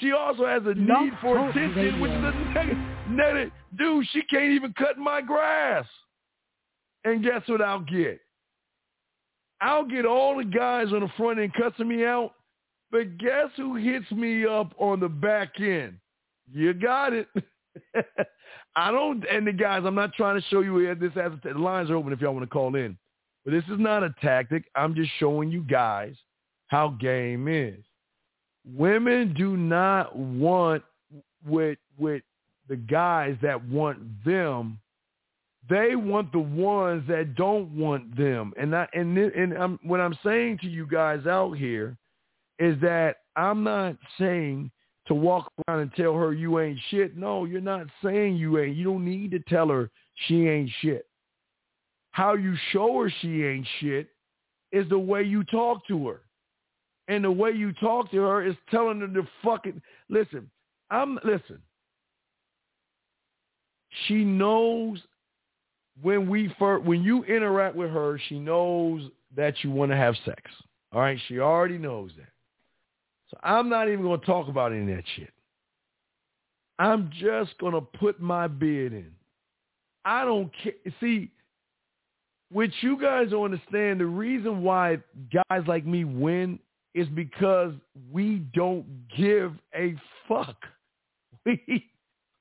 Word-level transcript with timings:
She 0.00 0.12
also 0.12 0.46
has 0.46 0.62
a 0.64 0.74
need 0.74 1.12
for 1.20 1.48
attention, 1.48 2.00
which 2.00 2.12
is 2.12 2.16
a 2.16 2.52
negative. 2.54 2.78
negative. 3.08 3.52
Dude, 3.76 4.06
she 4.12 4.22
can't 4.22 4.52
even 4.52 4.72
cut 4.74 4.96
my 4.96 5.20
grass. 5.20 5.86
And 7.04 7.22
guess 7.22 7.42
what 7.46 7.62
I'll 7.62 7.80
get? 7.80 8.20
I'll 9.60 9.84
get 9.84 10.06
all 10.06 10.36
the 10.36 10.44
guys 10.44 10.88
on 10.92 11.00
the 11.00 11.10
front 11.16 11.40
end 11.40 11.52
cussing 11.54 11.88
me 11.88 12.04
out, 12.04 12.32
but 12.92 13.18
guess 13.18 13.48
who 13.56 13.74
hits 13.74 14.10
me 14.12 14.46
up 14.46 14.72
on 14.78 15.00
the 15.00 15.08
back 15.08 15.60
end? 15.60 15.98
You 16.52 16.74
got 16.74 17.12
it. 17.12 17.28
I 18.76 18.92
don't, 18.92 19.24
and 19.28 19.46
the 19.46 19.52
guys, 19.52 19.82
I'm 19.84 19.96
not 19.96 20.12
trying 20.14 20.40
to 20.40 20.46
show 20.48 20.60
you 20.60 20.74
where 20.74 20.94
this 20.94 21.12
has, 21.14 21.32
the 21.42 21.58
lines 21.58 21.90
are 21.90 21.96
open 21.96 22.12
if 22.12 22.20
y'all 22.20 22.32
want 22.32 22.44
to 22.44 22.50
call 22.50 22.76
in. 22.76 22.96
But 23.44 23.52
this 23.52 23.64
is 23.64 23.80
not 23.80 24.04
a 24.04 24.14
tactic. 24.20 24.64
I'm 24.76 24.94
just 24.94 25.10
showing 25.18 25.50
you 25.50 25.62
guys 25.62 26.14
how 26.68 26.90
game 26.90 27.48
is. 27.48 27.82
Women 28.76 29.34
do 29.36 29.56
not 29.56 30.16
want 30.16 30.82
with 31.46 31.78
with 31.98 32.22
the 32.68 32.76
guys 32.76 33.36
that 33.42 33.62
want 33.68 33.98
them. 34.24 34.78
They 35.70 35.96
want 35.96 36.32
the 36.32 36.38
ones 36.38 37.04
that 37.08 37.34
don't 37.34 37.70
want 37.76 38.16
them. 38.16 38.52
And 38.58 38.74
I 38.74 38.86
and 38.92 39.16
and 39.16 39.54
I'm, 39.54 39.78
what 39.82 40.00
I'm 40.00 40.16
saying 40.24 40.58
to 40.62 40.68
you 40.68 40.86
guys 40.86 41.26
out 41.26 41.52
here 41.52 41.96
is 42.58 42.80
that 42.80 43.16
I'm 43.36 43.62
not 43.62 43.96
saying 44.18 44.70
to 45.06 45.14
walk 45.14 45.50
around 45.66 45.80
and 45.80 45.92
tell 45.94 46.14
her 46.14 46.32
you 46.32 46.60
ain't 46.60 46.78
shit. 46.90 47.16
No, 47.16 47.44
you're 47.44 47.60
not 47.60 47.86
saying 48.02 48.36
you 48.36 48.58
ain't. 48.58 48.76
You 48.76 48.84
don't 48.84 49.04
need 49.04 49.30
to 49.32 49.40
tell 49.40 49.68
her 49.68 49.90
she 50.26 50.46
ain't 50.46 50.70
shit. 50.80 51.06
How 52.10 52.34
you 52.34 52.54
show 52.72 53.00
her 53.00 53.12
she 53.20 53.44
ain't 53.44 53.66
shit 53.80 54.08
is 54.72 54.88
the 54.88 54.98
way 54.98 55.22
you 55.22 55.44
talk 55.44 55.86
to 55.88 56.08
her. 56.08 56.20
And 57.08 57.24
the 57.24 57.30
way 57.30 57.52
you 57.52 57.72
talk 57.72 58.10
to 58.10 58.18
her 58.18 58.46
is 58.46 58.54
telling 58.70 59.00
her 59.00 59.08
to 59.08 59.26
fucking 59.42 59.80
listen. 60.08 60.50
I'm 60.90 61.18
listen. 61.24 61.58
She 64.06 64.24
knows 64.24 65.00
when 66.02 66.28
we 66.28 66.54
first 66.58 66.84
when 66.84 67.02
you 67.02 67.24
interact 67.24 67.74
with 67.76 67.90
her, 67.90 68.20
she 68.28 68.38
knows 68.38 69.02
that 69.36 69.54
you 69.62 69.70
want 69.70 69.90
to 69.90 69.96
have 69.96 70.14
sex. 70.24 70.42
All 70.92 71.00
right, 71.00 71.18
she 71.28 71.38
already 71.38 71.78
knows 71.78 72.10
that. 72.18 72.28
So 73.30 73.38
I'm 73.42 73.68
not 73.68 73.88
even 73.88 74.02
going 74.02 74.20
to 74.20 74.26
talk 74.26 74.48
about 74.48 74.72
any 74.72 74.90
of 74.92 74.96
that 74.98 75.04
shit. 75.16 75.32
I'm 76.78 77.10
just 77.20 77.58
going 77.58 77.74
to 77.74 77.80
put 77.80 78.20
my 78.20 78.46
bid 78.46 78.92
in. 78.92 79.10
I 80.04 80.24
don't 80.24 80.50
care. 80.62 80.72
See, 81.00 81.30
which 82.50 82.72
you 82.80 82.98
guys 82.98 83.30
don't 83.30 83.44
understand, 83.44 84.00
the 84.00 84.06
reason 84.06 84.62
why 84.62 84.98
guys 85.50 85.64
like 85.66 85.84
me 85.84 86.04
win 86.04 86.58
is 86.98 87.08
because 87.08 87.72
we 88.10 88.38
don't 88.54 88.86
give 89.16 89.52
a 89.74 89.94
fuck. 90.28 90.56
We, 91.46 91.86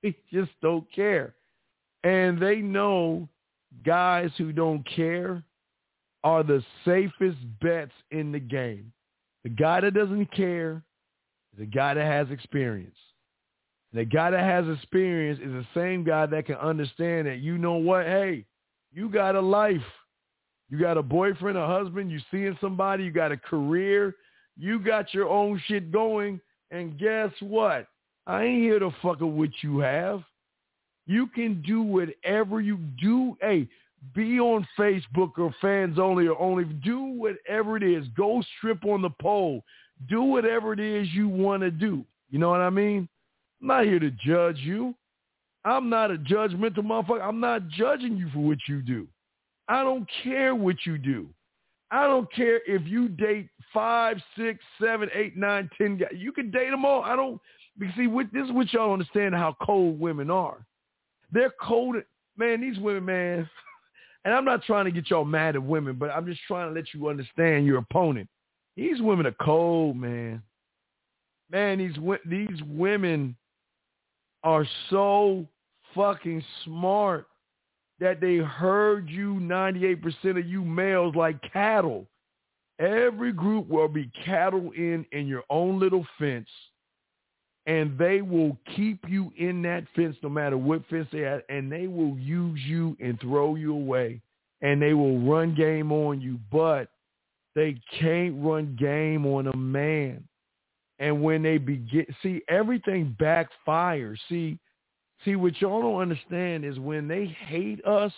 we 0.03 0.17
just 0.33 0.52
don't 0.61 0.86
care. 0.94 1.33
And 2.03 2.41
they 2.41 2.58
know 2.58 3.30
guys 3.86 4.31
who 4.38 4.52
don't 4.52 4.86
care 4.95 5.44
are 6.23 6.44
the 6.44 6.61
safest 6.83 7.38
bets 7.61 7.94
in 8.11 8.33
the 8.33 8.39
game. 8.39 8.91
The 9.44 9.49
guy 9.49 9.80
that 9.80 9.94
doesn't 9.94 10.30
care 10.36 10.83
is 11.55 11.64
a 11.64 11.66
guy 11.66 11.94
that 11.94 12.05
has 12.05 12.30
experience. 12.31 12.97
The 13.94 14.03
guy 14.03 14.31
that 14.31 14.44
has 14.44 14.66
experience 14.75 15.39
is 15.39 15.52
the 15.52 15.66
same 15.73 16.03
guy 16.03 16.25
that 16.25 16.45
can 16.45 16.55
understand 16.55 17.27
that 17.27 17.39
you 17.39 17.58
know 17.58 17.75
what, 17.75 18.05
hey, 18.05 18.45
you 18.94 19.09
got 19.09 19.36
a 19.36 19.42
life. 19.42 19.81
You 20.69 20.80
got 20.80 20.97
a 20.97 21.03
boyfriend, 21.03 21.58
a 21.58 21.66
husband, 21.66 22.11
you 22.11 22.19
seeing 22.30 22.58
somebody, 22.59 23.05
you 23.05 23.11
got 23.11 23.31
a 23.31 23.38
career, 23.38 24.16
you 24.58 24.80
got 24.80 25.13
your 25.13 25.30
own 25.30 25.61
shit 25.67 25.91
going, 25.91 26.39
and 26.72 26.97
guess 27.00 27.31
what? 27.39 27.88
I 28.25 28.44
ain't 28.44 28.61
here 28.61 28.80
to 28.80 28.91
fuck 29.02 29.22
with 29.22 29.30
what 29.31 29.49
you 29.61 29.80
have. 29.80 30.22
You 31.05 31.27
can 31.27 31.61
do 31.66 31.81
whatever 31.81 32.59
you 32.59 32.77
do. 33.02 33.38
Hey, 33.39 33.67
be 34.14 34.39
on 34.39 34.67
Facebook 34.77 35.37
or 35.37 35.55
fans 35.61 35.98
only 35.98 36.27
or 36.27 36.39
only. 36.39 36.65
Do 36.65 37.02
whatever 37.02 37.77
it 37.77 37.83
is. 37.83 38.05
Go 38.15 38.43
strip 38.58 38.83
on 38.86 39.02
the 39.02 39.09
pole. 39.21 39.64
Do 40.09 40.21
whatever 40.23 40.73
it 40.73 40.80
is 40.80 41.08
you 41.14 41.30
want 41.30 41.61
to 41.61 41.71
do. 41.71 42.03
You 42.30 42.39
know 42.39 42.49
what 42.49 42.61
I 42.61 42.70
mean? 42.70 43.08
I'm 43.61 43.67
not 43.67 43.86
here 43.86 43.99
to 43.99 44.11
judge 44.11 44.58
you. 44.58 44.93
I'm 45.64 45.89
not 45.89 46.11
a 46.11 46.17
judgmental 46.17 46.80
motherfucker. 46.80 47.21
I'm 47.21 47.39
not 47.39 47.67
judging 47.70 48.17
you 48.17 48.30
for 48.33 48.39
what 48.39 48.59
you 48.67 48.82
do. 48.82 49.08
I 49.67 49.83
don't 49.83 50.08
care 50.23 50.55
what 50.55 50.86
you 50.86 50.98
do. 50.98 51.27
I 51.89 52.05
don't 52.08 52.31
care 52.33 52.61
if 52.65 52.86
you 52.86 53.08
date 53.08 53.49
five, 53.73 54.17
six, 54.37 54.64
seven, 54.81 55.09
eight, 55.14 55.37
nine, 55.37 55.70
ten 55.77 55.98
guys. 55.98 56.09
You 56.15 56.31
can 56.31 56.52
date 56.52 56.70
them 56.70 56.86
all. 56.86 57.03
I 57.03 57.15
don't. 57.15 57.39
Because 57.77 57.95
see, 57.95 58.08
with, 58.08 58.31
this 58.31 58.45
is 58.45 58.52
what 58.52 58.71
y'all 58.73 58.93
understand 58.93 59.36
how 59.36 59.55
cold 59.61 59.99
women 59.99 60.30
are. 60.30 60.65
They're 61.31 61.53
cold. 61.61 61.97
Man, 62.36 62.61
these 62.61 62.80
women, 62.80 63.05
man. 63.05 63.49
And 64.26 64.36
I'm 64.36 64.43
not 64.43 64.64
trying 64.64 64.83
to 64.83 64.92
get 64.92 65.09
y'all 65.09 65.23
mad 65.23 65.55
at 65.55 65.64
women, 65.64 65.95
but 65.95 66.09
I'm 66.09 66.26
just 66.26 66.42
trying 66.47 66.67
to 66.67 66.77
let 66.77 66.93
you 66.93 67.08
understand 67.08 67.65
your 67.65 67.77
opponent. 67.77 68.27
These 68.76 69.02
women 69.02 69.26
are 69.26 69.36
cold, 69.39 69.95
man. 69.95 70.43
Man, 71.49 71.77
these 71.77 71.95
these 72.26 72.61
women 72.67 73.37
are 74.43 74.65
so 74.89 75.47
fucking 75.95 76.43
smart 76.65 77.27
that 77.99 78.21
they 78.21 78.37
herd 78.37 79.09
you 79.09 79.35
98% 79.35 80.37
of 80.37 80.45
you 80.45 80.63
males 80.63 81.15
like 81.15 81.41
cattle. 81.52 82.05
Every 82.80 83.31
group 83.31 83.67
will 83.67 83.87
be 83.87 84.11
cattle 84.23 84.71
in 84.75 85.05
in 85.11 85.27
your 85.27 85.43
own 85.49 85.80
little 85.80 86.05
fence 86.19 86.49
and 87.67 87.97
they 87.97 88.21
will 88.21 88.58
keep 88.75 89.03
you 89.08 89.31
in 89.37 89.61
that 89.61 89.83
fence 89.93 90.15
no 90.23 90.30
matter 90.30 90.58
what 90.58 90.87
fence 90.89 91.08
they 91.11 91.19
have, 91.19 91.41
and 91.49 91.69
they 91.69 91.85
will 91.85 92.17
use 92.17 92.61
you 92.65 92.95
and 93.02 93.19
throw 93.19 93.55
you 93.55 93.73
away, 93.73 94.21
and 94.61 94.81
they 94.81 94.93
will 94.93 95.19
run 95.19 95.53
game 95.53 95.91
on 95.91 96.21
you, 96.21 96.39
but 96.49 96.87
they 97.55 97.79
can't 97.99 98.35
run 98.37 98.75
game 98.79 99.25
on 99.25 99.47
a 99.47 99.58
man. 99.58 100.23
And 100.99 101.21
when 101.21 101.43
they 101.43 101.58
begin, 101.58 102.05
see, 102.23 102.41
everything 102.47 103.15
backfires. 103.19 104.17
See, 104.29 104.58
see, 105.23 105.36
what 105.36 105.60
y'all 105.61 105.82
don't 105.82 106.02
understand 106.02 106.66
is 106.66 106.80
when 106.80 107.08
they 107.08 107.26
hate 107.26 107.83
us, 107.86 108.14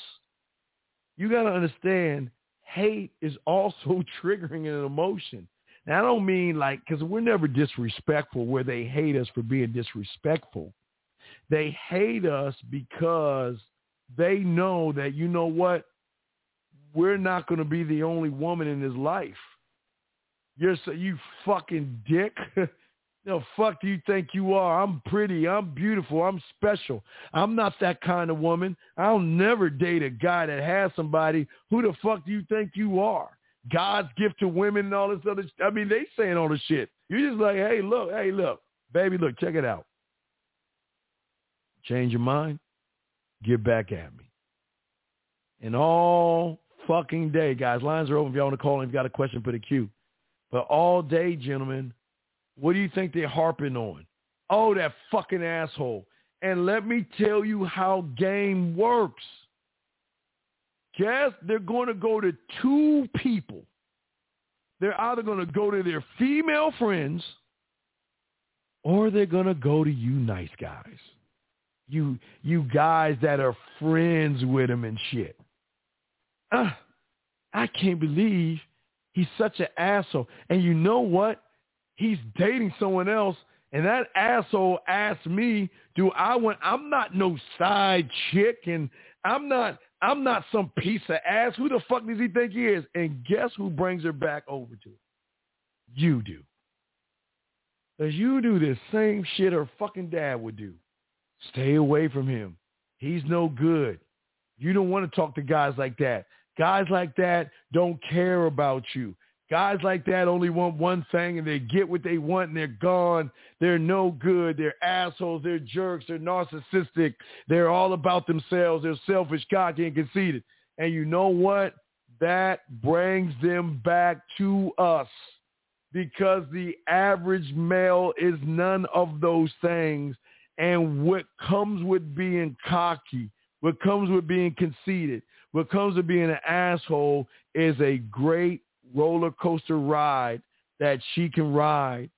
you 1.17 1.29
got 1.29 1.43
to 1.43 1.49
understand, 1.49 2.29
hate 2.63 3.11
is 3.21 3.33
also 3.45 4.03
triggering 4.23 4.67
an 4.67 4.85
emotion. 4.85 5.47
Now, 5.85 5.99
I 5.99 6.01
don't 6.01 6.25
mean 6.25 6.57
like, 6.57 6.81
because 6.87 7.03
we're 7.03 7.19
never 7.19 7.47
disrespectful 7.47 8.45
where 8.45 8.63
they 8.63 8.83
hate 8.83 9.15
us 9.15 9.27
for 9.33 9.41
being 9.41 9.71
disrespectful. 9.71 10.73
They 11.49 11.75
hate 11.89 12.25
us 12.25 12.55
because 12.69 13.55
they 14.17 14.37
know 14.39 14.91
that, 14.93 15.15
you 15.15 15.27
know 15.27 15.45
what, 15.45 15.85
we're 16.93 17.17
not 17.17 17.47
going 17.47 17.59
to 17.59 17.65
be 17.65 17.83
the 17.83 18.03
only 18.03 18.29
woman 18.29 18.67
in 18.67 18.81
his 18.81 18.93
life. 18.93 19.33
You're 20.57 20.75
so, 20.85 20.91
you 20.91 21.17
fucking 21.45 22.03
dick. 22.07 22.35
the 23.29 23.41
fuck 23.55 23.81
do 23.81 23.87
you 23.87 24.01
think 24.05 24.29
you 24.33 24.53
are? 24.53 24.81
I'm 24.81 25.01
pretty. 25.05 25.47
I'm 25.47 25.73
beautiful. 25.73 26.23
I'm 26.23 26.41
special. 26.57 27.03
I'm 27.33 27.55
not 27.55 27.73
that 27.81 28.01
kind 28.01 28.29
of 28.29 28.39
woman. 28.39 28.75
I'll 28.97 29.19
never 29.19 29.69
date 29.69 30.03
a 30.03 30.09
guy 30.09 30.45
that 30.45 30.61
has 30.61 30.91
somebody. 30.95 31.47
Who 31.69 31.81
the 31.81 31.93
fuck 32.01 32.25
do 32.25 32.31
you 32.31 32.43
think 32.49 32.71
you 32.75 32.99
are? 32.99 33.29
God's 33.71 34.09
gift 34.17 34.39
to 34.39 34.47
women 34.47 34.85
and 34.85 34.93
all 34.93 35.09
this 35.09 35.25
other. 35.29 35.43
I 35.63 35.69
mean, 35.69 35.89
they 35.89 36.05
saying 36.17 36.37
all 36.37 36.49
this 36.49 36.61
shit. 36.67 36.89
You're 37.09 37.29
just 37.29 37.41
like, 37.41 37.55
hey, 37.55 37.81
look, 37.81 38.11
hey, 38.11 38.31
look, 38.31 38.61
baby, 38.93 39.17
look, 39.17 39.39
check 39.39 39.55
it 39.55 39.65
out. 39.65 39.85
Change 41.83 42.11
your 42.11 42.21
mind. 42.21 42.59
Get 43.43 43.63
back 43.63 43.91
at 43.91 44.15
me. 44.17 44.29
And 45.61 45.75
all 45.75 46.59
fucking 46.87 47.31
day, 47.31 47.55
guys. 47.55 47.81
Lines 47.81 48.09
are 48.09 48.17
open 48.17 48.31
if 48.31 48.35
y'all 48.35 48.45
want 48.45 48.57
to 48.57 48.61
call. 48.61 48.81
If 48.81 48.87
you 48.87 48.93
got 48.93 49.05
a 49.05 49.09
question, 49.09 49.41
put 49.41 49.55
a 49.55 49.59
queue. 49.59 49.89
But 50.51 50.61
all 50.67 51.01
day, 51.01 51.35
gentlemen, 51.35 51.93
what 52.59 52.73
do 52.73 52.79
you 52.79 52.89
think 52.93 53.13
they're 53.13 53.27
harping 53.27 53.75
on? 53.75 54.05
Oh, 54.49 54.73
that 54.75 54.93
fucking 55.11 55.43
asshole. 55.43 56.05
And 56.41 56.65
let 56.65 56.85
me 56.87 57.05
tell 57.17 57.43
you 57.43 57.65
how 57.65 58.05
game 58.17 58.75
works. 58.75 59.23
Guess 60.97 61.31
they're 61.47 61.59
going 61.59 61.87
to 61.87 61.93
go 61.93 62.19
to 62.19 62.33
two 62.61 63.07
people. 63.15 63.63
They're 64.79 64.99
either 64.99 65.21
going 65.21 65.45
to 65.45 65.51
go 65.51 65.69
to 65.69 65.83
their 65.83 66.03
female 66.17 66.73
friends 66.79 67.23
or 68.83 69.09
they're 69.09 69.25
going 69.25 69.45
to 69.45 69.53
go 69.53 69.83
to 69.83 69.91
you 69.91 70.11
nice 70.11 70.49
guys. 70.59 70.97
You 71.87 72.17
you 72.43 72.63
guys 72.73 73.17
that 73.21 73.39
are 73.39 73.57
friends 73.79 74.45
with 74.45 74.69
him 74.69 74.83
and 74.83 74.97
shit. 75.11 75.35
Uh, 76.51 76.69
I 77.53 77.67
can't 77.67 77.99
believe 77.99 78.59
he's 79.13 79.27
such 79.37 79.59
an 79.59 79.67
asshole. 79.77 80.27
And 80.49 80.63
you 80.63 80.73
know 80.73 80.99
what? 80.99 81.41
He's 81.99 82.17
dating 82.37 82.73
someone 82.79 83.09
else 83.09 83.35
and 83.73 83.85
that 83.85 84.07
asshole 84.15 84.79
asked 84.87 85.25
me, 85.25 85.69
do 85.95 86.11
I 86.11 86.37
want 86.37 86.57
I'm 86.63 86.89
not 86.89 87.13
no 87.13 87.37
side 87.57 88.09
chick 88.31 88.59
and 88.67 88.89
I'm 89.25 89.49
not 89.49 89.79
I'm 90.01 90.23
not 90.23 90.45
some 90.49 90.71
piece 90.77 91.01
of 91.09 91.17
ass. 91.29 91.53
Who 91.57 91.67
the 91.67 91.81
fuck 91.89 92.07
does 92.07 92.17
he 92.17 92.29
think 92.29 92.53
he 92.53 92.67
is? 92.67 92.85
And 92.95 93.21
guess 93.25 93.51
who 93.57 93.69
brings 93.69 94.05
her 94.05 94.13
back 94.13 94.43
over 94.47 94.75
to? 94.81 94.91
You 95.93 96.21
do. 96.21 96.39
Because 97.97 98.15
you 98.15 98.41
do 98.41 98.59
the 98.59 98.77
same 98.93 99.25
shit 99.35 99.51
her 99.51 99.69
fucking 99.77 100.09
dad 100.09 100.41
would 100.41 100.55
do. 100.55 100.73
Stay 101.51 101.75
away 101.75 102.07
from 102.07 102.29
him. 102.29 102.55
He's 102.97 103.23
no 103.27 103.49
good. 103.49 103.99
You 104.57 104.71
don't 104.71 104.89
want 104.89 105.09
to 105.09 105.13
talk 105.13 105.35
to 105.35 105.41
guys 105.41 105.73
like 105.77 105.97
that. 105.97 106.27
Guys 106.57 106.85
like 106.89 107.13
that 107.17 107.51
don't 107.73 107.99
care 108.09 108.45
about 108.45 108.83
you. 108.93 109.15
Guys 109.49 109.79
like 109.83 110.05
that 110.05 110.27
only 110.27 110.51
want 110.51 110.75
one 110.75 111.03
thing 111.11 111.39
and 111.39 111.47
they 111.47 111.57
get 111.57 111.89
what 111.89 112.03
they 112.03 112.19
want 112.19 112.49
and 112.49 112.57
they're 112.57 112.67
gone. 112.67 113.31
They're 113.59 113.79
no 113.79 114.11
good. 114.11 114.57
They're 114.57 114.83
assholes. 114.83 115.41
They're 115.43 115.57
jerks. 115.57 116.05
They're 116.07 116.19
narcissistic. 116.19 117.15
They're 117.47 117.69
all 117.69 117.93
about 117.93 118.27
themselves. 118.27 118.83
They're 118.83 118.95
selfish, 119.07 119.43
cocky, 119.51 119.87
and 119.87 119.95
conceited. 119.95 120.43
And 120.77 120.93
you 120.93 121.03
know 121.03 121.27
what? 121.27 121.73
That 122.19 122.81
brings 122.81 123.33
them 123.41 123.81
back 123.83 124.21
to 124.37 124.71
us 124.77 125.07
because 125.93 126.43
the 126.51 126.75
average 126.87 127.51
male 127.53 128.13
is 128.21 128.35
none 128.43 128.85
of 128.93 129.19
those 129.19 129.51
things. 129.61 130.15
And 130.59 131.03
what 131.03 131.25
comes 131.41 131.83
with 131.83 132.13
being 132.15 132.55
cocky, 132.67 133.31
what 133.61 133.81
comes 133.81 134.11
with 134.11 134.27
being 134.27 134.53
conceited, 134.55 135.23
what 135.53 135.71
comes 135.71 135.95
with 135.95 136.05
being 136.05 136.29
an 136.29 136.39
asshole 136.47 137.27
is 137.55 137.79
a 137.81 137.97
great 137.97 138.61
roller 138.95 139.31
coaster 139.31 139.79
ride 139.79 140.41
that 140.79 140.99
she 141.13 141.29
can 141.29 141.53
ride 141.53 142.09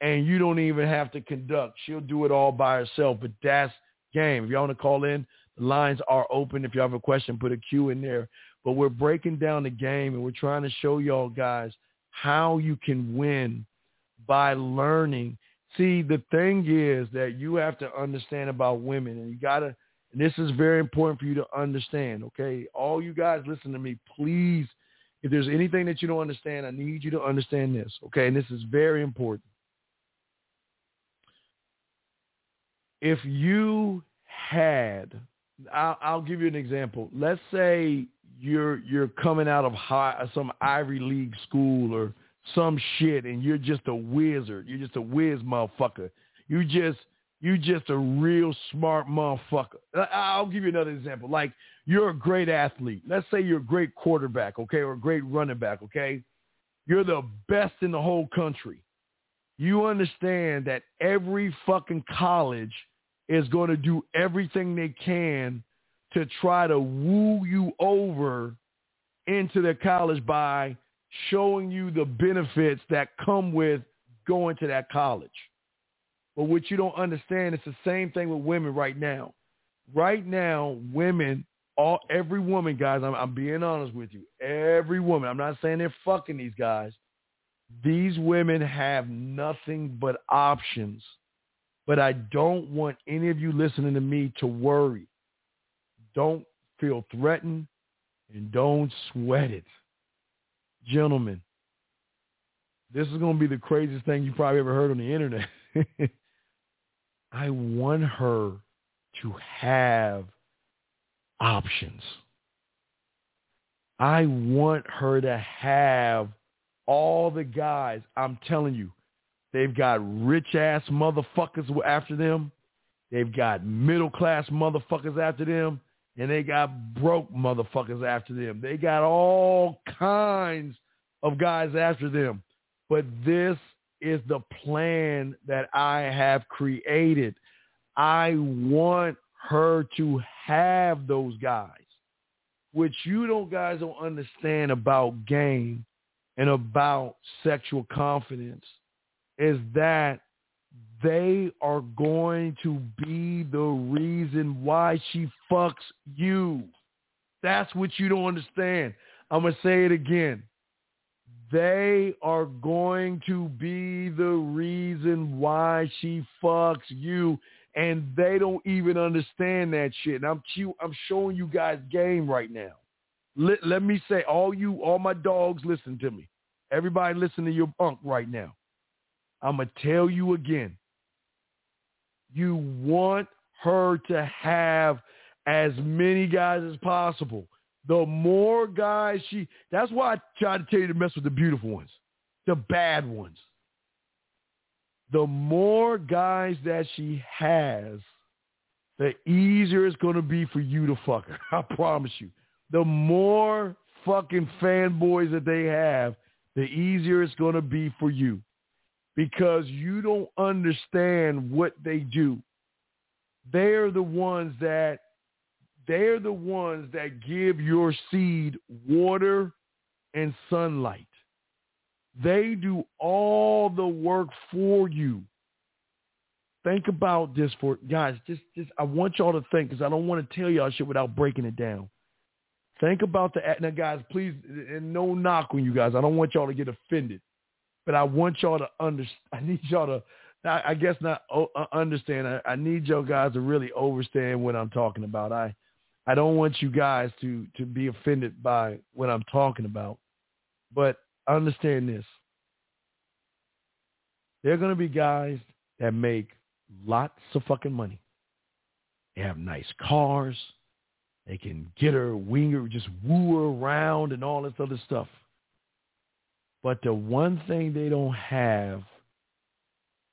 and 0.00 0.26
you 0.26 0.38
don't 0.38 0.58
even 0.58 0.88
have 0.88 1.10
to 1.12 1.20
conduct. 1.20 1.78
She'll 1.84 2.00
do 2.00 2.24
it 2.24 2.30
all 2.30 2.52
by 2.52 2.76
herself, 2.78 3.18
but 3.20 3.30
that's 3.42 3.72
game. 4.14 4.44
If 4.44 4.50
y'all 4.50 4.62
want 4.66 4.76
to 4.76 4.82
call 4.82 5.04
in, 5.04 5.26
the 5.58 5.64
lines 5.64 6.00
are 6.08 6.26
open. 6.30 6.64
If 6.64 6.74
you 6.74 6.80
have 6.80 6.94
a 6.94 7.00
question, 7.00 7.38
put 7.38 7.52
a 7.52 7.56
Q 7.56 7.90
in 7.90 8.00
there. 8.00 8.28
But 8.64 8.72
we're 8.72 8.88
breaking 8.88 9.36
down 9.36 9.62
the 9.62 9.70
game 9.70 10.14
and 10.14 10.22
we're 10.22 10.30
trying 10.30 10.62
to 10.62 10.70
show 10.80 10.98
y'all 10.98 11.28
guys 11.28 11.72
how 12.10 12.58
you 12.58 12.76
can 12.76 13.16
win 13.16 13.64
by 14.26 14.54
learning. 14.54 15.38
See, 15.76 16.02
the 16.02 16.22
thing 16.30 16.64
is 16.68 17.08
that 17.12 17.36
you 17.38 17.54
have 17.56 17.78
to 17.78 17.94
understand 17.94 18.50
about 18.50 18.80
women 18.80 19.18
and 19.18 19.30
you 19.30 19.38
got 19.38 19.60
to, 19.60 19.74
and 20.12 20.20
this 20.20 20.32
is 20.38 20.50
very 20.52 20.80
important 20.80 21.20
for 21.20 21.26
you 21.26 21.34
to 21.34 21.46
understand, 21.56 22.24
okay? 22.24 22.66
All 22.74 23.00
you 23.00 23.14
guys 23.14 23.42
listen 23.46 23.72
to 23.72 23.78
me, 23.78 23.96
please 24.16 24.66
if 25.22 25.30
there's 25.30 25.48
anything 25.48 25.86
that 25.86 26.00
you 26.00 26.08
don't 26.08 26.20
understand, 26.20 26.66
I 26.66 26.70
need 26.70 27.04
you 27.04 27.10
to 27.12 27.22
understand 27.22 27.74
this, 27.74 27.92
okay? 28.06 28.26
And 28.26 28.36
this 28.36 28.44
is 28.50 28.62
very 28.70 29.02
important. 29.02 29.44
If 33.00 33.18
you 33.24 34.02
had, 34.24 35.18
I'll, 35.72 35.98
I'll 36.02 36.22
give 36.22 36.40
you 36.40 36.48
an 36.48 36.54
example. 36.54 37.10
Let's 37.14 37.40
say 37.52 38.06
you're 38.38 38.78
you're 38.78 39.08
coming 39.08 39.48
out 39.48 39.64
of 39.64 39.72
high, 39.72 40.28
some 40.34 40.52
Ivy 40.60 40.98
League 40.98 41.34
school 41.46 41.94
or 41.94 42.12
some 42.54 42.80
shit, 42.98 43.24
and 43.24 43.42
you're 43.42 43.58
just 43.58 43.82
a 43.86 43.94
wizard. 43.94 44.66
You're 44.66 44.78
just 44.78 44.96
a 44.96 45.00
whiz 45.00 45.40
motherfucker. 45.40 46.10
You 46.48 46.64
just 46.64 46.98
you 47.40 47.56
just 47.56 47.88
a 47.88 47.96
real 47.96 48.54
smart 48.70 49.06
motherfucker. 49.06 49.78
I'll 50.12 50.46
give 50.46 50.62
you 50.62 50.68
another 50.68 50.90
example. 50.90 51.28
Like 51.28 51.52
you're 51.90 52.10
a 52.10 52.14
great 52.14 52.48
athlete. 52.48 53.02
Let's 53.04 53.26
say 53.32 53.40
you're 53.40 53.58
a 53.58 53.64
great 53.64 53.92
quarterback, 53.96 54.60
okay, 54.60 54.78
or 54.78 54.92
a 54.92 54.96
great 54.96 55.24
running 55.24 55.58
back, 55.58 55.82
okay? 55.82 56.22
You're 56.86 57.02
the 57.02 57.22
best 57.48 57.74
in 57.80 57.90
the 57.90 58.00
whole 58.00 58.28
country. 58.32 58.80
You 59.58 59.86
understand 59.86 60.66
that 60.66 60.84
every 61.00 61.52
fucking 61.66 62.04
college 62.16 62.72
is 63.28 63.48
going 63.48 63.70
to 63.70 63.76
do 63.76 64.04
everything 64.14 64.76
they 64.76 64.94
can 65.04 65.64
to 66.14 66.26
try 66.40 66.68
to 66.68 66.78
woo 66.78 67.44
you 67.44 67.72
over 67.80 68.54
into 69.26 69.60
the 69.60 69.74
college 69.74 70.24
by 70.24 70.76
showing 71.28 71.72
you 71.72 71.90
the 71.90 72.04
benefits 72.04 72.80
that 72.88 73.08
come 73.24 73.52
with 73.52 73.82
going 74.28 74.54
to 74.58 74.68
that 74.68 74.88
college. 74.90 75.28
But 76.36 76.44
what 76.44 76.70
you 76.70 76.76
don't 76.76 76.94
understand, 76.94 77.56
it's 77.56 77.64
the 77.64 77.74
same 77.84 78.12
thing 78.12 78.28
with 78.28 78.44
women 78.44 78.76
right 78.76 78.96
now. 78.96 79.34
Right 79.92 80.24
now, 80.24 80.78
women, 80.92 81.44
all 81.76 82.00
every 82.10 82.40
woman, 82.40 82.76
guys, 82.76 83.02
I'm, 83.02 83.14
I'm 83.14 83.34
being 83.34 83.62
honest 83.62 83.94
with 83.94 84.10
you. 84.12 84.22
Every 84.44 85.00
woman, 85.00 85.28
I'm 85.28 85.36
not 85.36 85.56
saying 85.62 85.78
they're 85.78 85.94
fucking 86.04 86.36
these 86.36 86.54
guys. 86.58 86.92
These 87.84 88.18
women 88.18 88.60
have 88.60 89.08
nothing 89.08 89.96
but 90.00 90.22
options. 90.28 91.02
But 91.86 91.98
I 91.98 92.12
don't 92.12 92.70
want 92.70 92.96
any 93.08 93.30
of 93.30 93.40
you 93.40 93.52
listening 93.52 93.94
to 93.94 94.00
me 94.00 94.32
to 94.38 94.46
worry. 94.46 95.06
Don't 96.14 96.44
feel 96.78 97.04
threatened 97.10 97.66
and 98.34 98.52
don't 98.52 98.92
sweat 99.12 99.50
it. 99.50 99.64
Gentlemen, 100.86 101.40
this 102.92 103.06
is 103.08 103.18
going 103.18 103.34
to 103.36 103.40
be 103.40 103.46
the 103.46 103.60
craziest 103.60 104.04
thing 104.04 104.22
you 104.22 104.32
probably 104.32 104.60
ever 104.60 104.74
heard 104.74 104.90
on 104.90 104.98
the 104.98 105.12
internet. 105.12 105.48
I 107.32 107.50
want 107.50 108.04
her 108.04 108.52
to 109.22 109.34
have 109.60 110.24
options. 111.40 112.02
I 113.98 114.26
want 114.26 114.86
her 114.88 115.20
to 115.20 115.38
have 115.38 116.28
all 116.86 117.30
the 117.30 117.44
guys. 117.44 118.00
I'm 118.16 118.38
telling 118.46 118.74
you, 118.74 118.90
they've 119.52 119.74
got 119.74 120.00
rich 120.24 120.54
ass 120.54 120.82
motherfuckers 120.90 121.68
after 121.84 122.16
them. 122.16 122.50
They've 123.10 123.34
got 123.34 123.64
middle 123.64 124.10
class 124.10 124.48
motherfuckers 124.48 125.20
after 125.20 125.44
them. 125.44 125.80
And 126.16 126.30
they 126.30 126.42
got 126.42 126.94
broke 126.94 127.32
motherfuckers 127.32 128.06
after 128.06 128.34
them. 128.34 128.60
They 128.60 128.76
got 128.76 129.02
all 129.02 129.80
kinds 129.98 130.76
of 131.22 131.38
guys 131.38 131.70
after 131.78 132.08
them. 132.08 132.42
But 132.88 133.04
this 133.24 133.56
is 134.00 134.20
the 134.28 134.40
plan 134.64 135.36
that 135.46 135.68
I 135.74 136.00
have 136.00 136.48
created. 136.48 137.36
I 137.96 138.34
want 138.36 139.16
her 139.48 139.86
to 139.96 140.20
have 140.46 141.06
those 141.06 141.36
guys, 141.38 141.70
which 142.72 142.94
you 143.04 143.26
don't 143.26 143.50
guys 143.50 143.80
don't 143.80 143.96
understand 143.98 144.70
about 144.70 145.26
game 145.26 145.84
and 146.36 146.48
about 146.48 147.16
sexual 147.42 147.86
confidence 147.92 148.64
is 149.38 149.58
that 149.74 150.20
they 151.02 151.50
are 151.62 151.80
going 151.96 152.56
to 152.62 152.80
be 152.98 153.42
the 153.44 153.58
reason 153.58 154.62
why 154.62 155.00
she 155.10 155.30
fucks 155.50 155.74
you. 156.14 156.62
That's 157.42 157.74
what 157.74 157.90
you 157.98 158.08
don't 158.08 158.26
understand. 158.26 158.94
I'm 159.30 159.42
going 159.42 159.54
to 159.54 159.60
say 159.62 159.86
it 159.86 159.92
again. 159.92 160.42
They 161.50 162.14
are 162.22 162.44
going 162.44 163.22
to 163.26 163.48
be 163.48 164.10
the 164.10 164.24
reason 164.24 165.38
why 165.38 165.90
she 166.00 166.24
fucks 166.42 166.78
you. 166.88 167.38
And 167.76 168.12
they 168.16 168.38
don't 168.38 168.64
even 168.66 168.98
understand 168.98 169.72
that 169.74 169.92
shit. 170.02 170.16
And 170.16 170.24
I'm, 170.24 170.42
I'm 170.80 170.96
showing 171.06 171.36
you 171.36 171.46
guys 171.46 171.78
game 171.90 172.28
right 172.28 172.50
now. 172.50 172.72
Let, 173.36 173.64
let 173.64 173.82
me 173.82 174.02
say, 174.08 174.22
all 174.22 174.52
you, 174.52 174.82
all 174.82 174.98
my 174.98 175.14
dogs, 175.14 175.62
listen 175.64 175.98
to 176.00 176.10
me. 176.10 176.28
Everybody 176.72 177.18
listen 177.18 177.44
to 177.44 177.50
your 177.50 177.72
unk 177.78 177.98
right 178.02 178.28
now. 178.28 178.54
I'm 179.42 179.56
going 179.56 179.70
to 179.74 179.92
tell 179.92 180.10
you 180.10 180.34
again. 180.34 180.76
You 182.32 182.56
want 182.82 183.28
her 183.62 183.98
to 184.08 184.30
have 184.40 184.98
as 185.46 185.72
many 185.78 186.26
guys 186.26 186.62
as 186.68 186.76
possible 186.78 187.46
the 187.88 188.06
more 188.06 188.66
guys 188.66 189.20
she, 189.30 189.48
that's 189.72 189.90
why 189.90 190.14
I 190.14 190.20
try 190.38 190.58
to 190.58 190.66
tell 190.70 190.80
you 190.80 190.86
to 190.86 190.94
mess 190.94 191.14
with 191.14 191.24
the 191.24 191.30
beautiful 191.30 191.70
ones, 191.70 191.90
the 192.46 192.54
bad 192.54 193.06
ones. 193.06 193.38
The 195.12 195.26
more 195.26 195.98
guys 195.98 196.56
that 196.64 196.86
she 196.94 197.22
has, 197.38 197.98
the 198.98 199.12
easier 199.28 199.86
it's 199.86 199.96
going 199.96 200.16
to 200.16 200.22
be 200.22 200.44
for 200.46 200.60
you 200.60 200.86
to 200.86 200.96
fuck 201.06 201.26
her. 201.26 201.38
I 201.52 201.62
promise 201.62 202.12
you. 202.18 202.30
The 202.70 202.84
more 202.84 203.74
fucking 204.04 204.48
fanboys 204.60 205.30
that 205.32 205.44
they 205.44 205.64
have, 205.64 206.14
the 206.54 206.62
easier 206.62 207.22
it's 207.22 207.34
going 207.36 207.54
to 207.54 207.62
be 207.62 207.92
for 207.98 208.10
you 208.10 208.40
because 209.16 209.66
you 209.66 210.02
don't 210.02 210.28
understand 210.38 211.50
what 211.50 211.74
they 211.84 211.98
do. 211.98 212.38
They're 213.52 213.90
the 213.90 214.02
ones 214.02 214.54
that 214.60 215.00
they're 215.86 216.20
the 216.20 216.32
ones 216.32 216.88
that 216.92 217.26
give 217.26 217.60
your 217.60 217.92
seed 218.10 218.56
water 218.88 219.52
and 220.14 220.32
sunlight. 220.48 221.06
They 222.22 222.54
do 222.54 222.84
all 222.98 223.70
the 223.70 223.86
work 223.86 224.28
for 224.50 224.88
you. 224.88 225.22
Think 226.64 226.88
about 226.88 227.34
this 227.34 227.52
for 227.60 227.78
guys. 227.88 228.16
Just, 228.26 228.42
just 228.54 228.70
I 228.78 228.82
want 228.82 229.18
y'all 229.18 229.32
to 229.32 229.44
think 229.50 229.70
because 229.70 229.82
I 229.82 229.88
don't 229.88 230.06
want 230.06 230.28
to 230.28 230.38
tell 230.38 230.50
y'all 230.50 230.70
shit 230.70 230.86
without 230.86 231.16
breaking 231.16 231.46
it 231.46 231.56
down. 231.56 231.88
Think 232.80 233.02
about 233.02 233.34
the 233.34 233.40
now, 233.60 233.70
guys. 233.70 234.00
Please, 234.10 234.34
and 234.48 234.92
no 234.92 235.14
knock 235.14 235.48
on 235.52 235.64
you 235.64 235.74
guys. 235.74 235.94
I 235.94 236.00
don't 236.00 236.16
want 236.16 236.34
y'all 236.34 236.46
to 236.46 236.54
get 236.54 236.68
offended, 236.68 237.20
but 237.86 237.94
I 237.94 238.02
want 238.02 238.42
y'all 238.42 238.58
to 238.58 238.68
understand. 238.80 239.18
I 239.32 239.40
need 239.40 239.60
y'all 239.64 239.86
to. 239.86 240.02
I, 240.42 240.72
guess 240.72 240.96
not 241.02 241.22
uh, 241.30 241.44
understand. 241.74 242.26
I, 242.26 242.40
I 242.46 242.56
need 242.56 242.86
y'all 242.86 243.02
guys 243.02 243.34
to 243.34 243.40
really 243.40 243.70
understand 243.78 244.42
what 244.42 244.56
I'm 244.56 244.70
talking 244.70 245.04
about. 245.04 245.32
I 245.32 245.54
I 246.06 246.14
don't 246.14 246.36
want 246.36 246.62
you 246.62 246.70
guys 246.70 247.10
to 247.20 247.46
to 247.58 247.66
be 247.66 247.88
offended 247.88 248.42
by 248.42 248.78
what 248.94 249.10
I'm 249.10 249.22
talking 249.24 249.66
about, 249.66 249.98
but 250.74 250.96
understand 251.36 251.88
this. 251.88 252.04
There 254.42 254.52
are 254.52 254.56
going 254.56 254.70
to 254.70 254.76
be 254.76 254.88
guys 254.88 255.38
that 255.78 255.92
make 255.92 256.28
lots 256.86 257.18
of 257.34 257.42
fucking 257.44 257.72
money. 257.72 258.00
They 259.16 259.22
have 259.22 259.38
nice 259.38 259.66
cars. 259.80 260.36
They 261.26 261.36
can 261.36 261.70
get 261.78 261.94
her, 261.94 262.16
wing 262.16 262.52
her, 262.52 262.66
just 262.68 262.88
woo 263.04 263.36
her 263.36 263.64
around 263.64 264.12
and 264.12 264.24
all 264.24 264.42
this 264.42 264.54
other 264.58 264.80
stuff. 264.86 265.08
But 266.62 266.82
the 266.82 266.92
one 266.92 267.42
thing 267.46 267.72
they 267.72 267.88
don't 267.88 268.14
have 268.14 268.82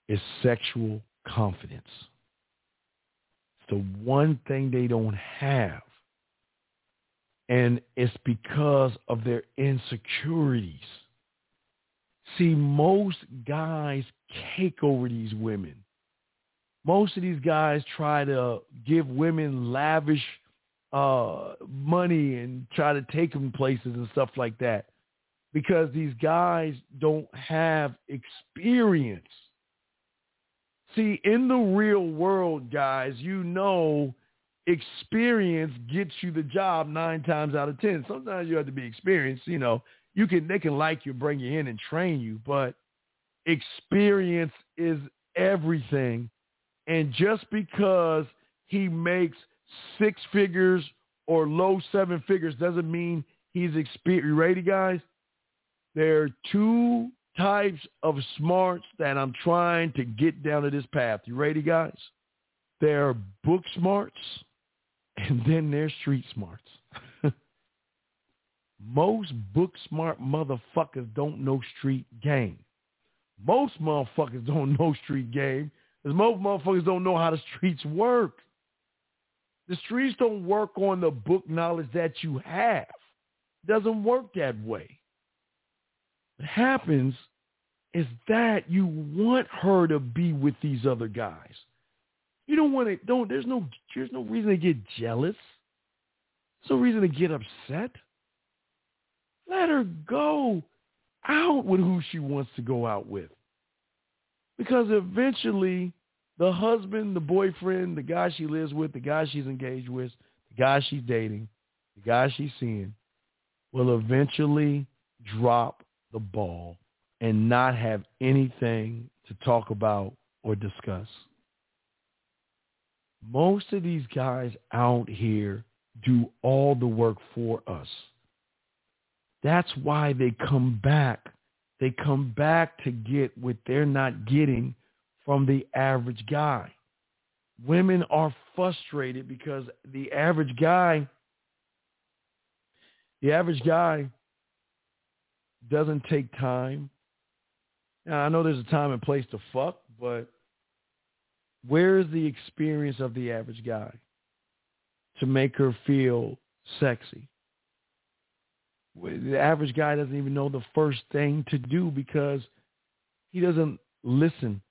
is 0.08 0.20
sexual 0.42 1.02
confidence. 1.28 1.88
It's 3.60 3.70
the 3.70 3.84
one 4.04 4.40
thing 4.48 4.72
they 4.72 4.88
don't 4.88 5.16
have. 5.16 5.82
And 7.50 7.82
it's 7.96 8.16
because 8.26 8.92
of 9.08 9.24
their 9.24 9.44
insecurities. 9.58 10.76
See, 12.38 12.54
most 12.56 13.18
guys 13.48 14.04
cake 14.56 14.84
over 14.84 15.08
these 15.08 15.34
women. 15.34 15.76
Most 16.86 17.18
of 17.18 17.24
these 17.24 17.40
guys 17.40 17.82
try 17.96 18.26
to 18.26 18.60
give 18.86 19.08
women 19.08 19.72
lavish 19.72 20.24
uh, 20.94 21.54
money 21.68 22.36
and 22.36 22.66
try 22.74 22.94
to 22.94 23.06
take 23.12 23.34
them 23.34 23.52
places 23.52 23.86
and 23.86 24.08
stuff 24.12 24.30
like 24.38 24.58
that 24.60 24.86
because 25.54 25.90
these 25.94 26.14
guys 26.22 26.76
don't 27.00 27.28
have 27.34 27.96
experience. 28.08 29.28
See, 30.96 31.20
in 31.24 31.48
the 31.48 31.56
real 31.56 32.08
world, 32.08 32.72
guys, 32.72 33.14
you 33.18 33.44
know 33.44 34.14
experience 34.68 35.74
gets 35.92 36.12
you 36.22 36.32
the 36.32 36.44
job 36.44 36.88
nine 36.88 37.24
times 37.24 37.56
out 37.56 37.70
of 37.70 37.80
ten. 37.80 38.06
Sometimes 38.08 38.50
you 38.50 38.58
have 38.58 38.66
to 38.66 38.72
be 38.72 38.86
experienced, 38.86 39.48
you 39.48 39.60
know. 39.60 39.82
You 40.18 40.26
can 40.26 40.48
they 40.48 40.58
can 40.58 40.80
like 40.80 41.06
you, 41.06 41.14
bring 41.14 41.40
you 41.40 41.60
in 41.60 41.68
and 41.68 41.78
train 41.78 42.20
you, 42.20 42.42
but 42.44 42.74
experience 43.46 44.52
is 44.76 45.00
everything. 45.36 46.28
And 46.88 47.14
just 47.14 47.46
because 47.52 48.26
he 48.66 48.88
makes 48.88 49.38
six 50.00 50.20
figures 50.34 50.84
or 51.28 51.48
low 51.48 51.80
seven 51.92 52.24
figures 52.28 52.56
doesn't 52.56 52.92
mean 52.92 53.24
he's 53.54 53.76
experienced. 53.76 54.28
You 54.28 54.34
ready, 54.34 54.64
guys? 54.64 55.00
There 55.94 56.24
are 56.24 56.30
two 56.52 57.10
types 57.38 57.80
of 58.02 58.16
smarts 58.38 58.86
that 58.98 59.20
I'm 59.20 59.34
trying 59.44 59.94
to 59.94 60.04
get 60.04 60.42
down 60.42 60.64
to 60.64 60.72
this 60.72 60.86
path. 60.92 61.22
You 61.26 61.36
ready, 61.36 61.62
guys? 61.62 61.98
There 62.82 63.08
are 63.08 63.16
book 63.44 63.62
smarts 63.76 64.18
and 65.18 65.44
then 65.46 65.70
there's 65.70 65.94
street 66.02 66.26
smarts. 66.34 66.64
Most 68.84 69.34
book 69.54 69.72
smart 69.90 70.22
motherfuckers 70.22 71.14
don't 71.16 71.44
know 71.44 71.62
street 71.78 72.06
game. 72.22 72.60
Most 73.46 73.82
motherfuckers 73.82 74.46
don't 74.46 74.78
know 74.80 74.94
street 75.04 75.32
game 75.32 75.72
because 76.04 76.16
most 76.16 76.42
motherfuckers 76.42 76.86
don't 76.86 77.04
know 77.04 77.18
how 77.18 77.32
the 77.32 77.42
streets 77.56 77.84
work. 77.86 78.40
The 79.68 79.76
streets 79.86 80.16
don't 80.18 80.46
work 80.46 80.78
on 80.78 81.02
the 81.02 81.12
book 81.12 81.50
knowledge 81.50 81.90
that 81.94 82.14
you 82.22 82.40
have. 82.40 82.88
It 83.64 83.68
doesn't 83.68 84.04
work 84.04 84.34
that 84.36 84.60
way. 84.64 85.00
What 86.38 86.48
happens 86.48 87.14
is 87.94 88.06
that 88.28 88.70
you 88.70 88.86
want 88.86 89.48
her 89.50 89.88
to 89.88 90.00
be 90.00 90.34
with 90.34 90.54
these 90.62 90.86
other 90.86 91.08
guys. 91.08 91.54
You 92.46 92.56
don't 92.56 92.72
want 92.72 92.88
to 92.88 92.96
don't 93.06 93.28
there's 93.28 93.46
no 93.46 93.68
there's 93.96 94.12
no 94.12 94.22
reason 94.24 94.52
to 94.52 94.58
get 94.58 94.78
jealous. 95.00 95.36
There's 96.62 96.70
no 96.72 96.78
reason 96.78 97.02
to 97.02 97.08
get 97.08 97.32
upset. 97.32 97.92
Let 99.50 99.70
her 99.70 99.84
go 100.08 100.62
out 101.28 101.66
with 101.66 101.80
who 101.80 102.02
she 102.12 102.20
wants 102.20 102.52
to 102.56 102.62
go 102.62 102.86
out 102.86 103.08
with. 103.08 103.30
Because 104.58 104.88
eventually 104.90 105.94
the 106.38 106.52
husband, 106.52 107.16
the 107.16 107.22
boyfriend, 107.22 107.98
the 107.98 108.04
guy 108.04 108.32
she 108.36 108.46
lives 108.46 108.74
with, 108.74 108.94
the 108.94 109.00
guy 109.00 109.26
she's 109.32 109.46
engaged 109.46 109.90
with, 109.90 110.12
the 110.50 110.62
guy 110.62 110.82
she's 110.90 111.04
dating, 111.08 111.48
the 111.96 112.02
guy 112.02 112.32
she's 112.36 112.52
seeing 112.60 112.94
will 113.72 113.98
eventually 113.98 114.86
drop 115.38 115.84
the 116.14 116.20
ball 116.20 116.78
and 117.22 117.50
not 117.50 117.76
have 117.76 118.04
anything 118.22 119.10
to 119.28 119.34
talk 119.44 119.70
about 119.70 120.14
or 120.44 120.56
discuss. 120.56 121.08
Most 123.32 123.74
of 123.74 123.84
these 123.84 124.06
guys 124.14 124.52
out 124.74 125.10
here 125.10 125.64
do 126.06 126.30
all 126.44 126.76
the 126.76 126.88
work 126.88 127.18
for 127.34 127.62
us. 127.68 127.88
That's 129.44 129.70
why 129.82 130.14
they 130.14 130.32
come 130.32 130.80
back. 130.84 131.26
They 131.80 131.92
come 131.92 132.34
back 132.36 132.84
to 132.84 132.92
get 132.92 133.38
what 133.38 133.58
they're 133.68 133.86
not 133.86 134.26
getting 134.26 134.74
from 135.26 135.46
the 135.46 135.68
average 135.76 136.26
guy. 136.30 136.72
Women 137.66 138.04
are 138.10 138.34
frustrated 138.56 139.28
because 139.28 139.66
the 139.92 140.12
average 140.12 140.56
guy, 140.60 141.08
the 143.22 143.32
average 143.32 143.62
guy 143.66 144.10
doesn't 145.70 146.04
take 146.10 146.32
time. 146.40 146.90
Now, 148.06 148.22
I 148.22 148.30
know 148.30 148.42
there's 148.42 148.60
a 148.60 148.72
time 148.72 148.92
and 148.92 149.02
place 149.02 149.26
to 149.32 149.40
fuck, 149.52 149.78
but 150.00 150.28
where 151.68 152.00
is 152.00 152.08
the 152.12 152.26
experience 152.26 153.00
of 153.00 153.14
the 153.14 153.32
average 153.32 153.64
guy 153.66 153.92
to 155.20 155.26
make 155.26 155.56
her 155.58 155.76
feel 155.86 156.38
sexy? 156.80 157.28
The 159.02 159.38
average 159.40 159.76
guy 159.76 159.96
doesn't 159.96 160.16
even 160.16 160.34
know 160.34 160.50
the 160.50 160.64
first 160.74 161.00
thing 161.12 161.46
to 161.50 161.58
do 161.58 161.92
because 161.92 162.42
he 163.32 163.40
doesn't 163.40 163.80
listen 164.04 164.62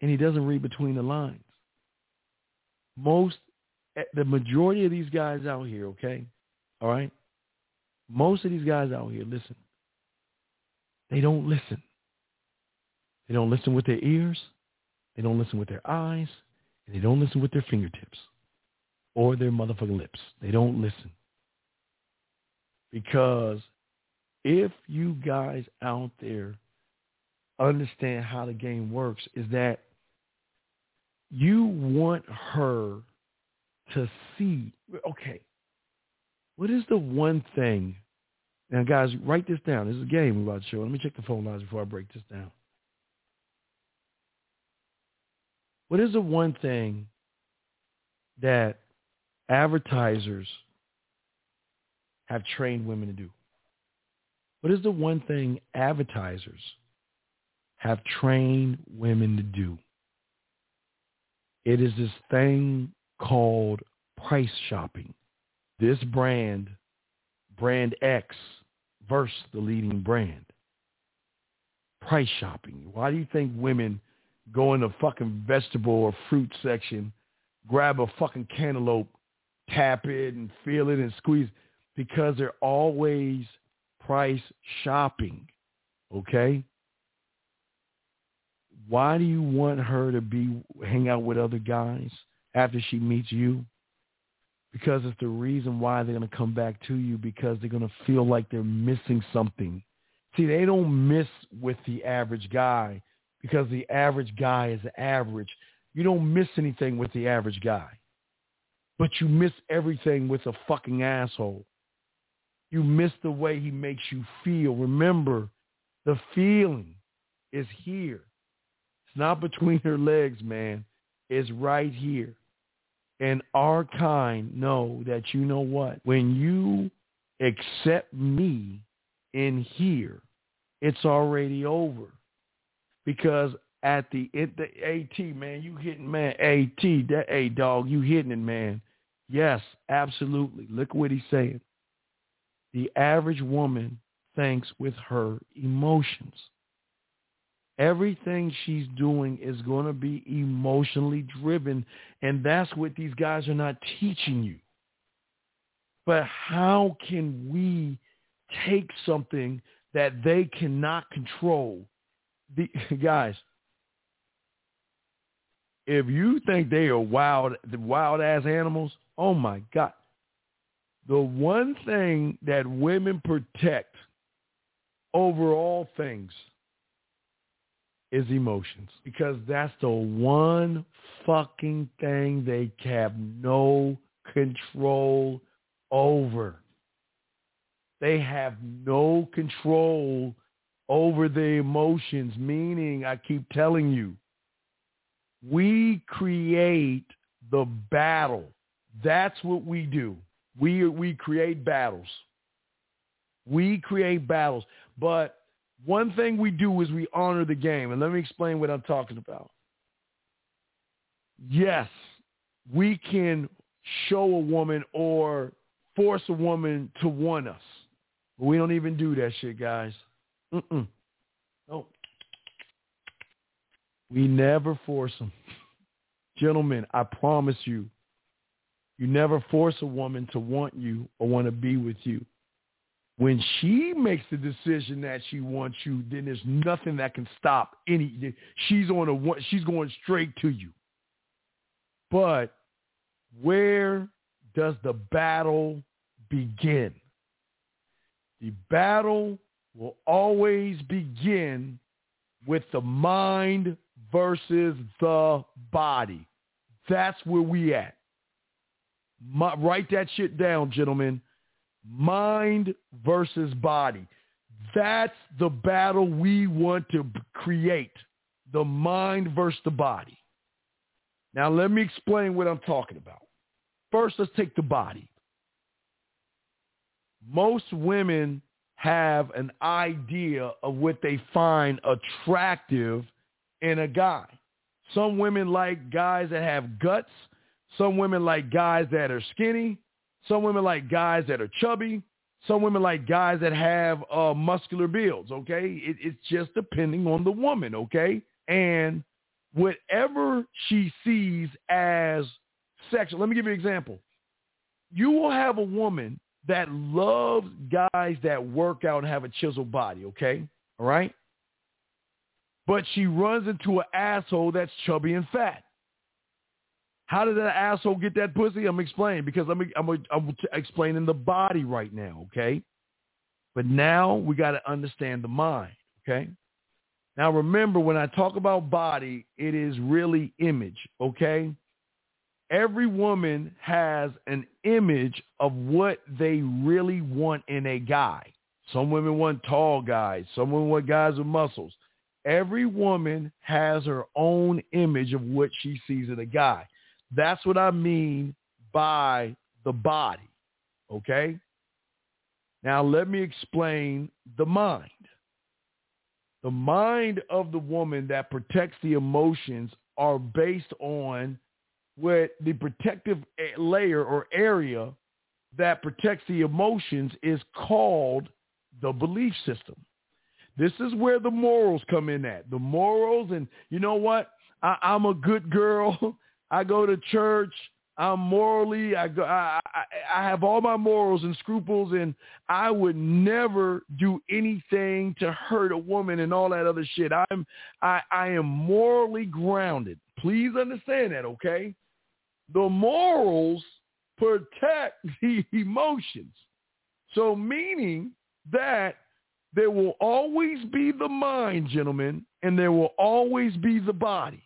and 0.00 0.10
he 0.10 0.16
doesn't 0.16 0.46
read 0.46 0.62
between 0.62 0.94
the 0.94 1.02
lines. 1.02 1.42
Most, 2.96 3.36
the 4.14 4.24
majority 4.24 4.84
of 4.84 4.90
these 4.90 5.08
guys 5.10 5.46
out 5.46 5.64
here, 5.64 5.86
okay, 5.88 6.24
all 6.80 6.88
right, 6.88 7.10
most 8.08 8.44
of 8.44 8.50
these 8.50 8.64
guys 8.64 8.92
out 8.92 9.10
here, 9.10 9.24
listen, 9.24 9.56
they 11.10 11.20
don't 11.20 11.48
listen. 11.48 11.82
They 13.28 13.34
don't 13.34 13.50
listen 13.50 13.74
with 13.74 13.86
their 13.86 14.02
ears. 14.02 14.38
They 15.16 15.22
don't 15.22 15.38
listen 15.38 15.58
with 15.58 15.68
their 15.68 15.82
eyes. 15.88 16.28
And 16.86 16.96
they 16.96 17.00
don't 17.00 17.20
listen 17.20 17.40
with 17.40 17.50
their 17.50 17.64
fingertips 17.68 18.18
or 19.14 19.36
their 19.36 19.50
motherfucking 19.50 19.98
lips. 19.98 20.18
They 20.40 20.50
don't 20.50 20.80
listen. 20.80 21.10
Because 22.92 23.58
if 24.44 24.72
you 24.86 25.14
guys 25.14 25.64
out 25.82 26.10
there 26.20 26.54
understand 27.58 28.24
how 28.24 28.46
the 28.46 28.52
game 28.52 28.90
works 28.92 29.22
is 29.34 29.46
that 29.50 29.80
you 31.30 31.64
want 31.64 32.24
her 32.28 32.98
to 33.94 34.10
see, 34.36 34.72
okay, 35.08 35.40
what 36.56 36.70
is 36.70 36.82
the 36.88 36.96
one 36.96 37.44
thing 37.54 37.94
now, 38.70 38.82
guys, 38.82 39.10
write 39.24 39.48
this 39.48 39.60
down. 39.66 39.86
This 39.86 39.96
is 39.96 40.02
a 40.02 40.06
game 40.06 40.44
we're 40.44 40.52
about 40.52 40.62
to 40.62 40.68
show. 40.68 40.80
Let 40.80 40.90
me 40.90 40.98
check 40.98 41.16
the 41.16 41.22
phone 41.22 41.44
lines 41.44 41.62
before 41.62 41.80
I 41.80 41.84
break 41.84 42.12
this 42.12 42.22
down. 42.30 42.50
What 45.88 46.00
is 46.00 46.12
the 46.12 46.20
one 46.20 46.54
thing 46.60 47.06
that 48.42 48.80
advertisers 49.48 50.46
have 52.28 52.42
trained 52.56 52.86
women 52.86 53.08
to 53.08 53.14
do? 53.14 53.30
What 54.60 54.72
is 54.72 54.82
the 54.82 54.90
one 54.90 55.20
thing 55.20 55.60
advertisers 55.74 56.60
have 57.78 58.00
trained 58.20 58.78
women 58.96 59.36
to 59.36 59.42
do? 59.42 59.78
It 61.64 61.80
is 61.80 61.92
this 61.96 62.10
thing 62.30 62.92
called 63.20 63.80
price 64.26 64.50
shopping. 64.68 65.14
This 65.78 65.98
brand, 66.04 66.68
brand 67.58 67.94
X, 68.02 68.34
versus 69.08 69.34
the 69.54 69.60
leading 69.60 70.00
brand. 70.00 70.44
Price 72.02 72.28
shopping. 72.40 72.90
Why 72.92 73.10
do 73.10 73.16
you 73.16 73.26
think 73.32 73.52
women 73.56 74.00
go 74.52 74.74
in 74.74 74.80
the 74.80 74.92
fucking 75.00 75.44
vegetable 75.46 75.92
or 75.92 76.14
fruit 76.28 76.52
section, 76.62 77.12
grab 77.68 78.00
a 78.00 78.06
fucking 78.18 78.48
cantaloupe, 78.54 79.08
tap 79.70 80.06
it 80.06 80.34
and 80.34 80.50
feel 80.64 80.88
it 80.90 80.98
and 80.98 81.12
squeeze? 81.16 81.48
Because 81.98 82.34
they're 82.38 82.54
always 82.62 83.44
price 84.00 84.40
shopping. 84.82 85.46
Okay? 86.14 86.64
Why 88.88 89.18
do 89.18 89.24
you 89.24 89.42
want 89.42 89.80
her 89.80 90.10
to 90.12 90.22
be 90.22 90.62
hang 90.86 91.10
out 91.10 91.22
with 91.22 91.36
other 91.36 91.58
guys 91.58 92.08
after 92.54 92.80
she 92.88 92.98
meets 92.98 93.30
you? 93.30 93.66
because 94.72 95.02
it's 95.04 95.16
the 95.20 95.26
reason 95.26 95.80
why 95.80 96.02
they're 96.02 96.16
going 96.16 96.28
to 96.28 96.36
come 96.36 96.54
back 96.54 96.76
to 96.86 96.94
you 96.94 97.16
because 97.16 97.58
they're 97.60 97.70
going 97.70 97.86
to 97.86 98.04
feel 98.06 98.26
like 98.26 98.48
they're 98.50 98.62
missing 98.62 99.22
something. 99.32 99.82
See, 100.36 100.46
they 100.46 100.64
don't 100.64 101.08
miss 101.08 101.26
with 101.60 101.76
the 101.86 102.04
average 102.04 102.48
guy 102.52 103.02
because 103.42 103.68
the 103.70 103.88
average 103.88 104.34
guy 104.38 104.70
is 104.70 104.80
average. 104.96 105.48
You 105.94 106.02
don't 106.02 106.32
miss 106.32 106.48
anything 106.56 106.98
with 106.98 107.12
the 107.12 107.26
average 107.26 107.60
guy, 107.60 107.88
but 108.98 109.10
you 109.20 109.28
miss 109.28 109.52
everything 109.70 110.28
with 110.28 110.44
a 110.46 110.52
fucking 110.66 111.02
asshole. 111.02 111.64
You 112.70 112.82
miss 112.82 113.12
the 113.22 113.30
way 113.30 113.58
he 113.58 113.70
makes 113.70 114.02
you 114.10 114.24
feel. 114.44 114.74
Remember, 114.74 115.48
the 116.04 116.18
feeling 116.34 116.94
is 117.52 117.66
here. 117.82 118.20
It's 119.06 119.16
not 119.16 119.40
between 119.40 119.80
her 119.80 119.96
legs, 119.96 120.42
man. 120.42 120.84
It's 121.30 121.50
right 121.50 121.92
here. 121.92 122.34
And 123.20 123.42
our 123.54 123.84
kind 123.84 124.54
know 124.54 125.02
that 125.06 125.22
you 125.32 125.40
know 125.40 125.60
what? 125.60 125.98
When 126.04 126.36
you 126.36 126.90
accept 127.44 128.12
me 128.14 128.80
in 129.34 129.62
here, 129.74 130.20
it's 130.80 131.04
already 131.04 131.64
over. 131.64 132.06
Because 133.04 133.52
at 133.82 134.10
the 134.10 134.30
at 134.34 134.50
the 134.56 134.68
AT, 134.84 135.36
man, 135.36 135.62
you 135.62 135.76
hitting 135.76 136.10
man, 136.10 136.34
AT, 136.38 137.08
that 137.08 137.24
A 137.28 137.48
dog, 137.48 137.88
you 137.88 138.00
hitting 138.02 138.32
it, 138.32 138.36
man. 138.36 138.80
Yes, 139.28 139.60
absolutely. 139.88 140.66
Look 140.70 140.94
what 140.94 141.10
he's 141.10 141.22
saying. 141.30 141.60
The 142.72 142.90
average 142.96 143.40
woman 143.40 143.98
thinks 144.36 144.68
with 144.78 144.94
her 145.08 145.38
emotions. 145.56 146.34
Everything 147.78 148.52
she's 148.64 148.86
doing 148.96 149.38
is 149.40 149.60
going 149.62 149.86
to 149.86 149.92
be 149.92 150.24
emotionally 150.26 151.26
driven, 151.40 151.86
and 152.22 152.44
that's 152.44 152.74
what 152.74 152.94
these 152.96 153.14
guys 153.14 153.46
are 153.48 153.54
not 153.54 153.76
teaching 154.00 154.42
you. 154.42 154.56
But 156.04 156.24
how 156.24 156.96
can 157.06 157.48
we 157.48 157.98
take 158.66 158.90
something 159.06 159.60
that 159.94 160.24
they 160.24 160.46
cannot 160.46 161.08
control? 161.10 161.84
The, 162.56 162.68
guys, 163.02 163.34
if 165.86 166.06
you 166.06 166.40
think 166.46 166.68
they 166.68 166.86
are 166.88 166.98
wild, 166.98 167.54
wild 167.78 168.20
ass 168.20 168.42
animals, 168.44 168.92
oh 169.16 169.34
my 169.34 169.62
God. 169.72 169.92
The 171.08 171.18
one 171.18 171.74
thing 171.86 172.36
that 172.42 172.66
women 172.66 173.22
protect 173.24 173.94
over 175.14 175.52
all 175.52 175.88
things 175.96 176.30
is 178.12 178.26
emotions 178.28 178.90
because 179.04 179.36
that's 179.48 179.72
the 179.80 179.88
one 179.88 180.84
fucking 181.24 181.88
thing 182.00 182.44
they 182.44 182.70
have 182.88 183.14
no 183.18 183.96
control 184.32 185.40
over. 185.90 186.56
They 188.00 188.20
have 188.20 188.54
no 188.84 189.28
control 189.32 190.34
over 190.88 191.28
the 191.28 191.40
emotions, 191.40 192.34
meaning 192.36 193.04
I 193.04 193.16
keep 193.16 193.48
telling 193.50 193.92
you, 193.92 194.14
we 195.46 196.02
create 196.06 197.06
the 197.50 197.66
battle. 197.90 198.44
That's 199.02 199.42
what 199.42 199.64
we 199.64 199.82
do. 199.82 200.16
We 200.58 200.86
we 200.88 201.14
create 201.14 201.64
battles. 201.64 202.06
We 203.48 203.78
create 203.78 204.26
battles. 204.26 204.64
But 204.98 205.36
one 205.84 206.12
thing 206.14 206.36
we 206.36 206.50
do 206.50 206.80
is 206.80 206.90
we 206.90 207.06
honor 207.12 207.44
the 207.44 207.54
game. 207.54 207.92
And 207.92 208.00
let 208.00 208.12
me 208.12 208.18
explain 208.18 208.60
what 208.60 208.70
I'm 208.70 208.82
talking 208.82 209.18
about. 209.18 209.50
Yes, 211.48 211.88
we 212.72 212.98
can 212.98 213.48
show 214.08 214.24
a 214.24 214.40
woman 214.40 214.84
or 214.92 215.52
force 215.94 216.22
a 216.28 216.32
woman 216.32 216.90
to 217.00 217.08
want 217.08 217.48
us. 217.48 217.60
But 218.38 218.46
we 218.46 218.56
don't 218.56 218.72
even 218.72 218.96
do 218.96 219.14
that 219.14 219.32
shit, 219.40 219.58
guys. 219.58 219.92
Mm-mm. 220.52 220.86
No. 221.68 221.86
We 224.10 224.26
never 224.26 224.78
force 224.86 225.12
them. 225.18 225.32
Gentlemen, 226.38 226.86
I 226.92 227.04
promise 227.04 227.56
you, 227.64 227.86
you 228.98 229.06
never 229.06 229.42
force 229.50 229.76
a 229.80 229.86
woman 229.86 230.28
to 230.32 230.40
want 230.40 230.74
you 230.74 231.08
or 231.18 231.28
want 231.28 231.46
to 231.46 231.52
be 231.52 231.76
with 231.76 231.96
you. 232.02 232.24
When 233.16 233.42
she 233.60 233.92
makes 233.94 234.24
the 234.30 234.36
decision 234.36 235.00
that 235.00 235.20
she 235.28 235.40
wants 235.40 235.76
you, 235.84 236.04
then 236.10 236.24
there's 236.24 236.40
nothing 236.44 236.96
that 236.96 237.14
can 237.14 237.28
stop 237.38 237.76
any. 237.88 238.34
She's 238.68 238.90
on 238.90 239.08
a 239.08 239.40
she's 239.50 239.64
going 239.64 239.90
straight 240.02 240.34
to 240.36 240.48
you. 240.48 240.70
But 242.10 242.54
where 243.42 244.08
does 244.54 244.76
the 244.82 244.92
battle 244.92 245.82
begin? 246.30 246.94
The 248.40 248.52
battle 248.70 249.36
will 249.76 249.96
always 250.06 250.80
begin 250.82 251.78
with 252.46 252.62
the 252.72 252.80
mind 252.80 253.76
versus 254.12 254.76
the 255.00 255.44
body. 255.72 256.26
That's 256.88 257.18
where 257.24 257.42
we 257.42 257.74
at. 257.74 257.97
My, 259.24 259.54
write 259.54 259.90
that 259.90 260.08
shit 260.14 260.38
down, 260.38 260.70
gentlemen. 260.70 261.20
Mind 261.88 262.74
versus 263.04 263.52
body. 263.54 264.06
That's 264.74 265.14
the 265.38 265.48
battle 265.48 266.08
we 266.08 266.46
want 266.46 266.88
to 266.90 267.06
create. 267.32 267.92
The 268.52 268.64
mind 268.64 269.34
versus 269.34 269.60
the 269.64 269.70
body. 269.70 270.18
Now 271.34 271.48
let 271.48 271.70
me 271.70 271.82
explain 271.82 272.34
what 272.34 272.48
I'm 272.48 272.58
talking 272.60 272.96
about. 272.96 273.22
First, 273.90 274.16
let's 274.18 274.30
take 274.36 274.54
the 274.54 274.62
body. 274.62 275.08
Most 277.26 277.72
women 277.72 278.42
have 278.76 279.30
an 279.30 279.50
idea 279.60 280.52
of 280.62 280.74
what 280.76 281.00
they 281.02 281.20
find 281.34 281.80
attractive 281.84 283.04
in 283.60 283.80
a 283.80 283.88
guy. 283.88 284.24
Some 284.94 285.18
women 285.18 285.48
like 285.48 285.90
guys 285.90 286.28
that 286.30 286.42
have 286.42 286.78
guts. 286.78 287.10
Some 287.78 287.96
women 287.96 288.24
like 288.24 288.50
guys 288.50 288.86
that 288.92 289.10
are 289.10 289.22
skinny. 289.30 289.78
Some 290.26 290.42
women 290.42 290.64
like 290.64 290.90
guys 290.90 291.24
that 291.28 291.40
are 291.40 291.50
chubby. 291.60 292.02
Some 292.46 292.60
women 292.62 292.82
like 292.82 293.06
guys 293.06 293.40
that 293.40 293.52
have 293.52 294.04
uh, 294.12 294.34
muscular 294.34 294.86
builds, 294.86 295.32
okay? 295.32 295.80
It, 295.82 295.96
it's 296.00 296.28
just 296.28 296.52
depending 296.54 297.06
on 297.06 297.24
the 297.24 297.30
woman, 297.30 297.74
okay? 297.74 298.20
And 298.46 299.02
whatever 299.54 300.44
she 300.68 300.92
sees 301.04 301.48
as 301.68 302.24
sexual, 302.90 303.20
let 303.20 303.28
me 303.28 303.34
give 303.34 303.46
you 303.46 303.52
an 303.52 303.58
example. 303.58 303.98
You 304.92 305.10
will 305.10 305.30
have 305.30 305.58
a 305.58 305.64
woman 305.64 306.20
that 306.46 306.70
loves 306.70 307.48
guys 307.70 308.16
that 308.22 308.44
work 308.44 308.84
out 308.84 308.98
and 308.98 309.06
have 309.06 309.24
a 309.24 309.28
chiseled 309.28 309.72
body, 309.72 310.04
okay? 310.04 310.44
All 310.78 310.86
right? 310.86 311.12
but 312.68 312.84
she 312.94 313.06
runs 313.06 313.48
into 313.48 313.80
an 313.80 313.86
asshole 313.94 314.52
that's 314.52 314.70
chubby 314.84 315.14
and 315.14 315.26
fat. 315.32 315.64
How 317.08 317.24
did 317.24 317.38
that 317.38 317.56
asshole 317.56 317.96
get 317.96 318.14
that 318.16 318.34
pussy? 318.34 318.66
I'm 318.66 318.80
explaining 318.80 319.24
because 319.24 319.48
I'm 319.48 319.60
I'm, 319.76 320.04
I'm 320.10 320.36
explaining 320.52 321.06
the 321.06 321.14
body 321.14 321.64
right 321.64 321.92
now, 321.92 322.26
okay? 322.26 322.62
But 323.54 323.66
now 323.66 324.14
we 324.14 324.36
got 324.36 324.52
to 324.52 324.70
understand 324.70 325.24
the 325.24 325.28
mind, 325.28 325.72
okay? 326.06 326.28
Now 327.16 327.32
remember, 327.32 327.80
when 327.80 327.96
I 327.96 328.06
talk 328.06 328.36
about 328.36 328.70
body, 328.70 329.26
it 329.38 329.54
is 329.54 329.78
really 329.80 330.32
image, 330.38 330.78
okay? 331.00 331.50
Every 332.50 332.86
woman 332.86 333.54
has 333.60 334.10
an 334.26 334.46
image 334.64 335.22
of 335.40 335.54
what 335.54 336.00
they 336.18 336.42
really 336.42 337.00
want 337.00 337.42
in 337.48 337.66
a 337.66 337.78
guy. 337.78 338.22
Some 338.72 338.90
women 338.90 339.16
want 339.16 339.42
tall 339.44 339.80
guys. 339.80 340.26
Some 340.34 340.50
women 340.50 340.68
want 340.68 340.86
guys 340.86 341.16
with 341.16 341.26
muscles. 341.26 341.72
Every 342.26 342.66
woman 342.66 343.32
has 343.40 343.84
her 343.86 344.04
own 344.14 344.62
image 344.72 345.14
of 345.14 345.22
what 345.22 345.50
she 345.60 345.80
sees 345.86 346.10
in 346.10 346.18
a 346.18 346.26
guy. 346.26 346.66
That's 347.14 347.44
what 347.46 347.58
I 347.58 347.70
mean 347.70 348.34
by 348.72 349.36
the 349.64 349.72
body. 349.72 350.28
Okay? 350.90 351.38
Now 352.62 352.82
let 352.82 353.08
me 353.08 353.20
explain 353.20 354.10
the 354.36 354.46
mind. 354.46 354.90
The 356.42 356.50
mind 356.50 357.22
of 357.30 357.52
the 357.52 357.58
woman 357.58 358.06
that 358.08 358.30
protects 358.30 358.76
the 358.82 358.92
emotions 358.92 359.72
are 359.96 360.18
based 360.18 360.72
on 360.78 361.38
what 361.96 362.30
the 362.40 362.52
protective 362.52 363.18
layer 363.56 364.04
or 364.04 364.28
area 364.32 364.92
that 365.56 365.82
protects 365.82 366.24
the 366.28 366.42
emotions 366.42 367.12
is 367.22 367.40
called 367.54 368.28
the 368.80 368.92
belief 368.92 369.34
system. 369.44 369.74
This 370.56 370.72
is 370.80 370.94
where 370.94 371.18
the 371.18 371.30
morals 371.30 371.82
come 371.90 372.08
in 372.08 372.24
at. 372.24 372.48
The 372.50 372.58
morals 372.58 373.30
and 373.32 373.48
you 373.70 373.78
know 373.78 373.94
what? 373.94 374.30
I, 374.62 374.76
I'm 374.82 375.06
a 375.06 375.14
good 375.14 375.50
girl. 375.50 376.16
I 376.50 376.64
go 376.64 376.86
to 376.86 376.96
church. 377.10 377.52
I'm 377.98 378.20
morally, 378.20 378.94
I, 378.94 379.08
go, 379.08 379.24
I, 379.24 379.58
I, 379.74 379.82
I 380.14 380.22
have 380.22 380.44
all 380.44 380.60
my 380.60 380.76
morals 380.76 381.24
and 381.24 381.36
scruples, 381.38 381.92
and 381.92 382.14
I 382.48 382.70
would 382.70 382.94
never 382.94 383.82
do 383.98 384.22
anything 384.30 385.16
to 385.18 385.32
hurt 385.32 385.72
a 385.72 385.76
woman 385.76 386.20
and 386.20 386.32
all 386.32 386.48
that 386.50 386.64
other 386.64 386.86
shit. 386.94 387.10
I'm, 387.12 387.44
I, 387.82 388.00
I 388.12 388.28
am 388.28 388.46
morally 388.46 389.26
grounded. 389.26 389.98
Please 390.16 390.52
understand 390.56 391.12
that, 391.12 391.24
okay? 391.24 391.74
The 392.54 392.68
morals 392.68 393.64
protect 394.16 395.04
the 395.20 395.44
emotions. 395.52 396.34
So 397.14 397.34
meaning 397.34 398.12
that 398.52 398.96
there 399.54 399.72
will 399.72 399.96
always 400.00 400.64
be 400.66 400.92
the 400.92 401.08
mind, 401.08 401.68
gentlemen, 401.68 402.24
and 402.42 402.56
there 402.56 402.70
will 402.70 402.94
always 402.96 403.56
be 403.56 403.80
the 403.80 403.92
body. 403.92 404.42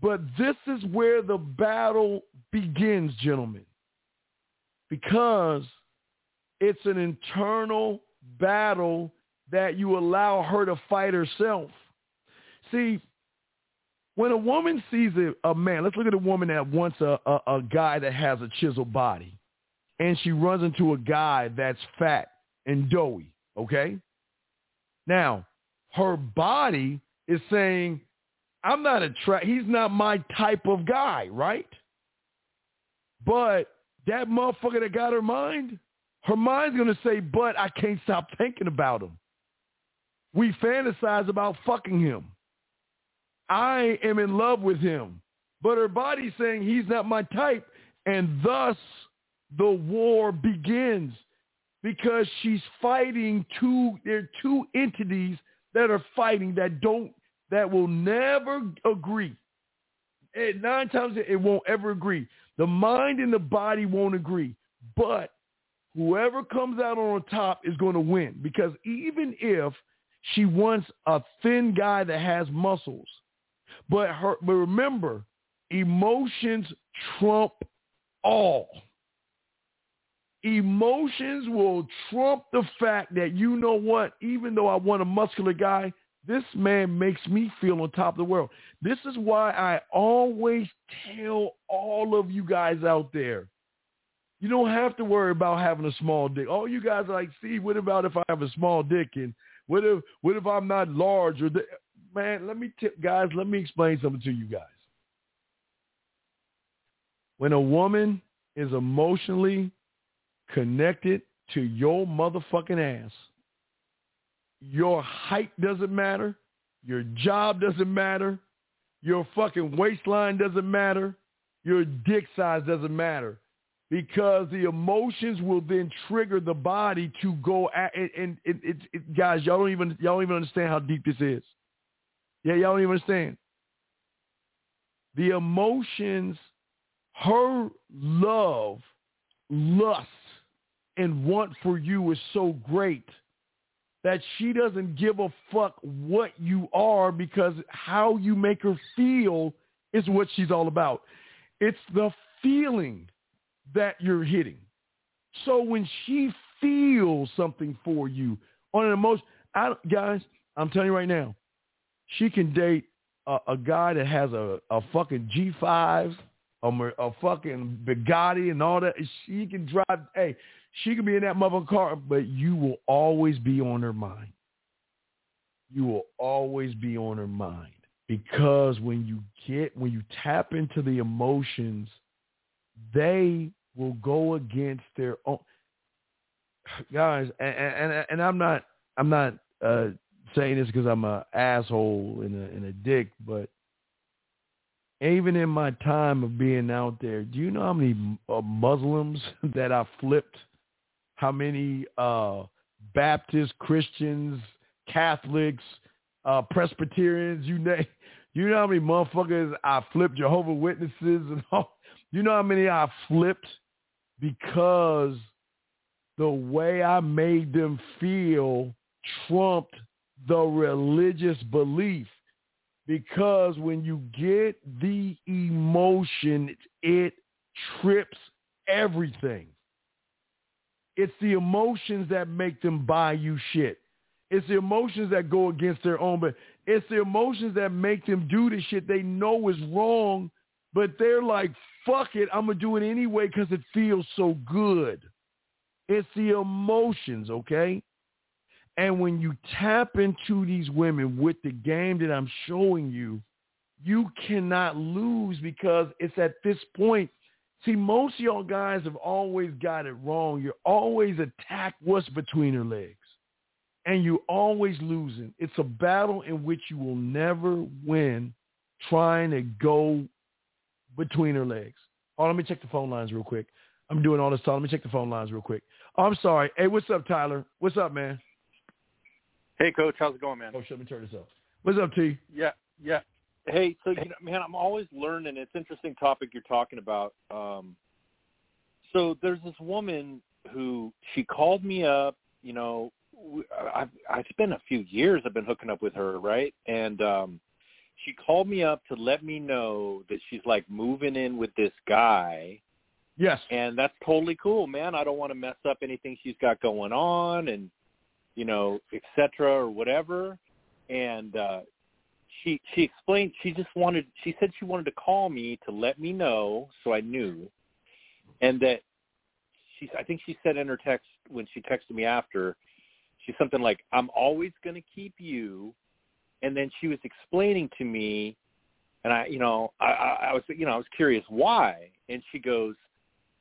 But 0.00 0.20
this 0.38 0.56
is 0.66 0.84
where 0.92 1.22
the 1.22 1.38
battle 1.38 2.22
begins, 2.52 3.12
gentlemen, 3.20 3.64
because 4.90 5.64
it's 6.60 6.84
an 6.84 6.98
internal 6.98 8.00
battle 8.38 9.12
that 9.50 9.78
you 9.78 9.98
allow 9.98 10.42
her 10.42 10.64
to 10.66 10.80
fight 10.88 11.14
herself. 11.14 11.70
See, 12.70 13.00
when 14.14 14.32
a 14.32 14.36
woman 14.36 14.82
sees 14.90 15.12
a, 15.16 15.48
a 15.48 15.54
man, 15.54 15.84
let's 15.84 15.96
look 15.96 16.06
at 16.06 16.14
a 16.14 16.18
woman 16.18 16.48
that 16.48 16.66
wants 16.66 17.00
a, 17.00 17.18
a, 17.24 17.40
a 17.46 17.62
guy 17.62 17.98
that 17.98 18.12
has 18.12 18.40
a 18.40 18.48
chiseled 18.60 18.92
body, 18.92 19.38
and 19.98 20.18
she 20.22 20.32
runs 20.32 20.62
into 20.62 20.92
a 20.92 20.98
guy 20.98 21.48
that's 21.56 21.78
fat 21.98 22.28
and 22.66 22.90
doughy. 22.90 23.32
Okay. 23.56 23.96
Now, 25.06 25.46
her 25.92 26.16
body 26.16 27.00
is 27.26 27.40
saying, 27.50 28.00
"I'm 28.64 28.82
not 28.82 29.02
attracted. 29.02 29.48
He's 29.48 29.66
not 29.66 29.90
my 29.90 30.18
type 30.36 30.66
of 30.66 30.84
guy, 30.84 31.28
right?" 31.28 31.68
But 33.24 33.74
that 34.06 34.28
motherfucker 34.28 34.80
that 34.80 34.92
got 34.92 35.12
her 35.12 35.22
mind, 35.22 35.78
her 36.24 36.36
mind's 36.36 36.76
gonna 36.76 36.98
say, 37.04 37.20
"But 37.20 37.58
I 37.58 37.68
can't 37.70 38.00
stop 38.02 38.28
thinking 38.36 38.66
about 38.66 39.02
him." 39.02 39.18
We 40.34 40.52
fantasize 40.54 41.28
about 41.28 41.56
fucking 41.64 42.00
him. 42.00 42.26
I 43.48 43.98
am 44.02 44.18
in 44.18 44.36
love 44.36 44.60
with 44.60 44.78
him. 44.78 45.22
But 45.62 45.78
her 45.78 45.88
body's 45.88 46.32
saying 46.38 46.62
he's 46.62 46.86
not 46.86 47.06
my 47.06 47.22
type. 47.22 47.66
And 48.06 48.40
thus 48.42 48.76
the 49.56 49.70
war 49.70 50.32
begins 50.32 51.14
because 51.82 52.28
she's 52.42 52.62
fighting 52.80 53.44
two, 53.58 53.98
there 54.04 54.18
are 54.18 54.30
two 54.42 54.66
entities 54.74 55.38
that 55.74 55.90
are 55.90 56.02
fighting 56.14 56.54
that 56.54 56.80
don't, 56.80 57.12
that 57.50 57.70
will 57.70 57.88
never 57.88 58.62
agree. 58.84 59.34
And 60.34 60.62
nine 60.62 60.88
times 60.88 61.16
it 61.16 61.40
won't 61.40 61.62
ever 61.66 61.90
agree. 61.90 62.28
The 62.58 62.66
mind 62.66 63.20
and 63.20 63.32
the 63.32 63.38
body 63.38 63.86
won't 63.86 64.14
agree. 64.14 64.54
But 64.96 65.32
whoever 65.96 66.42
comes 66.42 66.80
out 66.80 66.98
on 66.98 67.22
top 67.24 67.60
is 67.64 67.76
going 67.76 67.94
to 67.94 68.00
win 68.00 68.38
because 68.42 68.72
even 68.84 69.34
if 69.40 69.72
she 70.34 70.44
wants 70.44 70.88
a 71.06 71.22
thin 71.42 71.74
guy 71.74 72.04
that 72.04 72.20
has 72.20 72.48
muscles, 72.50 73.08
but 73.88 74.10
her, 74.10 74.34
but 74.42 74.52
remember, 74.52 75.24
emotions 75.70 76.66
trump 77.18 77.52
all. 78.22 78.68
Emotions 80.44 81.48
will 81.48 81.86
trump 82.10 82.44
the 82.52 82.62
fact 82.78 83.14
that 83.14 83.34
you 83.34 83.56
know 83.56 83.74
what, 83.74 84.12
even 84.20 84.54
though 84.54 84.68
I 84.68 84.76
want 84.76 85.02
a 85.02 85.04
muscular 85.04 85.52
guy, 85.52 85.92
this 86.26 86.42
man 86.54 86.98
makes 86.98 87.24
me 87.26 87.50
feel 87.60 87.80
on 87.80 87.90
top 87.92 88.14
of 88.14 88.18
the 88.18 88.24
world. 88.24 88.50
This 88.82 88.98
is 89.08 89.16
why 89.16 89.50
I 89.52 89.80
always 89.92 90.66
tell 91.16 91.54
all 91.68 92.18
of 92.18 92.30
you 92.30 92.44
guys 92.44 92.84
out 92.84 93.12
there, 93.12 93.46
you 94.40 94.48
don't 94.48 94.68
have 94.68 94.96
to 94.98 95.04
worry 95.04 95.32
about 95.32 95.58
having 95.58 95.86
a 95.86 95.92
small 95.98 96.28
dick. 96.28 96.48
All 96.48 96.68
you 96.68 96.80
guys 96.80 97.06
are 97.08 97.14
like, 97.14 97.30
see, 97.42 97.58
what 97.58 97.76
about 97.76 98.04
if 98.04 98.16
I 98.16 98.22
have 98.28 98.42
a 98.42 98.50
small 98.50 98.82
dick 98.82 99.10
and 99.14 99.34
what 99.66 99.84
if 99.84 100.02
what 100.22 100.36
if 100.36 100.46
I'm 100.46 100.68
not 100.68 100.88
large 100.88 101.42
or 101.42 101.50
man, 102.14 102.46
let 102.46 102.58
me 102.58 102.72
tip 102.78 103.00
guys, 103.00 103.28
let 103.34 103.46
me 103.46 103.58
explain 103.58 103.98
something 104.02 104.20
to 104.22 104.30
you 104.30 104.46
guys. 104.46 104.62
When 107.38 107.52
a 107.52 107.60
woman 107.60 108.20
is 108.56 108.72
emotionally 108.72 109.70
connected 110.52 111.22
to 111.54 111.60
your 111.60 112.06
motherfucking 112.06 113.04
ass, 113.04 113.12
your 114.60 115.02
height 115.02 115.50
doesn't 115.60 115.94
matter, 115.94 116.34
your 116.84 117.02
job 117.14 117.60
doesn't 117.60 117.92
matter, 117.92 118.38
your 119.02 119.26
fucking 119.34 119.76
waistline 119.76 120.36
doesn't 120.36 120.68
matter, 120.68 121.14
your 121.64 121.84
dick 121.84 122.26
size 122.36 122.62
doesn't 122.66 122.94
matter 122.94 123.38
because 123.90 124.48
the 124.50 124.68
emotions 124.68 125.40
will 125.40 125.60
then 125.62 125.90
trigger 126.08 126.40
the 126.40 126.54
body 126.54 127.10
to 127.22 127.32
go 127.36 127.70
at 127.74 127.96
and, 127.96 128.10
and 128.16 128.38
it, 128.44 128.56
it, 128.62 128.76
it, 128.92 129.16
guys 129.16 129.42
y'all 129.44 129.58
don't 129.58 129.70
even 129.70 129.96
y'all 130.00 130.16
don't 130.16 130.24
even 130.24 130.36
understand 130.36 130.68
how 130.68 130.78
deep 130.78 131.04
this 131.04 131.16
is 131.20 131.42
yeah, 132.44 132.54
y'all 132.54 132.72
don't 132.72 132.82
even 132.82 132.92
understand. 132.92 133.36
The 135.16 135.30
emotions, 135.30 136.36
her 137.14 137.68
love, 137.92 138.78
lust, 139.50 140.08
and 140.96 141.24
want 141.24 141.52
for 141.62 141.78
you 141.78 142.10
is 142.12 142.18
so 142.32 142.56
great 142.68 143.08
that 144.04 144.20
she 144.36 144.52
doesn't 144.52 144.96
give 144.96 145.18
a 145.18 145.28
fuck 145.52 145.76
what 145.82 146.32
you 146.38 146.68
are 146.72 147.10
because 147.10 147.54
how 147.68 148.16
you 148.16 148.34
make 148.34 148.62
her 148.62 148.78
feel 148.94 149.52
is 149.92 150.06
what 150.08 150.28
she's 150.34 150.50
all 150.50 150.68
about. 150.68 151.02
It's 151.60 151.78
the 151.94 152.10
feeling 152.42 153.08
that 153.74 153.96
you're 153.98 154.24
hitting. 154.24 154.58
So 155.44 155.62
when 155.62 155.88
she 156.04 156.30
feels 156.60 157.28
something 157.36 157.76
for 157.84 158.08
you 158.08 158.38
on 158.72 158.86
an 158.86 158.92
emotion, 158.92 159.24
I, 159.54 159.74
guys, 159.90 160.20
I'm 160.56 160.70
telling 160.70 160.88
you 160.88 160.94
right 160.94 161.08
now, 161.08 161.34
she 162.18 162.30
can 162.30 162.52
date 162.52 162.84
a, 163.26 163.38
a 163.48 163.56
guy 163.56 163.94
that 163.94 164.06
has 164.06 164.32
a, 164.32 164.60
a 164.70 164.80
fucking 164.92 165.30
G5, 165.36 166.16
a, 166.62 166.68
a 166.68 167.12
fucking 167.20 167.78
Bugatti 167.84 168.50
and 168.50 168.62
all 168.62 168.80
that. 168.80 168.94
She 169.26 169.46
can 169.46 169.66
drive. 169.66 170.06
Hey, 170.14 170.36
she 170.82 170.94
can 170.94 171.04
be 171.04 171.16
in 171.16 171.22
that 171.22 171.36
mother 171.36 171.60
car, 171.68 171.96
but 171.96 172.26
you 172.26 172.54
will 172.54 172.76
always 172.86 173.38
be 173.38 173.60
on 173.60 173.82
her 173.82 173.92
mind. 173.92 174.32
You 175.72 175.84
will 175.84 176.06
always 176.18 176.74
be 176.74 176.96
on 176.96 177.18
her 177.18 177.26
mind 177.26 177.72
because 178.06 178.80
when 178.80 179.06
you 179.06 179.22
get 179.46 179.76
when 179.76 179.92
you 179.92 180.02
tap 180.22 180.54
into 180.54 180.82
the 180.82 180.98
emotions, 180.98 181.88
they 182.94 183.50
will 183.76 183.94
go 183.94 184.34
against 184.34 184.84
their 184.96 185.16
own 185.26 185.38
guys. 186.92 187.28
And 187.38 187.54
and, 187.54 188.06
and 188.10 188.22
I'm 188.22 188.38
not 188.38 188.64
I'm 188.96 189.08
not 189.08 189.34
uh, 189.64 189.88
saying 190.34 190.56
this 190.56 190.66
because 190.66 190.86
I'm 190.86 191.04
an 191.04 191.22
asshole 191.34 192.20
and 192.22 192.34
a, 192.34 192.54
and 192.54 192.64
a 192.66 192.72
dick, 192.72 193.10
but 193.26 193.48
even 195.00 195.36
in 195.36 195.48
my 195.48 195.70
time 195.70 196.24
of 196.24 196.38
being 196.38 196.70
out 196.70 196.98
there, 197.00 197.22
do 197.22 197.38
you 197.38 197.50
know 197.50 197.62
how 197.62 197.72
many 197.72 198.18
uh, 198.28 198.40
Muslims 198.40 199.20
that 199.54 199.70
I 199.70 199.86
flipped? 200.00 200.36
How 201.18 201.32
many 201.32 201.84
uh, 201.98 202.44
Baptists, 202.94 203.52
Christians, 203.58 204.40
Catholics, 204.88 205.64
uh, 206.24 206.42
Presbyterians, 206.42 207.44
you 207.44 207.58
know, 207.58 207.76
you 208.34 208.48
know 208.48 208.54
how 208.54 208.66
many 208.68 208.80
motherfuckers 208.80 209.52
I 209.64 209.84
flipped 209.92 210.14
Jehovah 210.14 210.52
Witnesses 210.54 210.92
and 211.02 211.42
all. 211.52 211.72
You 212.12 212.22
know 212.22 212.30
how 212.30 212.42
many 212.44 212.68
I 212.68 212.88
flipped 213.08 213.48
because 214.20 215.16
the 216.18 216.30
way 216.30 216.84
I 216.84 217.00
made 217.00 217.52
them 217.52 217.80
feel 217.98 218.72
trumped 219.26 219.74
the 220.28 220.38
religious 220.38 221.42
belief 221.50 222.06
because 222.86 223.58
when 223.58 223.82
you 223.82 224.00
get 224.16 224.56
the 224.80 225.16
emotion, 225.26 226.56
it 226.84 227.12
trips 227.80 228.16
everything. 228.68 229.48
It's 230.98 231.12
the 231.20 231.34
emotions 231.34 232.10
that 232.10 232.26
make 232.26 232.60
them 232.60 232.84
buy 232.84 233.12
you 233.12 233.38
shit. 233.52 233.78
It's 234.32 234.46
the 234.48 234.58
emotions 234.58 235.12
that 235.12 235.30
go 235.30 235.48
against 235.48 235.84
their 235.84 236.00
own, 236.00 236.18
but 236.18 236.34
it's 236.66 236.84
the 236.90 237.00
emotions 237.00 237.54
that 237.54 237.70
make 237.70 238.04
them 238.04 238.26
do 238.28 238.50
the 238.50 238.60
shit 238.62 238.88
they 238.88 239.02
know 239.02 239.48
is 239.48 239.56
wrong, 239.72 240.28
but 240.74 240.90
they're 240.98 241.22
like, 241.22 241.52
fuck 241.86 242.08
it, 242.16 242.28
I'm 242.32 242.46
going 242.46 242.58
to 242.58 242.60
do 242.60 242.76
it 242.76 242.90
anyway 242.90 243.28
because 243.28 243.46
it 243.52 243.60
feels 243.72 244.04
so 244.16 244.36
good. 244.44 245.00
It's 245.88 246.08
the 246.16 246.38
emotions, 246.38 247.30
okay? 247.30 247.80
And 248.76 248.98
when 248.98 249.20
you 249.20 249.36
tap 249.56 249.90
into 249.94 250.44
these 250.44 250.68
women 250.68 251.16
with 251.16 251.36
the 251.44 251.52
game 251.52 251.98
that 252.00 252.12
I'm 252.12 252.30
showing 252.46 252.90
you, 252.90 253.22
you 253.84 254.10
cannot 254.26 254.76
lose 254.76 255.38
because 255.38 255.86
it's 256.00 256.18
at 256.18 256.34
this 256.42 256.58
point. 256.76 257.08
See, 257.64 257.74
most 257.74 258.14
of 258.14 258.20
y'all 258.20 258.42
guys 258.42 258.82
have 258.84 258.96
always 258.96 259.50
got 259.60 259.86
it 259.86 259.94
wrong. 260.04 260.40
You're 260.40 260.54
always 260.64 261.18
attack 261.18 261.74
what's 261.82 262.08
between 262.10 262.54
her 262.54 262.64
legs. 262.64 262.94
And 263.84 264.04
you're 264.04 264.20
always 264.28 264.76
losing. 264.80 265.32
It's 265.38 265.52
a 265.58 265.64
battle 265.64 266.22
in 266.22 266.44
which 266.44 266.60
you 266.68 266.78
will 266.78 266.94
never 266.94 267.64
win 267.86 268.34
trying 268.88 269.30
to 269.30 269.42
go 269.42 270.04
between 270.96 271.34
her 271.34 271.46
legs. 271.46 271.78
Oh, 272.18 272.26
let 272.26 272.36
me 272.36 272.44
check 272.44 272.60
the 272.60 272.68
phone 272.68 272.90
lines 272.90 273.12
real 273.12 273.24
quick. 273.24 273.46
I'm 273.90 274.02
doing 274.02 274.20
all 274.20 274.30
this 274.30 274.40
talk. 274.40 274.54
Let 274.54 274.62
me 274.62 274.68
check 274.68 274.82
the 274.82 274.88
phone 274.90 275.08
lines 275.08 275.32
real 275.32 275.40
quick. 275.40 275.62
Oh, 275.96 276.04
I'm 276.04 276.16
sorry. 276.20 276.50
Hey, 276.56 276.66
what's 276.66 276.90
up, 276.90 277.06
Tyler? 277.06 277.44
What's 277.60 277.76
up, 277.76 277.92
man? 277.92 278.20
Hey, 279.58 279.72
Coach, 279.72 279.96
how's 279.98 280.14
it 280.14 280.20
going, 280.20 280.38
man? 280.38 280.52
Oh, 280.54 280.62
let 280.70 280.78
me 280.78 280.84
turn 280.84 281.02
this 281.02 281.14
up. 281.18 281.28
What's 281.62 281.78
up, 281.78 281.92
T? 281.94 282.18
Yeah, 282.32 282.52
yeah. 282.82 283.00
Hey, 283.48 283.76
so 283.84 283.90
you 283.90 283.96
know, 283.96 284.14
man, 284.20 284.40
I'm 284.42 284.54
always 284.54 284.86
learning. 284.92 285.36
It's 285.36 285.50
an 285.54 285.60
interesting 285.60 285.94
topic 285.94 286.30
you're 286.32 286.42
talking 286.42 286.78
about. 286.78 287.14
Um, 287.30 287.76
so 288.92 289.16
there's 289.22 289.40
this 289.44 289.54
woman 289.60 290.20
who 290.52 290.92
she 291.14 291.24
called 291.24 291.64
me 291.64 291.84
up. 291.84 292.16
You 292.42 292.52
know, 292.52 292.92
I've 293.74 293.90
I've 294.08 294.26
spent 294.30 294.52
a 294.52 294.60
few 294.68 294.84
years. 294.88 295.22
I've 295.24 295.34
been 295.34 295.44
hooking 295.44 295.70
up 295.70 295.82
with 295.82 295.94
her, 295.94 296.18
right? 296.20 296.54
And 296.66 297.00
um, 297.02 297.40
she 298.04 298.12
called 298.12 298.48
me 298.48 298.62
up 298.62 298.82
to 298.88 298.94
let 298.94 299.24
me 299.24 299.38
know 299.38 300.02
that 300.08 300.20
she's 300.28 300.40
like 300.44 300.64
moving 300.68 301.16
in 301.16 301.36
with 301.36 301.54
this 301.56 301.72
guy. 301.88 302.60
Yes. 303.16 303.40
And 303.50 303.76
that's 303.76 303.94
totally 304.06 304.36
cool, 304.40 304.68
man. 304.68 304.94
I 304.94 305.02
don't 305.02 305.18
want 305.18 305.32
to 305.32 305.38
mess 305.38 305.56
up 305.68 305.78
anything 305.82 306.16
she's 306.22 306.36
got 306.40 306.60
going 306.60 306.92
on, 306.92 307.48
and 307.48 307.70
you 308.36 308.44
know, 308.44 308.78
et 308.92 309.02
cetera, 309.16 309.50
or 309.50 309.70
whatever. 309.70 310.38
And 310.88 311.36
uh, 311.36 311.60
she 312.42 312.60
she 312.74 312.82
explained 312.82 313.32
she 313.42 313.52
just 313.52 313.68
wanted 313.74 314.06
she 314.24 314.34
said 314.38 314.50
she 314.58 314.64
wanted 314.64 314.84
to 314.84 314.92
call 314.92 315.28
me 315.28 315.58
to 315.64 315.70
let 315.70 315.98
me 315.98 316.12
know 316.12 316.68
so 316.84 316.92
I 316.92 317.00
knew, 317.00 317.48
and 318.40 318.60
that 318.60 318.80
she 319.78 319.90
I 319.98 320.02
think 320.02 320.20
she 320.24 320.36
said 320.42 320.56
in 320.56 320.68
her 320.68 320.76
text 320.76 321.06
when 321.28 321.46
she 321.52 321.60
texted 321.60 321.90
me 321.90 322.04
after, 322.04 322.56
she's 323.24 323.34
something 323.38 323.60
like 323.60 323.80
I'm 323.92 324.10
always 324.14 324.52
going 324.62 324.74
to 324.74 324.82
keep 324.94 325.14
you, 325.18 325.74
and 326.42 326.56
then 326.56 326.70
she 326.80 326.88
was 326.88 326.98
explaining 327.04 327.70
to 327.78 327.84
me, 327.84 328.36
and 329.04 329.12
I 329.12 329.26
you 329.26 329.38
know 329.38 329.72
I 329.80 329.86
I 329.86 330.28
I 330.30 330.32
was 330.34 330.42
you 330.48 330.66
know 330.66 330.72
I 330.72 330.76
was 330.76 330.86
curious 330.96 331.24
why, 331.28 331.90
and 332.08 332.22
she 332.32 332.38
goes 332.38 332.74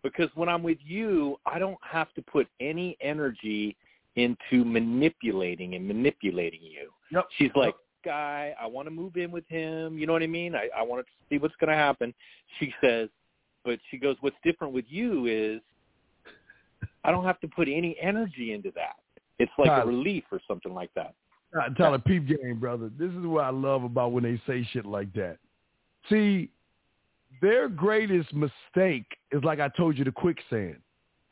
because 0.03 0.29
when 0.35 0.49
I'm 0.49 0.63
with 0.63 0.79
you 0.83 1.37
I 1.45 1.59
don't 1.59 1.79
have 1.81 2.13
to 2.13 2.21
put 2.21 2.47
any 2.59 2.97
energy 3.01 3.75
into 4.15 4.65
manipulating 4.65 5.75
and 5.75 5.87
manipulating 5.87 6.61
you. 6.63 6.89
Yep. 7.11 7.27
She's 7.37 7.51
like, 7.55 7.75
guy. 8.03 8.53
I 8.59 8.65
want 8.65 8.87
to 8.87 8.91
move 8.91 9.17
in 9.17 9.31
with 9.31 9.47
him. 9.47 9.97
You 9.97 10.07
know 10.07 10.13
what 10.13 10.23
I 10.23 10.27
mean? 10.27 10.55
I, 10.55 10.69
I 10.75 10.81
want 10.81 11.05
to 11.05 11.11
see 11.29 11.39
what's 11.39 11.55
going 11.59 11.69
to 11.69 11.75
happen. 11.75 12.13
She 12.59 12.73
says, 12.81 13.09
but 13.63 13.79
she 13.91 13.97
goes, 13.97 14.15
what's 14.21 14.35
different 14.43 14.73
with 14.73 14.85
you 14.87 15.25
is 15.25 15.61
I 17.03 17.11
don't 17.11 17.25
have 17.25 17.39
to 17.41 17.47
put 17.47 17.67
any 17.67 17.97
energy 18.01 18.53
into 18.53 18.71
that. 18.71 18.95
It's 19.39 19.51
like 19.57 19.67
Tyler. 19.67 19.83
a 19.83 19.87
relief 19.87 20.23
or 20.31 20.39
something 20.47 20.73
like 20.73 20.89
that. 20.95 21.13
Uh, 21.57 21.69
Tyler, 21.77 21.99
peep 21.99 22.27
game, 22.27 22.59
brother. 22.59 22.89
This 22.97 23.11
is 23.11 23.25
what 23.25 23.45
I 23.45 23.49
love 23.49 23.83
about 23.83 24.11
when 24.11 24.23
they 24.23 24.41
say 24.47 24.67
shit 24.71 24.85
like 24.85 25.13
that. 25.13 25.37
See, 26.09 26.49
their 27.41 27.69
greatest 27.69 28.33
mistake 28.33 29.05
is 29.31 29.43
like 29.43 29.59
I 29.59 29.69
told 29.69 29.97
you, 29.97 30.03
the 30.03 30.11
quicksand. 30.11 30.77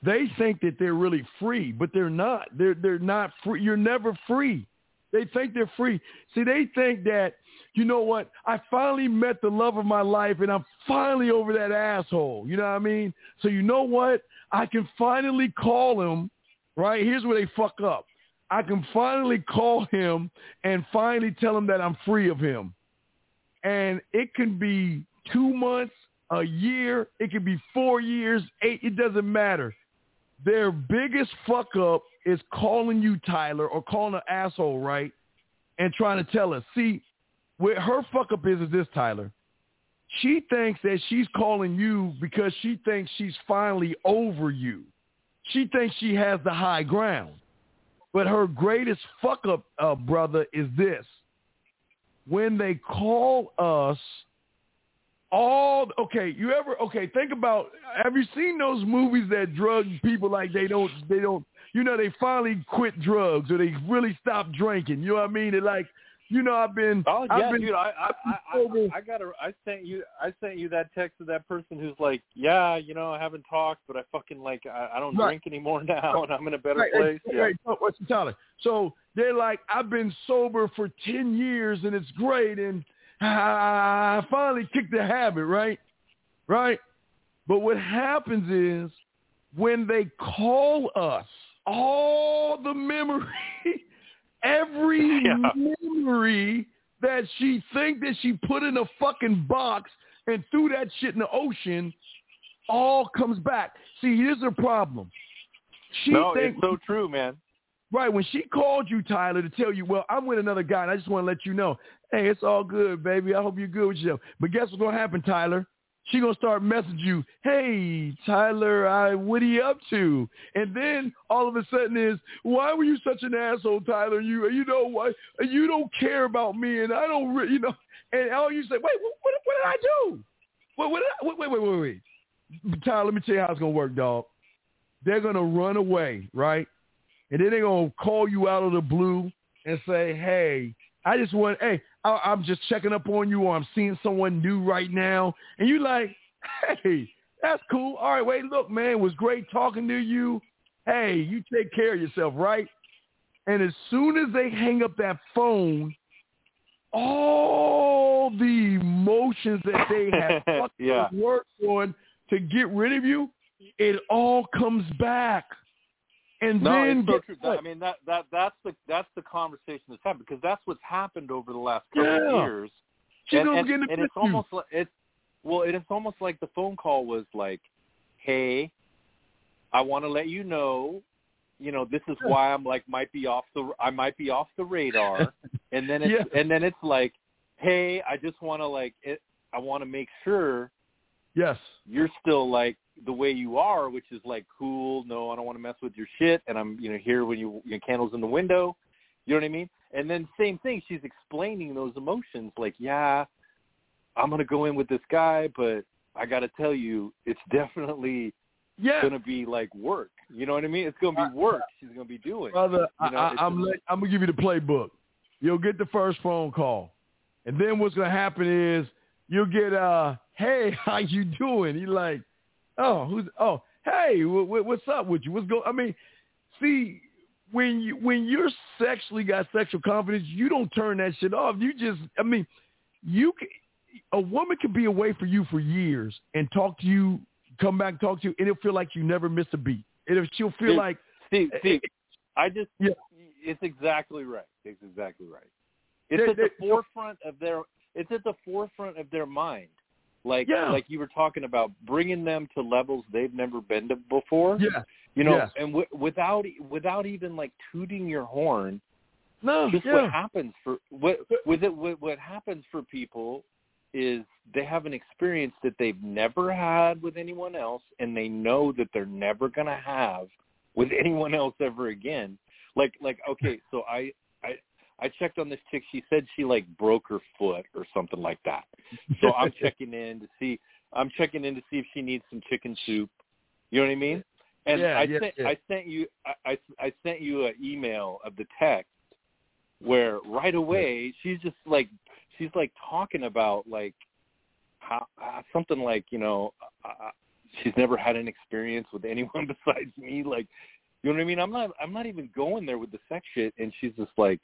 They 0.03 0.25
think 0.37 0.61
that 0.61 0.77
they're 0.77 0.93
really 0.93 1.25
free, 1.39 1.71
but 1.71 1.89
they're 1.93 2.09
not. 2.09 2.47
They're 2.55 2.75
they're 2.75 2.99
not 2.99 3.31
free. 3.43 3.61
You're 3.61 3.77
never 3.77 4.17
free. 4.27 4.67
They 5.15 5.23
think 5.23 5.53
they're 5.53 5.71
free. 5.77 6.01
See, 6.33 6.43
they 6.43 6.69
think 6.75 7.05
that, 7.05 7.35
you 7.73 7.85
know 7.85 8.01
what, 8.01 8.31
I 8.45 8.59
finally 8.69 9.07
met 9.07 9.41
the 9.41 9.47
love 9.47 9.77
of 9.77 9.85
my 9.85 10.01
life 10.01 10.41
and 10.41 10.51
I'm 10.51 10.65
finally 10.85 11.31
over 11.31 11.53
that 11.53 11.71
asshole. 11.71 12.45
You 12.47 12.57
know 12.57 12.63
what 12.63 12.69
I 12.69 12.79
mean? 12.79 13.13
So 13.41 13.47
you 13.47 13.61
know 13.61 13.83
what? 13.83 14.23
I 14.51 14.65
can 14.65 14.87
finally 14.97 15.53
call 15.57 16.01
him, 16.01 16.29
right? 16.75 17.01
Here's 17.01 17.23
where 17.23 17.39
they 17.39 17.49
fuck 17.55 17.79
up. 17.81 18.05
I 18.51 18.61
can 18.61 18.85
finally 18.93 19.39
call 19.39 19.87
him 19.89 20.29
and 20.65 20.85
finally 20.91 21.33
tell 21.39 21.57
him 21.57 21.65
that 21.67 21.79
I'm 21.79 21.95
free 22.03 22.29
of 22.29 22.37
him. 22.37 22.73
And 23.63 24.01
it 24.11 24.33
can 24.33 24.59
be 24.59 25.05
two 25.31 25.53
months, 25.53 25.93
a 26.31 26.43
year, 26.43 27.07
it 27.19 27.31
can 27.31 27.45
be 27.45 27.57
four 27.73 28.01
years, 28.01 28.41
eight, 28.63 28.81
it 28.83 28.97
doesn't 28.97 29.31
matter. 29.31 29.73
Their 30.43 30.71
biggest 30.71 31.31
fuck 31.47 31.75
up 31.75 32.03
is 32.25 32.39
calling 32.53 33.01
you 33.01 33.17
Tyler 33.19 33.67
or 33.67 33.81
calling 33.81 34.15
an 34.15 34.21
asshole, 34.29 34.79
right? 34.79 35.11
And 35.79 35.93
trying 35.93 36.23
to 36.23 36.31
tell 36.31 36.53
us. 36.53 36.63
See, 36.73 37.01
where 37.57 37.79
her 37.79 38.01
fuck 38.11 38.31
up 38.31 38.45
is 38.45 38.59
is 38.61 38.71
this, 38.71 38.87
Tyler. 38.93 39.31
She 40.21 40.41
thinks 40.49 40.79
that 40.83 40.99
she's 41.09 41.27
calling 41.35 41.75
you 41.75 42.13
because 42.21 42.53
she 42.61 42.79
thinks 42.85 43.11
she's 43.17 43.35
finally 43.47 43.95
over 44.05 44.51
you. 44.51 44.83
She 45.51 45.67
thinks 45.67 45.95
she 45.99 46.15
has 46.15 46.39
the 46.43 46.53
high 46.53 46.83
ground. 46.83 47.33
But 48.13 48.27
her 48.27 48.47
greatest 48.47 49.01
fuck 49.21 49.45
up, 49.45 49.65
uh, 49.77 49.95
brother, 49.95 50.45
is 50.53 50.67
this. 50.77 51.05
When 52.27 52.57
they 52.57 52.75
call 52.75 53.51
us 53.59 53.97
all 55.31 55.87
okay 55.97 56.33
you 56.37 56.51
ever 56.51 56.79
okay 56.79 57.07
think 57.07 57.31
about 57.31 57.67
have 58.03 58.15
you 58.15 58.23
seen 58.35 58.57
those 58.57 58.85
movies 58.85 59.27
that 59.29 59.55
drug 59.55 59.85
people 60.03 60.29
like 60.29 60.53
they 60.53 60.67
don't 60.67 60.91
they 61.09 61.19
don't 61.19 61.45
you 61.73 61.83
know 61.83 61.97
they 61.97 62.13
finally 62.19 62.63
quit 62.69 62.99
drugs 63.01 63.49
or 63.51 63.57
they 63.57 63.73
really 63.87 64.17
stop 64.21 64.51
drinking 64.53 65.01
you 65.01 65.09
know 65.09 65.15
what 65.15 65.23
i 65.23 65.27
mean 65.27 65.51
they 65.51 65.59
like 65.59 65.87
you 66.29 66.43
know 66.43 66.55
i've 66.55 66.75
been 66.75 67.03
Oh 67.07 67.27
I've 67.29 67.39
yeah, 67.39 67.51
been, 67.51 67.61
dude. 67.61 67.73
I 67.73 67.91
I 67.99 68.11
I, 68.25 68.57
I 68.57 68.89
I 68.95 69.01
got 69.01 69.21
a 69.21 69.31
I 69.41 69.53
sent 69.63 69.85
you 69.85 70.03
I 70.21 70.33
sent 70.39 70.57
you 70.57 70.69
that 70.69 70.93
text 70.93 71.17
to 71.19 71.23
that 71.25 71.47
person 71.47 71.79
who's 71.79 71.93
like, 71.99 72.21
yeah, 72.33 72.77
you 72.77 72.93
know, 72.95 73.13
I 73.13 73.19
haven't 73.19 73.45
talked, 73.49 73.81
but 73.87 73.95
I 73.95 74.01
fucking 74.11 74.39
like 74.39 74.63
I, 74.65 74.89
I 74.95 74.99
don't 74.99 75.15
Right. 75.15 75.27
drink 75.27 75.43
anymore 75.45 75.83
now, 75.87 76.23
and 76.23 76.31
I'm 76.31 76.47
in 76.47 76.55
a 76.55 76.57
better 76.57 76.79
right, 76.79 76.91
place. 76.91 77.19
right, 77.25 77.35
yeah. 77.35 77.41
right. 77.41 77.55
So, 77.63 77.75
what's 77.79 77.99
the 77.99 78.05
Tyler? 78.05 78.35
So 78.61 78.93
they're 79.15 79.35
like, 79.35 79.59
I've 79.69 79.89
been 79.89 80.13
sober 80.25 80.67
for 80.75 80.89
ten 81.05 81.37
years 81.37 81.79
and 81.83 81.93
it's 81.95 82.09
great, 82.11 82.57
and 82.57 82.83
I 83.21 84.25
finally 84.29 84.69
kicked 84.73 84.91
the 84.91 85.03
habit, 85.03 85.45
right? 85.45 85.79
Right. 86.47 86.79
But 87.47 87.59
what 87.59 87.77
happens 87.77 88.49
is 88.89 88.91
when 89.55 89.87
they 89.87 90.07
call 90.19 90.91
us, 90.95 91.25
all 91.65 92.61
the 92.61 92.73
memory, 92.73 93.25
every 94.43 95.21
Yeah. 95.25 95.51
memory 95.81 96.67
that 97.01 97.23
she 97.37 97.63
think 97.73 97.99
that 98.01 98.15
she 98.21 98.33
put 98.33 98.63
in 98.63 98.77
a 98.77 98.85
fucking 98.99 99.45
box 99.47 99.91
and 100.27 100.43
threw 100.51 100.69
that 100.69 100.87
shit 100.99 101.13
in 101.13 101.19
the 101.19 101.29
ocean, 101.31 101.93
all 102.67 103.07
comes 103.15 103.39
back. 103.39 103.73
See, 104.01 104.15
here's 104.17 104.39
the 104.39 104.51
problem. 104.51 105.11
She 106.03 106.11
no, 106.11 106.33
think, 106.33 106.55
it's 106.55 106.61
so 106.61 106.77
true, 106.85 107.07
man. 107.07 107.37
Right, 107.91 108.11
when 108.11 108.25
she 108.31 108.41
called 108.41 108.89
you, 108.89 109.01
Tyler, 109.03 109.41
to 109.41 109.49
tell 109.49 109.71
you, 109.71 109.85
well, 109.85 110.05
I'm 110.09 110.25
with 110.25 110.39
another 110.39 110.63
guy, 110.63 110.81
and 110.81 110.91
I 110.91 110.97
just 110.97 111.07
want 111.07 111.23
to 111.23 111.27
let 111.27 111.45
you 111.45 111.53
know, 111.53 111.77
hey, 112.11 112.27
it's 112.27 112.43
all 112.43 112.63
good, 112.63 113.03
baby. 113.03 113.33
I 113.33 113.41
hope 113.41 113.57
you're 113.57 113.67
good 113.67 113.87
with 113.87 113.97
yourself. 113.97 114.19
But 114.39 114.51
guess 114.51 114.67
what's 114.69 114.77
to 114.93 114.97
happen, 114.99 115.21
Tyler? 115.21 115.67
She 116.05 116.19
to 116.35 116.39
start 116.39 116.61
messaging 116.61 116.99
you, 116.99 117.23
hey, 117.43 118.15
Tyler, 118.27 118.87
I, 118.87 119.15
what 119.15 119.41
are 119.41 119.45
you 119.45 119.63
up 119.63 119.79
to? 119.89 120.29
And 120.53 120.75
then 120.75 121.11
all 121.31 121.47
of 121.47 121.55
a 121.55 121.65
sudden 121.71 121.97
is, 121.97 122.19
why 122.43 122.73
were 122.75 122.83
you 122.83 122.97
such 123.03 123.23
an 123.23 123.33
asshole, 123.33 123.81
Tyler? 123.81 124.21
You, 124.21 124.47
you 124.49 124.65
know, 124.65 124.87
why 124.87 125.13
you 125.41 125.67
don't 125.67 125.89
care 125.99 126.25
about 126.25 126.55
me, 126.55 126.83
and 126.83 126.93
I 126.93 127.07
don't, 127.07 127.33
re-, 127.33 127.49
you 127.49 127.57
know, 127.57 127.73
and 128.13 128.31
all 128.31 128.51
you 128.51 128.61
say, 128.63 128.75
wait, 128.75 128.83
what, 128.83 129.13
what, 129.21 129.33
what 129.45 129.55
did 129.63 129.67
I 129.67 129.77
do? 129.81 130.19
What, 130.75 130.91
what 130.91 130.99
did 130.99 131.07
I, 131.21 131.25
wait, 131.27 131.39
wait, 131.39 131.51
wait, 131.51 131.61
wait, 131.61 132.01
wait. 132.61 132.83
Tyler, 132.83 133.05
let 133.05 133.13
me 133.15 133.21
tell 133.25 133.35
you 133.35 133.41
how 133.41 133.47
it's 133.47 133.59
to 133.71 133.75
work, 133.75 133.95
dog. 133.95 134.25
They're 135.03 135.21
to 135.35 135.41
run 135.41 135.75
away, 135.75 136.29
right? 136.33 136.67
and 137.31 137.41
then 137.41 137.49
they're 137.49 137.61
gonna 137.61 137.91
call 138.01 138.29
you 138.29 138.47
out 138.47 138.63
of 138.63 138.73
the 138.73 138.81
blue 138.81 139.31
and 139.65 139.81
say, 139.87 140.13
"Hey, 140.15 140.75
I 141.05 141.17
just 141.17 141.33
want, 141.33 141.57
hey, 141.61 141.81
I, 142.03 142.19
I'm 142.25 142.43
just 142.43 142.61
checking 142.67 142.91
up 142.93 143.07
on 143.07 143.29
you, 143.29 143.43
or 143.43 143.55
I'm 143.55 143.67
seeing 143.75 143.97
someone 144.03 144.41
new 144.41 144.61
right 144.61 144.91
now," 144.91 145.33
and 145.59 145.69
you're 145.69 145.79
like, 145.79 146.15
"Hey, 146.83 147.09
that's 147.41 147.61
cool. 147.69 147.95
All 147.95 148.11
right, 148.11 148.25
wait, 148.25 148.45
look, 148.45 148.69
man, 148.69 148.91
it 148.91 148.99
was 148.99 149.13
great 149.13 149.45
talking 149.51 149.87
to 149.87 149.95
you. 149.95 150.41
Hey, 150.85 151.15
you 151.17 151.43
take 151.53 151.71
care 151.73 151.93
of 151.93 152.01
yourself, 152.01 152.33
right?" 152.35 152.67
And 153.47 153.61
as 153.61 153.73
soon 153.91 154.17
as 154.17 154.33
they 154.33 154.49
hang 154.49 154.81
up 154.81 154.97
that 154.97 155.19
phone, 155.35 155.93
all 156.91 158.31
the 158.31 158.79
emotions 158.81 159.61
that 159.65 159.87
they 159.89 160.09
have 160.11 160.41
fucking 160.45 160.85
Yeah. 160.87 161.09
worked 161.13 161.49
on 161.67 161.93
to 162.29 162.39
get 162.39 162.69
rid 162.71 162.93
of 162.93 163.05
you, 163.05 163.29
it 163.77 163.99
all 164.09 164.45
comes 164.57 164.85
back. 164.97 165.45
And 166.41 166.61
No, 166.61 166.83
then 166.83 166.99
it's 166.99 167.07
so 167.07 167.19
true. 167.19 167.35
what? 167.41 167.59
I 167.59 167.61
mean 167.61 167.79
that 167.79 167.95
that 168.05 168.25
that's 168.31 168.55
the 168.63 168.75
that's 168.87 169.07
the 169.15 169.21
conversation 169.21 169.83
that's 169.89 170.01
happened 170.03 170.25
because 170.27 170.41
that's 170.43 170.61
what's 170.65 170.81
happened 170.83 171.31
over 171.31 171.51
the 171.53 171.57
last 171.59 171.85
couple 171.93 172.03
Yeah. 172.03 172.27
of 172.39 172.45
years. 172.45 172.71
She's 173.27 173.39
and, 173.39 173.49
and, 173.49 173.69
and 173.69 174.01
it's 174.01 174.13
almost 174.15 174.47
like 174.51 174.65
it's 174.71 174.91
well, 175.43 175.61
it's 175.61 175.85
almost 175.89 176.17
like 176.19 176.39
the 176.39 176.49
phone 176.55 176.75
call 176.75 177.05
was 177.05 177.25
like, 177.33 177.61
"Hey, 178.17 178.71
I 179.73 179.81
want 179.81 180.03
to 180.03 180.09
let 180.09 180.27
you 180.27 180.43
know, 180.43 181.01
you 181.59 181.71
know, 181.71 181.85
this 181.85 182.01
is 182.07 182.17
why 182.21 182.51
I'm 182.53 182.63
like 182.63 182.83
might 182.87 183.11
be 183.11 183.27
off 183.27 183.45
the 183.53 183.71
I 183.79 183.89
might 183.91 184.17
be 184.17 184.29
off 184.29 184.47
the 184.57 184.65
radar." 184.65 185.33
and 185.71 185.89
then 185.89 186.01
it's 186.01 186.13
Yeah. 186.13 186.39
and 186.39 186.49
then 186.51 186.63
it's 186.63 186.75
like, 186.83 187.13
"Hey, 187.57 188.01
I 188.09 188.17
just 188.17 188.41
want 188.41 188.61
to 188.61 188.67
like 188.67 188.93
it, 189.03 189.21
I 189.53 189.59
want 189.59 189.81
to 189.81 189.85
make 189.85 190.09
sure 190.23 190.71
Yes. 191.35 191.57
you're 191.87 192.09
still 192.21 192.49
like 192.49 192.77
the 193.05 193.11
way 193.11 193.31
you 193.31 193.57
are, 193.57 193.89
which 193.89 194.05
is 194.11 194.21
like 194.23 194.45
cool. 194.57 195.03
No, 195.05 195.29
I 195.31 195.35
don't 195.35 195.45
want 195.45 195.57
to 195.57 195.61
mess 195.61 195.75
with 195.81 195.93
your 195.97 196.07
shit, 196.17 196.41
and 196.47 196.57
I'm 196.57 196.77
you 196.79 196.91
know 196.91 196.97
here 196.97 197.25
when 197.25 197.37
you 197.39 197.61
your 197.65 197.79
candles 197.79 198.13
in 198.13 198.21
the 198.21 198.27
window. 198.27 198.75
You 199.25 199.33
know 199.33 199.39
what 199.41 199.45
I 199.45 199.49
mean? 199.49 199.69
And 199.93 200.09
then 200.09 200.27
same 200.37 200.57
thing, 200.59 200.81
she's 200.87 200.99
explaining 201.03 201.73
those 201.73 201.93
emotions. 201.95 202.51
Like, 202.57 202.75
yeah, 202.77 203.25
I'm 204.15 204.29
gonna 204.29 204.43
go 204.45 204.65
in 204.65 204.75
with 204.75 204.87
this 204.87 205.01
guy, 205.09 205.49
but 205.55 205.83
I 206.15 206.25
got 206.25 206.39
to 206.41 206.49
tell 206.57 206.73
you, 206.73 207.13
it's 207.25 207.39
definitely 207.51 208.33
Yeah. 208.77 209.01
gonna 209.01 209.19
be 209.19 209.45
like 209.45 209.73
work. 209.75 210.11
You 210.33 210.45
know 210.45 210.53
what 210.53 210.63
I 210.63 210.67
mean? 210.67 210.87
It's 210.87 210.97
gonna 211.01 211.29
be 211.29 211.35
work. 211.35 211.61
She's 211.79 211.89
gonna 211.89 212.05
be 212.05 212.17
doing. 212.19 212.51
Brother, 212.51 212.87
You 213.03 213.11
know, 213.11 213.17
I, 213.17 213.29
just- 213.31 213.41
let, 213.41 213.75
I'm 213.89 213.99
gonna 213.99 214.11
give 214.11 214.21
you 214.21 214.27
the 214.27 214.33
playbook. 214.33 214.89
You'll 215.41 215.57
get 215.57 215.77
the 215.77 215.85
first 215.87 216.19
phone 216.21 216.51
call, 216.51 216.93
and 217.45 217.59
then 217.59 217.77
what's 217.79 217.95
gonna 217.95 218.09
happen 218.09 218.47
is 218.47 218.87
you'll 219.27 219.45
get 219.45 219.73
uh, 219.73 220.15
hey, 220.33 220.71
how 220.85 220.97
you 220.97 221.25
doing? 221.25 221.77
You're 221.77 221.89
like, 221.89 222.21
oh, 222.77 223.05
who's 223.05 223.25
oh, 223.39 223.61
hey, 223.85 224.21
wh- 224.21 224.45
wh- 224.47 224.65
what's 224.65 224.87
up 224.87 225.07
with 225.07 225.21
you? 225.25 225.31
What's 225.31 225.47
going? 225.47 225.63
I 225.65 225.71
mean, 225.71 225.93
see, 226.61 227.01
when 227.51 227.79
you 227.81 227.95
when 227.97 228.25
you're 228.25 228.49
sexually 228.81 229.23
got 229.23 229.47
sexual 229.55 229.81
confidence, 229.81 230.25
you 230.27 230.49
don't 230.49 230.69
turn 230.69 230.97
that 230.97 231.13
shit 231.19 231.33
off. 231.33 231.55
You 231.59 231.73
just, 231.73 231.99
I 232.17 232.23
mean, 232.23 232.45
you 233.03 233.33
can, 233.37 233.47
a 234.13 234.19
woman 234.19 234.57
can 234.57 234.73
be 234.73 234.85
away 234.85 235.13
for 235.13 235.25
you 235.25 235.45
for 235.45 235.59
years 235.59 236.19
and 236.33 236.51
talk 236.51 236.77
to 236.79 236.85
you, 236.87 237.19
come 237.61 237.77
back 237.77 237.91
and 237.93 237.99
talk 238.01 238.21
to 238.21 238.29
you, 238.29 238.35
and 238.39 238.47
it'll 238.47 238.61
feel 238.61 238.73
like 238.73 238.95
you 238.95 239.03
never 239.03 239.29
missed 239.29 239.53
a 239.53 239.57
beat. 239.57 239.83
It'll, 240.07 240.25
she'll 240.33 240.51
feel 240.59 240.69
Dude, 240.69 240.77
like 240.77 240.97
Steve, 241.27 241.49
eh, 241.53 241.57
Steve, 241.59 241.81
eh, 241.83 241.87
I 242.37 242.49
just 242.49 242.69
Yeah. 242.79 242.89
it's 243.43 243.61
exactly 243.63 244.23
right. 244.23 244.43
It's 244.63 244.81
exactly 244.83 245.27
right. 245.27 245.43
It's 246.09 246.21
They- 246.23 246.29
at 246.31 246.37
the 246.37 246.49
forefront 246.59 247.19
of 247.25 247.39
their. 247.39 247.61
It's 247.95 248.11
at 248.11 248.23
the 248.25 248.33
forefront 248.43 248.97
of 248.97 249.09
their 249.09 249.25
mind. 249.25 249.69
Like 250.25 250.47
Yeah. 250.49 250.71
like 250.71 250.85
you 250.89 250.99
were 250.99 251.07
talking 251.07 251.43
about, 251.45 251.71
bringing 251.85 252.25
them 252.25 252.47
to 252.55 252.61
levels 252.61 253.05
they've 253.13 253.33
never 253.33 253.61
been 253.61 253.87
to 253.89 253.95
before. 253.95 254.57
Yeah. 254.59 254.83
You 255.13 255.23
know, 255.23 255.37
Yes. 255.37 255.51
and 255.57 255.67
w- 255.67 255.87
without 255.97 256.45
without 256.69 257.05
even 257.05 257.35
like 257.35 257.51
tooting 257.71 258.07
your 258.07 258.25
horn, 258.25 258.81
No. 259.41 259.69
just 259.71 259.85
yeah. 259.85 259.93
what 260.01 260.11
happens 260.11 260.53
for 260.63 260.77
what 260.89 261.19
with 261.45 261.63
it 261.63 261.73
what, 261.73 262.01
what 262.01 262.19
happens 262.19 262.65
for 262.71 262.81
people 262.81 263.43
is 263.93 264.25
they 264.53 264.65
have 264.65 264.85
an 264.85 264.93
experience 264.93 265.53
that 265.63 265.73
they've 265.79 266.01
never 266.03 266.51
had 266.53 267.01
with 267.01 267.15
anyone 267.17 267.55
else 267.55 267.83
and 267.99 268.17
they 268.17 268.27
know 268.27 268.71
that 268.73 268.89
they're 268.93 269.05
never 269.05 269.47
going 269.47 269.67
to 269.67 269.81
have 269.85 270.27
with 270.75 270.89
anyone 270.99 271.33
else 271.33 271.55
ever 271.61 271.87
again 271.87 272.37
like 272.75 272.93
like 272.99 273.19
okay 273.29 273.61
so 273.71 273.83
i 273.89 274.11
i 274.99 275.09
checked 275.19 275.39
on 275.39 275.49
this 275.49 275.59
chick. 275.71 275.83
She 275.91 276.03
said 276.09 276.25
she 276.35 276.43
like 276.45 276.65
broke 276.77 277.03
her 277.09 277.19
foot 277.37 277.65
or 277.75 277.85
something 277.93 278.21
like 278.21 278.39
that. 278.45 278.63
So 279.21 279.33
i'm 279.33 279.51
checking 279.61 279.93
in 279.93 280.19
to 280.19 280.27
see 280.39 280.59
i'm 280.93 281.09
checking 281.17 281.45
in 281.45 281.55
to 281.55 281.61
see 281.69 281.77
if 281.77 281.85
she 281.93 282.01
needs 282.01 282.23
some 282.29 282.41
chicken 282.49 282.75
soup. 282.85 283.09
You 283.71 283.81
know 283.81 283.87
what 283.87 283.91
i 283.91 283.95
mean? 283.95 284.23
And 284.65 284.81
Yeah, 284.81 284.97
i 284.99 285.03
yeah, 285.03 285.19
sent 285.19 285.33
yeah. 285.37 285.47
i 285.47 285.57
sent 285.67 285.87
you 285.87 286.07
I, 286.25 286.33
I 286.51 286.57
i 286.79 286.93
sent 287.03 287.21
you 287.21 287.45
an 287.45 287.55
email 287.63 288.19
of 288.25 288.35
the 288.35 288.45
text 288.59 288.89
where 289.81 290.19
right 290.25 290.55
away 290.55 291.13
she's 291.21 291.39
just 291.39 291.55
like 291.65 291.89
she's 292.37 292.49
like 292.55 292.71
talking 292.89 293.23
about 293.23 293.65
like 293.67 293.95
how 294.79 295.05
uh, 295.21 295.41
something 295.51 295.79
like 295.79 296.05
you 296.11 296.19
know 296.19 296.53
uh, 296.83 297.09
she's 297.63 297.73
never 297.77 297.97
had 297.97 298.15
an 298.15 298.27
experience 298.27 298.87
with 298.93 299.05
anyone 299.05 299.47
besides 299.65 299.91
me. 299.97 300.23
Like 300.23 300.47
you 301.03 301.11
know 301.11 301.17
what 301.17 301.21
i 301.21 301.25
mean? 301.25 301.39
I'm 301.39 301.51
not 301.51 301.71
i'm 301.81 301.93
not 301.93 302.05
even 302.05 302.29
going 302.35 302.65
there 302.65 302.77
with 302.77 302.91
the 302.91 302.99
sex 303.09 303.25
shit. 303.33 303.53
And 303.57 303.73
she's 303.79 303.93
just 303.97 304.11
like 304.17 304.41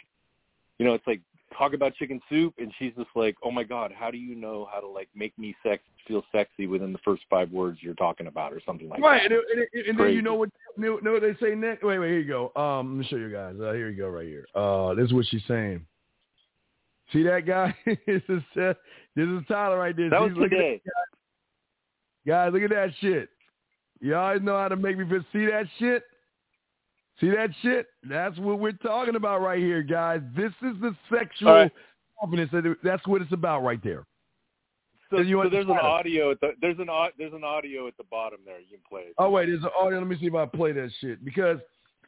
you 0.81 0.87
know 0.87 0.95
it's 0.95 1.05
like 1.05 1.21
talk 1.55 1.73
about 1.75 1.93
chicken 1.93 2.19
soup 2.27 2.55
and 2.57 2.73
she's 2.79 2.91
just 2.97 3.09
like 3.15 3.35
oh 3.43 3.51
my 3.51 3.61
god 3.61 3.93
how 3.95 4.09
do 4.09 4.17
you 4.17 4.33
know 4.33 4.67
how 4.73 4.79
to 4.79 4.87
like 4.87 5.07
make 5.13 5.37
me 5.37 5.55
sex 5.61 5.83
feel 6.07 6.23
sexy 6.31 6.65
within 6.65 6.91
the 6.91 6.97
first 7.05 7.21
five 7.29 7.51
words 7.51 7.77
you're 7.81 7.93
talking 7.93 8.25
about 8.25 8.51
or 8.51 8.59
something 8.65 8.89
like 8.89 8.99
right, 8.99 9.29
that 9.29 9.31
and, 9.31 9.67
and, 9.73 9.85
and 9.89 9.99
then 9.99 10.11
you 10.11 10.23
know 10.23 10.33
what 10.33 10.49
you 10.77 10.99
know 11.03 11.11
what 11.11 11.21
they 11.21 11.35
say 11.39 11.53
next. 11.53 11.83
Wait, 11.83 11.99
wait, 11.99 12.07
here 12.07 12.19
you 12.19 12.27
go. 12.27 12.51
Um, 12.59 12.97
let 12.97 13.03
me 13.03 13.07
show 13.07 13.17
you 13.17 13.31
guys. 13.31 13.55
Uh, 13.61 13.73
here 13.73 13.89
you 13.89 13.97
go, 13.97 14.09
right 14.09 14.25
here. 14.25 14.47
Uh, 14.55 14.95
this 14.95 15.05
is 15.05 15.13
what 15.13 15.25
she's 15.27 15.43
saying. 15.47 15.85
See 17.13 17.21
that 17.23 17.45
guy? 17.45 17.75
this 17.85 18.23
is 18.29 18.41
uh, 18.59 18.73
this 19.15 19.27
is 19.27 19.41
Tyler 19.47 19.77
right 19.77 19.95
there. 19.95 20.09
that 20.09 20.19
was 20.19 20.31
See, 20.33 20.39
look 20.39 20.51
at 20.51 20.55
today 20.55 20.81
Guys, 22.25 22.53
look 22.53 22.63
at 22.63 22.69
that 22.71 22.89
shit. 23.01 23.29
You 23.99 24.15
always 24.15 24.41
know 24.41 24.57
how 24.57 24.69
to 24.69 24.75
make 24.75 24.97
me 24.97 25.07
feel. 25.07 25.23
See 25.31 25.45
that 25.45 25.65
shit? 25.77 26.03
See 27.21 27.29
that 27.29 27.51
shit? 27.61 27.85
That's 28.03 28.37
what 28.39 28.59
we're 28.59 28.71
talking 28.71 29.15
about 29.15 29.41
right 29.41 29.59
here, 29.59 29.83
guys. 29.83 30.21
This 30.35 30.51
is 30.63 30.75
the 30.81 30.95
sexual 31.13 31.51
right. 31.51 31.71
confidence. 32.19 32.51
That's 32.83 33.05
what 33.05 33.21
it's 33.21 33.31
about 33.31 33.63
right 33.63 33.81
there. 33.83 34.05
so, 35.11 35.19
you 35.19 35.37
want 35.37 35.47
so 35.47 35.51
there's 35.51 35.67
an 35.67 35.77
audio 35.77 36.31
at 36.31 36.41
the 36.41 36.53
there's 36.61 36.79
an 36.79 36.87
there's 37.19 37.33
an 37.33 37.43
audio 37.43 37.87
at 37.87 37.95
the 37.97 38.03
bottom 38.05 38.39
there 38.43 38.59
you 38.59 38.65
can 38.71 38.79
play 38.89 39.01
it 39.01 39.13
Oh 39.19 39.29
wait, 39.29 39.45
there's 39.47 39.63
an 39.63 39.69
audio. 39.79 39.99
Let 39.99 40.07
me 40.07 40.17
see 40.19 40.25
if 40.25 40.35
I 40.35 40.45
play 40.47 40.71
that 40.71 40.89
shit. 40.99 41.23
Because 41.23 41.59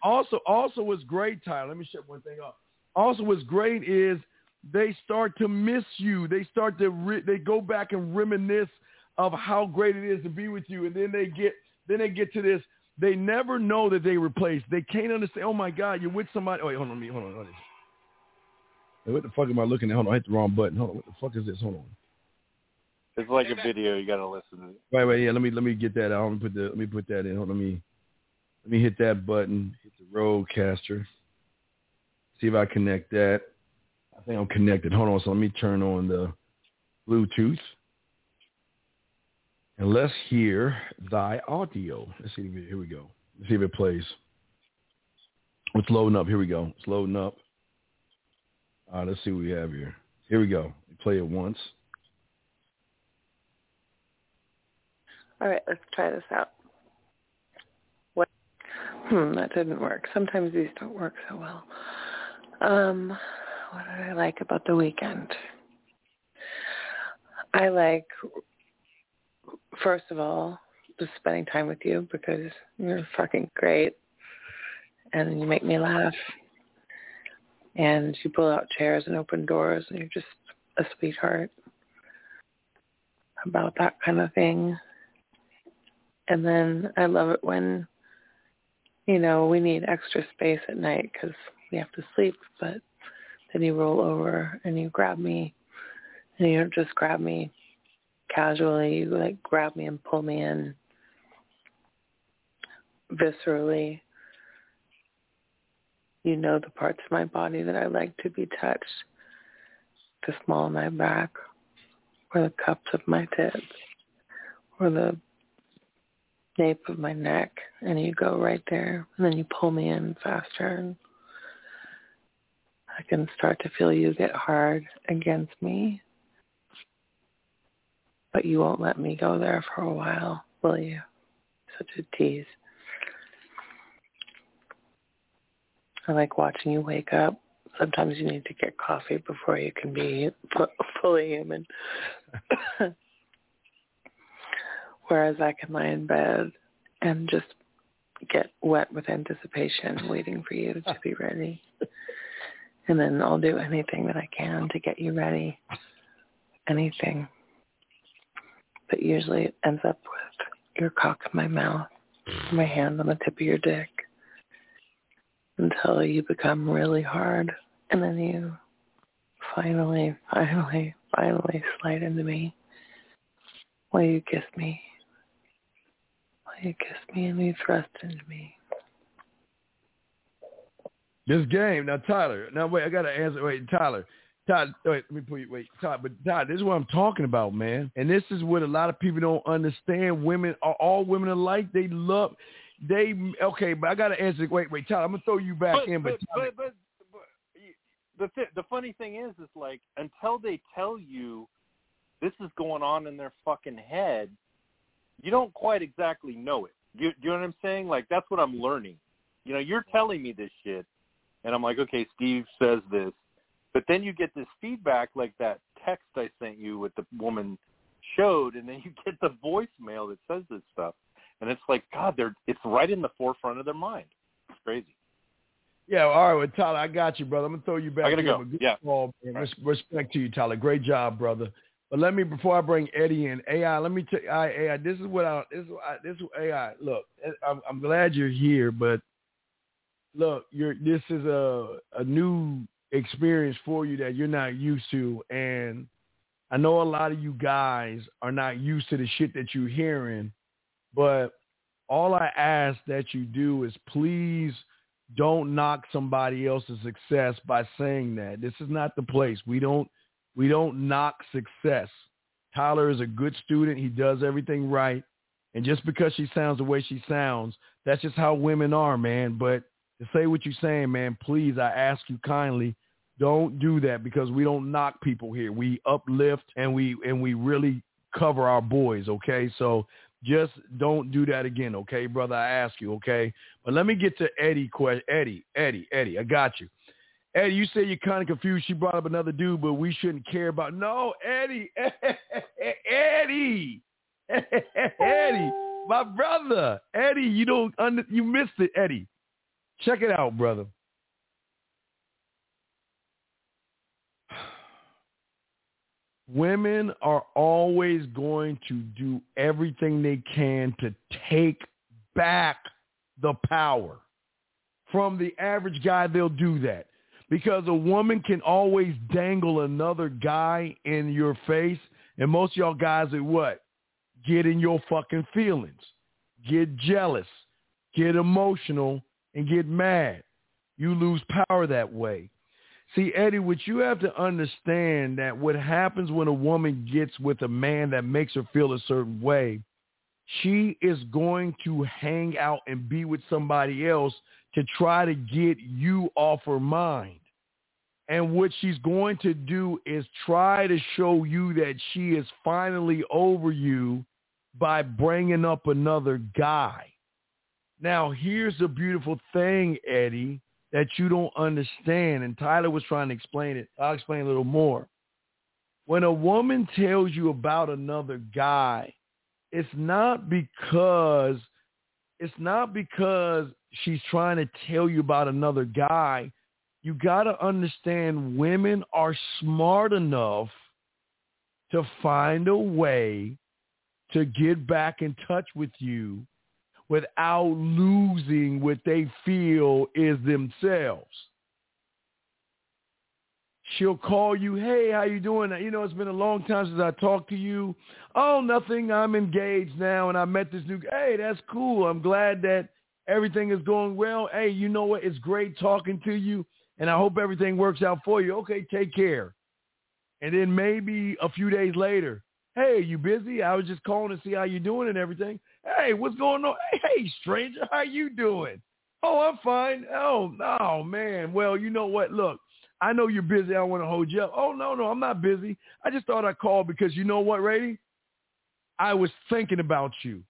also, 0.01 0.39
also 0.47 0.81
what's 0.81 1.03
great, 1.03 1.45
Tyler. 1.45 1.69
Let 1.69 1.77
me 1.77 1.87
shut 1.89 2.07
one 2.09 2.21
thing 2.21 2.39
up. 2.43 2.57
Also, 2.95 3.23
what's 3.23 3.43
great 3.43 3.87
is 3.87 4.19
they 4.71 4.95
start 5.03 5.37
to 5.37 5.47
miss 5.47 5.83
you. 5.97 6.27
They 6.27 6.43
start 6.45 6.77
to 6.79 6.89
re- 6.89 7.21
they 7.21 7.37
go 7.37 7.61
back 7.61 7.91
and 7.91 8.15
reminisce 8.15 8.69
of 9.17 9.31
how 9.33 9.67
great 9.67 9.95
it 9.95 10.03
is 10.03 10.23
to 10.23 10.29
be 10.29 10.47
with 10.47 10.63
you, 10.67 10.85
and 10.85 10.95
then 10.95 11.11
they 11.11 11.27
get 11.27 11.53
then 11.87 11.99
they 11.99 12.09
get 12.09 12.33
to 12.33 12.41
this. 12.41 12.61
They 12.99 13.15
never 13.15 13.57
know 13.57 13.89
that 13.89 14.03
they 14.03 14.17
replaced. 14.17 14.65
They 14.69 14.81
can't 14.81 15.11
understand. 15.11 15.45
Oh 15.45 15.53
my 15.53 15.71
God, 15.71 16.01
you're 16.01 16.11
with 16.11 16.27
somebody. 16.33 16.61
Oh, 16.61 16.67
wait, 16.67 16.77
hold 16.77 16.89
on, 16.89 16.99
me. 16.99 17.07
Hold 17.07 17.23
on, 17.23 17.33
hold 17.33 17.47
on. 17.47 17.53
Hey, 19.05 19.11
what 19.11 19.23
the 19.23 19.29
fuck 19.29 19.49
am 19.49 19.59
I 19.59 19.63
looking 19.63 19.89
at? 19.89 19.95
Hold 19.95 20.07
on, 20.07 20.13
I 20.13 20.17
hit 20.17 20.27
the 20.27 20.33
wrong 20.33 20.53
button. 20.55 20.77
Hold 20.77 20.91
on, 20.91 20.95
what 20.97 21.05
the 21.05 21.13
fuck 21.19 21.35
is 21.35 21.45
this? 21.45 21.59
Hold 21.61 21.75
on. 21.75 21.85
it's 23.17 23.29
like 23.29 23.47
a 23.49 23.55
video 23.55 23.97
you 23.97 24.05
got 24.05 24.17
to 24.17 24.27
listen 24.27 24.59
to 24.59 24.69
it. 24.69 24.81
Wait, 24.91 25.05
wait, 25.05 25.23
yeah. 25.23 25.31
Let 25.31 25.41
me 25.41 25.49
let 25.49 25.63
me 25.63 25.73
get 25.73 25.95
that 25.95 26.13
out. 26.13 26.23
Let 26.23 26.33
me 26.33 26.39
put 26.39 26.53
the 26.53 26.61
let 26.61 26.77
me 26.77 26.85
put 26.85 27.07
that 27.07 27.25
in. 27.25 27.35
Hold 27.35 27.49
on, 27.49 27.57
let 27.57 27.65
me 27.65 27.81
let 28.63 28.71
me 28.71 28.81
hit 28.81 28.97
that 28.99 29.25
button. 29.25 29.75
Hit 29.83 29.91
the 29.99 30.17
RODECaster. 30.17 31.05
See 32.39 32.47
if 32.47 32.53
I 32.53 32.65
connect 32.65 33.09
that. 33.11 33.41
I 34.17 34.21
think 34.21 34.39
I'm 34.39 34.47
connected. 34.47 34.93
Hold 34.93 35.09
on. 35.09 35.19
So 35.23 35.31
let 35.31 35.39
me 35.39 35.49
turn 35.49 35.81
on 35.81 36.07
the 36.07 36.31
Bluetooth. 37.09 37.59
And 39.83 39.93
let's 39.93 40.13
hear 40.29 40.77
thy 41.11 41.41
audio. 41.45 42.07
Let's 42.21 42.33
see. 42.37 42.49
Here 42.69 42.77
we 42.77 42.87
go. 42.87 43.05
Let's 43.37 43.49
see 43.49 43.55
if 43.55 43.61
it 43.61 43.73
plays. 43.73 44.05
It's 45.75 45.89
loading 45.89 46.15
up. 46.15 46.25
Here 46.25 46.37
we 46.37 46.47
go. 46.47 46.71
It's 46.77 46.87
loading 46.87 47.17
up. 47.17 47.35
All 48.93 48.99
right, 48.99 49.09
let's 49.09 49.21
see 49.25 49.31
what 49.31 49.41
we 49.41 49.49
have 49.49 49.73
here. 49.73 49.93
Here 50.29 50.39
we 50.39 50.47
go. 50.47 50.71
Play 51.01 51.17
it 51.17 51.27
once. 51.27 51.57
All 55.41 55.49
right, 55.49 55.61
let's 55.67 55.81
try 55.93 56.11
this 56.11 56.23
out. 56.33 56.51
What? 58.13 58.29
Hmm, 59.07 59.33
that 59.33 59.53
didn't 59.53 59.81
work. 59.81 60.05
Sometimes 60.13 60.53
these 60.53 60.69
don't 60.79 60.97
work 60.97 61.15
so 61.27 61.35
well. 61.35 61.65
Um, 62.61 63.09
what 63.71 63.83
did 63.97 64.11
I 64.11 64.13
like 64.13 64.39
about 64.39 64.65
the 64.65 64.77
weekend? 64.77 65.27
I 67.53 67.67
like, 67.67 68.05
first 69.81 70.05
of 70.11 70.19
all, 70.19 70.59
just 70.99 71.11
spending 71.15 71.45
time 71.45 71.67
with 71.67 71.79
you 71.83 72.07
because 72.11 72.51
you're 72.77 73.07
fucking 73.17 73.49
great, 73.55 73.93
and 75.13 75.39
you 75.39 75.47
make 75.47 75.63
me 75.63 75.79
laugh, 75.79 76.13
and 77.75 78.17
you 78.23 78.29
pull 78.29 78.51
out 78.51 78.69
chairs 78.77 79.03
and 79.07 79.15
open 79.15 79.45
doors, 79.45 79.85
and 79.89 79.99
you're 79.99 80.07
just 80.13 80.25
a 80.77 80.83
sweetheart 80.97 81.51
about 83.45 83.73
that 83.77 83.95
kind 84.05 84.19
of 84.19 84.33
thing. 84.33 84.77
And 86.29 86.45
then 86.45 86.91
I 86.97 87.05
love 87.05 87.29
it 87.29 87.43
when, 87.43 87.87
you 89.07 89.19
know, 89.19 89.47
we 89.47 89.59
need 89.59 89.83
extra 89.87 90.23
space 90.33 90.61
at 90.69 90.77
night 90.77 91.11
because 91.11 91.35
we 91.71 91.77
have 91.77 91.91
to 91.93 92.03
sleep. 92.15 92.35
But 92.59 92.77
then 93.51 93.61
you 93.61 93.75
roll 93.75 93.99
over 93.99 94.61
and 94.63 94.79
you 94.79 94.89
grab 94.89 95.17
me, 95.17 95.53
and 96.37 96.49
you 96.49 96.59
don't 96.59 96.73
just 96.73 96.95
grab 96.95 97.19
me 97.19 97.51
casually. 98.33 98.99
You 98.99 99.05
like 99.17 99.41
grab 99.43 99.75
me 99.75 99.85
and 99.85 100.03
pull 100.03 100.21
me 100.21 100.41
in 100.41 100.75
viscerally. 103.13 104.01
You 106.23 106.37
know 106.37 106.59
the 106.59 106.69
parts 106.69 106.99
of 107.05 107.11
my 107.11 107.25
body 107.25 107.63
that 107.63 107.75
I 107.75 107.87
like 107.87 108.15
to 108.17 108.29
be 108.29 108.47
touched, 108.61 108.85
the 110.25 110.33
small 110.45 110.67
of 110.67 110.71
my 110.71 110.89
back, 110.89 111.31
or 112.33 112.41
the 112.41 112.53
cups 112.65 112.87
of 112.93 113.01
my 113.07 113.27
tits, 113.35 113.57
or 114.79 114.89
the 114.89 115.17
nape 116.57 116.81
of 116.87 116.99
my 116.99 117.13
neck 117.13 117.51
and 117.81 117.99
you 117.99 118.13
go 118.13 118.37
right 118.37 118.63
there 118.69 119.07
and 119.17 119.25
then 119.25 119.33
you 119.33 119.45
pull 119.59 119.71
me 119.71 119.89
in 119.89 120.15
faster 120.23 120.67
and 120.67 120.95
I 122.97 123.01
can 123.03 123.27
start 123.35 123.59
to 123.63 123.71
feel 123.77 123.91
you 123.91 124.13
get 124.13 124.31
hard 124.31 124.85
against 125.09 125.53
me. 125.61 125.99
But 128.33 128.45
you 128.45 128.59
won't 128.59 128.81
let 128.81 128.99
me 128.99 129.15
go 129.15 129.37
there 129.37 129.63
for 129.73 129.83
a 129.83 129.93
while, 129.93 130.43
will 130.61 130.77
you? 130.77 130.99
Such 131.77 131.89
a 131.97 132.17
tease. 132.17 132.45
I 136.07 136.11
like 136.13 136.37
watching 136.37 136.71
you 136.71 136.81
wake 136.81 137.13
up. 137.13 137.39
Sometimes 137.79 138.17
you 138.17 138.25
need 138.25 138.45
to 138.45 138.53
get 138.53 138.77
coffee 138.77 139.17
before 139.17 139.57
you 139.57 139.71
can 139.71 139.93
be 139.93 140.29
fu- 140.55 140.65
fully 141.01 141.29
human. 141.29 141.65
Whereas 145.07 145.37
I 145.39 145.53
can 145.53 145.73
lie 145.73 145.87
in 145.87 146.05
bed 146.05 146.51
and 147.01 147.29
just 147.29 147.45
get 148.29 148.51
wet 148.61 148.91
with 148.93 149.09
anticipation, 149.09 150.07
waiting 150.09 150.43
for 150.47 150.53
you 150.53 150.73
to 150.73 150.97
be 151.03 151.13
ready. 151.15 151.61
And 152.87 152.99
then 152.99 153.21
I'll 153.21 153.39
do 153.39 153.57
anything 153.57 154.05
that 154.07 154.17
I 154.17 154.27
can 154.35 154.69
to 154.69 154.79
get 154.79 154.99
you 154.99 155.13
ready. 155.13 155.57
Anything. 156.67 157.27
But 158.93 159.01
usually 159.01 159.45
it 159.45 159.55
ends 159.65 159.81
up 159.85 159.97
with 160.03 160.47
your 160.79 160.91
cock 160.91 161.17
in 161.25 161.31
my 161.35 161.47
mouth, 161.47 161.87
mm. 162.29 162.53
my 162.53 162.63
hand 162.63 162.99
on 162.99 163.07
the 163.07 163.17
tip 163.25 163.33
of 163.33 163.41
your 163.41 163.57
dick, 163.57 163.89
until 165.57 166.03
you 166.03 166.21
become 166.21 166.69
really 166.69 167.01
hard. 167.01 167.51
And 167.89 168.03
then 168.03 168.19
you 168.19 168.55
finally, 169.55 170.15
finally, 170.31 170.93
finally 171.15 171.63
slide 171.81 172.03
into 172.03 172.23
me. 172.23 172.53
While 173.89 174.03
you 174.03 174.21
kiss 174.29 174.43
me. 174.55 174.79
While 176.43 176.57
you 176.61 176.75
kiss 176.77 177.15
me 177.15 177.25
and 177.25 177.41
you 177.43 177.55
thrust 177.65 177.89
into 178.03 178.23
me. 178.29 178.53
This 181.25 181.47
game 181.47 181.87
now, 181.87 181.97
Tyler. 181.97 182.49
Now 182.53 182.67
wait, 182.67 182.83
I 182.83 182.89
gotta 182.89 183.09
answer. 183.09 183.43
Wait, 183.43 183.67
Tyler. 183.71 184.05
Todd, 184.47 184.73
wait, 184.83 185.05
let 185.09 185.11
me 185.11 185.21
put 185.21 185.39
you. 185.39 185.49
Wait, 185.49 185.67
Todd, 185.79 186.01
but 186.01 186.11
Todd, 186.25 186.47
this 186.49 186.57
is 186.57 186.63
what 186.63 186.73
I'm 186.73 186.85
talking 186.85 187.25
about, 187.25 187.53
man. 187.53 187.89
And 187.95 188.09
this 188.09 188.23
is 188.29 188.43
what 188.43 188.61
a 188.61 188.67
lot 188.67 188.89
of 188.89 188.99
people 188.99 189.21
don't 189.21 189.45
understand. 189.47 190.23
Women 190.23 190.55
are 190.61 190.73
all 190.81 191.05
women 191.05 191.29
alike. 191.29 191.71
They 191.71 191.87
love. 191.87 192.35
They 192.87 193.13
okay, 193.41 193.73
but 193.73 193.89
I 193.89 193.95
gotta 193.95 194.19
answer. 194.19 194.45
Wait, 194.49 194.69
wait, 194.69 194.87
Todd, 194.87 195.03
I'm 195.03 195.11
gonna 195.11 195.23
throw 195.23 195.37
you 195.37 195.55
back 195.55 195.75
but, 195.75 195.87
in, 195.87 196.01
but, 196.01 196.19
but, 196.35 196.55
but, 196.55 196.55
but, 196.57 196.73
but 198.17 198.31
the 198.35 198.43
the 198.55 198.63
funny 198.69 198.93
thing 198.97 199.15
is, 199.15 199.31
is 199.41 199.49
like 199.55 199.79
until 199.97 200.39
they 200.39 200.59
tell 200.75 200.97
you 200.97 201.47
this 202.21 202.33
is 202.41 202.49
going 202.57 202.83
on 202.83 203.07
in 203.07 203.15
their 203.15 203.31
fucking 203.45 203.77
head, 203.77 204.29
you 205.21 205.31
don't 205.31 205.53
quite 205.53 205.81
exactly 205.81 206.35
know 206.35 206.65
it. 206.65 206.73
You, 206.95 207.11
you 207.21 207.29
know 207.29 207.37
what 207.37 207.43
I'm 207.43 207.55
saying? 207.61 207.87
Like 207.87 208.05
that's 208.09 208.29
what 208.29 208.39
I'm 208.39 208.59
learning. 208.59 208.97
You 209.45 209.53
know, 209.53 209.59
you're 209.59 209.85
telling 209.91 210.21
me 210.21 210.33
this 210.33 210.51
shit, 210.63 210.85
and 211.43 211.55
I'm 211.55 211.63
like, 211.63 211.79
okay, 211.79 212.05
Steve 212.15 212.45
says 212.61 212.79
this, 212.91 213.11
but 213.73 213.83
then 213.87 214.03
you 214.03 214.13
get 214.13 214.33
this 214.35 214.47
feedback 214.61 215.09
like 215.15 215.33
that 215.39 215.59
text 215.85 216.05
I 216.15 216.29
sent 216.41 216.57
you 216.57 216.79
with 216.79 216.93
the 216.95 217.05
woman 217.17 217.57
showed, 218.17 218.55
and 218.55 218.67
then 218.67 218.81
you 218.83 218.91
get 219.05 219.19
the 219.21 219.35
voicemail 219.43 220.09
that 220.09 220.19
says 220.27 220.43
this 220.49 220.61
stuff, 220.71 220.95
and 221.41 221.49
it's 221.49 221.61
like, 221.67 221.83
God, 221.93 222.15
they're 222.17 222.35
it's 222.47 222.59
right 222.65 222.89
in 222.89 223.01
the 223.01 223.09
forefront 223.17 223.59
of 223.59 223.65
their 223.65 223.73
mind. 223.73 224.05
It's 224.49 224.59
crazy. 224.63 224.95
Yeah, 225.87 226.03
all 226.03 226.29
right, 226.29 226.33
well, 226.33 226.47
Tyler, 226.55 226.79
I 226.79 226.87
got 226.87 227.19
you, 227.19 227.25
brother. 227.25 227.47
I'm 227.47 227.53
gonna 227.53 227.63
throw 227.63 227.77
you 227.77 227.91
back. 227.91 228.05
I 228.05 228.09
gotta 228.11 228.23
go. 228.23 228.45
Yeah. 228.59 228.75
call. 228.83 229.13
Right. 229.23 229.49
Respect 229.61 230.13
to 230.13 230.19
you, 230.19 230.29
Tyler. 230.31 230.55
Great 230.55 230.81
job, 230.83 231.17
brother. 231.17 231.49
But 231.89 231.99
let 231.99 232.13
me 232.13 232.23
before 232.23 232.57
I 232.57 232.61
bring 232.61 232.87
Eddie 232.95 233.27
in, 233.27 233.41
AI. 233.47 233.77
Let 233.77 233.91
me 233.91 234.03
tell 234.09 234.21
you, 234.21 234.29
I, 234.29 234.47
AI. 234.47 234.77
This 234.77 234.97
is 234.99 235.07
what 235.07 235.25
I. 235.25 235.43
This 235.51 235.65
is 235.65 235.71
I, 235.85 235.97
this 236.03 236.15
is 236.15 236.23
AI. 236.39 236.73
Look, 236.79 237.05
I'm, 237.47 237.61
I'm 237.69 237.79
glad 237.81 238.15
you're 238.15 238.29
here, 238.29 238.71
but 238.71 239.01
look, 240.15 240.45
you're. 240.51 240.73
This 240.75 241.01
is 241.09 241.25
a 241.25 241.79
a 241.97 242.03
new 242.03 242.65
experience 242.93 243.57
for 243.65 243.85
you 243.85 243.97
that 243.97 244.15
you're 244.15 244.27
not 244.27 244.55
used 244.55 244.85
to, 244.91 245.21
and 245.29 245.87
I 246.51 246.57
know 246.57 246.81
a 246.81 246.83
lot 246.83 247.11
of 247.11 247.19
you 247.21 247.33
guys 247.33 247.99
are 248.21 248.31
not 248.31 248.59
used 248.59 248.87
to 248.89 248.97
the 248.97 249.07
shit 249.17 249.33
that 249.33 249.53
you're 249.53 249.67
hearing, 249.67 250.31
but 250.93 251.29
all 251.89 252.13
I 252.13 252.31
ask 252.37 252.79
that 252.87 253.13
you 253.13 253.25
do 253.25 253.63
is 253.63 253.73
please 253.89 254.53
don't 255.17 255.53
knock 255.53 255.83
somebody 255.91 256.47
else's 256.47 256.79
success 256.83 257.35
by 257.45 257.67
saying 257.77 258.15
that. 258.15 258.39
This 258.39 258.53
is 258.59 258.69
not 258.69 258.95
the 258.95 259.03
place. 259.03 259.39
We 259.45 259.59
don't 259.59 259.87
we 260.35 260.47
don't 260.47 260.87
knock 260.87 261.15
success. 261.31 261.89
Tyler 262.55 262.89
is 262.89 262.99
a 262.99 263.05
good 263.05 263.35
student. 263.43 263.77
He 263.77 263.87
does 263.87 264.23
everything 264.23 264.69
right. 264.69 265.03
And 265.53 265.63
just 265.63 265.85
because 265.85 266.13
she 266.15 266.29
sounds 266.33 266.57
the 266.57 266.63
way 266.63 266.81
she 266.81 267.03
sounds, 267.07 267.55
that's 267.85 268.01
just 268.01 268.15
how 268.15 268.33
women 268.33 268.73
are, 268.73 268.97
man. 268.97 269.37
But 269.37 269.63
to 269.99 270.07
say 270.13 270.25
what 270.25 270.45
you're 270.45 270.55
saying, 270.61 270.91
man, 270.91 271.17
please, 271.21 271.57
I 271.57 271.69
ask 271.69 272.01
you 272.07 272.17
kindly, 272.25 272.75
don't 273.19 273.59
do 273.59 273.79
that 273.81 274.03
because 274.03 274.31
we 274.31 274.43
don't 274.43 274.71
knock 274.71 274.99
people 275.01 275.31
here. 275.33 275.51
We 275.51 275.79
uplift 275.85 276.43
and 276.55 276.73
we 276.73 276.95
and 277.05 277.21
we 277.21 277.33
really 277.33 277.81
cover 278.17 278.47
our 278.47 278.61
boys, 278.61 279.07
okay? 279.07 279.51
So 279.57 279.85
just 280.23 280.53
don't 280.77 281.11
do 281.11 281.25
that 281.25 281.45
again, 281.45 281.75
okay, 281.75 282.05
brother? 282.05 282.35
I 282.35 282.49
ask 282.49 282.79
you, 282.79 282.93
okay? 282.93 283.33
But 283.65 283.73
let 283.73 283.85
me 283.85 283.95
get 283.95 284.17
to 284.19 284.29
Eddie. 284.39 284.69
que- 284.75 285.01
Eddie, 285.09 285.43
Eddie, 285.55 285.87
Eddie. 285.91 286.17
I 286.17 286.23
got 286.23 286.59
you. 286.59 286.69
Eddie, 287.35 287.55
you 287.55 287.65
say 287.73 287.83
you're 287.83 287.97
kind 287.97 288.21
of 288.21 288.27
confused. 288.27 288.65
She 288.67 288.73
brought 288.73 288.93
up 288.95 289.05
another 289.05 289.31
dude, 289.31 289.61
but 289.61 289.73
we 289.73 289.91
shouldn't 289.93 290.25
care 290.27 290.49
about. 290.49 290.73
No, 290.73 291.13
Eddie, 291.25 291.71
Eddie, 292.89 293.81
Eddie, 294.29 295.51
my 295.87 296.03
brother, 296.03 296.79
Eddie. 296.93 297.21
You 297.23 297.45
don't 297.45 297.73
under, 297.77 298.05
you 298.09 298.23
missed 298.23 298.53
it, 298.59 298.71
Eddie. 298.75 299.07
Check 299.81 300.01
it 300.01 300.11
out, 300.11 300.37
brother. 300.37 300.65
Women 306.31 306.93
are 307.01 307.23
always 307.35 308.05
going 308.07 308.59
to 308.67 308.75
do 308.97 309.21
everything 309.35 310.01
they 310.01 310.21
can 310.33 310.75
to 310.79 310.93
take 311.29 311.61
back 312.15 312.57
the 313.21 313.33
power. 313.47 313.97
From 314.91 315.17
the 315.17 315.33
average 315.39 315.83
guy, 315.83 316.07
they'll 316.07 316.29
do 316.29 316.59
that 316.59 316.87
because 317.29 317.63
a 317.67 317.73
woman 317.73 318.21
can 318.21 318.41
always 318.41 318.93
dangle 319.11 319.61
another 319.61 320.07
guy 320.07 320.75
in 320.85 321.11
your 321.11 321.37
face. 321.47 321.79
And 322.17 322.29
most 322.29 322.53
of 322.53 322.57
y'all 322.57 322.73
guys 322.73 323.11
are 323.13 323.23
what? 323.23 323.63
Get 324.25 324.45
in 324.45 324.59
your 324.59 324.79
fucking 324.87 325.27
feelings, 325.33 325.81
get 326.47 326.75
jealous, 326.77 327.27
get 327.95 328.15
emotional, 328.15 329.01
and 329.33 329.49
get 329.49 329.67
mad. 329.67 330.23
You 330.77 330.93
lose 330.93 331.21
power 331.47 331.67
that 331.67 331.91
way. 331.91 332.29
See, 332.95 333.11
Eddie, 333.15 333.39
what 333.39 333.65
you 333.65 333.79
have 333.79 333.99
to 334.01 334.21
understand 334.21 335.17
that 335.17 335.35
what 335.35 335.55
happens 335.55 336.11
when 336.11 336.27
a 336.27 336.33
woman 336.33 336.87
gets 336.91 337.17
with 337.19 337.41
a 337.41 337.47
man 337.47 337.89
that 337.89 338.03
makes 338.03 338.35
her 338.35 338.47
feel 338.53 338.73
a 338.73 338.79
certain 338.87 339.19
way, 339.19 339.61
she 340.41 340.77
is 340.81 340.99
going 341.11 341.55
to 341.63 341.83
hang 341.83 342.37
out 342.37 342.59
and 342.67 342.87
be 342.87 343.05
with 343.05 343.21
somebody 343.29 343.87
else 343.87 344.13
to 344.53 344.63
try 344.77 345.05
to 345.05 345.15
get 345.15 345.57
you 345.59 346.09
off 346.15 346.41
her 346.45 346.59
mind. 346.59 347.19
And 348.09 348.33
what 348.33 348.51
she's 348.59 348.77
going 348.79 349.17
to 349.23 349.33
do 349.33 349.79
is 349.85 350.05
try 350.25 350.67
to 350.67 350.77
show 350.95 351.23
you 351.23 351.53
that 351.55 351.75
she 351.93 352.11
is 352.11 352.27
finally 352.43 353.03
over 353.09 353.51
you 353.51 354.05
by 354.59 354.83
bringing 354.83 355.45
up 355.45 355.67
another 355.67 356.21
guy. 356.37 356.85
Now, 357.81 358.11
here's 358.11 358.57
the 358.59 358.67
beautiful 358.67 359.19
thing, 359.31 359.77
Eddie, 359.87 360.39
that 360.73 360.87
you 360.97 361.07
don't 361.07 361.31
understand. 361.37 362.23
And 362.23 362.37
Tyler 362.37 362.69
was 362.69 362.83
trying 362.83 363.07
to 363.07 363.15
explain 363.15 363.55
it. 363.55 363.69
I'll 363.79 363.93
explain 363.93 364.21
a 364.21 364.27
little 364.27 364.43
more. 364.43 364.87
When 365.85 366.03
a 366.03 366.11
woman 366.11 366.67
tells 366.75 367.11
you 367.11 367.29
about 367.29 367.69
another 367.69 368.19
guy, 368.35 368.93
it's 369.51 369.69
not 369.75 370.29
because 370.29 371.37
it's 372.19 372.33
not 372.37 372.73
because 372.73 373.47
she's 373.83 373.99
trying 374.09 374.37
to 374.37 374.49
tell 374.67 374.89
you 374.89 374.99
about 374.99 375.27
another 375.27 375.65
guy. 375.65 376.31
You 376.81 376.93
got 376.95 377.23
to 377.23 377.45
understand 377.45 378.37
women 378.37 378.83
are 378.93 379.15
smart 379.39 379.93
enough 379.93 380.49
to 381.71 381.85
find 382.01 382.47
a 382.47 382.55
way 382.55 383.37
to 384.11 384.25
get 384.25 384.65
back 384.65 385.01
in 385.01 385.15
touch 385.27 385.45
with 385.55 385.71
you 385.79 386.25
without 386.93 387.47
losing 387.47 388.61
what 388.61 388.77
they 388.85 389.11
feel 389.25 389.87
is 389.95 390.15
themselves. 390.27 391.09
She'll 393.75 393.97
call 393.97 394.35
you, 394.35 394.53
hey, 394.53 394.91
how 394.91 395.01
you 395.01 395.19
doing? 395.19 395.49
You 395.59 395.71
know, 395.71 395.81
it's 395.81 395.93
been 395.95 396.07
a 396.07 396.13
long 396.13 396.43
time 396.43 396.67
since 396.67 396.79
I 396.79 396.91
talked 397.01 397.29
to 397.29 397.35
you. 397.35 397.75
Oh, 398.13 398.41
nothing. 398.41 398.91
I'm 398.91 399.15
engaged 399.15 399.79
now, 399.79 400.09
and 400.09 400.17
I 400.17 400.25
met 400.25 400.51
this 400.51 400.61
new. 400.67 400.79
Hey, 400.91 401.15
that's 401.17 401.39
cool. 401.49 401.87
I'm 401.87 401.99
glad 401.99 402.43
that 402.43 402.69
everything 403.07 403.49
is 403.49 403.63
going 403.63 403.95
well. 403.95 404.29
Hey, 404.31 404.49
you 404.49 404.69
know 404.69 404.83
what? 404.83 405.03
It's 405.03 405.17
great 405.17 405.57
talking 405.57 405.99
to 406.05 406.13
you, 406.13 406.45
and 406.77 406.91
I 406.91 406.95
hope 406.95 407.17
everything 407.17 407.57
works 407.57 407.81
out 407.81 408.01
for 408.05 408.21
you. 408.21 408.35
Okay, 408.41 408.67
take 408.69 408.93
care. 408.93 409.33
And 410.21 410.31
then 410.31 410.53
maybe 410.53 411.17
a 411.23 411.29
few 411.29 411.49
days 411.49 411.75
later, 411.75 412.21
hey, 412.55 412.81
you 412.81 412.97
busy? 412.97 413.41
I 413.43 413.55
was 413.55 413.65
just 413.65 413.83
calling 413.83 414.15
to 414.15 414.21
see 414.23 414.33
how 414.33 414.43
you 414.43 414.59
doing 414.59 414.89
and 414.89 414.97
everything. 414.97 415.39
Hey, 415.77 415.93
what's 415.93 416.15
going 416.15 416.45
on? 416.45 416.55
Hey, 416.71 417.11
stranger, 417.21 417.67
how 417.71 417.81
you 417.81 418.09
doing? 418.09 418.61
Oh, 419.01 419.19
I'm 419.19 419.37
fine. 419.43 419.85
Oh, 419.93 420.33
no, 420.37 420.83
man. 420.83 421.33
Well, 421.33 421.57
you 421.57 421.69
know 421.69 421.87
what? 421.87 422.11
Look, 422.11 422.39
I 422.79 422.93
know 422.93 423.07
you're 423.07 423.21
busy. 423.21 423.55
I 423.55 423.61
want 423.61 423.83
to 423.83 423.87
hold 423.87 424.09
you 424.09 424.21
up. 424.21 424.31
Oh, 424.35 424.53
no, 424.53 424.75
no, 424.75 424.85
I'm 424.85 424.99
not 424.99 425.21
busy. 425.21 425.57
I 425.83 425.89
just 425.89 426.05
thought 426.05 426.25
I'd 426.25 426.39
call 426.39 426.63
because 426.63 426.95
you 426.95 427.03
know 427.03 427.19
what, 427.19 427.41
Rady? 427.41 427.79
I 428.79 428.93
was 428.93 429.11
thinking 429.29 429.59
about 429.59 429.91
you. 430.03 430.23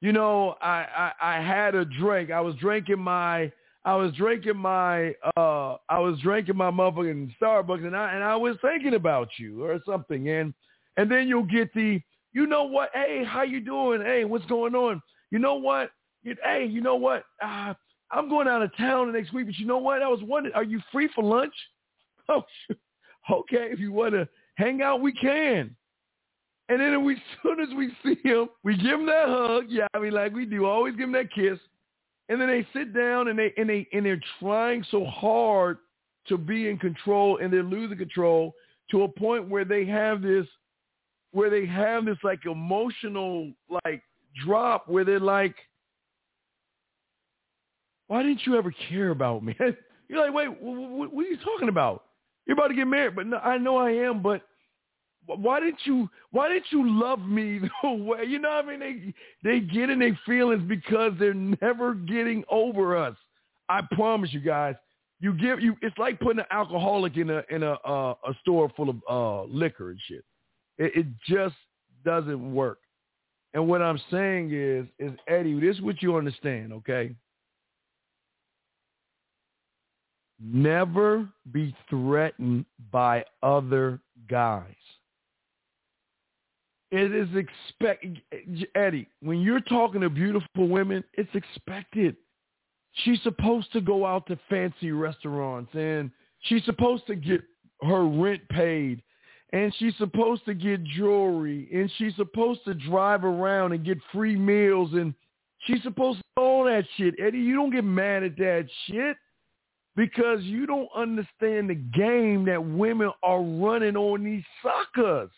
You 0.00 0.12
know, 0.12 0.56
I, 0.60 1.12
I, 1.20 1.38
I 1.38 1.40
had 1.40 1.74
a 1.74 1.84
drink. 1.84 2.30
I 2.30 2.40
was 2.40 2.54
drinking 2.56 2.98
my 2.98 3.52
I 3.84 3.96
was 3.96 4.12
drinking 4.14 4.56
my 4.56 5.14
uh 5.36 5.76
I 5.88 5.98
was 5.98 6.18
drinking 6.20 6.56
my 6.56 6.70
motherfucking 6.70 7.34
Starbucks 7.40 7.84
and 7.84 7.96
I 7.96 8.14
and 8.14 8.22
I 8.22 8.36
was 8.36 8.56
thinking 8.62 8.94
about 8.94 9.28
you 9.38 9.64
or 9.64 9.80
something. 9.86 10.28
And 10.28 10.54
and 10.96 11.10
then 11.10 11.28
you'll 11.28 11.44
get 11.44 11.72
the 11.74 12.00
you 12.32 12.46
know 12.46 12.64
what? 12.64 12.90
Hey, 12.94 13.24
how 13.26 13.42
you 13.42 13.60
doing? 13.60 14.00
Hey, 14.00 14.24
what's 14.24 14.46
going 14.46 14.74
on? 14.74 15.02
You 15.30 15.38
know 15.38 15.54
what? 15.54 15.90
Hey, 16.24 16.66
you 16.66 16.80
know 16.80 16.96
what? 16.96 17.24
Uh, 17.44 17.74
I'm 18.10 18.28
going 18.28 18.48
out 18.48 18.62
of 18.62 18.74
town 18.76 19.12
the 19.12 19.18
next 19.18 19.32
week, 19.32 19.46
but 19.46 19.58
you 19.58 19.66
know 19.66 19.78
what? 19.78 20.02
I 20.02 20.08
was 20.08 20.20
wondering, 20.22 20.54
are 20.54 20.64
you 20.64 20.80
free 20.90 21.08
for 21.14 21.24
lunch? 21.24 21.54
Oh, 22.28 22.44
okay. 23.30 23.68
If 23.72 23.80
you 23.80 23.90
want 23.92 24.14
to 24.14 24.28
hang 24.54 24.80
out, 24.80 25.00
we 25.00 25.12
can. 25.12 25.74
And 26.68 26.80
then 26.80 27.04
we, 27.04 27.14
as 27.14 27.20
soon 27.42 27.60
as 27.60 27.68
we 27.76 27.90
see 28.02 28.16
him, 28.22 28.48
we 28.62 28.76
give 28.76 29.00
him 29.00 29.06
that 29.06 29.26
hug. 29.26 29.64
Yeah, 29.68 29.88
I 29.92 29.98
mean, 29.98 30.12
like 30.12 30.32
we 30.32 30.46
do, 30.46 30.64
always 30.64 30.94
give 30.94 31.08
him 31.08 31.12
that 31.12 31.32
kiss. 31.34 31.58
And 32.28 32.40
then 32.40 32.48
they 32.48 32.66
sit 32.72 32.94
down 32.94 33.26
and 33.26 33.38
they 33.38 33.52
and 33.56 33.68
they 33.68 33.88
and 33.92 34.06
they're 34.06 34.20
trying 34.38 34.84
so 34.90 35.04
hard 35.04 35.78
to 36.28 36.38
be 36.38 36.68
in 36.68 36.78
control, 36.78 37.38
and 37.38 37.52
they're 37.52 37.64
losing 37.64 37.98
control 37.98 38.54
to 38.92 39.02
a 39.02 39.08
point 39.08 39.48
where 39.48 39.64
they 39.64 39.84
have 39.84 40.22
this, 40.22 40.46
where 41.32 41.50
they 41.50 41.66
have 41.66 42.04
this 42.04 42.18
like 42.22 42.46
emotional 42.46 43.52
like 43.84 44.02
drop 44.44 44.88
where 44.88 45.04
they're 45.04 45.20
like, 45.20 45.54
why 48.06 48.22
didn't 48.22 48.46
you 48.46 48.56
ever 48.56 48.72
care 48.88 49.10
about 49.10 49.42
me? 49.42 49.56
You're 50.08 50.20
like, 50.20 50.34
wait, 50.34 50.48
what, 50.60 51.12
what 51.12 51.24
are 51.24 51.28
you 51.28 51.38
talking 51.38 51.68
about? 51.68 52.04
You're 52.46 52.54
about 52.54 52.68
to 52.68 52.74
get 52.74 52.86
married, 52.86 53.16
but 53.16 53.26
no, 53.26 53.38
I 53.38 53.56
know 53.56 53.78
I 53.78 53.90
am, 53.90 54.22
but 54.22 54.42
why 55.26 55.60
didn't 55.60 55.78
you 55.84 56.10
why 56.32 56.48
didn't 56.48 56.66
you 56.70 57.00
love 57.00 57.20
me 57.20 57.60
the 57.82 57.90
way 57.90 58.24
you 58.24 58.38
know 58.38 58.50
what 58.50 58.64
I 58.64 58.76
mean 58.76 59.14
they 59.42 59.48
they 59.48 59.60
get 59.60 59.88
in 59.88 60.00
their 60.00 60.18
feelings 60.26 60.62
because 60.68 61.12
they're 61.18 61.34
never 61.34 61.94
getting 61.94 62.44
over 62.50 62.96
us. 62.96 63.16
I 63.68 63.80
promise 63.92 64.32
you 64.32 64.40
guys, 64.40 64.74
You 65.20 65.32
give 65.32 65.60
you. 65.60 65.76
It's 65.82 65.96
like 65.96 66.18
putting 66.18 66.40
an 66.40 66.46
alcoholic 66.50 67.16
in 67.16 67.30
a 67.30 67.42
in 67.48 67.62
a 67.62 67.74
uh, 67.86 68.14
a 68.28 68.34
store 68.40 68.68
full 68.76 68.90
of 68.90 68.96
uh, 69.08 69.44
liquor 69.44 69.90
and 69.90 70.00
shit. 70.08 70.24
It, 70.78 70.92
it 70.96 71.06
just 71.26 71.56
doesn't 72.04 72.54
work. 72.54 72.78
And 73.54 73.68
what 73.68 73.82
I'm 73.82 74.00
saying 74.10 74.50
is, 74.52 74.86
is 74.98 75.12
Eddie, 75.28 75.60
this 75.60 75.76
is 75.76 75.82
what 75.82 76.02
you 76.02 76.16
understand, 76.16 76.72
okay? 76.72 77.14
Never 80.42 81.28
be 81.52 81.74
threatened 81.88 82.64
by 82.90 83.24
other 83.42 84.00
guys. 84.28 84.74
It 86.90 87.14
is 87.14 87.28
expect 87.34 88.04
Eddie, 88.74 89.08
when 89.20 89.40
you're 89.40 89.60
talking 89.60 90.02
to 90.02 90.10
beautiful 90.10 90.68
women, 90.68 91.02
it's 91.14 91.34
expected. 91.34 92.16
She's 92.92 93.22
supposed 93.22 93.72
to 93.72 93.80
go 93.80 94.04
out 94.04 94.26
to 94.26 94.38
fancy 94.50 94.92
restaurants 94.92 95.70
and 95.74 96.10
she's 96.40 96.64
supposed 96.64 97.06
to 97.06 97.14
get 97.14 97.40
her 97.80 98.04
rent 98.04 98.46
paid 98.50 99.02
and 99.52 99.74
she's 99.78 99.96
supposed 99.98 100.44
to 100.46 100.54
get 100.54 100.82
jewelry 100.84 101.68
and 101.72 101.90
she's 101.98 102.14
supposed 102.16 102.60
to 102.64 102.74
drive 102.74 103.24
around 103.24 103.72
and 103.72 103.84
get 103.84 103.98
free 104.12 104.36
meals 104.36 104.90
and 104.94 105.14
she's 105.66 105.82
supposed 105.82 106.18
to 106.18 106.42
all 106.42 106.64
that 106.64 106.84
shit. 106.96 107.14
Eddie, 107.20 107.38
you 107.38 107.54
don't 107.54 107.70
get 107.70 107.84
mad 107.84 108.22
at 108.22 108.36
that 108.38 108.66
shit 108.86 109.16
because 109.94 110.42
you 110.42 110.66
don't 110.66 110.88
understand 110.96 111.68
the 111.68 111.74
game 111.74 112.44
that 112.46 112.64
women 112.64 113.10
are 113.22 113.42
running 113.42 113.96
on 113.96 114.24
these 114.24 114.44
suckers. 114.62 115.30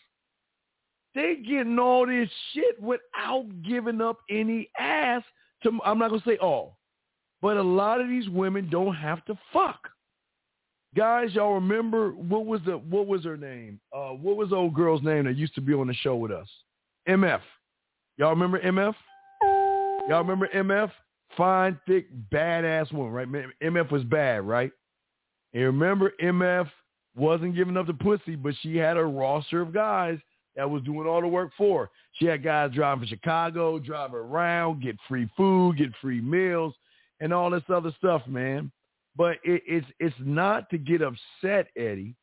They 1.13 1.35
getting 1.35 1.79
all 1.79 2.07
this 2.07 2.29
shit 2.53 2.81
without 2.81 3.45
giving 3.67 4.01
up 4.01 4.19
any 4.29 4.69
ass 4.77 5.23
to 5.63 5.71
I'm 5.85 5.99
not 5.99 6.09
gonna 6.09 6.21
say 6.25 6.37
all, 6.37 6.77
but 7.41 7.57
a 7.57 7.63
lot 7.63 8.01
of 8.01 8.07
these 8.07 8.29
women 8.29 8.69
don't 8.69 8.95
have 8.95 9.23
to 9.25 9.37
fuck. 9.51 9.89
Guys, 10.95 11.33
y'all 11.33 11.55
remember 11.55 12.11
what 12.11 12.45
was 12.45 12.61
the 12.65 12.77
what 12.77 13.05
was 13.05 13.25
her 13.25 13.35
name? 13.35 13.79
Uh, 13.93 14.09
what 14.11 14.37
was 14.37 14.53
old 14.53 14.73
girl's 14.73 15.03
name 15.03 15.25
that 15.25 15.35
used 15.35 15.53
to 15.55 15.61
be 15.61 15.73
on 15.73 15.87
the 15.87 15.93
show 15.93 16.15
with 16.15 16.31
us? 16.31 16.47
MF. 17.07 17.41
Y'all 18.17 18.29
remember 18.29 18.59
MF? 18.59 18.95
Y'all 20.07 20.23
remember 20.23 20.47
MF? 20.55 20.89
Fine, 21.35 21.77
thick, 21.85 22.07
badass 22.31 22.93
woman, 22.93 23.11
right? 23.11 23.27
MF 23.61 23.91
was 23.91 24.03
bad, 24.03 24.47
right? 24.47 24.71
And 25.53 25.63
remember, 25.63 26.13
MF 26.21 26.69
wasn't 27.15 27.55
giving 27.55 27.75
up 27.75 27.87
the 27.87 27.93
pussy, 27.93 28.35
but 28.35 28.53
she 28.61 28.77
had 28.77 28.95
a 28.95 29.03
roster 29.03 29.61
of 29.61 29.73
guys 29.73 30.17
that 30.55 30.69
was 30.69 30.81
doing 30.83 31.07
all 31.07 31.19
the 31.19 31.27
work 31.27 31.51
for 31.57 31.85
her. 31.85 31.89
She 32.13 32.25
had 32.25 32.43
guys 32.43 32.71
driving 32.73 33.03
for 33.03 33.07
Chicago, 33.07 33.79
drive 33.79 34.13
around, 34.13 34.81
get 34.81 34.95
free 35.09 35.29
food, 35.35 35.77
get 35.77 35.89
free 36.01 36.21
meals, 36.21 36.73
and 37.19 37.33
all 37.33 37.49
this 37.49 37.63
other 37.67 37.93
stuff, 37.97 38.21
man. 38.27 38.71
But 39.15 39.37
it, 39.43 39.61
it's 39.65 39.87
it's 39.99 40.15
not 40.19 40.69
to 40.69 40.77
get 40.77 41.01
upset, 41.01 41.67
Eddie. 41.77 42.15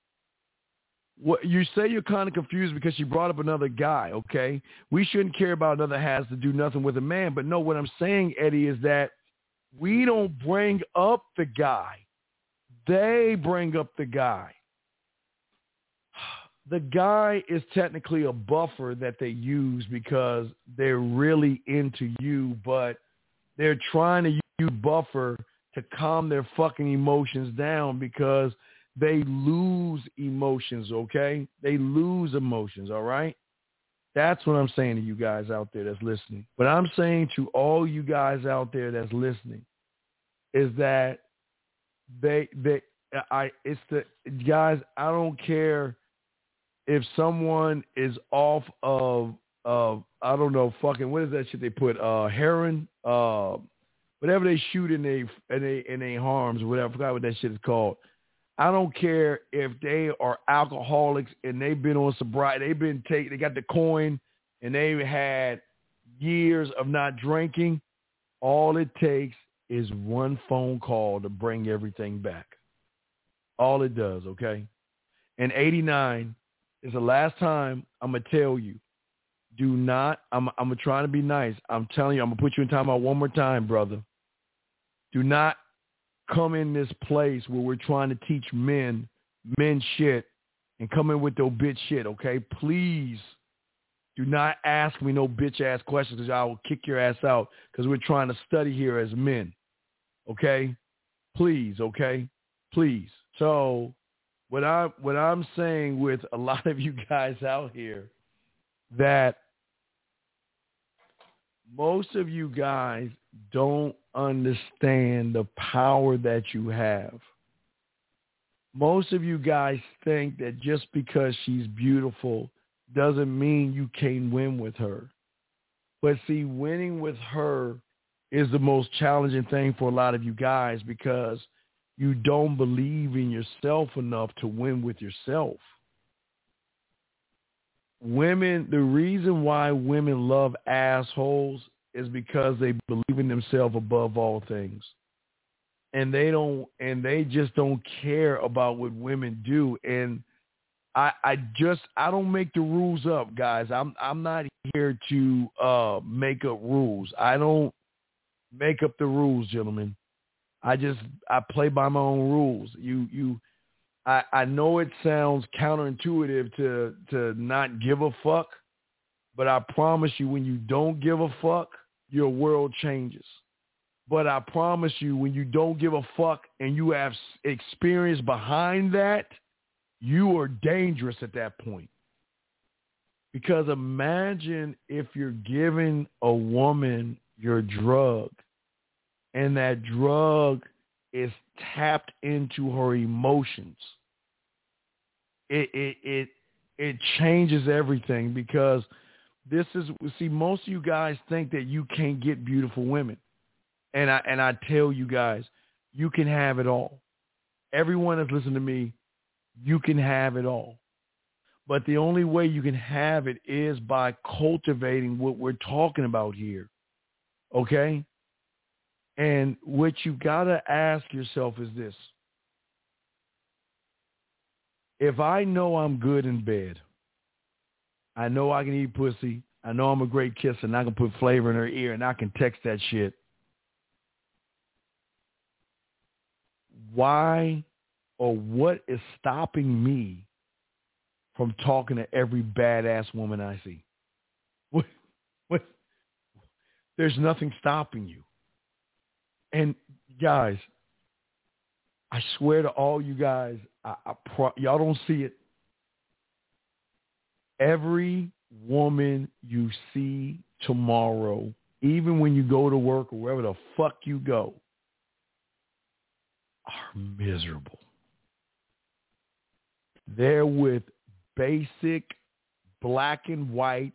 What 1.19 1.45
you 1.45 1.65
say 1.77 1.89
you're 1.89 2.03
kind 2.03 2.29
of 2.29 2.35
confused 2.35 2.75
because 2.75 2.95
she 2.95 3.05
brought 3.05 3.31
up 3.31 3.39
another 3.39 3.69
guy. 3.69 4.11
Okay, 4.13 4.61
we 4.91 5.05
shouldn't 5.05 5.37
care 5.37 5.53
about 5.53 5.79
another 5.79 5.99
has 5.99 6.27
to 6.29 6.37
do 6.37 6.53
nothing 6.53 6.83
with 6.83 6.97
a 6.97 7.01
man. 7.01 7.35
But 7.35 7.47
no, 7.47 7.61
what 7.61 7.77
I'm 7.77 7.91
saying, 7.99 8.35
Eddie, 8.39 8.67
is 8.67 8.81
that 8.83 9.11
we 9.79 10.05
don't 10.05 10.37
bring 10.39 10.81
up 10.95 11.25
the 11.37 11.47
guy. 11.47 11.97
They 12.87 13.37
bring 13.41 13.77
up 13.77 13.89
the 13.97 14.07
guy. 14.07 14.53
The 16.71 16.79
guy 16.79 17.43
is 17.49 17.61
technically 17.75 18.23
a 18.23 18.33
buffer 18.33 18.95
that 19.01 19.17
they 19.19 19.29
use 19.29 19.85
because 19.91 20.47
they're 20.79 21.01
really 21.01 21.61
into 21.67 22.15
you, 22.21 22.57
but 22.65 22.99
they're 23.59 23.79
trying 23.91 24.23
to 24.23 24.31
use 24.61 24.71
buffer 24.81 25.45
to 25.75 25.83
calm 25.95 26.29
their 26.29 26.47
fucking 26.57 26.93
emotions 26.93 27.57
down 27.57 27.99
because 27.99 28.53
they 28.97 29.23
lose 29.27 30.01
emotions, 30.19 30.93
okay? 30.93 31.47
They 31.63 31.79
lose 31.79 32.35
emotions, 32.35 32.91
all 32.91 33.03
right? 33.03 33.37
That's 34.15 34.45
what 34.47 34.55
I'm 34.55 34.71
saying 34.77 34.97
to 34.97 35.03
you 35.03 35.15
guys 35.15 35.51
out 35.51 35.69
there 35.73 35.85
that's 35.85 36.03
listening. 36.03 36.45
What 36.57 36.69
I'm 36.69 36.91
saying 36.97 37.31
to 37.37 37.47
all 37.49 37.87
you 37.87 38.03
guys 38.03 38.45
out 38.45 38.73
there 38.73 38.91
that's 38.91 39.13
listening 39.13 39.65
is 40.53 40.71
that 40.77 41.21
they 42.21 42.49
they 42.55 42.83
I 43.31 43.51
it's 43.65 43.81
the 43.91 44.05
guys, 44.47 44.81
I 44.99 45.11
don't 45.11 45.41
care 45.43 45.97
if 46.87 47.03
someone 47.17 47.85
is 47.97 48.17
off 48.31 48.65
of 48.83 49.35
of 49.65 50.03
I 50.21 50.37
don't 50.37 50.53
know 50.53 50.75
fucking 50.83 51.11
what 51.11 51.23
is 51.23 51.31
that 51.31 51.47
shit 51.51 51.61
they 51.61 51.71
put 51.71 51.99
uh 51.99 52.29
heroin 52.29 52.89
uh 53.05 53.57
whatever 54.23 54.45
they 54.45 54.63
shoot 54.71 54.93
in 54.93 55.03
they 55.03 55.25
in 55.55 55.63
they 55.63 55.85
in 55.89 55.99
their 55.99 56.21
arms 56.21 56.63
or 56.63 56.69
whatever. 56.69 56.89
I 56.89 56.93
forgot 56.93 57.13
what 57.15 57.23
that 57.23 57.35
shit 57.41 57.51
is 57.51 57.59
called. 57.67 57.97
I 58.57 58.71
don't 58.71 58.95
care 58.95 59.41
if 59.51 59.73
they 59.83 60.11
are 60.21 60.39
alcoholics 60.49 61.33
and 61.43 61.61
they've 61.61 61.81
been 61.81 61.97
on 61.97 62.15
sobriety. 62.19 62.69
They've 62.69 62.79
been 62.79 63.03
take. 63.09 63.31
They 63.31 63.37
got 63.37 63.57
the 63.57 63.63
coin 63.63 64.21
and 64.63 64.73
they've 64.73 65.01
had 65.01 65.61
years 66.21 66.69
of 66.79 66.87
not 66.87 67.17
drinking. 67.17 67.81
All 68.41 68.77
it 68.77 68.95
takes 68.95 69.35
is 69.69 69.91
one 69.91 70.39
phone 70.49 70.79
call 70.79 71.21
to 71.21 71.29
bring 71.29 71.69
everything 71.69 72.21
back. 72.21 72.47
All 73.59 73.83
it 73.83 73.97
does, 73.97 74.23
okay? 74.25 74.65
And 75.39 75.51
89 75.51 76.33
is 76.85 76.93
the 76.93 77.01
last 77.01 77.37
time 77.41 77.85
I'm 78.01 78.13
gonna 78.13 78.23
tell 78.31 78.57
you. 78.57 78.77
Do 79.59 79.67
not. 79.67 80.21
I'm. 80.31 80.49
I'm 80.59 80.75
trying 80.77 81.05
to 81.05 81.09
be 81.09 81.23
nice. 81.23 81.57
I'm 81.69 81.89
telling 81.93 82.17
you. 82.17 82.23
I'm 82.23 82.29
gonna 82.29 82.41
put 82.41 82.57
you 82.57 82.63
in 82.63 82.69
time 82.69 82.89
out 82.89 83.01
one 83.01 83.17
more 83.17 83.29
time, 83.29 83.67
brother. 83.67 84.01
Do 85.13 85.23
not 85.23 85.57
come 86.33 86.55
in 86.55 86.73
this 86.73 86.89
place 87.05 87.43
where 87.49 87.61
we're 87.61 87.77
trying 87.77 88.09
to 88.09 88.15
teach 88.27 88.45
men 88.53 89.09
men 89.59 89.83
shit 89.97 90.27
and 90.81 90.91
come 90.91 91.11
in 91.11 91.21
with 91.21 91.39
no 91.39 91.51
bitch 91.51 91.79
shit, 91.89 92.07
okay? 92.07 92.39
Please 92.61 93.19
do 94.17 94.25
not 94.25 94.57
ask 94.65 95.01
me 95.01 95.13
no 95.13 95.27
bitch 95.27 95.61
ass 95.61 95.81
questions 95.87 96.21
because 96.21 96.31
I 96.31 96.45
will 96.45 96.61
kick 96.67 96.87
your 96.87 96.99
ass 96.99 97.17
out 97.25 97.49
because 97.71 97.87
we're 97.87 97.97
trying 97.97 98.29
to 98.29 98.37
study 98.47 98.77
here 98.77 98.99
as 98.99 99.11
men, 99.15 99.53
okay? 100.31 100.75
Please, 101.37 101.81
okay? 101.81 102.29
Please. 102.73 103.09
So 103.39 103.95
what 104.51 104.65
I 104.65 104.91
what 105.01 105.17
I'm 105.17 105.47
saying 105.57 105.99
with 105.99 106.21
a 106.33 106.37
lot 106.37 106.67
of 106.67 106.79
you 106.79 106.95
guys 107.09 107.43
out 107.43 107.73
here 107.75 108.09
that 108.97 109.39
most 111.75 112.15
of 112.15 112.29
you 112.29 112.49
guys 112.51 113.09
don't 113.53 113.95
understand 114.15 115.35
the 115.35 115.47
power 115.57 116.17
that 116.19 116.43
you 116.53 116.69
have. 116.69 117.19
Most 118.75 119.13
of 119.13 119.23
you 119.23 119.39
guys 119.39 119.79
think 120.05 120.39
that 120.39 120.61
just 120.61 120.87
because 120.93 121.37
she's 121.45 121.67
beautiful 121.69 122.51
doesn't 122.95 123.39
mean 123.39 123.73
you 123.73 123.89
can't 123.99 124.33
win 124.33 124.59
with 124.59 124.75
her. 124.77 125.09
But 126.01 126.17
see, 126.27 126.45
winning 126.45 127.01
with 127.01 127.17
her 127.17 127.77
is 128.31 128.51
the 128.51 128.59
most 128.59 128.89
challenging 128.99 129.45
thing 129.45 129.75
for 129.79 129.91
a 129.91 129.95
lot 129.95 130.15
of 130.15 130.25
you 130.25 130.33
guys 130.33 130.81
because 130.87 131.39
you 131.99 132.15
don't 132.15 132.57
believe 132.57 133.15
in 133.15 133.31
yourself 133.31 133.91
enough 133.97 134.31
to 134.41 134.47
win 134.47 134.83
with 134.83 135.01
yourself. 135.01 135.57
Women, 138.01 138.67
the 138.71 138.81
reason 138.81 139.43
why 139.45 139.71
women 139.71 140.29
love 140.29 140.57
assholes 140.67 141.61
is 141.95 142.09
because 142.09 142.59
they 142.59 142.75
believe 142.89 143.19
in 143.19 143.29
themselves 143.29 143.77
above 143.77 144.17
all 144.17 144.43
things. 144.49 144.83
And 145.95 146.13
they 146.13 146.31
don't 146.31 146.67
and 146.81 147.05
they 147.05 147.25
just 147.25 147.55
don't 147.55 147.83
care 148.01 148.37
about 148.37 148.79
what 148.79 148.93
women 148.93 149.43
do. 149.45 149.77
And 149.85 150.23
I 150.95 151.13
I 151.23 151.37
just 151.55 151.83
I 151.97 152.11
don't 152.11 152.33
make 152.33 152.53
the 152.55 152.61
rules 152.61 153.05
up, 153.07 153.35
guys. 153.35 153.67
I'm 153.71 153.95
I'm 154.01 154.23
not 154.23 154.47
here 154.73 154.99
to 155.11 155.49
uh 155.63 156.01
make 156.05 156.45
up 156.45 156.61
rules. 156.63 157.13
I 157.19 157.37
don't 157.37 157.73
make 158.57 158.83
up 158.83 158.97
the 158.99 159.07
rules, 159.07 159.49
gentlemen. 159.49 159.95
I 160.63 160.77
just 160.77 161.01
I 161.29 161.41
play 161.51 161.69
by 161.69 161.89
my 161.89 162.01
own 162.01 162.31
rules. 162.31 162.71
You 162.79 163.07
you 163.13 163.41
I 164.07 164.23
I 164.33 164.45
know 164.45 164.79
it 164.79 164.89
sounds 165.03 165.45
counterintuitive 165.59 166.55
to 166.57 166.95
to 167.11 167.35
not 167.41 167.81
give 167.81 168.03
a 168.03 168.11
fuck, 168.23 168.49
but 169.37 169.49
I 169.49 169.61
promise 169.75 170.13
you 170.19 170.29
when 170.29 170.45
you 170.45 170.57
don't 170.57 171.01
give 171.01 171.21
a 171.21 171.35
fuck, 171.41 171.69
your 172.13 172.29
world 172.29 172.73
changes. 172.81 173.25
But 174.09 174.27
I 174.27 174.41
promise 174.41 174.93
you, 174.99 175.17
when 175.17 175.33
you 175.33 175.45
don't 175.45 175.79
give 175.79 175.95
a 175.95 176.07
fuck 176.17 176.43
and 176.61 176.77
you 176.77 176.91
have 176.91 177.13
experience 177.45 178.21
behind 178.21 178.95
that, 178.95 179.27
you 180.01 180.39
are 180.39 180.49
dangerous 180.49 181.17
at 181.23 181.33
that 181.33 181.59
point. 181.59 181.89
Because 183.33 183.69
imagine 183.69 184.77
if 184.89 185.07
you're 185.15 185.31
giving 185.31 186.07
a 186.21 186.33
woman 186.33 187.19
your 187.39 187.63
drug 187.63 188.31
and 189.33 189.57
that 189.57 189.83
drug 189.83 190.63
is 191.15 191.31
tapped 191.75 192.13
into 192.23 192.71
her 192.71 192.95
emotions. 192.95 193.77
It 195.49 195.71
it 195.73 195.97
it 196.03 196.29
it 196.79 196.97
changes 197.19 197.69
everything 197.69 198.35
because 198.35 198.83
this 199.51 199.67
is 199.75 199.85
see 200.19 200.29
most 200.29 200.63
of 200.63 200.69
you 200.69 200.81
guys 200.81 201.17
think 201.29 201.51
that 201.51 201.65
you 201.65 201.85
can't 201.97 202.21
get 202.21 202.45
beautiful 202.45 202.85
women 202.85 203.17
and 203.95 204.11
i 204.11 204.21
and 204.27 204.41
i 204.41 204.57
tell 204.69 204.93
you 204.93 205.07
guys 205.07 205.45
you 205.93 206.11
can 206.11 206.27
have 206.27 206.59
it 206.59 206.67
all 206.67 207.03
everyone 207.73 208.19
that's 208.19 208.31
listening 208.31 208.55
to 208.55 208.61
me, 208.61 208.93
you 209.63 209.79
can 209.79 209.99
have 209.99 210.37
it 210.37 210.45
all. 210.45 210.79
But 211.67 211.85
the 211.87 211.97
only 211.97 212.25
way 212.25 212.47
you 212.47 212.63
can 212.63 212.75
have 212.75 213.27
it 213.27 213.39
is 213.45 213.79
by 213.81 214.15
cultivating 214.39 215.19
what 215.19 215.39
we're 215.39 215.53
talking 215.53 216.05
about 216.05 216.35
here. 216.35 216.69
Okay? 217.55 218.05
And 219.17 219.57
what 219.63 219.95
you 220.05 220.15
got 220.15 220.45
to 220.45 220.63
ask 220.71 221.05
yourself 221.13 221.55
is 221.61 221.69
this. 221.77 221.95
If 224.99 225.21
I 225.21 225.45
know 225.45 225.77
I'm 225.77 225.99
good 225.99 226.27
in 226.27 226.45
bed, 226.45 226.81
I 228.17 228.29
know 228.29 228.53
I 228.53 228.65
can 228.65 228.75
eat 228.75 228.95
pussy, 228.95 229.43
I 229.65 229.73
know 229.73 229.91
I'm 229.91 230.03
a 230.03 230.07
great 230.07 230.35
kisser 230.35 230.59
and 230.63 230.77
I 230.77 230.85
can 230.85 230.95
put 230.95 231.13
flavor 231.19 231.51
in 231.51 231.57
her 231.57 231.69
ear 231.69 231.93
and 231.93 232.05
I 232.05 232.13
can 232.15 232.31
text 232.37 232.61
that 232.65 232.79
shit. 232.91 233.15
Why 236.93 237.65
or 238.19 238.37
what 238.37 238.83
is 238.89 239.01
stopping 239.19 239.83
me 239.83 240.25
from 241.37 241.55
talking 241.65 241.97
to 241.97 242.15
every 242.15 242.43
badass 242.43 243.13
woman 243.15 243.41
I 243.41 243.61
see? 243.65 243.83
What, 244.71 244.85
what, 245.49 245.63
there's 246.97 247.17
nothing 247.19 247.53
stopping 247.59 248.09
you. 248.09 248.23
And 249.53 249.75
guys, 250.21 250.57
I 252.11 252.23
swear 252.37 252.63
to 252.63 252.69
all 252.69 253.01
you 253.01 253.15
guys, 253.15 253.59
I, 253.85 253.95
I 254.05 254.13
pro- 254.35 254.53
y'all 254.57 254.79
don't 254.79 254.99
see 255.07 255.23
it. 255.23 255.35
Every 257.63 258.29
woman 258.67 259.29
you 259.47 259.71
see 259.95 260.41
tomorrow, 260.63 261.53
even 261.81 262.19
when 262.19 262.35
you 262.35 262.43
go 262.43 262.69
to 262.69 262.77
work 262.77 263.13
or 263.13 263.21
wherever 263.21 263.43
the 263.43 263.55
fuck 263.77 263.99
you 264.03 264.19
go, 264.19 264.53
are 266.67 267.01
miserable. 267.19 267.79
They're 270.17 270.47
with 270.47 270.83
basic, 271.37 272.03
black 272.81 273.29
and 273.29 273.49
white, 273.51 273.93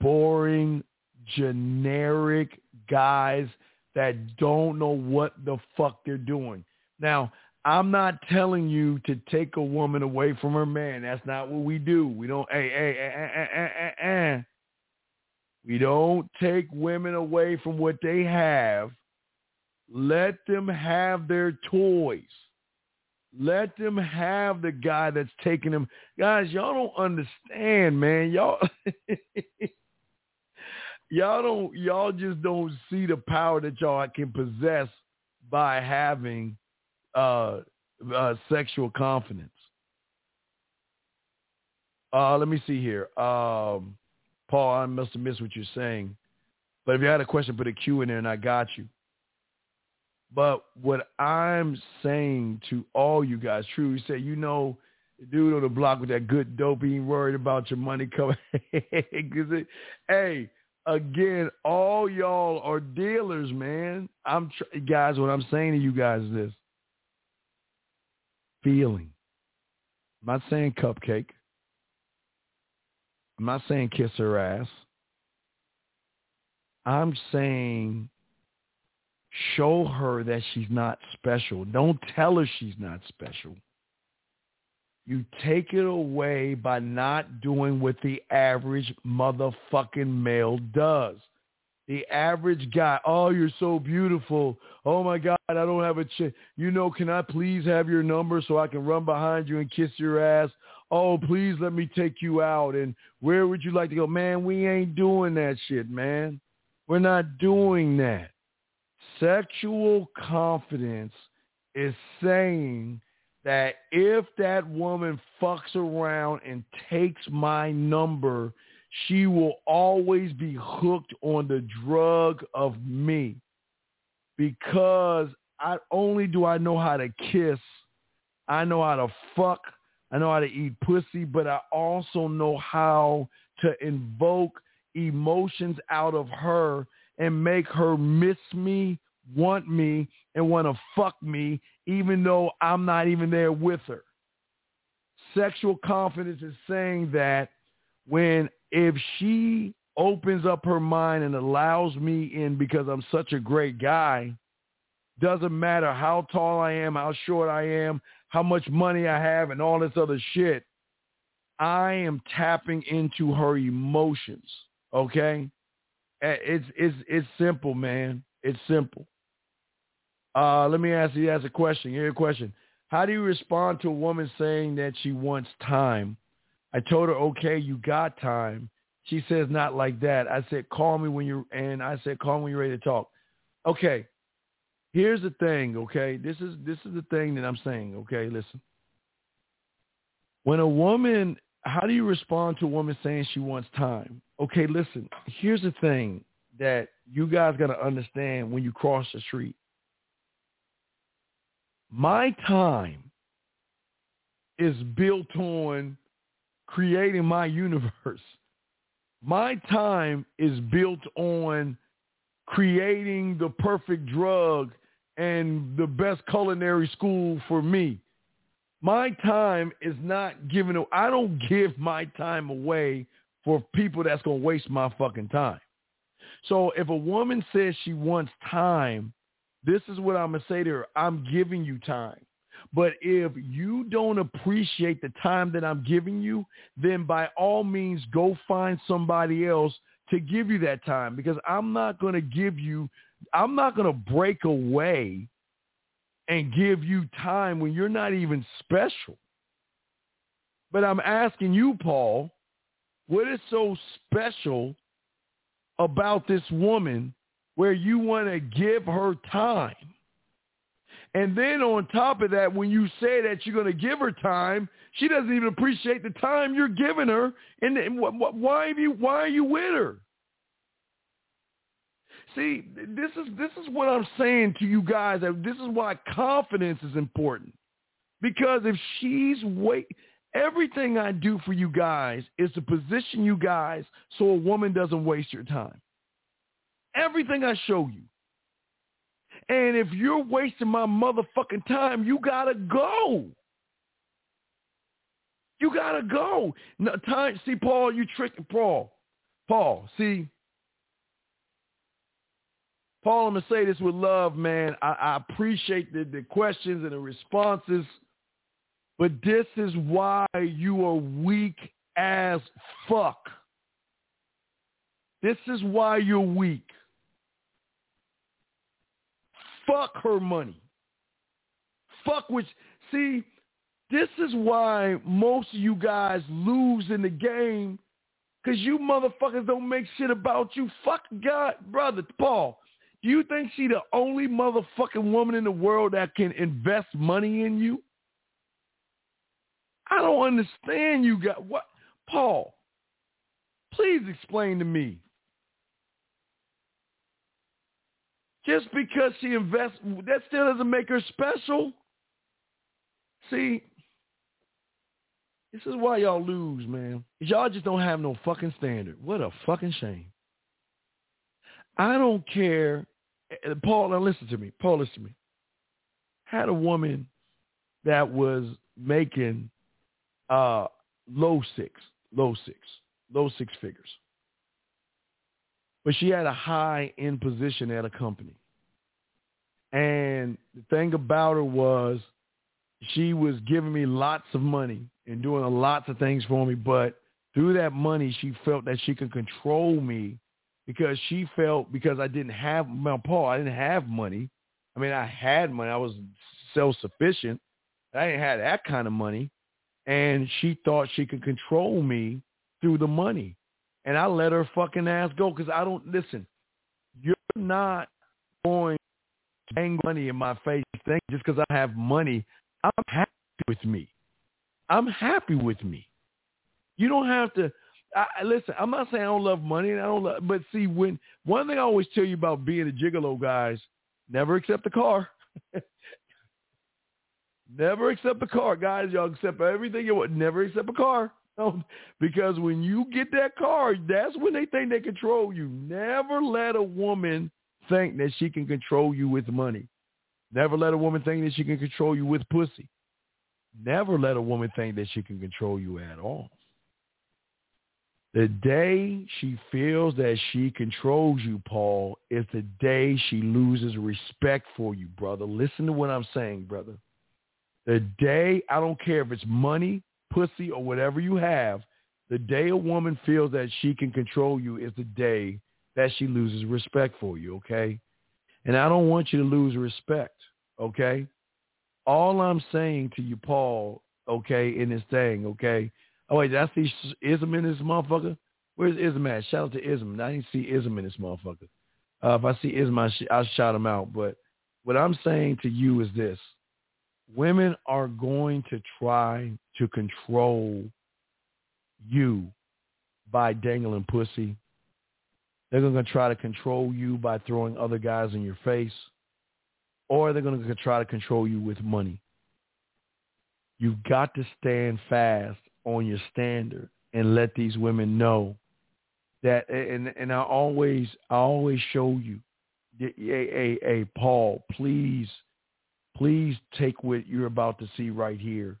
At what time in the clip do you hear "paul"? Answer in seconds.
44.50-44.74, 251.80-252.30, 297.56-297.92, 298.48-298.92, 299.48-299.88, 303.02-303.26, 332.18-332.58, 342.08-342.54, 363.62-363.90, 364.60-364.78, 392.98-393.26, 451.46-451.96, 473.16-473.82, 513.96-514.42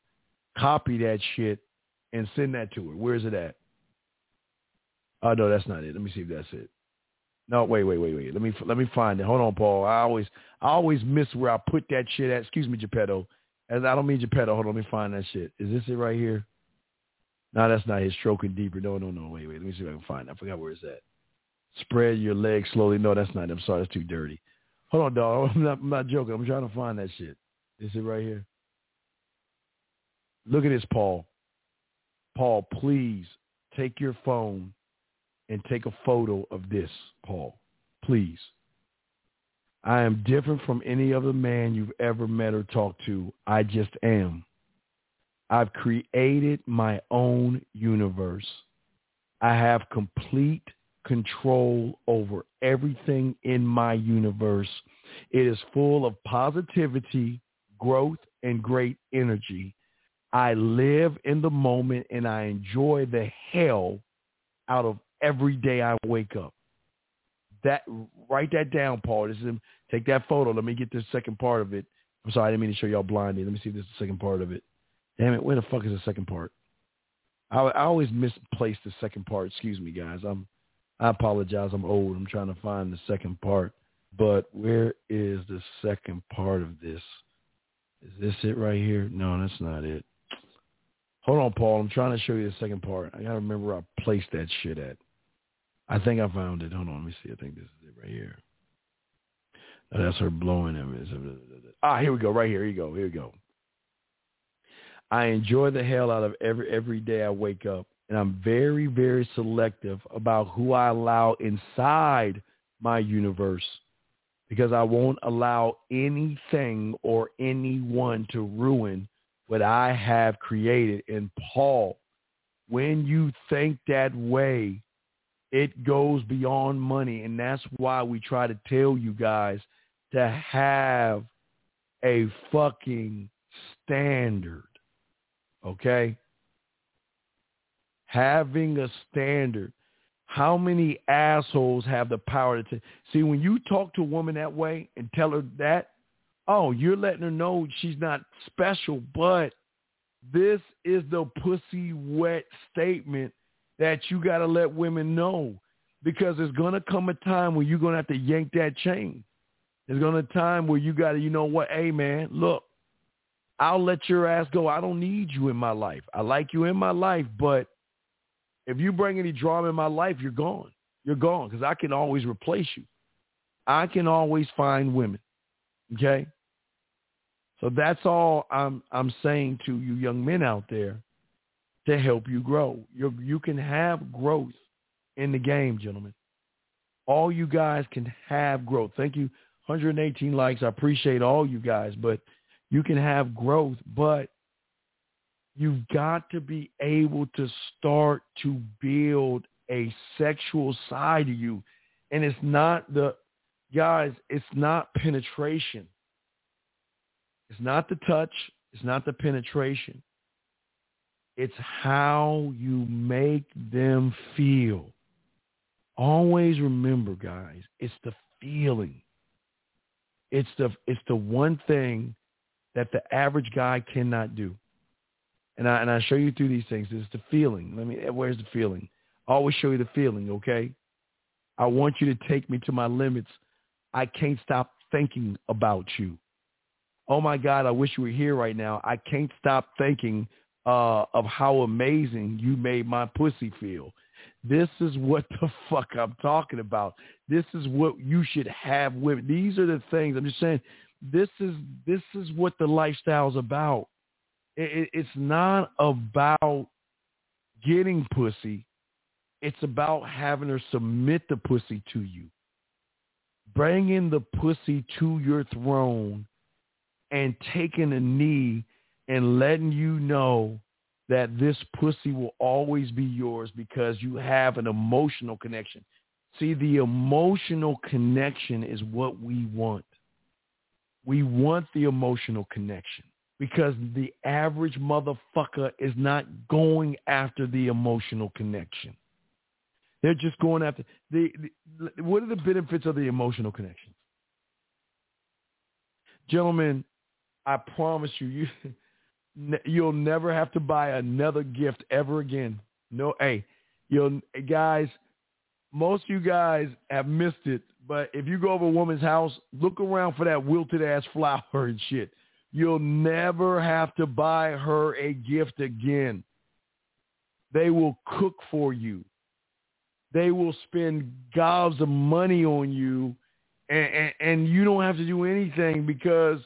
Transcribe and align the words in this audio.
copy 0.60 0.98
that 0.98 1.18
shit 1.36 1.58
and 2.12 2.28
send 2.36 2.54
that 2.54 2.72
to 2.72 2.88
her 2.88 2.96
where's 2.96 3.24
it 3.24 3.34
at 3.34 3.56
oh 5.22 5.34
no 5.34 5.48
that's 5.48 5.66
not 5.66 5.84
it 5.84 5.94
let 5.94 6.02
me 6.02 6.10
see 6.14 6.20
if 6.20 6.28
that's 6.28 6.46
it 6.52 6.68
no 7.48 7.64
wait 7.64 7.84
wait 7.84 7.98
wait 7.98 8.14
wait 8.14 8.32
let 8.32 8.42
me 8.42 8.52
let 8.66 8.76
me 8.76 8.90
find 8.94 9.20
it 9.20 9.26
hold 9.26 9.40
on 9.40 9.54
Paul 9.54 9.84
I 9.84 10.00
always 10.00 10.26
I 10.60 10.68
always 10.68 11.00
miss 11.04 11.32
where 11.34 11.50
I 11.50 11.58
put 11.70 11.84
that 11.90 12.04
shit 12.16 12.30
at 12.30 12.42
excuse 12.42 12.68
me 12.68 12.78
Geppetto 12.78 13.26
As 13.70 13.84
I 13.84 13.94
don't 13.94 14.06
mean 14.06 14.20
Geppetto. 14.20 14.54
Hold 14.54 14.66
on, 14.66 14.74
let 14.74 14.84
me 14.84 14.88
find 14.90 15.14
that 15.14 15.24
shit. 15.32 15.52
Is 15.60 15.70
this 15.70 15.84
it 15.86 15.94
right 15.94 16.18
here? 16.18 16.44
No, 17.54 17.68
that's 17.68 17.86
not 17.86 18.02
his 18.02 18.12
stroking 18.14 18.54
deeper. 18.54 18.80
No, 18.80 18.98
no, 18.98 19.10
no. 19.10 19.28
Wait, 19.28 19.46
wait. 19.46 19.58
Let 19.58 19.62
me 19.62 19.72
see 19.72 19.84
if 19.84 19.88
I 19.88 19.92
can 19.92 20.02
find 20.06 20.28
it. 20.28 20.32
I 20.32 20.34
forgot 20.34 20.58
where 20.58 20.72
it's 20.72 20.82
at. 20.82 21.00
Spread 21.80 22.18
your 22.18 22.34
legs 22.34 22.68
slowly. 22.72 22.98
No, 22.98 23.14
that's 23.14 23.32
not. 23.34 23.44
It. 23.44 23.52
I'm 23.52 23.60
sorry. 23.60 23.82
That's 23.82 23.94
too 23.94 24.02
dirty. 24.02 24.40
Hold 24.88 25.04
on, 25.04 25.14
dog. 25.14 25.50
I'm 25.54 25.62
not, 25.62 25.78
I'm 25.78 25.88
not 25.88 26.08
joking. 26.08 26.34
I'm 26.34 26.44
trying 26.44 26.68
to 26.68 26.74
find 26.74 26.98
that 26.98 27.10
shit. 27.16 27.36
Is 27.78 27.90
it 27.94 28.00
right 28.00 28.22
here? 28.22 28.44
Look 30.46 30.64
at 30.64 30.70
this, 30.70 30.84
Paul. 30.92 31.26
Paul, 32.36 32.66
please 32.72 33.26
take 33.76 34.00
your 34.00 34.16
phone 34.24 34.72
and 35.48 35.64
take 35.64 35.86
a 35.86 35.94
photo 36.04 36.46
of 36.50 36.68
this, 36.70 36.90
Paul. 37.26 37.58
Please. 38.04 38.38
I 39.84 40.02
am 40.02 40.22
different 40.26 40.62
from 40.62 40.82
any 40.84 41.12
other 41.12 41.32
man 41.32 41.74
you've 41.74 41.92
ever 42.00 42.28
met 42.28 42.54
or 42.54 42.64
talked 42.64 43.04
to. 43.06 43.32
I 43.46 43.62
just 43.62 43.90
am. 44.02 44.44
I've 45.48 45.72
created 45.72 46.60
my 46.66 47.00
own 47.10 47.64
universe. 47.72 48.46
I 49.40 49.54
have 49.54 49.82
complete 49.90 50.62
control 51.06 51.98
over 52.06 52.44
everything 52.62 53.34
in 53.42 53.66
my 53.66 53.94
universe. 53.94 54.68
It 55.30 55.46
is 55.46 55.58
full 55.72 56.06
of 56.06 56.22
positivity, 56.24 57.40
growth, 57.78 58.18
and 58.42 58.62
great 58.62 58.96
energy. 59.12 59.74
I 60.32 60.54
live 60.54 61.16
in 61.24 61.42
the 61.42 61.50
moment 61.50 62.06
and 62.10 62.26
I 62.26 62.44
enjoy 62.44 63.06
the 63.10 63.28
hell 63.52 63.98
out 64.68 64.84
of 64.84 64.98
every 65.22 65.56
day 65.56 65.82
I 65.82 65.96
wake 66.06 66.36
up. 66.36 66.54
That 67.64 67.82
write 68.28 68.52
that 68.52 68.70
down, 68.70 69.00
Paul. 69.04 69.28
This 69.28 69.36
is 69.38 69.54
take 69.90 70.06
that 70.06 70.28
photo. 70.28 70.52
Let 70.52 70.64
me 70.64 70.74
get 70.74 70.90
the 70.90 71.04
second 71.12 71.38
part 71.38 71.60
of 71.60 71.74
it. 71.74 71.84
I'm 72.24 72.32
sorry, 72.32 72.48
I 72.48 72.50
didn't 72.52 72.60
mean 72.62 72.72
to 72.72 72.76
show 72.76 72.86
y'all 72.86 73.02
blindly. 73.02 73.44
Let 73.44 73.52
me 73.52 73.60
see 73.62 73.70
if 73.70 73.74
this 73.74 73.84
is 73.84 73.90
the 73.98 74.04
second 74.04 74.20
part 74.20 74.40
of 74.40 74.52
it. 74.52 74.62
Damn 75.18 75.34
it, 75.34 75.42
where 75.42 75.56
the 75.56 75.62
fuck 75.62 75.84
is 75.84 75.92
the 75.92 76.00
second 76.04 76.26
part? 76.26 76.52
I, 77.50 77.60
I 77.60 77.82
always 77.82 78.08
misplace 78.12 78.76
the 78.84 78.92
second 79.00 79.26
part. 79.26 79.48
Excuse 79.48 79.80
me, 79.80 79.90
guys. 79.90 80.20
I'm 80.26 80.46
I 81.00 81.08
apologize. 81.08 81.70
I'm 81.72 81.84
old. 81.84 82.16
I'm 82.16 82.26
trying 82.26 82.54
to 82.54 82.60
find 82.60 82.92
the 82.92 83.00
second 83.06 83.40
part. 83.40 83.72
But 84.18 84.46
where 84.52 84.94
is 85.08 85.40
the 85.48 85.62
second 85.82 86.22
part 86.32 86.62
of 86.62 86.80
this? 86.80 87.00
Is 88.02 88.12
this 88.20 88.34
it 88.42 88.56
right 88.56 88.80
here? 88.80 89.08
No, 89.10 89.40
that's 89.40 89.60
not 89.60 89.84
it. 89.84 90.04
Hold 91.22 91.38
on, 91.38 91.52
Paul. 91.52 91.80
I'm 91.80 91.90
trying 91.90 92.16
to 92.16 92.24
show 92.24 92.32
you 92.32 92.48
the 92.48 92.56
second 92.58 92.82
part. 92.82 93.10
I 93.14 93.22
gotta 93.22 93.34
remember 93.34 93.66
where 93.66 93.76
I 93.76 94.02
placed 94.02 94.30
that 94.32 94.46
shit 94.62 94.78
at. 94.78 94.96
I 95.88 95.98
think 95.98 96.20
I 96.20 96.28
found 96.28 96.62
it. 96.62 96.72
Hold 96.72 96.88
on, 96.88 96.94
let 96.94 97.04
me 97.04 97.14
see. 97.22 97.32
I 97.32 97.34
think 97.36 97.56
this 97.56 97.64
is 97.64 97.88
it 97.88 98.00
right 98.00 98.10
here. 98.10 98.36
Oh, 99.92 100.02
that's 100.02 100.18
her 100.18 100.30
blowing 100.30 100.76
him. 100.76 101.74
Ah, 101.82 102.00
here 102.00 102.12
we 102.12 102.18
go. 102.18 102.30
Right 102.30 102.48
here. 102.48 102.60
Here 102.60 102.70
you 102.70 102.76
go. 102.76 102.94
Here 102.94 103.06
you 103.06 103.12
go. 103.12 103.34
I 105.10 105.26
enjoy 105.26 105.70
the 105.70 105.82
hell 105.82 106.10
out 106.10 106.22
of 106.22 106.36
every 106.40 106.70
every 106.70 107.00
day 107.00 107.24
I 107.24 107.30
wake 107.30 107.66
up, 107.66 107.86
and 108.08 108.16
I'm 108.16 108.40
very 108.44 108.86
very 108.86 109.28
selective 109.34 110.00
about 110.14 110.48
who 110.50 110.72
I 110.72 110.88
allow 110.88 111.34
inside 111.40 112.40
my 112.80 113.00
universe 113.00 113.64
because 114.48 114.72
I 114.72 114.82
won't 114.82 115.18
allow 115.22 115.78
anything 115.90 116.94
or 117.02 117.30
anyone 117.40 118.26
to 118.30 118.44
ruin 118.44 119.08
what 119.50 119.62
I 119.62 119.92
have 119.92 120.38
created. 120.38 121.02
And 121.08 121.28
Paul, 121.52 121.98
when 122.68 123.04
you 123.04 123.32
think 123.48 123.78
that 123.88 124.14
way, 124.14 124.80
it 125.50 125.82
goes 125.82 126.22
beyond 126.22 126.80
money. 126.80 127.24
And 127.24 127.36
that's 127.36 127.62
why 127.76 128.00
we 128.04 128.20
try 128.20 128.46
to 128.46 128.56
tell 128.68 128.96
you 128.96 129.12
guys 129.12 129.58
to 130.12 130.28
have 130.28 131.24
a 132.04 132.28
fucking 132.52 133.28
standard. 133.82 134.68
Okay? 135.66 136.16
Having 138.06 138.78
a 138.78 138.88
standard. 139.10 139.72
How 140.26 140.56
many 140.56 141.00
assholes 141.08 141.84
have 141.86 142.08
the 142.08 142.18
power 142.18 142.62
to 142.62 142.70
t- 142.70 142.82
see 143.12 143.24
when 143.24 143.40
you 143.40 143.58
talk 143.68 143.92
to 143.94 144.02
a 144.02 144.04
woman 144.04 144.36
that 144.36 144.54
way 144.54 144.88
and 144.96 145.10
tell 145.12 145.30
her 145.30 145.42
that? 145.58 145.90
Oh, 146.52 146.72
you're 146.72 146.96
letting 146.96 147.22
her 147.22 147.30
know 147.30 147.68
she's 147.80 147.96
not 148.00 148.22
special, 148.46 149.00
but 149.14 149.54
this 150.32 150.60
is 150.84 151.04
the 151.08 151.24
pussy 151.40 151.92
wet 151.92 152.44
statement 152.72 153.32
that 153.78 154.00
you 154.08 154.20
got 154.20 154.38
to 154.38 154.46
let 154.46 154.74
women 154.74 155.14
know 155.14 155.54
because 156.02 156.36
there's 156.36 156.50
going 156.50 156.74
to 156.74 156.80
come 156.80 157.08
a 157.08 157.14
time 157.14 157.54
where 157.54 157.64
you're 157.64 157.78
going 157.78 157.92
to 157.92 157.98
have 157.98 158.08
to 158.08 158.16
yank 158.16 158.50
that 158.54 158.76
chain. 158.78 159.22
There's 159.86 160.00
going 160.00 160.14
to 160.14 160.28
a 160.28 160.34
time 160.34 160.66
where 160.66 160.80
you 160.80 160.92
got 160.92 161.12
to, 161.12 161.20
you 161.20 161.30
know 161.30 161.44
what, 161.44 161.68
hey, 161.70 161.92
man, 161.92 162.26
look, 162.32 162.64
I'll 163.60 163.84
let 163.84 164.08
your 164.08 164.26
ass 164.26 164.48
go. 164.52 164.66
I 164.66 164.80
don't 164.80 164.98
need 164.98 165.30
you 165.30 165.50
in 165.50 165.56
my 165.56 165.70
life. 165.70 166.02
I 166.14 166.20
like 166.22 166.52
you 166.52 166.64
in 166.64 166.76
my 166.76 166.90
life, 166.90 167.26
but 167.38 167.68
if 168.66 168.80
you 168.80 168.90
bring 168.90 169.20
any 169.20 169.30
drama 169.30 169.68
in 169.68 169.76
my 169.76 169.86
life, 169.86 170.16
you're 170.20 170.32
gone. 170.32 170.72
You're 171.04 171.14
gone 171.14 171.48
because 171.48 171.62
I 171.62 171.74
can 171.74 171.92
always 171.92 172.24
replace 172.24 172.66
you. 172.74 172.82
I 173.68 173.86
can 173.86 174.08
always 174.08 174.48
find 174.56 174.92
women. 174.92 175.20
Okay? 175.94 176.26
So 177.60 177.70
that's 177.70 178.04
all 178.04 178.46
I'm 178.50 178.82
I'm 178.90 179.12
saying 179.22 179.60
to 179.66 179.78
you 179.78 179.94
young 179.94 180.24
men 180.24 180.42
out 180.42 180.64
there 180.70 181.00
to 181.86 181.98
help 181.98 182.28
you 182.28 182.40
grow. 182.40 182.78
You 182.94 183.12
you 183.20 183.38
can 183.38 183.58
have 183.58 184.12
growth 184.12 184.52
in 185.16 185.32
the 185.32 185.38
game, 185.38 185.78
gentlemen. 185.78 186.14
All 187.06 187.30
you 187.30 187.46
guys 187.46 187.84
can 187.90 188.12
have 188.28 188.64
growth. 188.64 188.92
Thank 188.96 189.16
you. 189.16 189.28
118 189.66 190.32
likes. 190.32 190.62
I 190.62 190.66
appreciate 190.66 191.22
all 191.22 191.46
you 191.46 191.60
guys, 191.60 191.94
but 191.94 192.20
you 192.70 192.82
can 192.82 192.96
have 192.96 193.34
growth, 193.34 193.76
but 193.94 194.30
You've 195.60 195.86
got 195.88 196.30
to 196.30 196.40
be 196.40 196.70
able 196.80 197.26
to 197.36 197.46
start 197.76 198.22
to 198.42 198.60
build 198.80 199.46
a 199.70 199.94
sexual 200.16 200.76
side 200.88 201.28
of 201.28 201.34
you. 201.34 201.62
And 202.10 202.24
it's 202.24 202.38
not 202.40 202.92
the, 202.92 203.14
guys, 203.74 204.12
it's 204.28 204.44
not 204.54 204.94
penetration. 204.94 205.86
It's 207.50 207.60
not 207.60 207.88
the 207.88 207.96
touch. 208.06 208.32
It's 208.72 208.84
not 208.84 209.04
the 209.04 209.12
penetration. 209.12 210.02
It's 211.36 211.54
how 211.58 212.52
you 212.56 212.86
make 212.88 213.44
them 213.72 214.14
feel. 214.36 214.86
Always 215.96 216.60
remember, 216.60 217.14
guys, 217.14 217.62
it's 217.78 217.92
the 218.04 218.12
feeling. 218.40 219.02
It's 220.30 220.48
the 220.58 220.70
it's 220.86 221.00
the 221.08 221.16
one 221.16 221.60
thing 221.66 222.14
that 222.74 222.92
the 222.92 223.02
average 223.12 223.50
guy 223.54 223.84
cannot 223.92 224.34
do 224.36 224.56
and 225.60 225.68
I 225.68 225.82
and 225.82 225.90
I 225.90 226.00
show 226.00 226.14
you 226.14 226.32
through 226.32 226.48
these 226.48 226.64
things. 226.70 226.88
It's 226.90 227.06
the 227.12 227.20
feeling. 227.30 227.74
Let 227.76 227.86
me. 227.86 227.96
Where's 228.10 228.38
the 228.38 228.46
feeling? 228.50 228.88
I 229.28 229.34
always 229.34 229.54
show 229.56 229.70
you 229.70 229.78
the 229.78 229.88
feeling. 229.94 230.30
Okay. 230.30 230.72
I 231.58 231.66
want 231.66 231.96
you 232.00 232.12
to 232.12 232.28
take 232.28 232.48
me 232.48 232.58
to 232.64 232.72
my 232.72 232.86
limits. 232.86 233.28
I 233.92 234.06
can't 234.06 234.38
stop 234.42 234.72
thinking 234.90 235.36
about 235.50 235.84
you. 235.98 236.16
Oh 237.10 237.20
my 237.20 237.36
God, 237.36 237.66
I 237.66 237.72
wish 237.72 237.90
you 237.98 238.04
were 238.04 238.08
here 238.08 238.36
right 238.36 238.56
now. 238.56 238.80
I 238.84 238.96
can't 238.96 239.32
stop 239.40 239.70
thinking 239.76 240.28
uh, 240.64 241.06
of 241.12 241.24
how 241.24 241.62
amazing 241.62 242.38
you 242.40 242.56
made 242.56 242.86
my 242.86 243.04
pussy 243.04 243.52
feel. 243.58 243.92
This 244.44 244.68
is 244.78 244.96
what 244.96 245.26
the 245.28 245.50
fuck 245.68 245.88
I'm 245.98 246.14
talking 246.22 246.60
about. 246.60 246.94
This 247.28 247.44
is 247.52 247.66
what 247.66 247.98
you 247.98 248.22
should 248.30 248.46
have 248.46 248.94
with. 248.94 249.26
These 249.26 249.58
are 249.58 249.66
the 249.66 249.82
things 249.90 250.16
I'm 250.16 250.24
just 250.24 250.38
saying. 250.38 250.60
This 251.02 251.28
is 251.40 251.54
this 251.84 252.02
is 252.14 252.30
what 252.32 252.54
the 252.60 252.66
lifestyle's 252.66 253.36
about. 253.36 253.88
It, 254.56 254.88
it's 254.92 255.08
not 255.16 255.72
about 255.80 256.68
getting 257.66 258.06
pussy. 258.14 258.64
It's 259.42 259.56
about 259.62 260.08
having 260.08 260.48
her 260.48 260.62
submit 260.70 261.22
the 261.28 261.38
pussy 261.38 261.82
to 261.92 262.02
you. 262.02 262.26
Bringing 263.56 264.10
the 264.10 264.20
pussy 264.20 264.84
to 265.00 265.18
your 265.18 265.42
throne 265.44 266.26
and 267.10 267.34
taking 267.52 267.92
a 267.92 268.00
knee 268.00 268.64
and 269.08 269.38
letting 269.38 269.72
you 269.72 269.98
know 269.98 270.58
that 271.08 271.36
this 271.38 271.56
pussy 271.76 272.12
will 272.12 272.34
always 272.38 272.90
be 272.92 273.04
yours 273.04 273.50
because 273.56 274.00
you 274.00 274.14
have 274.16 274.58
an 274.58 274.68
emotional 274.68 275.36
connection. 275.36 275.84
See, 276.38 276.54
the 276.54 276.76
emotional 276.76 277.80
connection 277.88 278.62
is 278.62 278.82
what 278.84 279.20
we 279.20 279.46
want. 279.46 279.84
We 281.04 281.24
want 281.24 281.66
the 281.74 281.84
emotional 281.84 282.46
connection 282.52 283.04
because 283.40 283.74
the 283.94 284.12
average 284.24 284.78
motherfucker 284.78 285.72
is 285.78 285.92
not 285.96 286.26
going 286.48 286.94
after 287.08 287.46
the 287.46 287.66
emotional 287.66 288.30
connection. 288.36 288.94
They're 290.02 290.14
just 290.14 290.38
going 290.38 290.62
after 290.62 290.84
the, 291.10 291.32
the 291.78 292.02
what 292.02 292.22
are 292.22 292.26
the 292.26 292.36
benefits 292.36 292.86
of 292.86 292.94
the 292.94 293.08
emotional 293.08 293.50
connection? 293.50 293.92
Gentlemen, 296.28 296.84
I 297.46 297.56
promise 297.56 298.10
you, 298.18 298.26
you 298.26 299.58
you'll 299.64 299.92
never 299.92 300.32
have 300.32 300.52
to 300.52 300.60
buy 300.60 300.90
another 300.90 301.42
gift 301.42 301.84
ever 301.90 302.20
again. 302.20 302.60
No, 302.90 303.14
hey, 303.20 303.44
you'll 303.88 304.20
guys, 304.48 304.88
most 305.72 306.04
of 306.04 306.10
you 306.10 306.20
guys 306.20 306.68
have 306.90 307.06
missed 307.06 307.46
it, 307.46 307.62
but 307.86 308.10
if 308.12 308.26
you 308.26 308.38
go 308.38 308.50
over 308.50 308.66
a 308.66 308.70
woman's 308.70 309.02
house, 309.02 309.32
look 309.58 309.80
around 309.80 310.14
for 310.14 310.24
that 310.24 310.44
wilted 310.44 310.82
ass 310.82 311.04
flower 311.12 311.42
and 311.52 311.80
shit 311.88 312.12
you'll 312.52 312.78
never 312.78 313.60
have 313.60 313.94
to 313.96 314.06
buy 314.06 314.50
her 314.50 314.96
a 314.96 315.12
gift 315.12 315.60
again. 315.60 316.22
They 317.52 317.70
will 317.70 317.98
cook 318.06 318.36
for 318.50 318.72
you. 318.72 319.04
They 320.12 320.30
will 320.30 320.54
spend 320.64 321.12
gobs 321.34 321.80
of 321.80 321.88
money 321.88 322.44
on 322.44 322.72
you 322.72 323.14
and, 323.68 323.86
and, 323.94 324.12
and 324.20 324.48
you 324.48 324.64
don't 324.64 324.82
have 324.82 324.96
to 324.96 325.06
do 325.06 325.24
anything 325.24 325.86
because 325.86 326.40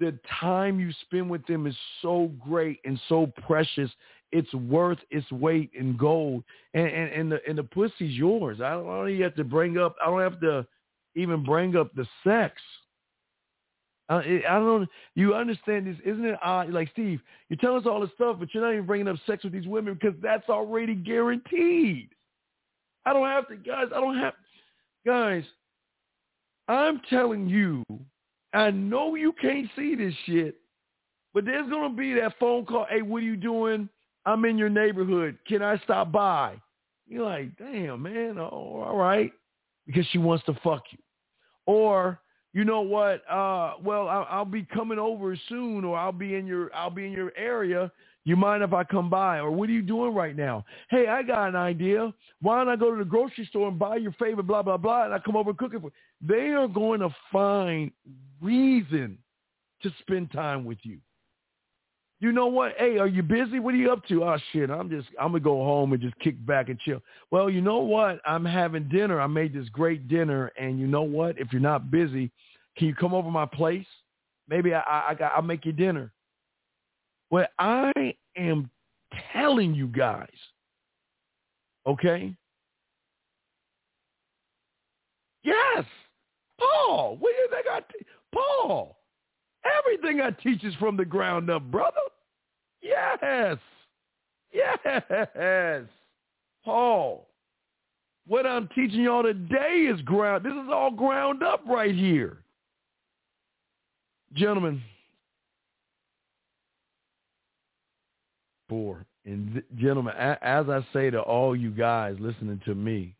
the 0.00 0.18
time 0.40 0.80
you 0.80 0.90
spend 1.02 1.30
with 1.30 1.46
them 1.46 1.66
is 1.66 1.76
so 2.02 2.32
great 2.40 2.80
and 2.84 2.98
so 3.08 3.30
precious. 3.46 3.90
It's 4.32 4.52
worth 4.54 4.98
its 5.10 5.30
weight 5.30 5.70
in 5.74 5.96
gold, 5.96 6.42
and 6.74 6.86
and, 6.86 7.12
and 7.12 7.32
the 7.32 7.38
and 7.48 7.58
the 7.58 7.64
pussy's 7.64 8.16
yours. 8.16 8.60
I 8.60 8.70
don't, 8.70 8.88
I 8.88 8.98
don't 8.98 9.08
even 9.10 9.22
have 9.22 9.34
to 9.36 9.44
bring 9.44 9.78
up. 9.78 9.96
I 10.02 10.06
don't 10.06 10.20
have 10.20 10.40
to 10.40 10.66
even 11.14 11.44
bring 11.44 11.76
up 11.76 11.94
the 11.94 12.06
sex. 12.24 12.54
I, 14.08 14.40
don't. 14.48 14.88
You 15.14 15.34
understand 15.34 15.86
this, 15.86 15.96
isn't 16.04 16.24
it? 16.24 16.38
Odd? 16.42 16.70
Like 16.70 16.90
Steve, 16.92 17.20
you 17.48 17.56
tell 17.56 17.76
us 17.76 17.84
all 17.86 18.00
this 18.00 18.10
stuff, 18.16 18.36
but 18.40 18.52
you're 18.52 18.62
not 18.62 18.72
even 18.72 18.86
bringing 18.86 19.06
up 19.06 19.16
sex 19.24 19.44
with 19.44 19.52
these 19.52 19.68
women 19.68 19.94
because 19.94 20.18
that's 20.20 20.48
already 20.48 20.94
guaranteed. 20.94 22.08
I 23.06 23.12
don't 23.12 23.26
have 23.26 23.48
to, 23.48 23.56
guys. 23.56 23.86
I 23.94 24.00
don't 24.00 24.18
have, 24.18 24.34
guys. 25.06 25.44
I'm 26.66 27.00
telling 27.08 27.48
you, 27.48 27.84
I 28.52 28.70
know 28.70 29.14
you 29.14 29.32
can't 29.40 29.68
see 29.76 29.94
this 29.94 30.14
shit, 30.26 30.56
but 31.32 31.44
there's 31.44 31.68
going 31.68 31.90
to 31.90 31.96
be 31.96 32.14
that 32.14 32.34
phone 32.38 32.66
call. 32.66 32.86
Hey, 32.90 33.02
what 33.02 33.18
are 33.18 33.26
you 33.26 33.36
doing? 33.36 33.88
I'm 34.26 34.44
in 34.44 34.58
your 34.58 34.68
neighborhood. 34.68 35.38
Can 35.46 35.62
I 35.62 35.78
stop 35.78 36.12
by? 36.12 36.60
You're 37.06 37.24
like, 37.24 37.56
damn, 37.56 38.02
man. 38.02 38.38
Oh, 38.38 38.82
all 38.86 38.96
right. 38.96 39.32
Because 39.86 40.06
she 40.10 40.18
wants 40.18 40.44
to 40.46 40.54
fuck 40.62 40.82
you. 40.90 40.98
Or, 41.66 42.20
you 42.52 42.64
know 42.64 42.80
what? 42.80 43.22
Uh, 43.30 43.74
well, 43.82 44.08
I'll, 44.08 44.26
I'll 44.30 44.44
be 44.44 44.64
coming 44.64 44.98
over 44.98 45.36
soon 45.48 45.84
or 45.84 45.96
I'll 45.96 46.12
be 46.12 46.34
in 46.34 46.46
your, 46.46 46.74
I'll 46.74 46.90
be 46.90 47.06
in 47.06 47.12
your 47.12 47.32
area 47.36 47.90
you 48.24 48.36
mind 48.36 48.62
if 48.62 48.72
I 48.72 48.84
come 48.84 49.08
by? 49.08 49.38
Or 49.38 49.50
what 49.50 49.68
are 49.68 49.72
you 49.72 49.82
doing 49.82 50.14
right 50.14 50.36
now? 50.36 50.64
Hey, 50.90 51.06
I 51.08 51.22
got 51.22 51.48
an 51.48 51.56
idea. 51.56 52.12
Why 52.42 52.58
don't 52.58 52.68
I 52.68 52.76
go 52.76 52.90
to 52.92 52.98
the 52.98 53.08
grocery 53.08 53.46
store 53.46 53.68
and 53.68 53.78
buy 53.78 53.96
your 53.96 54.12
favorite 54.12 54.46
blah, 54.46 54.62
blah, 54.62 54.76
blah, 54.76 55.04
and 55.04 55.14
I 55.14 55.18
come 55.18 55.36
over 55.36 55.50
and 55.50 55.58
cook 55.58 55.74
it 55.74 55.80
for 55.80 55.86
you? 55.86 55.92
They 56.20 56.50
are 56.50 56.68
going 56.68 57.00
to 57.00 57.14
find 57.32 57.90
reason 58.40 59.18
to 59.82 59.90
spend 60.00 60.30
time 60.32 60.64
with 60.64 60.78
you. 60.82 60.98
You 62.20 62.32
know 62.32 62.48
what? 62.48 62.74
Hey, 62.76 62.98
are 62.98 63.06
you 63.06 63.22
busy? 63.22 63.60
What 63.60 63.72
are 63.72 63.78
you 63.78 63.90
up 63.90 64.06
to? 64.08 64.24
Oh 64.24 64.36
shit, 64.52 64.70
I'm 64.70 64.90
just 64.90 65.08
I'm 65.18 65.28
gonna 65.28 65.40
go 65.40 65.64
home 65.64 65.94
and 65.94 66.02
just 66.02 66.18
kick 66.18 66.44
back 66.44 66.68
and 66.68 66.78
chill. 66.80 67.00
Well, 67.30 67.48
you 67.48 67.62
know 67.62 67.78
what? 67.78 68.20
I'm 68.26 68.44
having 68.44 68.88
dinner. 68.90 69.22
I 69.22 69.26
made 69.26 69.54
this 69.54 69.70
great 69.70 70.06
dinner, 70.06 70.52
and 70.60 70.78
you 70.78 70.86
know 70.86 71.00
what? 71.00 71.38
If 71.38 71.50
you're 71.50 71.62
not 71.62 71.90
busy, 71.90 72.30
can 72.76 72.88
you 72.88 72.94
come 72.94 73.14
over 73.14 73.30
my 73.30 73.46
place? 73.46 73.86
Maybe 74.48 74.74
I 74.74 74.80
I, 74.80 75.04
I 75.08 75.14
got 75.14 75.32
I'll 75.34 75.40
make 75.40 75.64
you 75.64 75.72
dinner. 75.72 76.12
What 77.30 77.52
I 77.58 77.90
am 78.36 78.68
telling 79.32 79.74
you 79.74 79.86
guys, 79.86 80.28
okay? 81.86 82.34
Yes, 85.42 85.84
Paul. 86.60 87.16
What 87.18 87.30
do 87.30 87.36
you 87.36 87.48
think 87.50 87.66
I 87.70 87.80
te- 87.80 88.06
Paul? 88.32 88.96
Everything 89.78 90.20
I 90.20 90.30
teach 90.30 90.62
is 90.64 90.74
from 90.76 90.96
the 90.96 91.04
ground 91.04 91.50
up, 91.50 91.62
brother. 91.70 91.96
Yes. 92.82 93.58
Yes. 94.52 95.84
Paul. 96.64 97.26
What 98.26 98.46
I'm 98.46 98.68
teaching 98.74 99.00
y'all 99.00 99.22
today 99.22 99.88
is 99.92 100.00
ground. 100.02 100.44
This 100.44 100.52
is 100.52 100.70
all 100.72 100.90
ground 100.90 101.42
up 101.42 101.62
right 101.66 101.94
here. 101.94 102.38
Gentlemen, 104.34 104.80
for. 108.68 109.04
And 109.26 109.52
th- 109.54 109.64
gentlemen, 109.76 110.14
a- 110.16 110.38
as 110.42 110.68
I 110.68 110.86
say 110.92 111.10
to 111.10 111.20
all 111.20 111.54
you 111.54 111.70
guys 111.70 112.16
listening 112.20 112.60
to 112.64 112.74
me, 112.74 113.14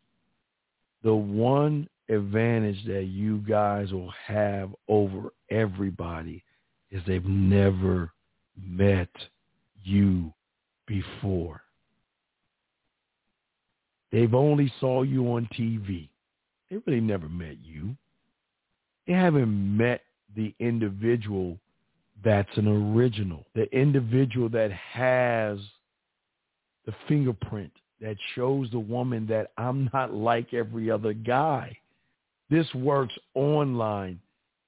the 1.03 1.13
one 1.13 1.87
advantage 2.11 2.85
that 2.85 3.03
you 3.03 3.37
guys 3.39 3.91
will 3.91 4.13
have 4.27 4.69
over 4.87 5.33
everybody 5.49 6.43
is 6.91 7.01
they've 7.07 7.25
never 7.25 8.11
met 8.61 9.09
you 9.83 10.33
before. 10.87 11.61
They've 14.11 14.33
only 14.33 14.71
saw 14.79 15.03
you 15.03 15.25
on 15.33 15.47
TV. 15.57 16.09
They 16.69 16.77
really 16.85 17.01
never 17.01 17.29
met 17.29 17.57
you. 17.63 17.95
They 19.07 19.13
haven't 19.13 19.77
met 19.77 20.01
the 20.35 20.53
individual 20.59 21.57
that's 22.23 22.55
an 22.57 22.67
original, 22.67 23.45
the 23.55 23.63
individual 23.75 24.49
that 24.49 24.71
has 24.71 25.57
the 26.85 26.93
fingerprint 27.07 27.71
that 27.99 28.17
shows 28.35 28.69
the 28.71 28.79
woman 28.79 29.27
that 29.27 29.51
I'm 29.57 29.89
not 29.93 30.13
like 30.13 30.53
every 30.53 30.91
other 30.91 31.13
guy. 31.13 31.77
This 32.51 32.71
works 32.75 33.13
online. 33.33 34.19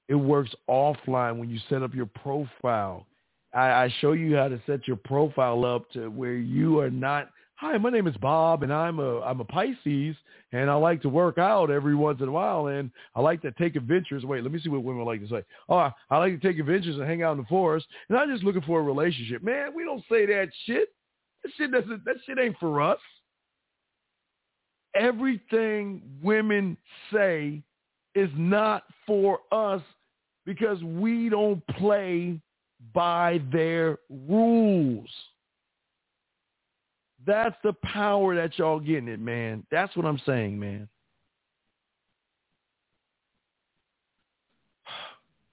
It 0.08 0.14
works 0.16 0.50
offline 0.68 1.38
when 1.38 1.48
you 1.50 1.60
set 1.68 1.82
up 1.82 1.94
your 1.94 2.06
profile. 2.06 3.06
I, 3.54 3.84
I 3.84 3.94
show 4.00 4.12
you 4.12 4.34
how 4.36 4.48
to 4.48 4.60
set 4.66 4.88
your 4.88 4.96
profile 4.96 5.64
up 5.64 5.88
to 5.92 6.08
where 6.08 6.34
you 6.34 6.80
are 6.80 6.90
not 6.90 7.28
hi, 7.56 7.78
my 7.78 7.88
name 7.88 8.06
is 8.06 8.16
Bob, 8.16 8.62
and 8.62 8.72
I'm 8.72 8.98
a 8.98 9.20
I'm 9.20 9.40
a 9.40 9.44
Pisces, 9.44 10.16
and 10.52 10.70
I 10.70 10.74
like 10.74 11.02
to 11.02 11.08
work 11.08 11.38
out 11.38 11.70
every 11.70 11.94
once 11.94 12.20
in 12.20 12.28
a 12.28 12.32
while, 12.32 12.66
and 12.66 12.90
I 13.14 13.20
like 13.20 13.42
to 13.42 13.52
take 13.52 13.76
adventures. 13.76 14.24
Wait, 14.24 14.42
let 14.42 14.52
me 14.52 14.60
see 14.60 14.68
what 14.68 14.82
women 14.82 15.04
like 15.04 15.20
to 15.20 15.28
say. 15.28 15.42
Oh, 15.68 15.90
I 16.10 16.18
like 16.18 16.40
to 16.40 16.46
take 16.46 16.58
adventures 16.58 16.96
and 16.96 17.06
hang 17.06 17.22
out 17.22 17.32
in 17.32 17.38
the 17.38 17.44
forest, 17.44 17.86
and 18.08 18.18
I'm 18.18 18.30
just 18.30 18.44
looking 18.44 18.62
for 18.62 18.80
a 18.80 18.82
relationship. 18.82 19.42
Man, 19.42 19.74
we 19.74 19.84
don't 19.84 20.02
say 20.10 20.26
that 20.26 20.48
shit. 20.66 20.88
That 21.42 21.52
shit 21.56 21.70
doesn't. 21.70 22.04
That 22.04 22.16
shit 22.26 22.38
ain't 22.38 22.58
for 22.58 22.80
us. 22.82 22.98
Everything 24.96 26.02
women 26.22 26.76
say 27.12 27.62
is 28.14 28.30
not 28.36 28.84
for 29.06 29.40
us 29.50 29.82
because 30.46 30.82
we 30.82 31.28
don't 31.28 31.66
play 31.78 32.40
by 32.92 33.40
their 33.52 33.98
rules. 34.08 35.08
That's 37.26 37.56
the 37.64 37.72
power 37.84 38.34
that 38.36 38.58
y'all 38.58 38.80
getting 38.80 39.08
it, 39.08 39.20
man. 39.20 39.64
That's 39.70 39.96
what 39.96 40.06
I'm 40.06 40.20
saying, 40.26 40.58
man. 40.58 40.88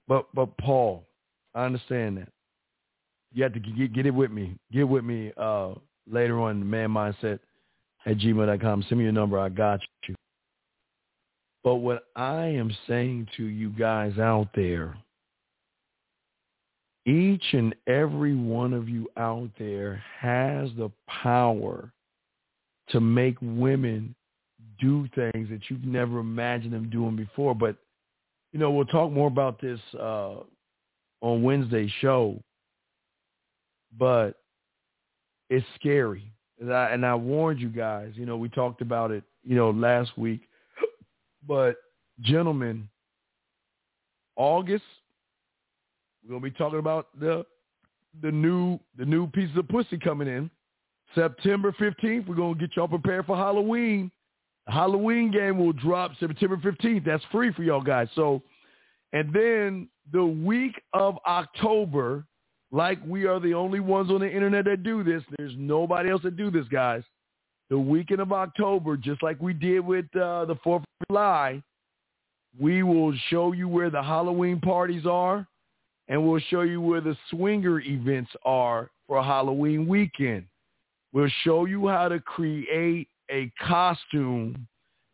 But 0.08 0.26
but 0.34 0.58
Paul, 0.58 1.06
I 1.54 1.64
understand 1.64 2.18
that. 2.18 2.28
You 3.32 3.44
have 3.44 3.54
to 3.54 3.60
get 3.60 3.92
get 3.94 4.04
it 4.04 4.10
with 4.10 4.32
me. 4.32 4.56
Get 4.72 4.86
with 4.86 5.04
me 5.04 5.32
uh, 5.36 5.74
later 6.10 6.40
on 6.40 6.68
man 6.68 6.90
mindset 6.90 7.38
at 8.04 8.18
gmail.com. 8.18 8.84
Send 8.88 8.98
me 8.98 9.04
your 9.04 9.12
number. 9.12 9.38
I 9.38 9.48
got 9.48 9.80
you. 10.08 10.14
But 11.64 11.76
what 11.76 12.04
I 12.16 12.46
am 12.46 12.74
saying 12.88 13.28
to 13.36 13.44
you 13.44 13.70
guys 13.70 14.18
out 14.18 14.48
there 14.54 14.96
each 17.06 17.44
and 17.52 17.74
every 17.86 18.34
one 18.36 18.72
of 18.72 18.88
you 18.88 19.08
out 19.16 19.50
there 19.58 20.02
has 20.20 20.70
the 20.76 20.90
power 21.08 21.92
to 22.90 23.00
make 23.00 23.36
women 23.40 24.14
do 24.80 25.08
things 25.14 25.48
that 25.48 25.60
you've 25.68 25.84
never 25.84 26.18
imagined 26.18 26.72
them 26.72 26.90
doing 26.90 27.16
before. 27.16 27.54
But, 27.54 27.76
you 28.52 28.58
know, 28.58 28.70
we'll 28.70 28.84
talk 28.86 29.10
more 29.10 29.28
about 29.28 29.60
this 29.60 29.80
uh, 29.98 30.36
on 31.20 31.42
Wednesday's 31.42 31.90
show. 32.00 32.40
But 33.98 34.36
it's 35.50 35.66
scary. 35.76 36.24
And 36.60 36.72
I, 36.72 36.90
and 36.90 37.04
I 37.04 37.14
warned 37.14 37.60
you 37.60 37.68
guys, 37.68 38.12
you 38.14 38.26
know, 38.26 38.36
we 38.36 38.48
talked 38.48 38.80
about 38.80 39.10
it, 39.10 39.24
you 39.42 39.56
know, 39.56 39.70
last 39.70 40.16
week. 40.16 40.42
But, 41.46 41.76
gentlemen, 42.20 42.88
August 44.36 44.84
we're 46.22 46.30
gonna 46.34 46.42
be 46.42 46.50
talking 46.56 46.78
about 46.78 47.08
the 47.18 47.44
the 48.20 48.30
new 48.30 48.78
the 48.96 49.04
new 49.04 49.26
pieces 49.28 49.56
of 49.56 49.68
pussy 49.68 49.98
coming 49.98 50.28
in. 50.28 50.50
September 51.14 51.72
15th, 51.72 52.26
we're 52.26 52.34
gonna 52.34 52.54
get 52.54 52.76
y'all 52.76 52.88
prepared 52.88 53.26
for 53.26 53.36
Halloween. 53.36 54.10
The 54.66 54.72
Halloween 54.72 55.30
game 55.30 55.58
will 55.58 55.72
drop 55.72 56.12
September 56.20 56.56
15th. 56.56 57.04
That's 57.04 57.24
free 57.32 57.52
for 57.52 57.62
y'all 57.62 57.82
guys. 57.82 58.08
So, 58.14 58.42
and 59.12 59.32
then 59.32 59.88
the 60.12 60.24
week 60.24 60.80
of 60.92 61.18
October, 61.26 62.24
like 62.70 62.98
we 63.06 63.26
are 63.26 63.40
the 63.40 63.54
only 63.54 63.80
ones 63.80 64.10
on 64.10 64.20
the 64.20 64.30
internet 64.30 64.64
that 64.66 64.84
do 64.84 65.02
this. 65.02 65.22
There's 65.36 65.54
nobody 65.56 66.10
else 66.10 66.22
that 66.22 66.36
do 66.36 66.50
this, 66.50 66.66
guys. 66.68 67.02
The 67.72 67.78
weekend 67.78 68.20
of 68.20 68.32
October, 68.32 68.98
just 68.98 69.22
like 69.22 69.40
we 69.40 69.54
did 69.54 69.80
with 69.80 70.04
uh, 70.14 70.44
the 70.44 70.56
Fourth 70.62 70.82
of 70.82 71.06
July, 71.08 71.62
we 72.60 72.82
will 72.82 73.14
show 73.30 73.52
you 73.52 73.66
where 73.66 73.88
the 73.88 74.02
Halloween 74.02 74.60
parties 74.60 75.06
are 75.06 75.46
and 76.06 76.22
we'll 76.22 76.42
show 76.50 76.60
you 76.60 76.82
where 76.82 77.00
the 77.00 77.16
swinger 77.30 77.80
events 77.80 78.30
are 78.44 78.90
for 79.06 79.22
Halloween 79.22 79.88
weekend. 79.88 80.44
We'll 81.14 81.30
show 81.44 81.64
you 81.64 81.88
how 81.88 82.08
to 82.08 82.20
create 82.20 83.08
a 83.30 83.50
costume 83.58 84.68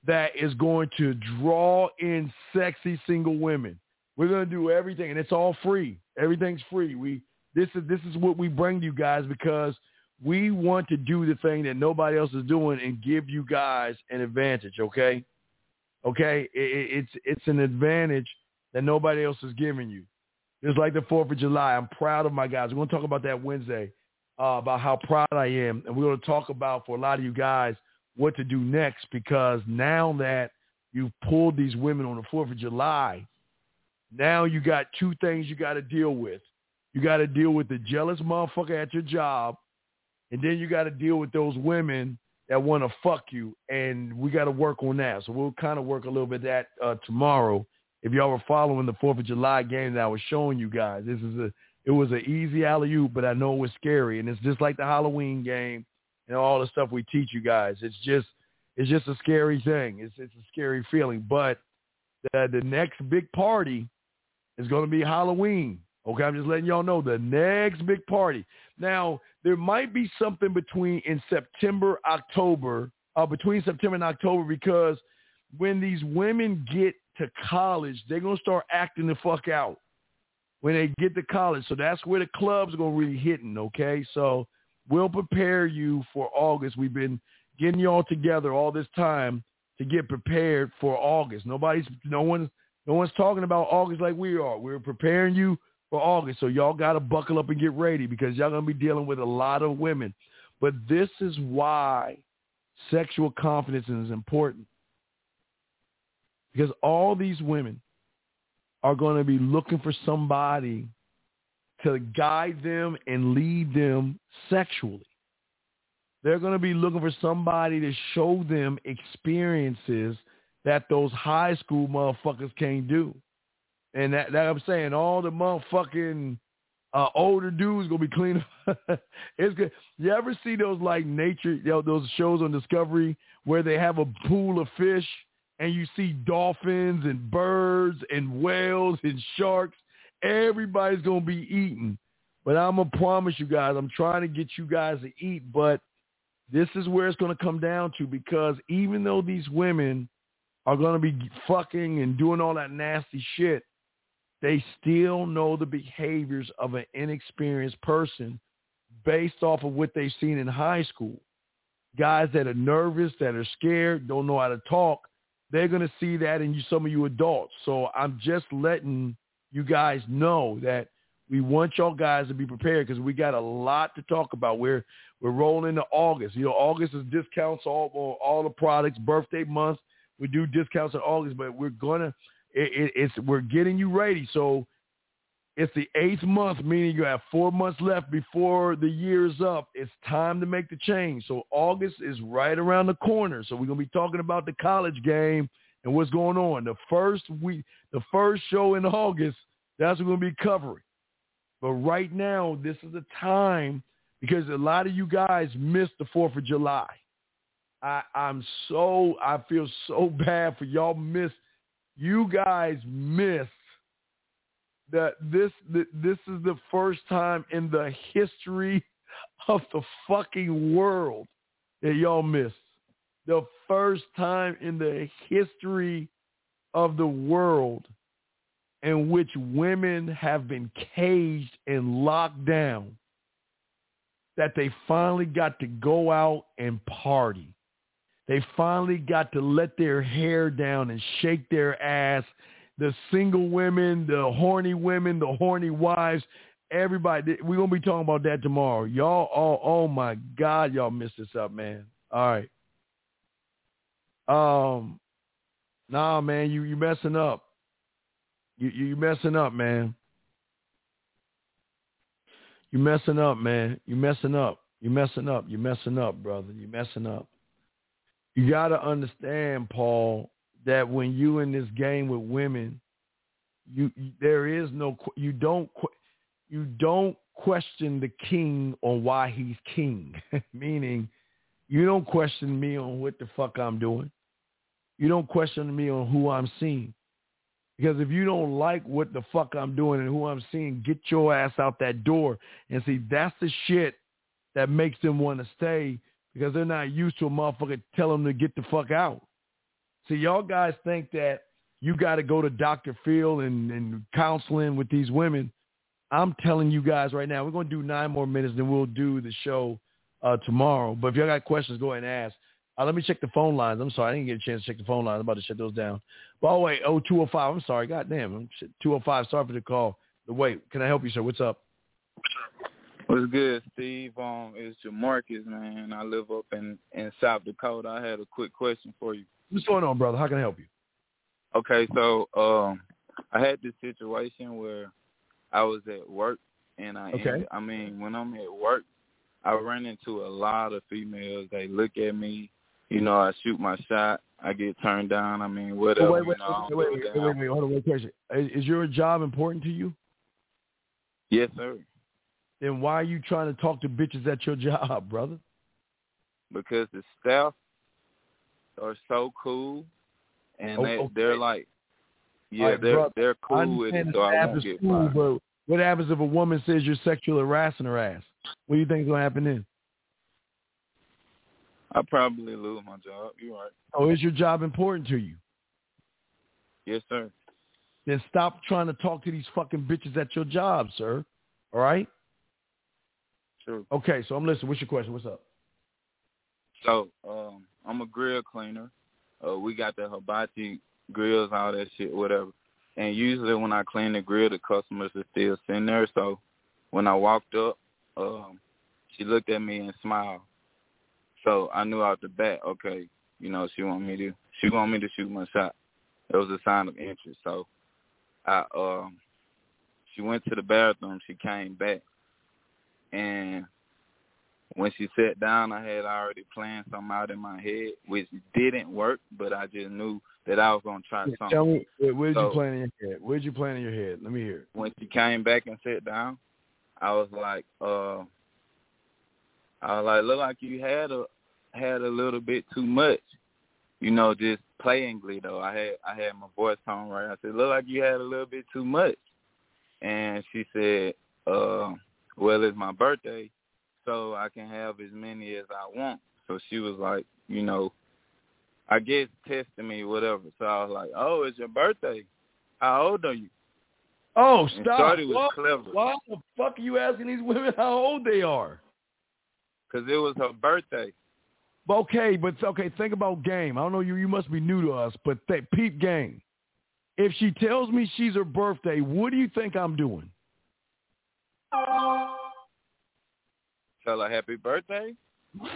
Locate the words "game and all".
55.43-56.61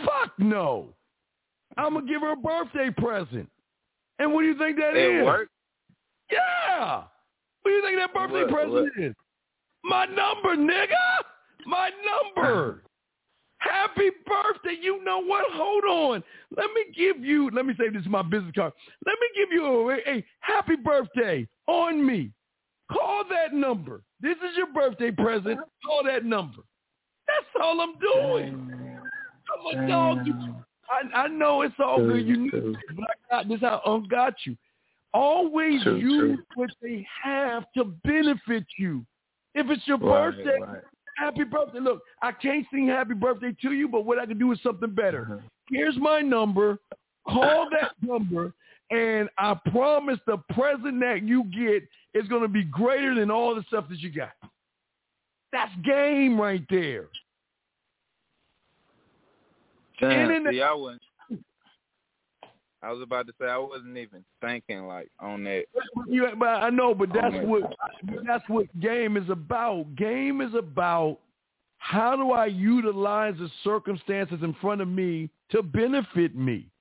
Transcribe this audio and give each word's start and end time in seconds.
Fuck 0.05 0.33
no. 0.39 0.95
I'm 1.77 1.95
gonna 1.95 2.07
give 2.07 2.21
her 2.23 2.33
a 2.33 2.37
birthday 2.37 2.91
present. 2.91 3.49
And 4.19 4.33
what 4.33 4.43
do 4.43 4.49
you 4.49 4.59
think 4.59 4.77
that 4.79 4.97
is? 4.97 5.21
It 5.21 5.25
worked. 5.25 5.51
Yeah. 6.31 7.03
What 7.63 7.71
do 7.71 7.71
you 7.71 7.83
think 7.83 7.99
that 7.99 8.13
birthday 8.15 8.43
What- 8.45 8.51
present 8.53 8.73
what? 8.97 9.05
is? 9.05 9.15
My 9.85 10.05
number, 10.07 10.57
nigga. 10.57 11.25
My 11.67 11.91
number. 12.05 12.83
Happy 13.59 14.11
birthday. 14.27 14.77
You 14.81 15.03
know 15.05 15.23
what? 15.23 15.45
Hold 15.53 15.85
on. 15.85 16.25
Let 16.57 16.67
me 16.75 16.85
give 16.97 17.19
you, 17.25 17.49
let 17.51 17.65
me 17.65 17.75
say 17.79 17.89
this 17.91 18.03
is 18.03 18.09
my 18.09 18.23
business 18.23 18.53
card. 18.57 18.73
Let 19.07 19.17
me 19.21 19.27
give 19.37 19.49
you 19.53 19.91
a, 19.91 19.95
a 20.09 20.25
happy 20.41 20.75
birthday 20.77 21.47
on 21.69 22.05
me. 22.05 22.33
Call 22.91 23.23
that 23.31 23.55
number. 23.55 24.03
This 24.21 24.37
is 24.39 24.57
your 24.57 24.67
birthday 24.73 25.13
present. 25.13 25.61
Call 25.87 26.03
that 26.05 26.25
number. 26.25 26.63
That's 27.27 27.65
all 27.65 27.81
I'm 27.81 27.95
doing. 27.99 29.01
I'm 29.73 29.85
a 29.85 29.89
dog. 29.89 30.19
I, 30.91 31.23
I 31.23 31.29
know 31.29 31.63
it's 31.63 31.75
all 31.79 31.99
good. 31.99 32.27
You 32.27 32.37
need 32.37 32.53
but 32.53 33.05
I 33.31 33.37
got 33.37 33.49
this 33.49 33.61
how 33.61 33.81
um 33.87 34.07
got 34.11 34.35
you. 34.45 34.57
Always 35.15 35.83
True, 35.83 35.97
use 35.97 36.39
true. 36.39 36.45
what 36.55 36.71
they 36.81 37.07
have 37.23 37.65
to 37.77 37.85
benefit 38.05 38.65
you. 38.79 39.05
If 39.55 39.69
it's 39.71 39.87
your 39.87 39.99
Right, 39.99 40.35
birthday, 40.35 40.59
right. 40.61 40.83
happy 41.19 41.45
birthday. 41.45 41.81
Look, 41.81 42.01
I 42.23 42.33
can't 42.33 42.67
sing 42.73 42.89
happy 42.89 43.15
birthday 43.15 43.55
to 43.63 43.73
you, 43.73 43.89
but 43.89 44.07
what 44.07 44.19
I 44.19 44.25
can 44.25 44.39
do 44.39 44.53
is 44.53 44.59
something 44.63 44.91
better. 44.95 45.23
Uh-huh. 45.31 45.49
Here's 45.71 45.97
my 45.99 46.21
number. 46.21 46.79
Call 47.29 47.69
that 47.73 47.93
number, 48.03 48.53
and 48.91 49.29
I 49.39 49.55
promise 49.71 50.19
the 50.27 50.39
present 50.55 50.99
that 51.01 51.23
you 51.23 51.45
get 51.45 51.87
is 52.15 52.27
going 52.29 52.43
to 52.43 52.49
be 52.49 52.65
greater 52.65 53.15
than 53.15 53.31
all 53.31 53.55
the 53.55 53.63
stuff 53.69 53.85
that 53.91 53.99
you 54.01 54.11
got. 54.11 54.33
That's 55.53 55.73
game 55.85 56.41
right 56.41 56.65
there. 56.71 57.09
Damn, 60.01 60.47
see, 60.51 60.63
I 60.63 60.73
wasn't. 60.73 61.03
I 62.83 62.91
was 62.91 63.01
about 63.01 63.29
to 63.29 63.33
say 63.41 63.47
I 63.47 63.59
wasn't 63.59 63.97
even 63.97 64.25
thinking 64.41 64.89
like 64.89 65.09
on 65.21 65.45
that. 65.45 65.67
You, 66.09 66.29
but 66.37 66.49
I 66.49 66.71
know, 66.71 66.95
but 66.95 67.11
that's 67.15 67.33
man. 67.33 67.49
what 67.49 67.63
that's 68.27 68.43
what 68.49 68.67
game 68.81 69.17
is 69.17 69.29
about. 69.31 69.95
Game 69.95 70.41
is 70.41 70.53
about 70.55 71.19
how 71.79 72.17
do 72.17 72.33
I 72.33 72.47
utilize 72.47 73.35
the 73.39 73.49
circumstances 73.63 74.39
in 74.43 74.55
front 74.61 74.81
of 74.81 74.89
me 74.89 75.31
to 75.51 75.63
benefit 75.63 76.35
me. 76.35 76.72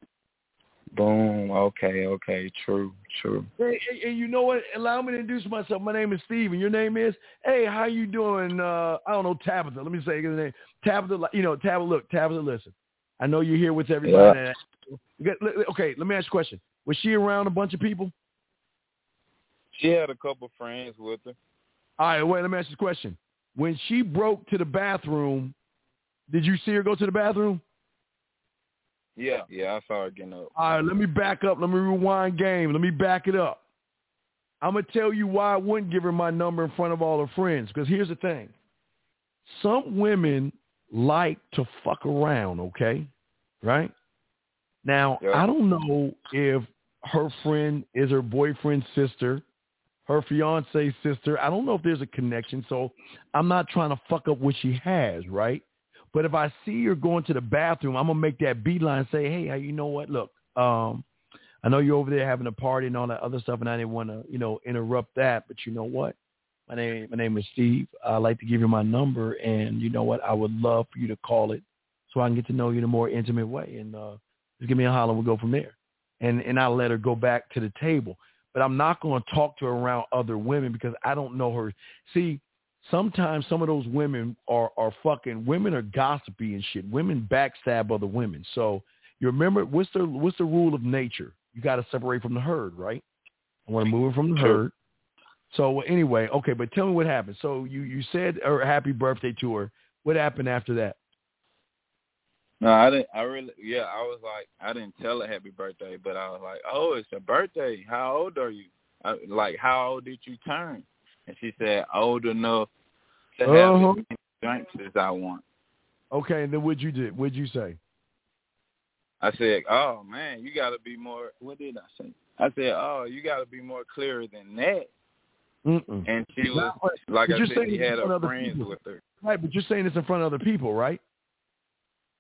Boom. 0.94 1.52
Okay. 1.52 2.06
Okay. 2.06 2.52
True. 2.66 2.94
True. 3.22 3.46
And, 3.60 3.68
and- 3.70 4.02
and 4.06 4.18
you 4.18 4.28
know 4.28 4.42
what? 4.42 4.62
Allow 4.76 5.02
me 5.02 5.14
to 5.14 5.20
introduce 5.20 5.46
myself. 5.50 5.82
My 5.82 5.94
name 5.94 6.12
is 6.14 6.20
Steve, 6.26 6.52
and 6.52 6.60
your 6.60 6.70
name 6.70 6.98
is. 6.98 7.16
Hey, 7.46 7.66
how 7.66 7.86
you 7.86 8.06
doing? 8.06 8.60
Uh, 8.60 8.98
I 9.08 9.12
don't 9.12 9.24
know, 9.24 9.38
Tabitha. 9.46 9.82
Let 9.82 9.92
me 9.92 10.00
say 10.06 10.22
your 10.22 10.36
name. 10.36 10.54
Tabitha. 10.84 11.18
You 11.34 11.42
know, 11.44 11.56
Tabitha. 11.56 11.84
Look, 11.84 12.10
Tabitha. 12.10 12.42
Listen, 12.42 12.74
I 13.20 13.28
know 13.28 13.40
you're 13.42 13.58
here 13.58 13.74
with 13.74 13.90
everybody. 13.90 14.40
Okay, 15.22 15.32
Okay, 15.70 15.96
let 15.98 16.08
me 16.08 16.16
ask 16.16 16.26
you 16.26 16.30
a 16.30 16.32
question. 16.32 16.60
Was 16.86 16.98
she 16.98 17.14
around 17.14 17.48
a 17.48 17.52
bunch 17.52 17.74
of 17.74 17.80
people? 17.80 18.12
She 19.80 19.88
had 19.90 20.10
a 20.10 20.16
couple 20.16 20.52
friends 20.58 20.96
with 21.00 21.20
her. 21.26 21.34
All 22.00 22.08
right, 22.08 22.24
wait. 22.24 22.42
Let 22.42 22.52
me 22.52 22.58
ask 22.58 22.70
you 22.70 22.74
a 22.74 22.78
question. 22.78 23.16
When 23.56 23.80
she 23.88 24.02
broke 24.02 24.46
to 24.50 24.58
the 24.58 24.66
bathroom, 24.66 25.54
did 26.32 26.46
you 26.46 26.56
see 26.66 26.72
her 26.72 26.84
go 26.84 26.96
to 26.96 27.06
the 27.06 27.12
bathroom? 27.12 27.62
Yeah. 29.16 29.42
Yeah. 29.50 29.74
I 29.74 29.80
saw 29.88 30.04
her 30.04 30.12
getting 30.12 30.34
up. 30.34 30.50
All 30.56 30.78
right, 30.78 30.84
let 30.84 30.96
me 30.96 31.06
back 31.06 31.44
up. 31.44 31.60
Let 31.60 31.70
me 31.70 31.78
rewind 31.78 32.38
game. 32.38 32.72
Let 32.72 32.82
me 32.82 32.90
back 32.90 33.28
it 33.28 33.36
up. 33.36 33.62
I'm 34.62 34.74
going 34.74 34.86
to 34.86 34.92
tell 34.92 35.12
you 35.14 35.28
why 35.28 35.54
I 35.54 35.58
wouldn't 35.58 35.92
give 35.92 36.04
her 36.04 36.12
my 36.12 36.30
number 36.30 36.64
in 36.64 36.72
front 36.72 36.94
of 36.94 37.02
all 37.02 37.20
her 37.20 37.32
friends. 37.36 37.70
Because 37.74 37.88
here's 37.88 38.10
the 38.10 38.16
thing. 38.16 38.50
Some 39.62 39.98
women 39.98 40.54
like 40.92 41.40
to 41.54 41.66
fuck 41.84 42.06
around, 42.06 42.60
okay? 42.60 43.06
Right? 43.64 43.92
Now, 44.86 45.20
Yeah. 45.22 45.42
I 45.42 45.46
don't 45.46 45.70
know 45.70 46.14
if 46.32 46.64
her 47.06 47.30
friend 47.44 47.84
is 47.94 48.12
her 48.12 48.22
boyfriend's 48.22 48.86
sister, 48.94 49.42
her 50.06 50.22
fiance's 50.24 50.94
sister. 51.04 51.40
I 51.40 51.50
don't 51.50 51.66
know 51.66 51.76
if 51.76 51.84
there's 51.84 52.02
a 52.02 52.08
connection, 52.08 52.66
so 52.70 52.92
I'm 53.34 53.48
not 53.48 53.68
trying 53.70 53.90
to 53.90 54.02
fuck 54.10 54.28
up 54.28 54.38
what 54.38 54.56
she 54.62 54.80
has, 54.84 55.28
right? 55.28 55.64
But 56.14 56.26
if 56.26 56.34
I 56.34 56.52
see 56.66 56.72
you're 56.72 56.96
going 56.96 57.24
to 57.26 57.34
the 57.34 57.42
bathroom, 57.42 57.96
I'm 57.96 58.08
gonna 58.08 58.20
make 58.20 58.40
that 58.40 58.64
beeline 58.64 59.08
say, 59.12 59.30
hey, 59.30 59.58
you 59.58 59.72
know 59.72 59.88
what? 59.88 60.10
Look, 60.10 60.32
um, 60.56 61.04
I 61.64 61.70
know 61.70 61.80
you're 61.80 61.96
over 61.96 62.10
there 62.10 62.28
having 62.28 62.48
a 62.48 62.52
party 62.52 62.88
and 62.88 62.98
all 62.98 63.08
that 63.08 63.22
other 63.22 63.40
stuff, 63.40 63.60
and 63.62 63.70
I 63.70 63.78
didn't 63.78 63.92
want 63.92 64.10
to, 64.10 64.24
you 64.30 64.40
know, 64.40 64.60
interrupt 64.66 65.16
that. 65.16 65.46
But 65.48 65.58
you 65.66 65.72
know 65.72 65.84
what? 65.84 66.16
My 66.68 66.76
name, 66.76 67.08
my 67.12 67.18
name 67.18 67.38
is 67.38 67.46
Steve. 67.54 67.88
I'd 68.06 68.18
like 68.18 68.40
to 68.40 68.46
give 68.46 68.62
you 68.62 68.68
my 68.68 68.82
number, 68.82 69.34
and 69.34 69.82
you 69.82 69.90
know 69.90 70.04
what? 70.04 70.24
I 70.24 70.34
would 70.34 70.54
love 70.54 70.88
for 70.92 71.00
you 71.00 71.08
to 71.08 71.18
call 71.18 71.52
it 71.52 71.62
so 72.14 72.22
I 72.22 72.28
can 72.28 72.36
get 72.36 72.48
to 72.48 72.54
know 72.54 72.72
you 72.72 72.80
in 72.80 72.84
a 72.84 72.88
more 72.88 73.10
intimate 73.10 73.48
way. 73.48 73.78
And 73.80 73.96
uh, 73.96 74.14
just 74.60 74.70
give 74.70 74.78
me 74.78 74.86
a 74.86 74.92
holler. 74.92 75.14
We'll 75.14 75.24
go 75.24 75.38
from 75.38 75.52
there. 75.52 75.76
And 76.20 76.42
and 76.42 76.60
I'll 76.60 76.76
let 76.76 76.92
her 76.92 76.98
go 76.98 77.16
back 77.16 77.50
to 77.54 77.60
the 77.60 77.72
table. 77.80 78.18
But 78.54 78.62
I'm 78.62 78.76
not 78.76 79.00
going 79.02 79.22
to 79.22 79.36
talk 79.36 79.58
to 79.60 79.66
her 79.66 79.72
around 79.72 80.06
other 80.12 80.38
women 80.38 80.74
because 80.74 80.94
I 81.06 81.16
don't 81.16 81.38
know 81.38 81.54
her. 81.54 81.74
See, 82.14 82.42
sometimes 82.90 83.46
some 83.48 83.62
of 83.62 83.68
those 83.68 83.86
women 83.88 84.36
are 84.48 84.72
are 84.78 84.94
fucking 85.04 85.46
women 85.46 85.74
are 85.74 85.82
gossipy 85.82 86.56
and 86.56 86.64
shit. 86.72 86.90
Women 86.90 87.28
backstab 87.30 87.92
other 87.92 88.08
women. 88.08 88.44
So 88.56 88.82
you 89.20 89.28
remember 89.28 89.66
what's 89.66 89.90
the 89.94 90.06
what's 90.06 90.38
the 90.38 90.46
rule 90.46 90.74
of 90.74 90.84
nature? 90.84 91.34
You 91.54 91.62
got 91.62 91.76
to 91.76 91.86
separate 91.92 92.22
from 92.22 92.34
the 92.34 92.40
herd, 92.40 92.78
right? 92.78 93.04
I 93.68 93.72
want 93.72 93.86
to 93.86 93.92
move 93.92 94.16
from 94.16 94.34
the 94.34 94.42
herd. 94.42 94.72
So 95.54 95.82
anyway, 95.82 96.28
okay, 96.30 96.54
but 96.54 96.72
tell 96.72 96.88
me 96.88 96.94
what 96.94 97.06
happened. 97.06 97.38
So 97.42 97.66
you 97.66 97.82
you 97.82 98.02
said 98.12 98.40
her 98.44 98.66
happy 98.66 98.92
birthday 98.92 99.36
to 99.42 99.56
her. 99.56 99.72
What 100.04 100.16
happened 100.16 100.50
after 100.50 100.74
that? 100.76 100.96
No, 102.62 102.72
I 102.72 102.92
didn't. 102.92 103.08
I 103.14 103.22
really, 103.22 103.54
yeah, 103.60 103.82
I 103.82 104.02
was 104.04 104.20
like, 104.24 104.48
I 104.60 104.72
didn't 104.72 104.94
tell 105.02 105.20
her 105.20 105.28
happy 105.28 105.50
birthday, 105.50 105.98
but 105.98 106.16
I 106.16 106.30
was 106.30 106.42
like, 106.44 106.62
oh, 106.72 106.94
it's 106.94 107.12
your 107.12 107.20
birthday. 107.20 107.84
How 107.90 108.16
old 108.16 108.38
are 108.38 108.52
you? 108.52 108.66
I, 109.04 109.16
like, 109.28 109.58
how 109.58 109.94
old 109.94 110.06
did 110.06 110.20
you 110.26 110.38
turn? 110.46 110.84
And 111.28 111.36
she 111.40 111.54
said, 111.60 111.86
old 111.94 112.26
enough 112.26 112.70
to 113.40 113.46
have 113.46 113.76
uh-huh. 113.76 113.90
as 113.90 113.96
many 113.96 114.06
drinks 114.42 114.72
as 114.86 114.92
I 114.96 115.12
want. 115.12 115.44
Okay, 116.12 116.44
and 116.44 116.52
then 116.52 116.62
what'd 116.62 116.82
you 116.82 116.92
do? 116.92 117.08
What'd 117.16 117.36
you 117.36 117.48
say? 117.48 117.78
I 119.22 119.32
said, 119.38 119.64
oh 119.70 120.04
man, 120.04 120.44
you 120.44 120.54
got 120.54 120.72
to 120.72 120.80
be 120.80 120.98
more. 120.98 121.32
What 121.40 121.60
did 121.60 121.78
I 121.78 122.04
say? 122.04 122.12
I 122.40 122.50
said, 122.56 122.74
oh, 122.76 123.06
you 123.10 123.22
got 123.22 123.40
to 123.40 123.46
be 123.46 123.62
more 123.62 123.84
clearer 123.94 124.26
than 124.28 124.56
that. 124.56 124.90
Mm-mm. 125.66 126.04
And 126.08 126.26
she 126.36 126.50
was 126.50 126.74
like 127.08 127.30
I 127.30 127.38
said, 127.38 127.70
she 127.70 127.78
had 127.78 128.00
her 128.00 128.20
friends 128.20 128.54
people. 128.54 128.70
with 128.70 128.80
her. 128.86 129.02
Right, 129.22 129.40
but 129.40 129.54
you're 129.54 129.64
saying 129.70 129.86
this 129.86 129.96
in 129.96 130.04
front 130.06 130.24
of 130.24 130.34
other 130.34 130.44
people, 130.44 130.74
right? 130.74 131.00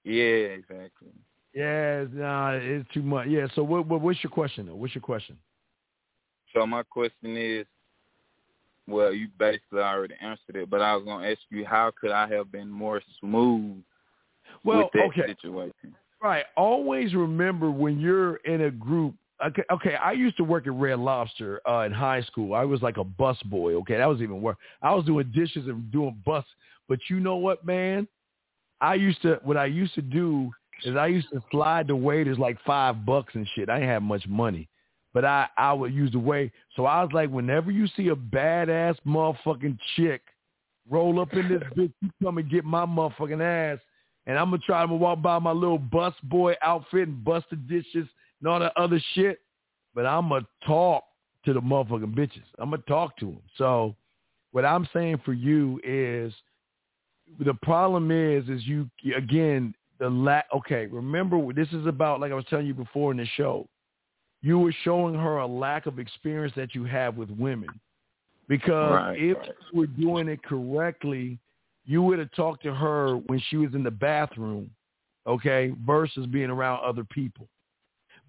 Yeah, 0.04 0.24
exactly. 0.24 1.10
Yeah, 1.54 2.06
nah, 2.14 2.52
it's 2.52 2.88
too 2.94 3.02
much. 3.02 3.28
Yeah. 3.28 3.48
So 3.56 3.64
what, 3.64 3.88
what 3.88 4.02
what's 4.02 4.24
your 4.24 4.32
question 4.32 4.68
though? 4.68 4.76
What's 4.76 4.96
your 4.96 5.02
question? 5.02 5.38
So 6.54 6.66
my 6.68 6.84
question 6.84 7.36
is, 7.36 7.66
well, 8.88 9.14
you 9.14 9.28
basically 9.40 9.80
already 9.80 10.16
answered 10.22 10.56
it, 10.56 10.70
but 10.70 10.82
I 10.82 10.96
was 10.96 11.06
gonna 11.06 11.28
ask 11.28 11.40
you, 11.50 11.66
how 11.66 11.92
could 12.00 12.12
I 12.12 12.28
have 12.28 12.52
been 12.52 12.70
more 12.70 13.02
smooth 13.20 13.78
well, 14.64 14.78
with 14.80 14.88
that 14.94 15.06
okay. 15.10 15.28
situation? 15.28 15.96
Right. 16.22 16.46
Always 16.56 17.16
remember 17.16 17.72
when 17.72 18.00
you're 18.00 18.36
in 18.38 18.62
a 18.62 18.72
group. 18.72 19.16
Okay, 19.44 19.64
okay. 19.72 19.96
I 19.96 20.12
used 20.12 20.38
to 20.38 20.44
work 20.44 20.68
at 20.68 20.74
Red 20.74 21.00
Lobster 21.00 21.62
uh, 21.68 21.82
in 21.82 21.92
high 21.92 22.22
school. 22.22 22.54
I 22.54 22.64
was 22.64 22.82
like 22.84 22.98
a 22.98 23.04
bus 23.04 23.38
boy. 23.46 23.74
Okay, 23.76 23.98
that 23.98 24.06
was 24.06 24.22
even 24.22 24.42
worse. 24.42 24.58
I 24.84 24.94
was 24.94 25.06
doing 25.06 25.32
dishes 25.34 25.68
and 25.68 25.92
doing 25.92 26.22
bus. 26.26 26.46
But 26.88 27.00
you 27.10 27.20
know 27.20 27.38
what, 27.38 27.66
man? 27.66 28.08
I 28.82 28.96
used 28.96 29.22
to 29.24 29.40
what 29.44 29.58
I 29.58 29.66
used 29.66 29.96
to 29.96 30.02
do 30.02 30.52
is 30.84 30.96
I 30.96 31.08
used 31.08 31.30
to 31.30 31.42
slide 31.52 31.88
the 31.88 31.96
waiters 31.96 32.38
like 32.38 32.58
five 32.66 33.06
bucks 33.06 33.34
and 33.34 33.48
shit. 33.56 33.70
I 33.70 33.80
didn't 33.80 33.90
have 33.90 34.04
much 34.04 34.28
money. 34.28 34.68
But 35.14 35.26
I, 35.26 35.48
I 35.58 35.74
would 35.74 35.94
use 35.94 36.12
the 36.14 36.20
way 36.20 36.52
so 36.76 36.86
I 36.86 37.04
was 37.04 37.12
like, 37.14 37.30
whenever 37.30 37.72
you 37.72 37.88
see 37.96 38.10
a 38.10 38.16
badass 38.16 38.96
motherfucking 39.06 39.78
chick 39.96 40.22
roll 40.90 41.20
up 41.20 41.34
in 41.34 41.50
this 41.50 41.62
bitch, 41.78 41.94
you 42.02 42.10
come 42.24 42.38
and 42.38 42.50
get 42.50 42.64
my 42.64 42.86
motherfucking 42.86 43.42
ass 43.42 43.80
and 44.28 44.38
I'm 44.38 44.50
gonna 44.50 44.60
try 44.60 44.86
to 44.86 44.94
walk 44.94 45.22
by 45.22 45.40
my 45.40 45.52
little 45.52 45.80
bus 45.80 46.14
boy 46.24 46.54
outfit 46.62 47.08
and 47.08 47.24
bust 47.24 47.48
the 47.50 47.56
dishes 47.56 48.08
and 48.40 48.48
all 48.48 48.60
that 48.60 48.74
other 48.78 49.02
shit. 49.14 49.40
But 49.94 50.06
I'm 50.06 50.30
gonna 50.30 50.48
talk 50.66 51.04
to 51.46 51.54
the 51.54 51.62
motherfucking 51.62 52.16
bitches. 52.16 52.46
I'm 52.60 52.70
gonna 52.70 52.84
talk 52.88 53.18
to 53.18 53.26
them. 53.26 53.42
So 53.58 53.96
what 54.52 54.66
I'm 54.66 54.88
saying 54.94 55.22
for 55.26 55.34
you 55.34 55.80
is 55.84 56.34
the 57.40 57.54
problem 57.56 58.12
is, 58.12 58.48
is 58.50 58.66
you 58.66 58.90
again 59.16 59.74
the 60.00 60.10
la- 60.10 60.42
Okay, 60.56 60.88
remember 60.88 61.54
this 61.54 61.70
is 61.70 61.86
about 61.88 62.20
like 62.20 62.32
I 62.32 62.36
was 62.36 62.46
telling 62.50 62.68
you 62.68 62.74
before 62.74 63.12
in 63.12 63.18
the 63.18 63.26
show. 63.38 63.68
You 64.42 64.60
were 64.60 64.74
showing 64.84 65.14
her 65.16 65.38
a 65.38 65.48
lack 65.48 65.86
of 65.86 66.00
experience 66.00 66.54
that 66.56 66.74
you 66.74 66.84
have 66.86 67.16
with 67.16 67.30
women, 67.32 67.70
because 68.48 68.92
right, 68.92 69.20
if 69.20 69.38
right. 69.38 69.50
you 69.72 69.80
were 69.80 69.88
doing 69.88 70.28
it 70.28 70.44
correctly, 70.44 71.38
you 71.86 72.02
would 72.02 72.20
have 72.20 72.32
talked 72.32 72.64
to 72.64 72.74
her 72.74 73.18
when 73.28 73.42
she 73.50 73.58
was 73.58 73.74
in 73.74 73.84
the 73.84 73.92
bathroom, 73.92 74.70
okay, 75.28 75.74
versus 75.86 76.26
being 76.28 76.50
around 76.50 76.84
other 76.84 77.04
people. 77.04 77.48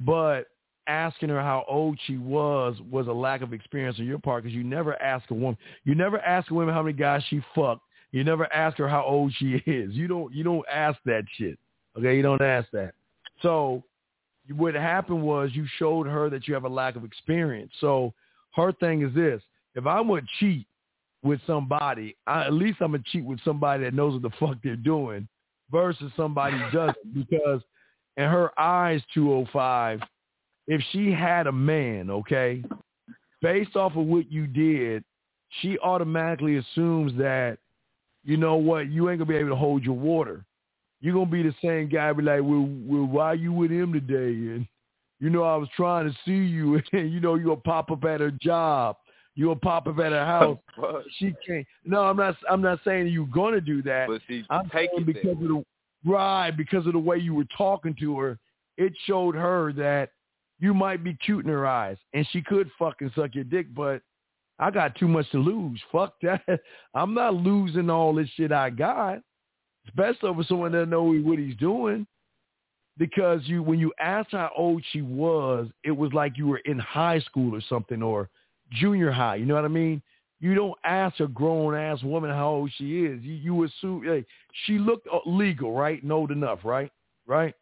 But 0.01 0.49
asking 0.87 1.29
her 1.29 1.41
how 1.41 1.65
old 1.69 1.99
she 2.07 2.19
was 2.19 2.77
was 2.91 3.07
a 3.07 3.13
lack 3.13 3.41
of 3.41 3.53
experience 3.53 3.99
on 3.99 4.05
your 4.05 4.19
part 4.19 4.43
because 4.43 4.55
you 4.55 4.65
never 4.65 5.01
ask 5.01 5.31
a 5.31 5.35
woman, 5.35 5.57
you 5.85 5.95
never 5.95 6.19
ask 6.21 6.51
a 6.51 6.55
woman 6.55 6.75
how 6.75 6.83
many 6.83 6.97
guys 6.97 7.23
she 7.29 7.41
fucked 7.55 7.83
you 8.13 8.25
never 8.25 8.51
ask 8.53 8.77
her 8.77 8.89
how 8.89 9.03
old 9.03 9.33
she 9.39 9.55
is. 9.67 9.93
You 9.93 10.07
don't 10.07 10.33
you 10.33 10.45
don't 10.45 10.65
ask 10.71 10.99
that 11.07 11.25
shit. 11.37 11.59
Okay, 11.99 12.17
you 12.17 12.23
don't 12.23 12.41
ask 12.41 12.71
that. 12.73 12.93
So 13.43 13.83
what 14.51 14.75
happened 14.75 15.23
was 15.23 15.51
you 15.53 15.67
showed 15.79 16.07
her 16.07 16.29
that 16.31 16.49
you 16.49 16.55
have 16.55 16.65
a 16.65 16.69
lack 16.69 16.97
of 16.97 17.05
experience. 17.05 17.73
So 17.81 18.13
her 18.55 18.73
thing 18.73 19.03
is 19.03 19.15
this: 19.15 19.43
if 19.75 19.87
I'm 19.87 20.09
gonna 20.09 20.23
cheat 20.41 20.67
with 21.23 21.41
somebody, 21.47 22.17
I, 22.27 22.45
at 22.45 22.53
least 22.53 22.79
I'm 22.81 22.93
gonna 22.93 23.05
cheat 23.11 23.25
with 23.25 23.41
somebody 23.45 23.85
that 23.85 23.95
knows 23.95 24.15
what 24.15 24.23
the 24.23 24.37
fuck 24.41 24.59
they're 24.63 24.77
doing, 24.77 25.29
versus 25.71 26.13
somebody 26.17 26.59
who 26.71 26.71
doesn't. 26.71 27.15
Because 27.15 27.61
in 28.17 28.25
her 28.25 28.59
eyes, 28.61 29.01
205, 29.15 30.01
if 30.67 30.83
she 30.93 31.11
had 31.11 31.47
a 31.47 31.53
man, 31.53 32.11
okay, 32.11 32.63
based 33.41 33.77
off 33.77 33.97
of 33.97 34.07
what 34.07 34.31
you 34.31 34.47
did, 34.47 35.05
she 35.61 35.79
automatically 35.79 36.57
assumes 36.57 37.17
that 37.19 37.59
you 38.25 38.37
know 38.37 38.57
what? 38.57 38.89
You 38.89 39.11
ain't 39.11 39.19
gonna 39.19 39.29
be 39.29 39.37
able 39.37 39.51
to 39.51 39.57
hold 39.57 39.85
your 39.85 39.97
water. 39.97 40.45
You're 41.03 41.15
gonna 41.15 41.27
be 41.27 41.43
the 41.43 41.55
same 41.61 41.89
guy, 41.89 42.13
be 42.13 42.23
like, 42.23 42.43
well, 42.43 42.67
well, 42.87 43.05
why 43.05 43.33
you 43.35 43.53
with 43.53 43.73
him 43.73 43.93
today? 43.93 44.55
And 44.55 44.67
you 45.19 45.31
know, 45.31 45.43
I 45.43 45.57
was 45.57 45.69
trying 45.77 46.09
to 46.09 46.17
see 46.25 46.31
you, 46.31 46.81
and 46.93 47.13
you 47.13 47.21
know, 47.21 47.35
you'll 47.35 47.57
pop 47.57 47.91
up 47.91 48.05
at 48.05 48.21
her 48.21 48.31
job. 48.31 48.97
You'll 49.35 49.57
pop 49.57 49.87
up 49.87 49.99
at 49.99 50.13
her 50.13 50.25
house. 50.25 50.59
she 51.19 51.35
can't. 51.45 51.67
No, 51.85 52.03
I'm 52.03 52.17
not. 52.17 52.37
I'm 52.49 52.63
not 52.63 52.79
saying 52.85 53.09
you're 53.09 53.27
gonna 53.27 53.61
do 53.61 53.83
that. 53.83 54.07
But 54.07 54.23
she 54.29 54.45
I'm 54.49 54.71
it 54.73 55.05
because 55.05 55.23
there. 55.23 55.33
of 55.33 55.41
the 55.41 55.65
right 56.05 56.53
because 56.53 56.87
of 56.87 56.93
the 56.93 56.99
way 56.99 57.19
you 57.19 57.35
were 57.35 57.47
talking 57.59 57.97
to 57.99 58.19
her. 58.21 58.39
It 58.79 58.93
showed 59.05 59.35
her 59.35 59.73
that 59.75 60.11
you 60.61 60.73
might 60.73 61.03
be 61.03 61.15
cute 61.15 61.45
in 61.45 61.51
her 61.51 61.67
eyes, 61.67 61.97
and 62.15 62.25
she 62.31 62.43
could 62.43 62.71
fucking 62.79 63.11
suck 63.17 63.35
your 63.35 63.45
dick, 63.45 63.75
but 63.75 64.03
I 64.61 64.71
got 64.71 64.95
too 64.95 65.09
much 65.09 65.29
to 65.33 65.39
lose. 65.39 65.81
Fuck 65.91 66.15
that. 66.23 66.43
I'm 66.95 67.15
not 67.15 67.35
losing 67.35 67.91
all 67.91 68.15
this 68.15 68.29
shit 68.37 68.53
I 68.53 68.71
got, 68.71 69.19
especially 69.89 70.29
over 70.29 70.43
someone 70.45 70.73
that 70.73 70.87
knows 70.87 71.25
what 71.25 71.39
he's 71.39 71.57
doing. 71.57 72.07
Because 72.99 73.41
you, 73.45 73.63
when 73.63 73.79
you 73.79 73.93
asked 73.99 74.33
how 74.33 74.51
old 74.57 74.85
she 74.93 75.01
was, 75.01 75.69
it 75.83 75.91
was 75.91 76.13
like 76.13 76.37
you 76.37 76.47
were 76.47 76.59
in 76.59 76.79
high 76.79 77.21
school 77.21 77.55
or 77.55 77.63
something 77.69 78.03
or 78.03 78.29
junior 78.71 79.11
high. 79.11 79.37
You 79.37 79.47
know 79.47 79.55
what 79.55 79.65
I 79.65 79.69
mean? 79.69 80.03
You 80.41 80.55
don't 80.55 80.79
ask 80.85 81.19
a 81.21 81.27
grown 81.27 81.75
ass 81.75 82.03
woman 82.03 82.31
how 82.31 82.49
old 82.49 82.71
she 82.77 83.05
is. 83.05 83.23
You, 83.23 83.35
you 83.35 83.65
assume 83.65 84.05
hey, 84.05 84.27
she 84.67 84.79
looked 84.79 85.07
uh, 85.11 85.21
legal, 85.25 85.73
right? 85.73 86.03
And 86.03 86.13
old 86.13 86.31
enough, 86.31 86.61
right? 86.65 86.91
Right? 87.27 87.55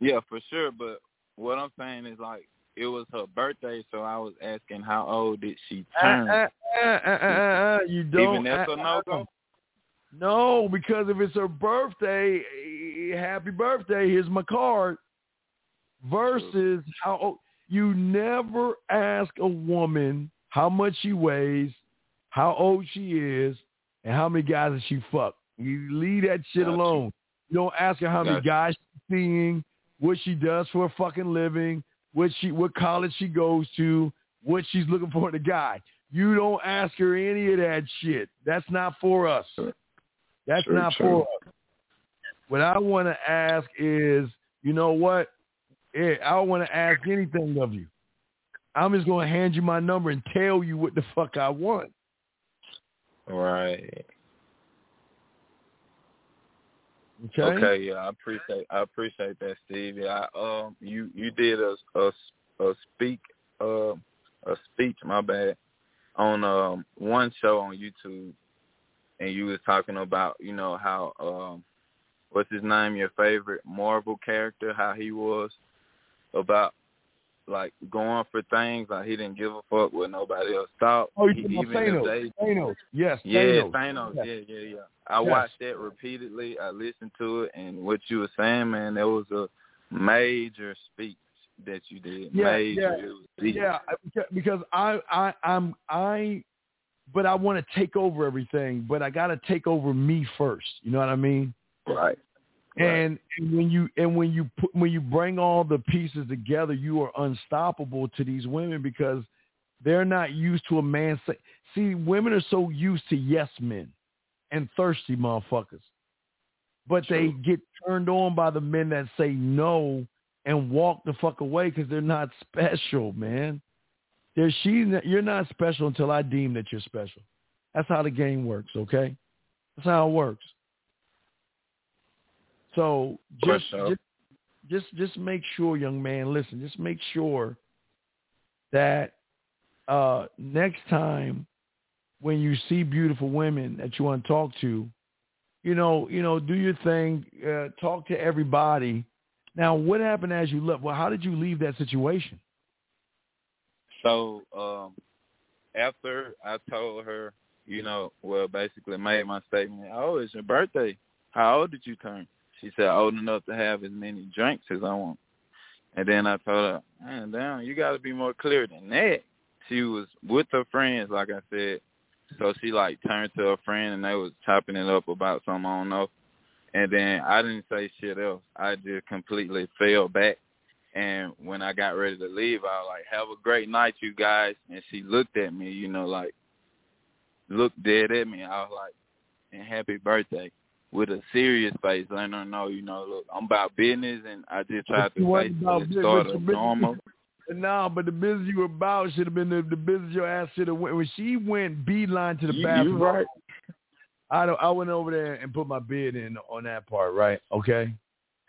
Yeah, 0.00 0.20
for 0.28 0.38
sure. 0.50 0.70
But 0.70 0.98
what 1.36 1.58
I'm 1.58 1.70
saying 1.78 2.06
is 2.06 2.18
like 2.18 2.48
it 2.76 2.86
was 2.86 3.06
her 3.12 3.26
birthday, 3.26 3.82
so 3.90 4.02
I 4.02 4.18
was 4.18 4.34
asking 4.42 4.82
how 4.82 5.06
old 5.06 5.40
did 5.40 5.56
she 5.68 5.84
turn? 6.00 6.28
Uh, 6.28 6.48
uh, 6.82 6.86
uh, 6.86 7.78
you 7.86 8.04
don't. 8.04 8.34
Even 8.34 8.44
that's 8.44 8.68
uh, 8.68 8.72
a 8.72 8.76
no 8.76 9.02
go. 9.06 9.26
No, 10.12 10.68
because 10.68 11.08
if 11.08 11.20
it's 11.20 11.34
her 11.34 11.48
birthday, 11.48 12.38
eh, 12.40 13.16
happy 13.16 13.50
birthday. 13.50 14.08
Here's 14.08 14.28
my 14.28 14.42
card. 14.42 14.96
Versus 16.10 16.82
how 17.02 17.18
old. 17.20 17.38
You 17.68 17.94
never 17.94 18.74
ask 18.90 19.30
a 19.38 19.46
woman 19.46 20.30
how 20.48 20.68
much 20.68 20.96
she 21.02 21.12
weighs, 21.12 21.70
how 22.30 22.56
old 22.58 22.84
she 22.92 23.12
is, 23.12 23.56
and 24.02 24.12
how 24.12 24.28
many 24.28 24.42
guys 24.42 24.72
that 24.72 24.82
she 24.88 25.02
fucked. 25.12 25.38
You 25.56 25.88
leave 25.92 26.24
that 26.24 26.40
shit 26.52 26.64
Gotcha. 26.64 26.74
alone. 26.74 27.12
You 27.48 27.56
don't 27.56 27.74
ask 27.78 28.00
her 28.00 28.08
how 28.08 28.24
many 28.24 28.40
guys 28.40 28.74
she's 28.74 29.02
seeing, 29.08 29.62
what 30.00 30.18
she 30.24 30.34
does 30.34 30.66
for 30.72 30.86
a 30.86 30.94
fucking 30.96 31.32
living, 31.32 31.84
what 32.12 32.32
she 32.40 32.50
what 32.50 32.74
college 32.74 33.12
she 33.18 33.28
goes 33.28 33.68
to, 33.76 34.12
what 34.42 34.64
she's 34.70 34.86
looking 34.88 35.10
for 35.10 35.28
in 35.28 35.34
a 35.36 35.38
guy. 35.38 35.80
You 36.10 36.34
don't 36.34 36.60
ask 36.64 36.94
her 36.96 37.14
any 37.14 37.52
of 37.52 37.58
that 37.58 37.84
shit. 38.00 38.28
That's 38.44 38.68
not 38.68 38.94
for 39.00 39.28
us. 39.28 39.46
That's 40.50 40.64
Sure, 40.64 40.74
not 40.74 40.92
sure. 40.94 41.06
for 41.06 41.22
us. 41.22 41.52
What 42.48 42.60
I 42.60 42.76
want 42.76 43.06
to 43.06 43.30
ask 43.30 43.68
is, 43.78 44.28
you 44.62 44.72
know 44.72 44.90
what? 44.90 45.28
I 45.94 46.18
don't 46.18 46.48
want 46.48 46.66
to 46.66 46.76
ask 46.76 47.06
anything 47.06 47.56
of 47.60 47.72
you. 47.72 47.86
I'm 48.74 48.92
just 48.92 49.06
gonna 49.06 49.28
hand 49.28 49.54
you 49.54 49.62
my 49.62 49.78
number 49.78 50.10
and 50.10 50.22
tell 50.32 50.64
you 50.64 50.76
what 50.76 50.96
the 50.96 51.04
fuck 51.14 51.36
I 51.36 51.48
want. 51.48 51.92
Right. 53.28 54.04
Okay. 57.26 57.42
Okay, 57.42 57.82
yeah, 57.82 57.94
I 57.94 58.08
appreciate 58.08 58.66
I 58.70 58.80
appreciate 58.80 59.38
that, 59.38 59.56
Steve. 59.66 59.98
Yeah, 59.98 60.26
I, 60.34 60.62
um, 60.64 60.76
you 60.80 61.10
you 61.14 61.30
did 61.30 61.60
a 61.60 61.76
a, 61.94 62.10
a 62.58 62.74
speak 62.94 63.20
uh, 63.60 63.92
a 63.92 64.56
speech, 64.72 64.96
my 65.04 65.20
bad, 65.20 65.56
on 66.16 66.42
um 66.42 66.84
one 66.96 67.32
show 67.40 67.60
on 67.60 67.76
YouTube, 67.76 68.32
and 69.20 69.32
you 69.32 69.46
was 69.46 69.58
talking 69.64 69.98
about 69.98 70.36
you 70.40 70.52
know 70.52 70.76
how 70.76 71.12
um 71.20 71.62
what's 72.32 72.50
his 72.50 72.62
name 72.62 72.96
your 72.96 73.10
favorite 73.16 73.60
Marvel 73.64 74.18
character 74.24 74.72
how 74.72 74.92
he 74.92 75.12
was 75.12 75.50
about 76.34 76.74
like 77.46 77.72
going 77.90 78.24
for 78.30 78.42
things 78.42 78.88
like 78.90 79.06
he 79.06 79.16
didn't 79.16 79.36
give 79.36 79.52
a 79.52 79.60
fuck 79.68 79.92
what 79.92 80.10
nobody 80.10 80.54
else 80.54 80.68
thought. 80.78 81.10
Oh, 81.16 81.26
you 81.26 81.34
He- 81.48 81.58
even 81.58 81.74
Thanos? 81.74 82.04
they 82.04 82.44
Thanos. 82.44 82.76
Yes. 82.92 83.18
yeah, 83.24 83.40
Thanos. 83.40 83.72
Thanos. 83.72 84.14
Yeah, 84.16 84.34
yeah, 84.46 84.58
yeah. 84.76 84.76
I 85.08 85.20
Yes. 85.20 85.28
watched 85.28 85.58
that 85.58 85.76
repeatedly. 85.76 86.58
I 86.60 86.70
listened 86.70 87.10
to 87.18 87.42
it, 87.44 87.50
and 87.54 87.78
what 87.84 88.00
you 88.08 88.20
were 88.20 88.30
saying, 88.36 88.70
man, 88.70 88.94
that 88.94 89.08
was 89.08 89.28
a 89.32 89.48
major 89.92 90.76
speech 90.92 91.16
that 91.66 91.82
you 91.88 91.98
did. 91.98 92.32
Yeah, 92.32 92.52
major. 92.52 92.80
yeah, 92.80 93.04
It 93.04 93.08
was 93.08 93.26
deep. 93.40 93.56
Yeah, 93.56 93.78
because 94.32 94.60
I, 94.72 95.00
I, 95.10 95.34
I'm, 95.42 95.74
I, 95.88 96.44
but 97.12 97.26
I 97.26 97.34
want 97.34 97.64
to 97.64 97.78
take 97.78 97.96
over 97.96 98.26
everything, 98.26 98.84
but 98.88 99.02
I 99.02 99.10
got 99.10 99.28
to 99.28 99.40
take 99.48 99.66
over 99.66 99.94
me 99.94 100.26
first. 100.38 100.66
You 100.82 100.92
know 100.92 100.98
what 100.98 101.08
I 101.08 101.16
mean? 101.16 101.54
Right. 101.86 102.18
And, 102.76 103.18
and 103.38 103.56
when 103.56 103.68
you 103.70 103.88
and 103.96 104.16
when 104.16 104.32
you 104.32 104.48
put 104.58 104.74
when 104.74 104.92
you 104.92 105.00
bring 105.00 105.38
all 105.38 105.64
the 105.64 105.78
pieces 105.78 106.26
together, 106.28 106.72
you 106.72 107.02
are 107.02 107.10
unstoppable 107.18 108.08
to 108.08 108.24
these 108.24 108.46
women 108.46 108.80
because 108.80 109.24
they're 109.84 110.04
not 110.04 110.32
used 110.32 110.62
to 110.68 110.78
a 110.78 110.82
man 110.82 111.20
say. 111.26 111.34
See, 111.74 111.94
women 111.94 112.32
are 112.32 112.44
so 112.50 112.70
used 112.70 113.08
to 113.10 113.16
yes 113.16 113.48
men 113.60 113.92
and 114.52 114.68
thirsty 114.76 115.16
motherfuckers, 115.16 115.82
but 116.88 117.04
they 117.08 117.28
get 117.44 117.60
turned 117.86 118.08
on 118.08 118.34
by 118.34 118.50
the 118.50 118.60
men 118.60 118.88
that 118.90 119.06
say 119.18 119.30
no 119.30 120.06
and 120.44 120.70
walk 120.70 121.02
the 121.04 121.12
fuck 121.14 121.40
away 121.40 121.70
because 121.70 121.88
they're 121.90 122.00
not 122.00 122.30
special, 122.40 123.12
man. 123.14 123.60
She, 124.62 124.84
you're 125.04 125.22
not 125.22 125.48
special 125.48 125.86
until 125.88 126.10
I 126.10 126.22
deem 126.22 126.54
that 126.54 126.66
you're 126.70 126.80
special. 126.80 127.22
That's 127.74 127.88
how 127.88 128.02
the 128.02 128.10
game 128.10 128.46
works, 128.46 128.70
okay? 128.76 129.16
That's 129.76 129.86
how 129.86 130.08
it 130.08 130.12
works. 130.12 130.44
So 132.74 133.18
just, 133.44 133.64
just 133.88 134.00
just 134.70 134.86
just 134.94 135.18
make 135.18 135.42
sure, 135.56 135.76
young 135.76 136.00
man, 136.00 136.32
listen, 136.32 136.60
just 136.60 136.78
make 136.78 136.98
sure 137.12 137.56
that 138.72 139.14
uh 139.88 140.26
next 140.38 140.78
time 140.88 141.46
when 142.20 142.38
you 142.38 142.54
see 142.68 142.82
beautiful 142.82 143.30
women 143.30 143.76
that 143.78 143.98
you 143.98 144.04
want 144.04 144.22
to 144.22 144.28
talk 144.28 144.52
to, 144.60 144.88
you 145.62 145.74
know, 145.74 146.08
you 146.08 146.22
know, 146.22 146.38
do 146.38 146.54
your 146.54 146.74
thing, 146.84 147.24
uh, 147.44 147.68
talk 147.80 148.06
to 148.08 148.20
everybody. 148.20 149.04
Now, 149.56 149.74
what 149.74 150.00
happened 150.00 150.32
as 150.32 150.50
you 150.52 150.64
left? 150.64 150.82
Well, 150.82 150.94
how 150.94 151.08
did 151.08 151.24
you 151.24 151.34
leave 151.34 151.58
that 151.60 151.76
situation? 151.78 152.38
So 154.02 154.42
um, 154.56 154.94
after 155.74 156.34
I 156.44 156.58
told 156.70 157.04
her, 157.04 157.32
you 157.66 157.82
know, 157.82 158.12
well, 158.22 158.48
basically 158.48 158.96
made 158.96 159.26
my 159.26 159.40
statement. 159.48 159.90
Oh, 159.92 160.16
it's 160.16 160.34
your 160.34 160.42
birthday. 160.42 160.96
How 161.30 161.60
old 161.60 161.70
did 161.70 161.82
you 161.84 161.96
turn? 161.96 162.26
She 162.60 162.70
said, 162.76 162.88
old 162.88 163.14
enough 163.14 163.44
to 163.46 163.54
have 163.54 163.84
as 163.84 163.90
many 163.92 164.28
drinks 164.34 164.64
as 164.70 164.80
I 164.82 164.92
want. 164.92 165.18
And 165.96 166.06
then 166.06 166.26
I 166.26 166.36
told 166.38 166.46
her, 166.46 166.82
man, 167.02 167.30
damn, 167.30 167.62
you 167.62 167.74
got 167.74 167.92
to 167.92 167.98
be 167.98 168.12
more 168.12 168.34
clear 168.34 168.66
than 168.66 168.88
that. 168.90 169.22
She 169.68 169.82
was 169.82 170.06
with 170.26 170.46
her 170.52 170.64
friends, 170.70 171.10
like 171.10 171.28
I 171.30 171.40
said. 171.50 171.80
So 172.38 172.52
she 172.60 172.70
like 172.70 172.98
turned 173.06 173.32
to 173.36 173.42
her 173.42 173.56
friend 173.64 173.94
and 173.94 174.04
they 174.04 174.14
was 174.14 174.32
chopping 174.44 174.76
it 174.76 174.88
up 174.88 175.08
about 175.08 175.42
something 175.44 175.66
I 175.66 175.78
don't 175.78 175.88
know. 175.88 176.10
And 176.74 176.90
then 176.92 177.20
I 177.26 177.42
didn't 177.42 177.64
say 177.70 177.90
shit 178.00 178.18
else. 178.18 178.42
I 178.56 178.76
just 178.76 179.06
completely 179.06 179.68
fell 179.78 180.08
back. 180.08 180.38
And 180.94 181.32
when 181.42 181.62
I 181.62 181.72
got 181.72 181.90
ready 181.90 182.16
to 182.18 182.26
leave, 182.26 182.64
I 182.64 182.80
was 182.80 182.88
like, 182.88 183.04
"Have 183.10 183.28
a 183.28 183.40
great 183.42 183.68
night, 183.68 183.94
you 184.00 184.12
guys." 184.12 184.56
And 184.70 184.82
she 184.90 185.02
looked 185.02 185.36
at 185.36 185.54
me, 185.54 185.70
you 185.70 185.88
know, 185.88 186.06
like 186.06 186.34
looked 187.48 187.80
dead 187.82 188.10
at 188.12 188.26
me. 188.26 188.42
I 188.42 188.62
was 188.62 188.70
like, 188.74 188.92
"And 189.52 189.62
happy 189.62 189.98
birthday," 189.98 190.50
with 190.92 191.10
a 191.10 191.22
serious 191.32 191.74
face, 191.82 192.06
letting 192.10 192.32
her 192.32 192.44
know, 192.44 192.66
you 192.68 192.82
know, 192.82 193.04
look, 193.08 193.24
I'm 193.32 193.44
about 193.44 193.76
business, 193.76 194.20
and 194.28 194.44
I 194.50 194.62
just 194.64 194.88
tried 194.88 195.14
to 195.14 195.20
face 195.32 195.52
it, 195.52 195.60
business, 195.60 196.02
start 196.02 196.26
of 196.26 196.42
normal. 196.42 196.96
No, 197.52 197.90
but 197.92 198.04
the 198.06 198.12
business 198.12 198.46
you 198.46 198.58
were 198.58 198.66
about 198.66 199.12
should 199.12 199.26
have 199.26 199.34
been 199.34 199.48
the, 199.48 199.60
the 199.68 199.74
business 199.74 200.12
your 200.14 200.24
ass 200.24 200.48
should 200.54 200.68
have 200.68 200.76
went. 200.76 200.94
When 200.94 201.10
she 201.16 201.36
went 201.36 201.84
beeline 201.84 202.36
to 202.38 202.46
the 202.46 202.54
You- 202.54 202.62
bathroom, 202.64 202.98
you 202.98 203.04
right. 203.04 203.26
I 204.30 204.46
don't, 204.46 204.60
I 204.62 204.70
went 204.70 204.88
over 204.88 205.10
there 205.10 205.34
and 205.34 205.52
put 205.52 205.66
my 205.66 205.80
bid 205.80 206.14
in 206.14 206.36
on 206.48 206.62
that 206.62 206.86
part, 206.86 207.12
right? 207.14 207.40
Okay. 207.50 207.92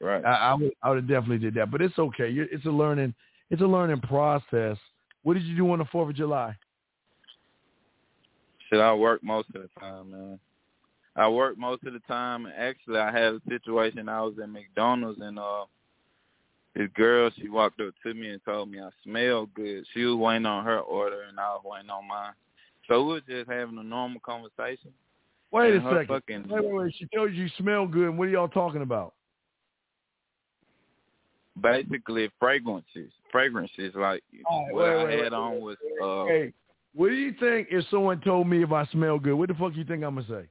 Right. 0.01 0.25
I, 0.25 0.31
I 0.31 0.53
would 0.55 0.71
I 0.81 0.89
would 0.89 0.97
have 0.97 1.07
definitely 1.07 1.37
did 1.37 1.53
that, 1.55 1.69
but 1.71 1.81
it's 1.81 1.97
okay. 1.99 2.29
You- 2.29 2.47
It's 2.51 2.65
a 2.65 2.69
learning 2.69 3.13
it's 3.49 3.61
a 3.61 3.65
learning 3.65 4.01
process. 4.01 4.77
What 5.23 5.35
did 5.35 5.43
you 5.43 5.55
do 5.55 5.71
on 5.71 5.79
the 5.79 5.85
Fourth 5.85 6.09
of 6.09 6.15
July? 6.15 6.55
Shit, 8.69 8.79
I 8.79 8.93
work 8.93 9.23
most 9.23 9.49
of 9.53 9.61
the 9.61 9.69
time, 9.79 10.11
man. 10.11 10.39
I 11.15 11.27
work 11.27 11.57
most 11.57 11.83
of 11.83 11.93
the 11.93 11.99
time. 12.07 12.47
Actually, 12.57 12.99
I 12.99 13.11
had 13.11 13.33
a 13.33 13.41
situation. 13.49 14.07
I 14.07 14.21
was 14.21 14.35
at 14.41 14.49
McDonald's 14.49 15.19
and 15.21 15.37
uh, 15.37 15.65
this 16.73 16.89
girl, 16.95 17.29
she 17.35 17.49
walked 17.49 17.81
up 17.81 17.93
to 18.03 18.13
me 18.13 18.29
and 18.29 18.41
told 18.45 18.71
me 18.71 18.79
I 18.79 18.89
smell 19.03 19.45
good. 19.47 19.85
She 19.93 20.05
was 20.05 20.15
waiting 20.15 20.45
on 20.45 20.63
her 20.63 20.79
order 20.79 21.23
and 21.23 21.37
I 21.37 21.49
was 21.49 21.63
waiting 21.65 21.89
on 21.89 22.07
mine. 22.07 22.31
So 22.87 23.03
we 23.03 23.13
were 23.13 23.21
just 23.21 23.49
having 23.51 23.77
a 23.77 23.83
normal 23.83 24.21
conversation. 24.21 24.91
Wait 25.51 25.75
a 25.75 25.81
second. 25.81 26.07
Fucking, 26.07 26.47
Wait, 26.47 26.63
wait, 26.63 26.73
wait. 26.73 26.95
She 26.97 27.07
told 27.13 27.33
you 27.33 27.43
you 27.43 27.49
smell 27.57 27.85
good. 27.85 28.15
What 28.17 28.29
are 28.29 28.31
y'all 28.31 28.47
talking 28.47 28.81
about? 28.81 29.13
Basically 31.59 32.29
fragrances. 32.39 33.11
Fragrances 33.31 33.93
like 33.95 34.23
right, 34.33 34.73
what 34.73 34.83
wait, 34.83 34.89
I 34.89 35.03
wait, 35.05 35.13
had 35.23 35.23
wait, 35.23 35.33
on 35.33 35.61
was 35.61 35.77
uh 36.03 36.25
Hey, 36.25 36.53
what 36.93 37.09
do 37.09 37.15
you 37.15 37.33
think 37.39 37.67
if 37.71 37.85
someone 37.89 38.21
told 38.21 38.47
me 38.47 38.63
if 38.63 38.71
I 38.71 38.85
smell 38.87 39.19
good? 39.19 39.33
What 39.33 39.49
the 39.49 39.55
fuck 39.55 39.75
you 39.75 39.83
think 39.83 40.03
I'm 40.03 40.15
gonna 40.15 40.27
say? 40.27 40.47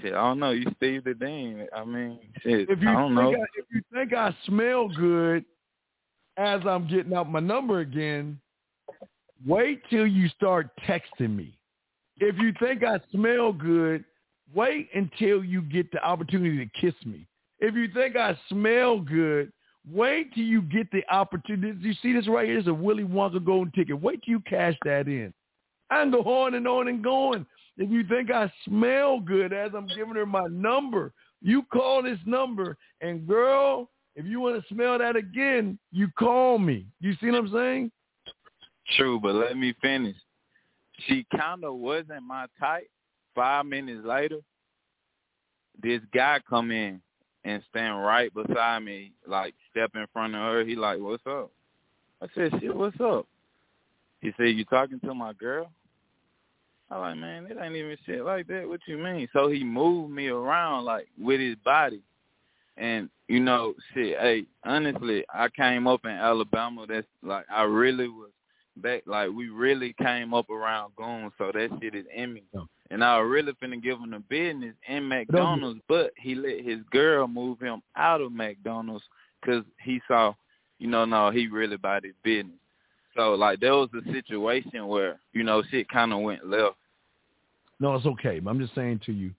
shit, 0.00 0.12
I 0.12 0.16
don't 0.16 0.38
know, 0.38 0.50
you 0.50 0.66
Steve 0.76 1.04
the 1.04 1.14
Dean. 1.14 1.66
I 1.74 1.84
mean 1.84 2.18
shit, 2.42 2.68
If 2.68 2.80
you 2.80 2.88
I 2.88 2.92
don't 2.92 3.14
know. 3.14 3.30
I, 3.30 3.44
if 3.56 3.66
you 3.72 3.82
think 3.92 4.12
I 4.12 4.34
smell 4.46 4.88
good 4.88 5.44
as 6.36 6.60
I'm 6.66 6.86
getting 6.88 7.14
out 7.14 7.30
my 7.30 7.40
number 7.40 7.80
again, 7.80 8.38
wait 9.46 9.82
till 9.90 10.06
you 10.06 10.28
start 10.28 10.70
texting 10.86 11.34
me. 11.34 11.58
If 12.18 12.36
you 12.38 12.52
think 12.58 12.82
I 12.82 12.98
smell 13.12 13.52
good, 13.52 14.04
wait 14.54 14.88
until 14.94 15.44
you 15.44 15.62
get 15.62 15.90
the 15.92 16.02
opportunity 16.02 16.64
to 16.64 16.80
kiss 16.80 16.94
me. 17.04 17.26
If 17.58 17.74
you 17.74 17.88
think 17.92 18.16
I 18.16 18.38
smell 18.48 19.00
good, 19.00 19.52
wait 19.90 20.34
till 20.34 20.44
you 20.44 20.62
get 20.62 20.90
the 20.90 21.02
opportunity. 21.10 21.78
You 21.80 21.94
see 22.02 22.12
this 22.12 22.28
right 22.28 22.46
here? 22.46 22.58
It's 22.58 22.68
a 22.68 22.74
Willy 22.74 23.04
Wonka 23.04 23.44
golden 23.44 23.72
ticket. 23.72 24.00
Wait 24.00 24.22
till 24.22 24.32
you 24.32 24.40
cash 24.40 24.74
that 24.84 25.06
in. 25.06 25.32
I 25.90 26.02
can 26.02 26.10
go 26.10 26.20
on 26.20 26.54
and 26.54 26.66
on 26.66 26.88
and 26.88 27.02
going. 27.02 27.46
If 27.78 27.90
you 27.90 28.04
think 28.04 28.30
I 28.30 28.50
smell 28.64 29.20
good 29.20 29.52
as 29.52 29.72
I'm 29.74 29.86
giving 29.88 30.14
her 30.14 30.26
my 30.26 30.46
number, 30.50 31.12
you 31.42 31.62
call 31.72 32.02
this 32.02 32.18
number 32.24 32.76
and 33.00 33.26
girl, 33.26 33.90
if 34.16 34.24
you 34.24 34.40
want 34.40 34.60
to 34.60 34.74
smell 34.74 34.98
that 34.98 35.14
again, 35.14 35.78
you 35.92 36.08
call 36.18 36.58
me. 36.58 36.86
You 37.00 37.14
see 37.20 37.30
what 37.30 37.38
I'm 37.38 37.52
saying? 37.52 37.92
True, 38.96 39.20
but 39.20 39.34
let 39.34 39.56
me 39.56 39.74
finish. 39.82 40.16
She 41.06 41.26
kinda 41.30 41.72
wasn't 41.72 42.22
my 42.22 42.46
type. 42.58 42.88
Five 43.34 43.66
minutes 43.66 44.04
later, 44.04 44.38
this 45.82 46.00
guy 46.14 46.40
come 46.48 46.70
in 46.70 47.02
and 47.46 47.62
stand 47.70 48.02
right 48.02 48.32
beside 48.34 48.80
me, 48.80 49.12
like 49.26 49.54
step 49.70 49.92
in 49.94 50.04
front 50.12 50.34
of 50.34 50.40
her. 50.40 50.64
He 50.64 50.74
like, 50.74 50.98
What's 50.98 51.22
up? 51.26 51.50
I 52.20 52.26
said, 52.34 52.50
Shit, 52.60 52.74
what's 52.74 53.00
up? 53.00 53.26
He 54.20 54.32
said, 54.36 54.48
You 54.56 54.64
talking 54.64 55.00
to 55.00 55.14
my 55.14 55.32
girl? 55.32 55.70
I 56.90 56.98
like, 56.98 57.16
man, 57.16 57.46
it 57.46 57.56
ain't 57.60 57.74
even 57.74 57.96
shit 58.06 58.24
like 58.24 58.46
that. 58.48 58.68
What 58.68 58.80
you 58.86 58.96
mean? 58.98 59.28
So 59.32 59.48
he 59.48 59.64
moved 59.64 60.12
me 60.12 60.28
around 60.28 60.84
like 60.84 61.08
with 61.18 61.40
his 61.40 61.56
body. 61.64 62.00
And, 62.76 63.08
you 63.26 63.40
know, 63.40 63.74
shit, 63.92 64.18
hey, 64.20 64.46
honestly, 64.64 65.24
I 65.32 65.48
came 65.48 65.86
up 65.86 66.04
in 66.04 66.10
Alabama. 66.10 66.86
That's 66.88 67.06
like 67.22 67.46
I 67.50 67.62
really 67.62 68.08
was 68.08 68.30
back 68.76 69.02
like 69.06 69.30
we 69.30 69.48
really 69.48 69.94
came 69.94 70.34
up 70.34 70.50
around 70.50 70.94
goons, 70.96 71.32
so 71.38 71.50
that 71.52 71.70
shit 71.80 71.94
is 71.94 72.06
in 72.14 72.32
me. 72.34 72.44
And 72.90 73.02
I 73.02 73.18
was 73.18 73.28
really 73.28 73.52
finna 73.54 73.82
give 73.82 73.98
him 73.98 74.10
the 74.10 74.20
business 74.20 74.74
in 74.88 75.08
McDonald's, 75.08 75.80
but 75.88 76.12
he 76.16 76.34
let 76.34 76.64
his 76.64 76.78
girl 76.92 77.26
move 77.26 77.58
him 77.60 77.82
out 77.96 78.20
of 78.20 78.32
McDonald's 78.32 79.04
because 79.40 79.64
he 79.82 80.00
saw, 80.06 80.34
you 80.78 80.86
know, 80.86 81.04
no, 81.04 81.30
he 81.30 81.48
really 81.48 81.74
about 81.74 82.04
his 82.04 82.14
business. 82.22 82.54
So 83.16 83.34
like 83.34 83.60
there 83.60 83.74
was 83.74 83.88
a 83.94 84.12
situation 84.12 84.86
where 84.86 85.18
you 85.32 85.42
know 85.42 85.62
shit 85.70 85.88
kind 85.88 86.12
of 86.12 86.20
went 86.20 86.46
left. 86.46 86.76
No, 87.80 87.94
it's 87.94 88.06
okay. 88.06 88.40
I'm 88.46 88.58
just 88.58 88.74
saying 88.74 89.00
to 89.06 89.12
you, 89.12 89.32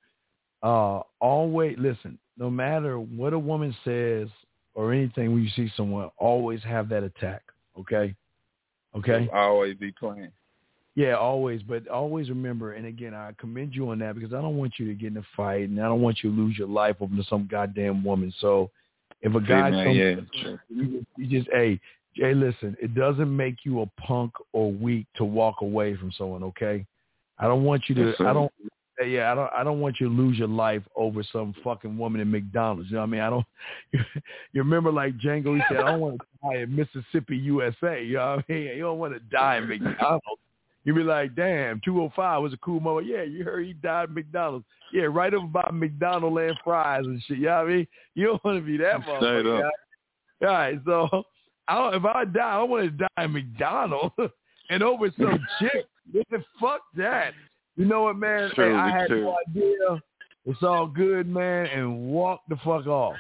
uh, 0.63 1.01
always 1.19 1.75
listen. 1.79 2.17
No 2.37 2.49
matter 2.49 2.99
what 2.99 3.33
a 3.33 3.39
woman 3.39 3.75
says 3.83 4.29
or 4.75 4.93
anything, 4.93 5.33
when 5.33 5.43
you 5.43 5.49
see 5.55 5.71
someone, 5.75 6.11
always 6.17 6.61
have 6.63 6.89
that 6.89 7.03
attack. 7.03 7.43
Okay. 7.79 8.15
Okay. 8.95 9.29
I 9.33 9.39
always 9.39 9.75
be 9.75 9.91
playing. 9.91 10.31
Yeah, 10.95 11.13
always. 11.13 11.61
But 11.61 11.87
always 11.87 12.29
remember, 12.29 12.73
and 12.73 12.87
again, 12.87 13.13
I 13.13 13.31
commend 13.37 13.75
you 13.75 13.89
on 13.91 13.99
that 13.99 14.15
because 14.15 14.33
I 14.33 14.41
don't 14.41 14.57
want 14.57 14.73
you 14.79 14.87
to 14.87 14.93
get 14.95 15.11
in 15.11 15.17
a 15.17 15.23
fight, 15.35 15.69
and 15.69 15.79
I 15.79 15.83
don't 15.83 16.01
want 16.01 16.23
you 16.23 16.31
to 16.31 16.35
lose 16.35 16.57
your 16.57 16.67
life 16.67 16.95
over 16.99 17.15
to 17.15 17.23
some 17.29 17.47
goddamn 17.49 18.03
woman. 18.03 18.33
So, 18.39 18.71
if 19.21 19.35
a 19.35 19.39
guy 19.39 19.69
man, 19.69 19.85
comes, 19.85 19.97
yeah, 19.97 20.41
sure. 20.41 20.63
you, 20.69 21.05
you 21.17 21.27
just 21.27 21.51
hey, 21.51 21.79
hey, 22.15 22.33
listen, 22.33 22.75
it 22.81 22.95
doesn't 22.95 23.35
make 23.35 23.57
you 23.63 23.81
a 23.81 23.85
punk 24.01 24.33
or 24.53 24.71
weak 24.71 25.05
to 25.17 25.25
walk 25.25 25.61
away 25.61 25.95
from 25.95 26.11
someone. 26.17 26.43
Okay. 26.43 26.85
I 27.39 27.45
don't 27.45 27.63
want 27.63 27.83
you 27.87 27.95
to. 27.95 28.07
Yes. 28.07 28.15
I 28.19 28.33
don't. 28.33 28.51
Uh, 28.99 29.05
yeah, 29.05 29.31
I 29.31 29.35
don't. 29.35 29.51
I 29.57 29.63
don't 29.63 29.79
want 29.79 29.99
you 29.99 30.09
to 30.09 30.13
lose 30.13 30.37
your 30.37 30.47
life 30.47 30.81
over 30.95 31.23
some 31.31 31.53
fucking 31.63 31.97
woman 31.97 32.19
in 32.21 32.31
McDonald's. 32.31 32.89
You 32.89 32.95
know 32.95 33.01
what 33.01 33.07
I 33.07 33.11
mean? 33.11 33.21
I 33.21 33.29
don't. 33.29 33.45
You 34.53 34.63
remember, 34.63 34.91
like 34.91 35.17
Django, 35.17 35.55
he 35.55 35.61
said, 35.69 35.77
"I 35.83 35.91
don't 35.91 35.99
want 35.99 36.19
to 36.19 36.25
die 36.43 36.61
in 36.61 36.75
Mississippi, 36.75 37.37
USA." 37.37 38.03
You 38.03 38.15
know 38.15 38.35
what 38.37 38.45
I 38.49 38.51
mean? 38.53 38.63
You 38.75 38.81
don't 38.81 38.97
want 38.97 39.13
to 39.13 39.19
die 39.19 39.57
in 39.57 39.67
McDonald's. 39.67 40.25
You 40.83 40.95
be 40.95 41.03
like, 41.03 41.35
"Damn, 41.35 41.79
205 41.85 42.41
was 42.41 42.53
a 42.53 42.57
cool 42.57 42.79
moment." 42.79 43.07
Yeah, 43.07 43.21
you 43.23 43.43
heard 43.43 43.65
he 43.65 43.73
died 43.73 44.09
in 44.09 44.15
McDonald's. 44.15 44.65
Yeah, 44.93 45.03
right 45.03 45.33
over 45.33 45.45
by 45.45 45.69
McDonald's 45.71 46.37
and 46.39 46.57
fries 46.63 47.05
and 47.05 47.21
shit. 47.27 47.37
You 47.39 47.45
know 47.47 47.57
what 47.57 47.67
I 47.67 47.75
mean? 47.75 47.87
You 48.15 48.25
don't 48.27 48.43
want 48.43 48.57
to 48.59 48.65
be 48.65 48.77
that 48.77 49.01
Straight 49.03 49.21
motherfucker. 49.21 49.67
up. 49.67 49.73
All 50.41 50.47
right, 50.47 50.79
so 50.85 51.23
I 51.67 51.75
don't, 51.77 51.95
if 51.95 52.05
I 52.05 52.25
die, 52.25 52.39
I 52.39 52.63
want 52.63 52.83
to 52.85 52.89
die 52.91 53.23
in 53.23 53.33
McDonald's 53.33 54.15
and 54.69 54.81
over 54.81 55.11
some 55.19 55.39
chick. 55.59 55.85
Fuck 56.59 56.81
that. 56.95 57.33
You 57.77 57.85
know 57.85 58.03
what, 58.03 58.17
man? 58.17 58.49
True, 58.55 58.75
I 58.75 58.89
had 58.89 59.07
true. 59.07 59.21
no 59.21 59.37
idea. 59.47 60.01
It's 60.45 60.63
all 60.63 60.87
good, 60.87 61.27
man, 61.27 61.67
and 61.67 62.07
walk 62.07 62.41
the 62.49 62.55
fuck 62.57 62.87
off. 62.87 63.15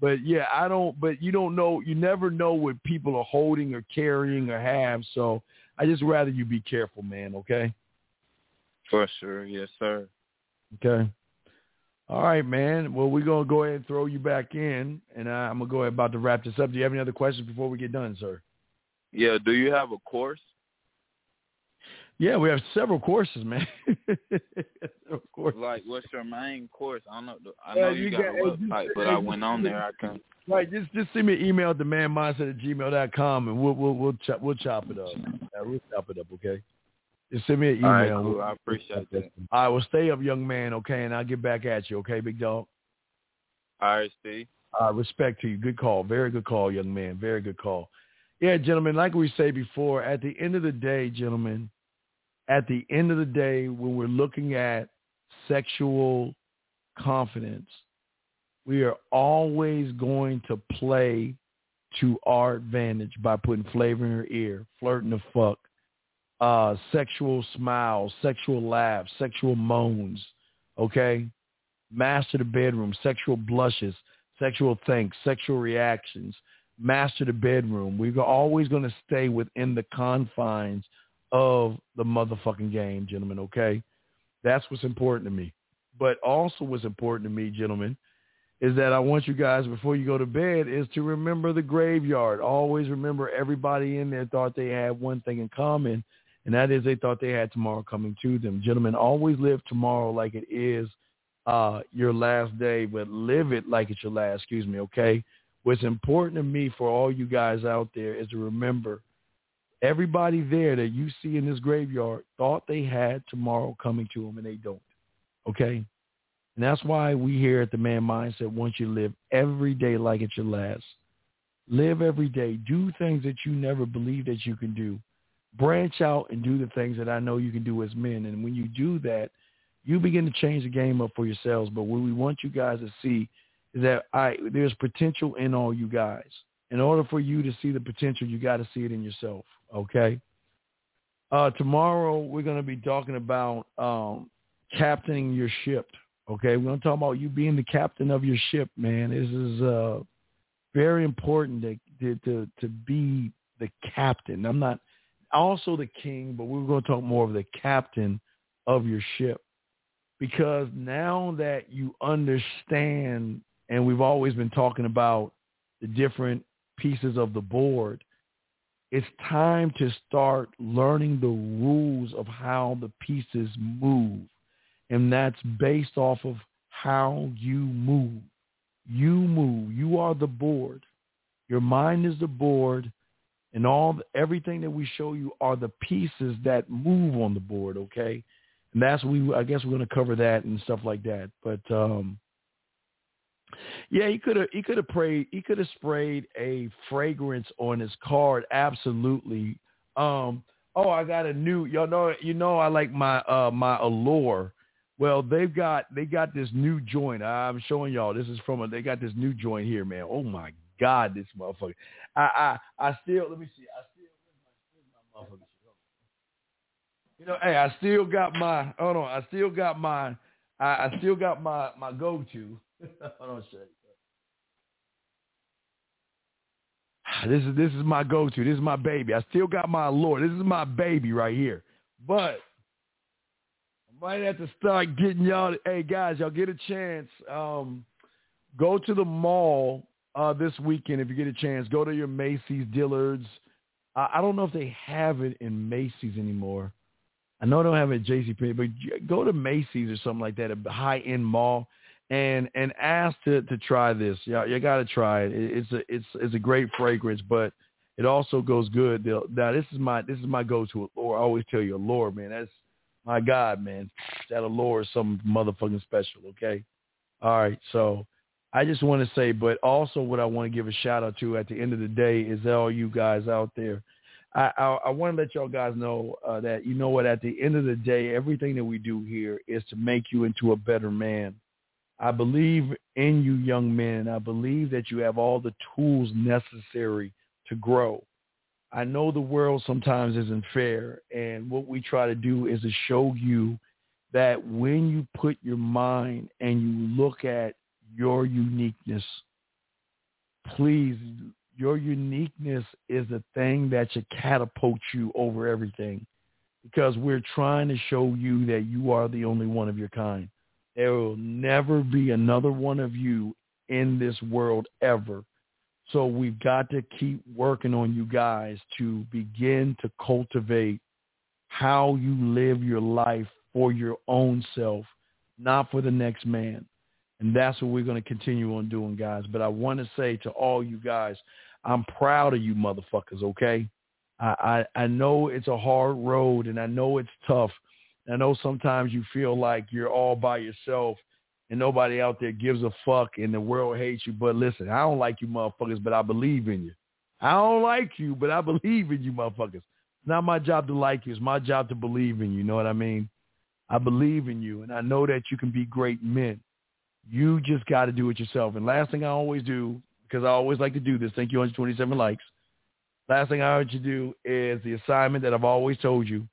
But 0.00 0.26
yeah, 0.26 0.46
I 0.52 0.66
don't. 0.66 1.00
But 1.00 1.22
you 1.22 1.30
don't 1.30 1.54
know. 1.54 1.80
You 1.80 1.94
never 1.94 2.28
know 2.28 2.54
what 2.54 2.82
people 2.82 3.16
are 3.16 3.24
holding 3.24 3.74
or 3.74 3.84
carrying 3.94 4.50
or 4.50 4.60
have. 4.60 5.02
So 5.14 5.42
I 5.78 5.86
just 5.86 6.02
rather 6.02 6.30
you 6.30 6.44
be 6.44 6.60
careful, 6.60 7.04
man. 7.04 7.36
Okay. 7.36 7.72
For 8.90 9.08
sure. 9.20 9.44
Yes, 9.44 9.68
sir. 9.78 10.08
Okay. 10.84 11.08
All 12.08 12.22
right, 12.22 12.44
man. 12.44 12.92
Well, 12.92 13.08
we're 13.08 13.24
gonna 13.24 13.44
go 13.44 13.62
ahead 13.62 13.76
and 13.76 13.86
throw 13.86 14.06
you 14.06 14.18
back 14.18 14.56
in, 14.56 15.00
and 15.14 15.28
I, 15.28 15.48
I'm 15.48 15.60
gonna 15.60 15.70
go 15.70 15.82
ahead 15.82 15.92
about 15.92 16.10
to 16.12 16.18
wrap 16.18 16.42
this 16.42 16.58
up. 16.58 16.72
Do 16.72 16.76
you 16.78 16.82
have 16.82 16.92
any 16.92 17.00
other 17.00 17.12
questions 17.12 17.46
before 17.46 17.70
we 17.70 17.78
get 17.78 17.92
done, 17.92 18.16
sir? 18.18 18.42
Yeah. 19.12 19.38
Do 19.44 19.52
you 19.52 19.72
have 19.72 19.92
a 19.92 19.98
course? 19.98 20.40
Yeah, 22.22 22.36
we 22.36 22.48
have 22.50 22.60
several 22.72 23.00
courses, 23.00 23.44
man. 23.44 23.66
several 25.04 25.22
courses. 25.32 25.60
Like, 25.60 25.82
what's 25.84 26.06
your 26.12 26.22
main 26.22 26.68
course? 26.68 27.02
I 27.10 27.20
know. 27.20 27.34
I 27.66 27.74
Yeah, 27.74 27.80
know 27.82 27.88
you, 27.90 28.04
you 28.04 28.10
got, 28.12 28.18
got- 28.22 28.28
a 28.28 28.32
hey, 28.34 28.42
website, 28.42 28.84
you- 28.84 28.92
but 28.94 29.06
hey, 29.06 29.10
I 29.10 29.18
went 29.18 29.42
on 29.42 29.64
there. 29.64 29.82
I 29.82 29.90
can. 29.98 30.20
Right, 30.46 30.70
just 30.70 30.92
just 30.92 31.08
send 31.12 31.26
me 31.26 31.32
an 31.34 31.44
email 31.44 31.70
at 31.70 31.78
themanmindset 31.78 32.50
at 32.50 32.58
gmail.com 32.58 33.48
and 33.48 33.58
we'll 33.60 33.74
we'll 33.74 33.94
we'll 33.94 34.12
chop 34.24 34.40
we'll 34.40 34.54
chop 34.54 34.88
it 34.88 35.00
up. 35.00 35.08
Yeah, 35.16 35.62
we'll 35.62 35.80
chop 35.92 36.10
it 36.10 36.18
up, 36.20 36.26
okay? 36.34 36.62
Just 37.32 37.44
send 37.48 37.58
me 37.58 37.70
an 37.70 37.76
email. 37.78 37.88
All 37.90 37.94
right, 37.94 38.10
cool. 38.34 38.40
I 38.42 38.52
appreciate 38.52 39.10
that. 39.10 39.30
All 39.50 39.62
right, 39.62 39.68
well 39.68 39.84
stay 39.88 40.10
up, 40.12 40.22
young 40.22 40.46
man, 40.46 40.74
okay, 40.74 41.02
and 41.04 41.12
I'll 41.12 41.24
get 41.24 41.42
back 41.42 41.64
at 41.64 41.90
you, 41.90 41.98
okay, 41.98 42.20
big 42.20 42.38
dog? 42.38 42.66
All 43.80 43.96
right, 43.98 44.10
Steve. 44.20 44.46
Uh, 44.80 44.92
respect 44.92 45.40
to 45.40 45.48
you. 45.48 45.56
Good 45.58 45.76
call. 45.76 46.04
Very 46.04 46.30
good 46.30 46.44
call, 46.44 46.70
young 46.70 46.94
man. 46.94 47.16
Very 47.16 47.40
good 47.40 47.58
call. 47.58 47.88
Yeah, 48.40 48.56
gentlemen, 48.58 48.94
like 48.94 49.12
we 49.14 49.32
say 49.36 49.50
before, 49.50 50.04
at 50.04 50.20
the 50.22 50.36
end 50.40 50.54
of 50.54 50.62
the 50.62 50.70
day, 50.72 51.10
gentlemen, 51.10 51.68
at 52.48 52.66
the 52.66 52.84
end 52.90 53.10
of 53.10 53.18
the 53.18 53.24
day, 53.24 53.68
when 53.68 53.96
we're 53.96 54.06
looking 54.06 54.54
at 54.54 54.88
sexual 55.48 56.34
confidence, 56.98 57.68
we 58.66 58.82
are 58.82 58.96
always 59.10 59.92
going 59.92 60.42
to 60.48 60.56
play 60.72 61.34
to 62.00 62.18
our 62.26 62.54
advantage 62.54 63.12
by 63.22 63.36
putting 63.36 63.64
flavor 63.72 64.06
in 64.06 64.12
her 64.12 64.26
ear, 64.30 64.64
flirting 64.80 65.10
the 65.10 65.20
fuck, 65.32 65.58
uh, 66.40 66.76
sexual 66.90 67.44
smiles, 67.54 68.12
sexual 68.22 68.62
laughs, 68.62 69.10
sexual 69.18 69.54
moans, 69.54 70.24
okay? 70.78 71.26
Master 71.92 72.38
the 72.38 72.44
bedroom, 72.44 72.94
sexual 73.02 73.36
blushes, 73.36 73.94
sexual 74.38 74.78
thanks, 74.86 75.16
sexual 75.24 75.58
reactions, 75.58 76.34
master 76.80 77.24
the 77.24 77.32
bedroom. 77.32 77.98
We're 77.98 78.20
always 78.20 78.68
going 78.68 78.82
to 78.82 78.94
stay 79.06 79.28
within 79.28 79.74
the 79.74 79.84
confines 79.94 80.84
of 81.32 81.78
the 81.96 82.04
motherfucking 82.04 82.70
game, 82.70 83.06
gentlemen, 83.08 83.38
okay? 83.40 83.82
That's 84.44 84.64
what's 84.70 84.84
important 84.84 85.24
to 85.24 85.30
me. 85.30 85.52
But 85.98 86.18
also 86.20 86.64
what's 86.64 86.84
important 86.84 87.24
to 87.24 87.34
me, 87.34 87.50
gentlemen, 87.50 87.96
is 88.60 88.76
that 88.76 88.92
I 88.92 88.98
want 88.98 89.26
you 89.26 89.34
guys, 89.34 89.66
before 89.66 89.96
you 89.96 90.06
go 90.06 90.18
to 90.18 90.26
bed, 90.26 90.68
is 90.68 90.86
to 90.94 91.02
remember 91.02 91.52
the 91.52 91.62
graveyard. 91.62 92.40
Always 92.40 92.88
remember 92.88 93.28
everybody 93.30 93.98
in 93.98 94.10
there 94.10 94.26
thought 94.26 94.54
they 94.54 94.68
had 94.68 95.00
one 95.00 95.20
thing 95.22 95.38
in 95.40 95.48
common, 95.48 96.04
and 96.44 96.54
that 96.54 96.70
is 96.70 96.84
they 96.84 96.94
thought 96.94 97.20
they 97.20 97.30
had 97.30 97.50
tomorrow 97.50 97.82
coming 97.82 98.16
to 98.22 98.38
them. 98.38 98.62
Gentlemen, 98.64 98.94
always 98.94 99.38
live 99.38 99.64
tomorrow 99.64 100.12
like 100.12 100.34
it 100.34 100.44
is 100.48 100.88
uh, 101.46 101.80
your 101.92 102.12
last 102.12 102.56
day, 102.58 102.84
but 102.84 103.08
live 103.08 103.52
it 103.52 103.68
like 103.68 103.90
it's 103.90 104.02
your 104.02 104.12
last, 104.12 104.42
excuse 104.42 104.66
me, 104.66 104.78
okay? 104.80 105.24
What's 105.64 105.82
important 105.82 106.36
to 106.36 106.42
me 106.42 106.70
for 106.76 106.88
all 106.88 107.10
you 107.10 107.26
guys 107.26 107.64
out 107.64 107.88
there 107.94 108.14
is 108.14 108.28
to 108.28 108.36
remember 108.36 109.00
everybody 109.82 110.42
there 110.42 110.76
that 110.76 110.88
you 110.88 111.08
see 111.22 111.36
in 111.36 111.44
this 111.44 111.58
graveyard 111.58 112.24
thought 112.38 112.62
they 112.66 112.84
had 112.84 113.22
tomorrow 113.28 113.76
coming 113.82 114.08
to 114.14 114.24
them, 114.24 114.38
and 114.38 114.46
they 114.46 114.54
don't, 114.54 114.80
okay? 115.48 115.84
And 116.56 116.64
that's 116.64 116.84
why 116.84 117.14
we 117.14 117.38
here 117.38 117.60
at 117.60 117.70
the 117.70 117.78
Man 117.78 118.02
Mindset 118.02 118.52
want 118.52 118.74
you 118.78 118.86
to 118.86 118.92
live 118.92 119.12
every 119.32 119.74
day 119.74 119.96
like 119.96 120.20
it's 120.20 120.36
your 120.36 120.46
last. 120.46 120.84
Live 121.68 122.02
every 122.02 122.28
day. 122.28 122.58
Do 122.68 122.92
things 122.98 123.22
that 123.24 123.36
you 123.46 123.52
never 123.52 123.86
believed 123.86 124.28
that 124.28 124.44
you 124.44 124.56
can 124.56 124.74
do. 124.74 124.98
Branch 125.58 126.00
out 126.00 126.26
and 126.30 126.42
do 126.42 126.58
the 126.58 126.70
things 126.74 126.96
that 126.98 127.08
I 127.08 127.18
know 127.18 127.36
you 127.38 127.52
can 127.52 127.64
do 127.64 127.82
as 127.82 127.94
men. 127.94 128.26
And 128.26 128.44
when 128.44 128.54
you 128.54 128.68
do 128.68 128.98
that, 129.00 129.30
you 129.84 129.98
begin 129.98 130.24
to 130.26 130.40
change 130.40 130.64
the 130.64 130.70
game 130.70 131.00
up 131.00 131.10
for 131.16 131.26
yourselves. 131.26 131.70
But 131.70 131.82
what 131.82 132.00
we 132.00 132.12
want 132.12 132.38
you 132.42 132.50
guys 132.50 132.80
to 132.80 132.92
see 133.00 133.28
is 133.74 133.82
that 133.82 134.04
I 134.12 134.36
there's 134.52 134.74
potential 134.74 135.34
in 135.36 135.54
all 135.54 135.72
you 135.72 135.88
guys. 135.88 136.28
In 136.70 136.80
order 136.80 137.04
for 137.04 137.20
you 137.20 137.42
to 137.42 137.52
see 137.60 137.70
the 137.70 137.80
potential, 137.80 138.26
you 138.26 138.38
got 138.38 138.58
to 138.58 138.68
see 138.72 138.84
it 138.84 138.92
in 138.92 139.02
yourself. 139.02 139.44
Okay. 139.74 140.20
Uh, 141.30 141.50
tomorrow 141.50 142.18
we're 142.18 142.42
going 142.42 142.58
to 142.58 142.62
be 142.62 142.76
talking 142.76 143.16
about 143.16 143.66
um, 143.78 144.30
captaining 144.76 145.32
your 145.32 145.48
ship. 145.64 145.88
Okay, 146.30 146.56
we're 146.56 146.64
going 146.64 146.78
to 146.78 146.84
talk 146.84 146.96
about 146.96 147.12
you 147.12 147.28
being 147.28 147.56
the 147.56 147.64
captain 147.64 148.10
of 148.10 148.24
your 148.24 148.36
ship, 148.50 148.68
man. 148.76 149.10
This 149.10 149.28
is 149.28 149.62
uh, 149.62 150.00
very 150.74 151.04
important 151.04 151.62
to, 151.62 151.78
to 152.00 152.14
to 152.24 152.48
to 152.60 152.68
be 152.68 153.32
the 153.58 153.68
captain. 153.94 154.44
I'm 154.44 154.58
not 154.58 154.78
also 155.32 155.76
the 155.76 155.88
king, 156.02 156.34
but 156.36 156.44
we're 156.44 156.66
going 156.66 156.82
to 156.82 156.88
talk 156.88 157.02
more 157.02 157.24
of 157.24 157.32
the 157.32 157.44
captain 157.60 158.20
of 158.66 158.86
your 158.86 159.00
ship 159.16 159.40
because 160.20 160.68
now 160.72 161.34
that 161.36 161.64
you 161.68 161.94
understand, 162.00 163.40
and 163.68 163.84
we've 163.84 164.00
always 164.00 164.34
been 164.34 164.50
talking 164.50 164.84
about 164.84 165.32
the 165.80 165.88
different 165.88 166.44
pieces 166.78 167.16
of 167.16 167.32
the 167.32 167.40
board, 167.40 168.04
it's 168.92 169.06
time 169.26 169.72
to 169.78 169.90
start 170.06 170.50
learning 170.60 171.18
the 171.18 171.26
rules 171.26 172.12
of 172.12 172.26
how 172.26 172.76
the 172.80 172.92
pieces 173.00 173.48
move. 173.58 174.20
And 174.90 175.10
that's 175.10 175.40
based 175.58 175.96
off 175.96 176.18
of 176.24 176.36
how 176.68 177.30
you 177.38 177.56
move. 177.56 178.20
You 178.86 179.12
move. 179.12 179.72
You 179.72 179.98
are 179.98 180.14
the 180.14 180.26
board. 180.26 180.84
Your 181.48 181.62
mind 181.62 182.04
is 182.04 182.18
the 182.20 182.26
board, 182.26 182.92
and 183.54 183.66
all 183.66 183.98
everything 184.14 184.60
that 184.60 184.70
we 184.70 184.86
show 184.96 185.14
you 185.14 185.32
are 185.40 185.56
the 185.56 185.70
pieces 185.80 186.36
that 186.44 186.68
move 186.68 187.16
on 187.16 187.32
the 187.32 187.40
board. 187.40 187.78
Okay, 187.78 188.22
and 188.74 188.82
that's 188.82 189.04
we. 189.04 189.32
I 189.34 189.42
guess 189.42 189.64
we're 189.64 189.78
to 189.78 189.94
cover 189.94 190.16
that 190.16 190.44
and 190.44 190.60
stuff 190.60 190.80
like 190.84 191.02
that. 191.04 191.30
But 191.42 191.60
um, 191.70 192.18
yeah, 193.90 194.08
he 194.08 194.18
could 194.18 194.36
have 194.36 194.48
he 194.52 194.62
could 194.62 194.76
have 194.76 194.88
prayed 194.88 195.26
he 195.30 195.42
could 195.42 195.58
have 195.58 195.68
sprayed 195.76 196.26
a 196.38 196.68
fragrance 196.88 197.46
on 197.58 197.80
his 197.80 197.92
card. 198.02 198.44
Absolutely. 198.50 199.58
Um, 199.96 200.42
oh, 200.74 200.90
I 200.90 201.04
got 201.04 201.26
a 201.26 201.32
new. 201.32 201.66
Y'all 201.66 201.86
know 201.86 202.14
you 202.20 202.34
know 202.34 202.58
I 202.58 202.68
like 202.68 202.92
my 202.92 203.18
uh 203.20 203.50
my 203.52 203.78
allure. 203.78 204.52
Well, 204.98 205.22
they've 205.22 205.54
got 205.54 205.92
they 205.94 206.04
got 206.04 206.34
this 206.34 206.48
new 206.52 206.80
joint. 206.80 207.22
I'm 207.22 207.62
showing 207.66 207.92
y'all. 207.92 208.14
This 208.14 208.28
is 208.28 208.38
from 208.46 208.62
a. 208.62 208.68
They 208.68 208.82
got 208.82 209.00
this 209.00 209.12
new 209.16 209.34
joint 209.34 209.66
here, 209.66 209.84
man. 209.84 210.06
Oh 210.08 210.22
my 210.22 210.52
God, 210.80 211.14
this 211.14 211.26
motherfucker. 211.38 211.74
I 212.16 212.58
I 212.78 212.88
I 212.88 212.98
still 213.02 213.28
let 213.28 213.38
me 213.38 213.48
see. 213.56 213.64
I 213.76 213.82
still 213.92 214.08
my, 215.14 215.20
motherfucker. 215.20 215.38
You 217.18 217.26
know, 217.26 217.36
hey, 217.42 217.56
I 217.56 217.74
still 217.78 218.04
got 218.04 218.34
my. 218.34 218.72
Hold 218.78 218.96
on, 218.96 219.04
I 219.04 219.26
still 219.28 219.50
got 219.50 219.78
my. 219.78 220.16
I, 220.60 220.64
I 220.64 220.94
still 220.98 221.16
got 221.16 221.42
my 221.42 221.70
my 221.78 221.92
go 221.92 222.24
to. 222.32 222.58
Hold 223.18 223.30
on, 223.30 223.44
shit. 223.50 223.70
This 227.28 227.42
is 227.42 227.56
this 227.56 227.72
is 227.72 227.84
my 227.84 228.02
go 228.02 228.28
to. 228.28 228.44
This 228.44 228.54
is 228.54 228.60
my 228.60 228.76
baby. 228.76 229.14
I 229.14 229.22
still 229.30 229.46
got 229.46 229.68
my 229.68 229.86
Allure. 229.86 230.20
This 230.26 230.36
is 230.36 230.44
my 230.44 230.64
baby 230.64 231.12
right 231.12 231.36
here. 231.36 231.62
But 232.06 232.40
I 233.88 234.00
might 234.00 234.22
have 234.22 234.38
to 234.38 234.48
start 234.58 234.96
getting 234.96 235.22
y'all. 235.22 235.54
Hey 235.64 235.82
guys, 235.82 236.18
y'all 236.18 236.30
get 236.30 236.48
a 236.48 236.56
chance. 236.66 237.08
Um, 237.30 237.84
go 238.56 238.78
to 238.78 238.94
the 238.94 239.04
mall 239.04 239.86
uh, 240.14 240.32
this 240.32 240.52
weekend 240.60 241.00
if 241.00 241.08
you 241.08 241.14
get 241.14 241.26
a 241.26 241.32
chance. 241.32 241.68
Go 241.68 241.84
to 241.84 241.92
your 241.92 242.06
Macy's, 242.06 242.66
Dillard's, 242.72 243.26
I, 243.94 244.08
I 244.14 244.20
don't 244.20 244.36
know 244.36 244.44
if 244.44 244.52
they 244.52 244.76
have 244.86 245.20
it 245.20 245.36
in 245.40 245.68
Macy's 245.68 246.16
anymore. 246.18 246.72
I 247.40 247.46
know 247.46 247.58
they 247.58 247.68
don't 247.68 247.76
have 247.76 247.90
it 247.92 248.02
at 248.02 248.06
JCPenney, 248.06 248.56
but 248.56 249.06
go 249.06 249.24
to 249.24 249.32
Macy's 249.32 249.90
or 249.90 249.96
something 250.04 250.20
like 250.20 250.36
that, 250.36 250.50
a 250.50 250.70
high 250.70 250.98
end 251.00 251.26
mall, 251.26 251.66
and 252.12 252.48
and 252.54 252.72
ask 252.80 253.16
to 253.24 253.42
to 253.42 253.56
try 253.58 253.92
this. 253.92 254.18
Yeah, 254.26 254.44
you, 254.44 254.60
got 254.60 254.76
to 254.76 254.84
try 254.84 255.22
it. 255.22 255.32
it. 255.32 255.58
It's 255.58 255.72
a 255.72 255.82
it's 255.88 256.06
it's 256.16 256.34
a 256.34 256.38
great 256.38 256.68
fragrance, 256.76 257.22
but 257.28 257.52
it 257.96 258.04
also 258.04 258.42
goes 258.42 258.68
good. 258.68 259.04
Now 259.06 259.52
this 259.52 259.64
is 259.72 259.78
my 259.78 260.02
this 260.02 260.18
is 260.18 260.26
my 260.26 260.42
go 260.42 260.66
to. 260.66 260.90
Or 260.94 261.16
I 261.16 261.20
always 261.22 261.44
tell 261.50 261.62
you, 261.62 261.76
Allure, 261.76 262.12
man, 262.12 262.30
that's 262.30 262.50
my 263.04 263.20
God, 263.20 263.64
man. 263.64 263.90
That 264.30 264.42
allure 264.42 264.82
is 264.82 264.88
some 264.92 265.20
motherfucking 265.26 265.82
special. 265.82 266.20
Okay, 266.30 266.62
all 267.22 267.38
right. 267.38 267.58
So 267.72 268.06
I 268.52 268.66
just 268.66 268.82
want 268.82 269.06
to 269.06 269.14
say, 269.14 269.32
but 269.32 269.56
also 269.62 270.02
what 270.02 270.20
I 270.20 270.26
want 270.26 270.52
to 270.52 270.54
give 270.54 270.68
a 270.68 270.72
shout 270.72 271.02
out 271.02 271.16
to 271.20 271.38
at 271.38 271.48
the 271.48 271.58
end 271.58 271.72
of 271.72 271.80
the 271.80 271.88
day 271.88 272.20
is 272.20 272.46
all 272.46 272.70
you 272.70 272.90
guys 272.90 273.26
out 273.26 273.50
there 273.56 273.82
I, 274.34 274.50
I, 274.56 274.64
I 274.86 274.90
want 274.90 275.16
to 275.16 275.22
let 275.22 275.34
y'all 275.34 275.48
guys 275.48 275.74
know 275.76 276.16
uh, 276.26 276.40
that 276.40 276.66
you 276.66 276.74
know 276.74 276.88
what 276.88 277.06
at 277.06 277.20
the 277.20 277.40
end 277.42 277.56
of 277.56 277.64
the 277.64 277.76
day, 277.76 278.14
everything 278.14 278.54
that 278.56 278.64
we 278.64 278.78
do 278.78 279.02
here 279.04 279.40
is 279.46 279.62
to 279.70 279.76
make 279.76 280.04
you 280.10 280.24
into 280.24 280.52
a 280.52 280.56
better 280.56 280.90
man. 280.90 281.34
I 281.98 282.10
believe 282.10 282.74
in 282.96 283.22
you, 283.22 283.34
young 283.34 283.74
men. 283.74 284.08
I 284.08 284.18
believe 284.18 284.70
that 284.70 284.90
you 284.90 284.98
have 284.98 285.18
all 285.18 285.40
the 285.40 285.54
tools 285.74 286.10
necessary 286.14 287.12
to 287.48 287.54
grow. 287.56 288.02
I 288.72 288.84
know 288.84 289.12
the 289.12 289.20
world 289.20 289.62
sometimes 289.66 290.16
isn't 290.16 290.44
fair, 290.54 291.00
and 291.14 291.50
what 291.50 291.66
we 291.66 291.80
try 291.80 292.06
to 292.06 292.14
do 292.14 292.46
is 292.46 292.62
to 292.62 292.70
show 292.88 293.14
you 293.14 293.58
that 294.12 294.44
when 294.46 294.88
you 294.88 295.06
put 295.14 295.36
your 295.42 295.56
mind 295.56 296.30
and 296.40 296.60
you 296.60 297.02
look 297.02 297.24
at 297.24 297.54
your 297.94 298.26
uniqueness, 298.26 299.04
please 300.56 300.96
your 301.56 301.76
uniqueness 301.76 302.64
is 302.88 303.06
the 303.08 303.22
thing 303.34 303.68
that 303.70 303.92
should 303.92 304.06
catapult 304.10 304.80
you 304.94 305.12
over 305.14 305.46
everything 305.46 306.04
because 306.62 306.96
we're 306.96 307.22
trying 307.34 307.68
to 307.68 307.76
show 307.88 308.14
you 308.14 308.46
that 308.46 308.62
you 308.62 308.92
are 308.92 309.08
the 309.08 309.24
only 309.24 309.46
one 309.46 309.68
of 309.68 309.78
your 309.78 309.88
kind. 309.90 310.28
There 310.76 310.92
will 310.92 311.16
never 311.16 311.82
be 311.82 312.10
another 312.10 312.50
one 312.50 312.80
of 312.80 312.94
you 312.94 313.34
in 313.68 313.98
this 313.98 314.20
world 314.22 314.66
ever. 314.80 315.24
So 315.90 316.06
we've 316.06 316.38
got 316.40 316.70
to 316.70 316.82
keep 316.98 317.20
working 317.34 317.74
on 317.74 317.94
you 317.94 318.06
guys 318.06 318.58
to 318.78 319.04
begin 319.10 319.76
to 319.82 319.90
cultivate 320.04 320.80
how 321.48 321.96
you 321.96 322.14
live 322.14 322.62
your 322.62 322.80
life 322.80 323.26
for 323.52 323.72
your 323.72 323.98
own 324.08 324.44
self, 324.54 324.86
not 325.38 325.70
for 325.70 325.82
the 325.82 325.90
next 325.90 326.24
man. 326.24 326.64
And 327.20 327.36
that's 327.36 327.60
what 327.60 327.70
we're 327.70 327.84
going 327.84 328.02
to 328.02 328.08
continue 328.08 328.56
on 328.56 328.68
doing, 328.68 328.96
guys. 328.96 329.24
But 329.30 329.42
I 329.42 329.48
want 329.48 329.78
to 329.80 329.90
say 329.96 330.16
to 330.18 330.30
all 330.30 330.64
you 330.64 330.78
guys, 330.78 331.16
I'm 331.64 331.84
proud 331.84 332.34
of 332.34 332.42
you 332.42 332.54
motherfuckers, 332.54 333.22
okay? 333.22 333.68
I, 334.18 334.64
I, 334.74 334.82
I 334.82 334.86
know 334.86 335.28
it's 335.28 335.48
a 335.48 335.58
hard 335.58 335.96
road 335.98 336.46
and 336.46 336.58
I 336.58 336.66
know 336.66 336.98
it's 336.98 337.08
tough. 337.26 337.50
I 338.10 338.16
know 338.16 338.36
sometimes 338.42 338.92
you 338.92 339.04
feel 339.12 339.38
like 339.38 339.66
you're 339.70 339.90
all 339.90 340.16
by 340.16 340.38
yourself 340.38 340.98
and 341.50 341.58
nobody 341.58 342.00
out 342.00 342.18
there 342.20 342.32
gives 342.32 342.62
a 342.62 342.70
fuck 342.84 343.18
and 343.18 343.32
the 343.32 343.40
world 343.40 343.76
hates 343.76 344.06
you. 344.06 344.12
But 344.12 344.34
listen, 344.34 344.68
I 344.68 344.80
don't 344.80 344.98
like 344.98 345.20
you 345.20 345.28
motherfuckers, 345.28 345.82
but 345.82 345.92
I 345.92 346.02
believe 346.02 346.48
in 346.48 346.64
you. 346.64 346.72
I 347.20 347.32
don't 347.32 347.62
like 347.62 347.92
you, 347.98 348.16
but 348.16 348.30
I 348.30 348.40
believe 348.40 348.90
in 348.90 349.02
you 349.02 349.12
motherfuckers. 349.12 349.56
It's 349.56 350.08
not 350.08 350.24
my 350.24 350.40
job 350.40 350.66
to 350.66 350.76
like 350.76 351.06
you. 351.06 351.12
It's 351.12 351.20
my 351.20 351.38
job 351.38 351.68
to 351.68 351.74
believe 351.74 352.20
in 352.20 352.32
you. 352.32 352.38
You 352.38 352.44
know 352.44 352.56
what 352.56 352.66
I 352.66 352.72
mean? 352.72 353.08
I 353.68 353.78
believe 353.78 354.28
in 354.28 354.42
you 354.42 354.62
and 354.62 354.72
I 354.72 354.80
know 354.80 355.06
that 355.06 355.22
you 355.30 355.36
can 355.36 355.50
be 355.50 355.64
great 355.66 356.02
men. 356.02 356.40
You 357.08 357.40
just 357.40 357.64
got 357.66 357.86
to 357.86 357.92
do 357.92 358.10
it 358.10 358.18
yourself. 358.18 358.56
And 358.56 358.66
last 358.66 358.90
thing 358.90 359.04
I 359.04 359.08
always 359.08 359.42
do, 359.42 359.80
because 360.08 360.24
I 360.24 360.28
always 360.28 360.58
like 360.58 360.74
to 360.74 360.80
do 360.80 360.98
this, 360.98 361.12
thank 361.14 361.32
you 361.32 361.38
127 361.38 361.96
likes. 361.96 362.24
Last 363.08 363.28
thing 363.28 363.42
I 363.42 363.56
want 363.56 363.72
you 363.72 363.78
to 363.78 363.84
do 363.84 364.14
is 364.24 364.62
the 364.64 364.74
assignment 364.74 365.22
that 365.24 365.34
I've 365.34 365.44
always 365.44 365.78
told 365.78 366.08
you. 366.08 366.26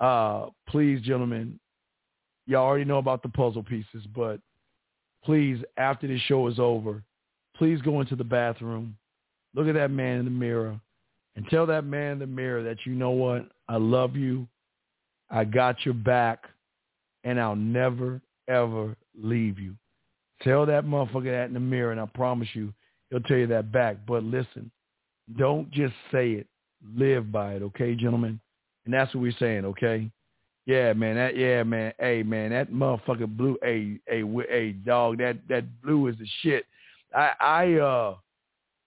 Uh, 0.00 0.46
please, 0.68 1.00
gentlemen, 1.02 1.58
y'all 2.46 2.64
already 2.64 2.84
know 2.84 2.98
about 2.98 3.22
the 3.22 3.28
puzzle 3.28 3.62
pieces, 3.62 4.06
but 4.14 4.40
please, 5.24 5.62
after 5.76 6.06
this 6.06 6.20
show 6.22 6.46
is 6.48 6.58
over, 6.58 7.02
please 7.56 7.80
go 7.82 8.00
into 8.00 8.16
the 8.16 8.24
bathroom, 8.24 8.96
look 9.54 9.66
at 9.66 9.74
that 9.74 9.90
man 9.90 10.18
in 10.18 10.24
the 10.24 10.30
mirror, 10.30 10.78
and 11.34 11.46
tell 11.48 11.66
that 11.66 11.84
man 11.84 12.12
in 12.12 12.18
the 12.18 12.26
mirror 12.26 12.62
that 12.62 12.78
you 12.84 12.92
know 12.92 13.10
what, 13.10 13.48
I 13.68 13.76
love 13.76 14.16
you, 14.16 14.46
I 15.30 15.44
got 15.44 15.84
your 15.84 15.94
back, 15.94 16.44
and 17.24 17.40
I'll 17.40 17.56
never, 17.56 18.20
ever 18.48 18.96
leave 19.18 19.58
you. 19.58 19.74
Tell 20.42 20.66
that 20.66 20.84
motherfucker 20.84 21.24
that 21.24 21.48
in 21.48 21.54
the 21.54 21.60
mirror, 21.60 21.92
and 21.92 22.00
I 22.00 22.06
promise 22.06 22.48
you, 22.52 22.72
he'll 23.10 23.20
tell 23.20 23.38
you 23.38 23.46
that 23.48 23.72
back. 23.72 23.96
But 24.06 24.22
listen, 24.22 24.70
don't 25.38 25.70
just 25.70 25.94
say 26.12 26.32
it. 26.32 26.46
Live 26.94 27.32
by 27.32 27.54
it, 27.54 27.62
okay, 27.62 27.94
gentlemen? 27.94 28.38
And 28.86 28.94
that's 28.94 29.14
what 29.14 29.20
we're 29.20 29.34
saying, 29.38 29.66
okay? 29.66 30.10
Yeah, 30.64 30.94
man. 30.94 31.16
That 31.16 31.36
yeah, 31.36 31.62
man. 31.62 31.92
Hey, 31.98 32.22
man. 32.22 32.50
That 32.50 32.72
motherfucker 32.72 33.28
blue. 33.28 33.58
Hey, 33.62 34.00
hey, 34.06 34.22
hey, 34.48 34.72
dog. 34.72 35.18
That 35.18 35.38
that 35.48 35.64
blue 35.82 36.08
is 36.08 36.16
the 36.18 36.26
shit. 36.42 36.64
I 37.14 37.32
I 37.40 37.74
uh 37.74 38.16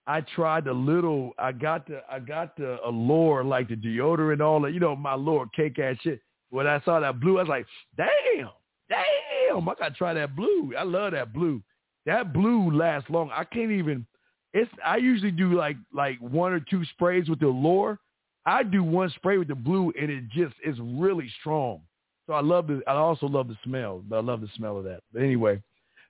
I 0.06 0.20
tried 0.34 0.64
the 0.64 0.72
little. 0.72 1.32
I 1.38 1.52
got 1.52 1.86
the 1.86 2.02
I 2.10 2.18
got 2.18 2.56
the 2.56 2.78
Allure 2.84 3.44
like 3.44 3.68
the 3.68 3.76
deodorant, 3.76 4.42
all 4.42 4.60
that. 4.62 4.72
You 4.72 4.80
know 4.80 4.94
my 4.96 5.14
lord 5.14 5.52
cake 5.54 5.78
ass 5.78 5.96
shit. 6.02 6.20
When 6.50 6.66
I 6.66 6.82
saw 6.82 7.00
that 7.00 7.20
blue, 7.20 7.38
I 7.38 7.42
was 7.42 7.48
like, 7.48 7.66
damn 7.96 8.50
damn, 8.90 9.68
I 9.68 9.74
gotta 9.78 9.94
try 9.94 10.12
that 10.14 10.36
blue. 10.36 10.74
I 10.76 10.82
love 10.82 11.12
that 11.12 11.32
blue. 11.32 11.62
That 12.06 12.32
blue 12.32 12.70
lasts 12.70 13.08
long. 13.08 13.30
I 13.32 13.44
can't 13.44 13.70
even. 13.70 14.06
It's. 14.52 14.70
I 14.84 14.96
usually 14.96 15.30
do 15.30 15.54
like 15.54 15.76
like 15.94 16.18
one 16.18 16.52
or 16.52 16.60
two 16.60 16.84
sprays 16.86 17.28
with 17.28 17.40
the 17.40 17.48
lure. 17.48 17.98
I 18.46 18.62
do 18.62 18.82
one 18.82 19.10
spray 19.16 19.38
with 19.38 19.48
the 19.48 19.54
blue, 19.54 19.92
and 20.00 20.10
it 20.10 20.28
just 20.30 20.54
is 20.64 20.76
really 20.80 21.30
strong. 21.40 21.80
So 22.26 22.32
I 22.32 22.40
love 22.40 22.66
the. 22.66 22.82
I 22.86 22.92
also 22.92 23.26
love 23.26 23.48
the 23.48 23.56
smell. 23.64 24.02
I 24.12 24.20
love 24.20 24.40
the 24.40 24.48
smell 24.56 24.78
of 24.78 24.84
that. 24.84 25.00
But 25.12 25.22
anyway, 25.22 25.62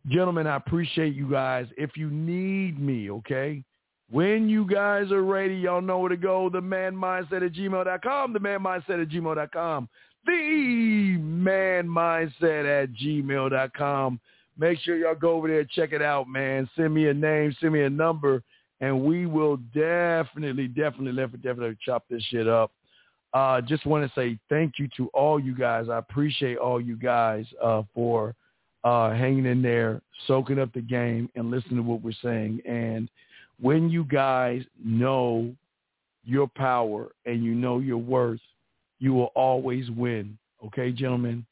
gentlemen, 0.08 0.46
I 0.46 0.56
appreciate 0.56 1.14
you 1.14 1.30
guys. 1.30 1.66
If 1.76 1.96
you 1.96 2.10
need 2.10 2.80
me, 2.80 3.10
okay. 3.10 3.64
When 4.10 4.48
you 4.48 4.66
guys 4.66 5.12
are 5.12 5.22
ready, 5.22 5.54
y'all 5.54 5.80
know 5.80 6.00
where 6.00 6.08
to 6.08 6.16
go. 6.16 6.50
The 6.50 6.60
man 6.60 6.94
mindset 6.94 7.46
at 7.46 7.52
gmail.com. 7.52 8.32
The 8.32 8.40
man 8.40 8.60
mindset 8.60 9.00
at 9.02 9.08
gmail.com 9.08 9.88
the 10.26 11.16
man 11.18 11.86
mindset 11.86 12.82
at 12.82 12.92
gmail.com. 12.92 14.20
Make 14.58 14.78
sure 14.80 14.96
y'all 14.96 15.14
go 15.14 15.32
over 15.32 15.48
there, 15.48 15.64
check 15.64 15.92
it 15.92 16.02
out, 16.02 16.28
man. 16.28 16.68
Send 16.76 16.92
me 16.92 17.08
a 17.08 17.14
name, 17.14 17.54
send 17.60 17.72
me 17.72 17.82
a 17.82 17.90
number, 17.90 18.42
and 18.80 19.02
we 19.02 19.26
will 19.26 19.56
definitely, 19.74 20.68
definitely, 20.68 21.12
definitely 21.36 21.76
chop 21.84 22.04
this 22.08 22.22
shit 22.24 22.48
up. 22.48 22.70
Uh, 23.32 23.60
just 23.60 23.86
want 23.86 24.04
to 24.04 24.20
say 24.20 24.38
thank 24.48 24.78
you 24.78 24.88
to 24.96 25.08
all 25.08 25.38
you 25.38 25.54
guys. 25.54 25.88
I 25.88 25.98
appreciate 25.98 26.56
all 26.58 26.80
you 26.80 26.96
guys 26.96 27.46
uh, 27.62 27.82
for 27.94 28.34
uh, 28.82 29.10
hanging 29.10 29.46
in 29.46 29.62
there, 29.62 30.00
soaking 30.26 30.58
up 30.58 30.72
the 30.72 30.80
game, 30.80 31.30
and 31.36 31.50
listening 31.50 31.76
to 31.76 31.82
what 31.82 32.02
we're 32.02 32.12
saying. 32.22 32.60
And 32.66 33.08
when 33.60 33.88
you 33.88 34.04
guys 34.04 34.62
know 34.82 35.54
your 36.24 36.48
power 36.48 37.12
and 37.26 37.44
you 37.44 37.54
know 37.54 37.78
your 37.78 37.98
worth, 37.98 38.40
you 38.98 39.12
will 39.12 39.32
always 39.36 39.90
win. 39.90 40.36
Okay, 40.64 40.90
gentlemen? 40.92 41.46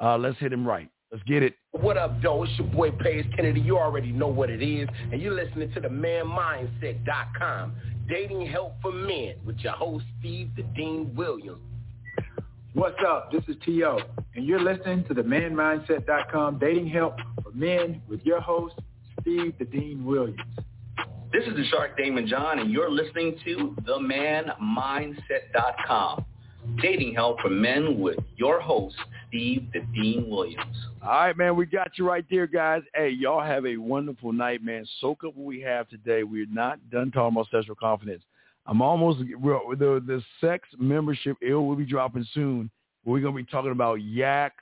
Uh, 0.00 0.16
let's 0.18 0.38
hit 0.38 0.52
him 0.52 0.66
right. 0.66 0.90
Let's 1.12 1.24
get 1.24 1.42
it. 1.42 1.54
What 1.72 1.96
up, 1.96 2.20
though? 2.20 2.42
It's 2.42 2.52
your 2.58 2.66
boy 2.66 2.90
Page 2.90 3.26
Kennedy. 3.36 3.60
You 3.60 3.78
already 3.78 4.10
know 4.10 4.26
what 4.26 4.50
it 4.50 4.60
is. 4.60 4.88
And 5.12 5.22
you're 5.22 5.34
listening 5.34 5.72
to 5.72 5.80
the 5.80 5.86
manmindset.com. 5.86 7.76
Dating 8.08 8.44
help 8.46 8.72
for 8.82 8.90
men 8.90 9.36
with 9.46 9.56
your 9.58 9.74
host, 9.74 10.04
Steve 10.18 10.50
the 10.56 10.64
Dean 10.74 11.14
Williams. 11.14 11.60
What's 12.74 12.98
up? 13.06 13.30
This 13.30 13.44
is 13.46 13.54
T.O. 13.64 14.00
And 14.34 14.44
you're 14.44 14.60
listening 14.60 15.04
to 15.04 15.14
the 15.14 15.22
manmindset.com 15.22 16.58
dating 16.58 16.88
help 16.88 17.14
for 17.40 17.52
men 17.52 18.02
with 18.08 18.22
your 18.22 18.40
host, 18.40 18.74
Steve 19.20 19.54
the 19.60 19.64
Dean 19.64 20.04
Williams. 20.04 20.40
This 21.32 21.44
is 21.44 21.54
the 21.54 21.64
Shark 21.66 21.96
Daymond 21.96 22.26
John, 22.26 22.58
and 22.58 22.72
you're 22.72 22.90
listening 22.90 23.36
to 23.44 23.76
themanmindset.com 23.82 26.24
dating 26.82 27.14
help 27.14 27.40
for 27.40 27.50
men 27.50 28.00
with 28.00 28.18
your 28.36 28.60
host, 28.60 28.96
Steve 29.30 29.68
the 29.72 29.80
Dean 29.94 30.28
Williams. 30.28 30.76
All 31.02 31.08
right, 31.08 31.36
man, 31.36 31.54
we 31.54 31.64
got 31.64 31.92
you 31.96 32.06
right 32.06 32.24
there, 32.28 32.48
guys. 32.48 32.82
Hey, 32.94 33.10
y'all 33.10 33.40
have 33.40 33.64
a 33.64 33.76
wonderful 33.76 34.32
night, 34.32 34.62
man. 34.62 34.84
Soak 35.00 35.22
up 35.24 35.36
what 35.36 35.46
we 35.46 35.60
have 35.60 35.88
today. 35.88 36.24
We're 36.24 36.46
not 36.50 36.78
done 36.90 37.12
talking 37.12 37.36
about 37.36 37.48
sexual 37.50 37.76
confidence. 37.76 38.24
I'm 38.66 38.82
almost 38.82 39.20
the 39.20 40.02
the 40.06 40.22
sex 40.40 40.68
membership 40.78 41.36
ill 41.42 41.64
will 41.64 41.76
be 41.76 41.86
dropping 41.86 42.26
soon. 42.34 42.70
We're 43.04 43.20
gonna 43.20 43.36
be 43.36 43.44
talking 43.44 43.70
about 43.70 44.02
yak. 44.02 44.52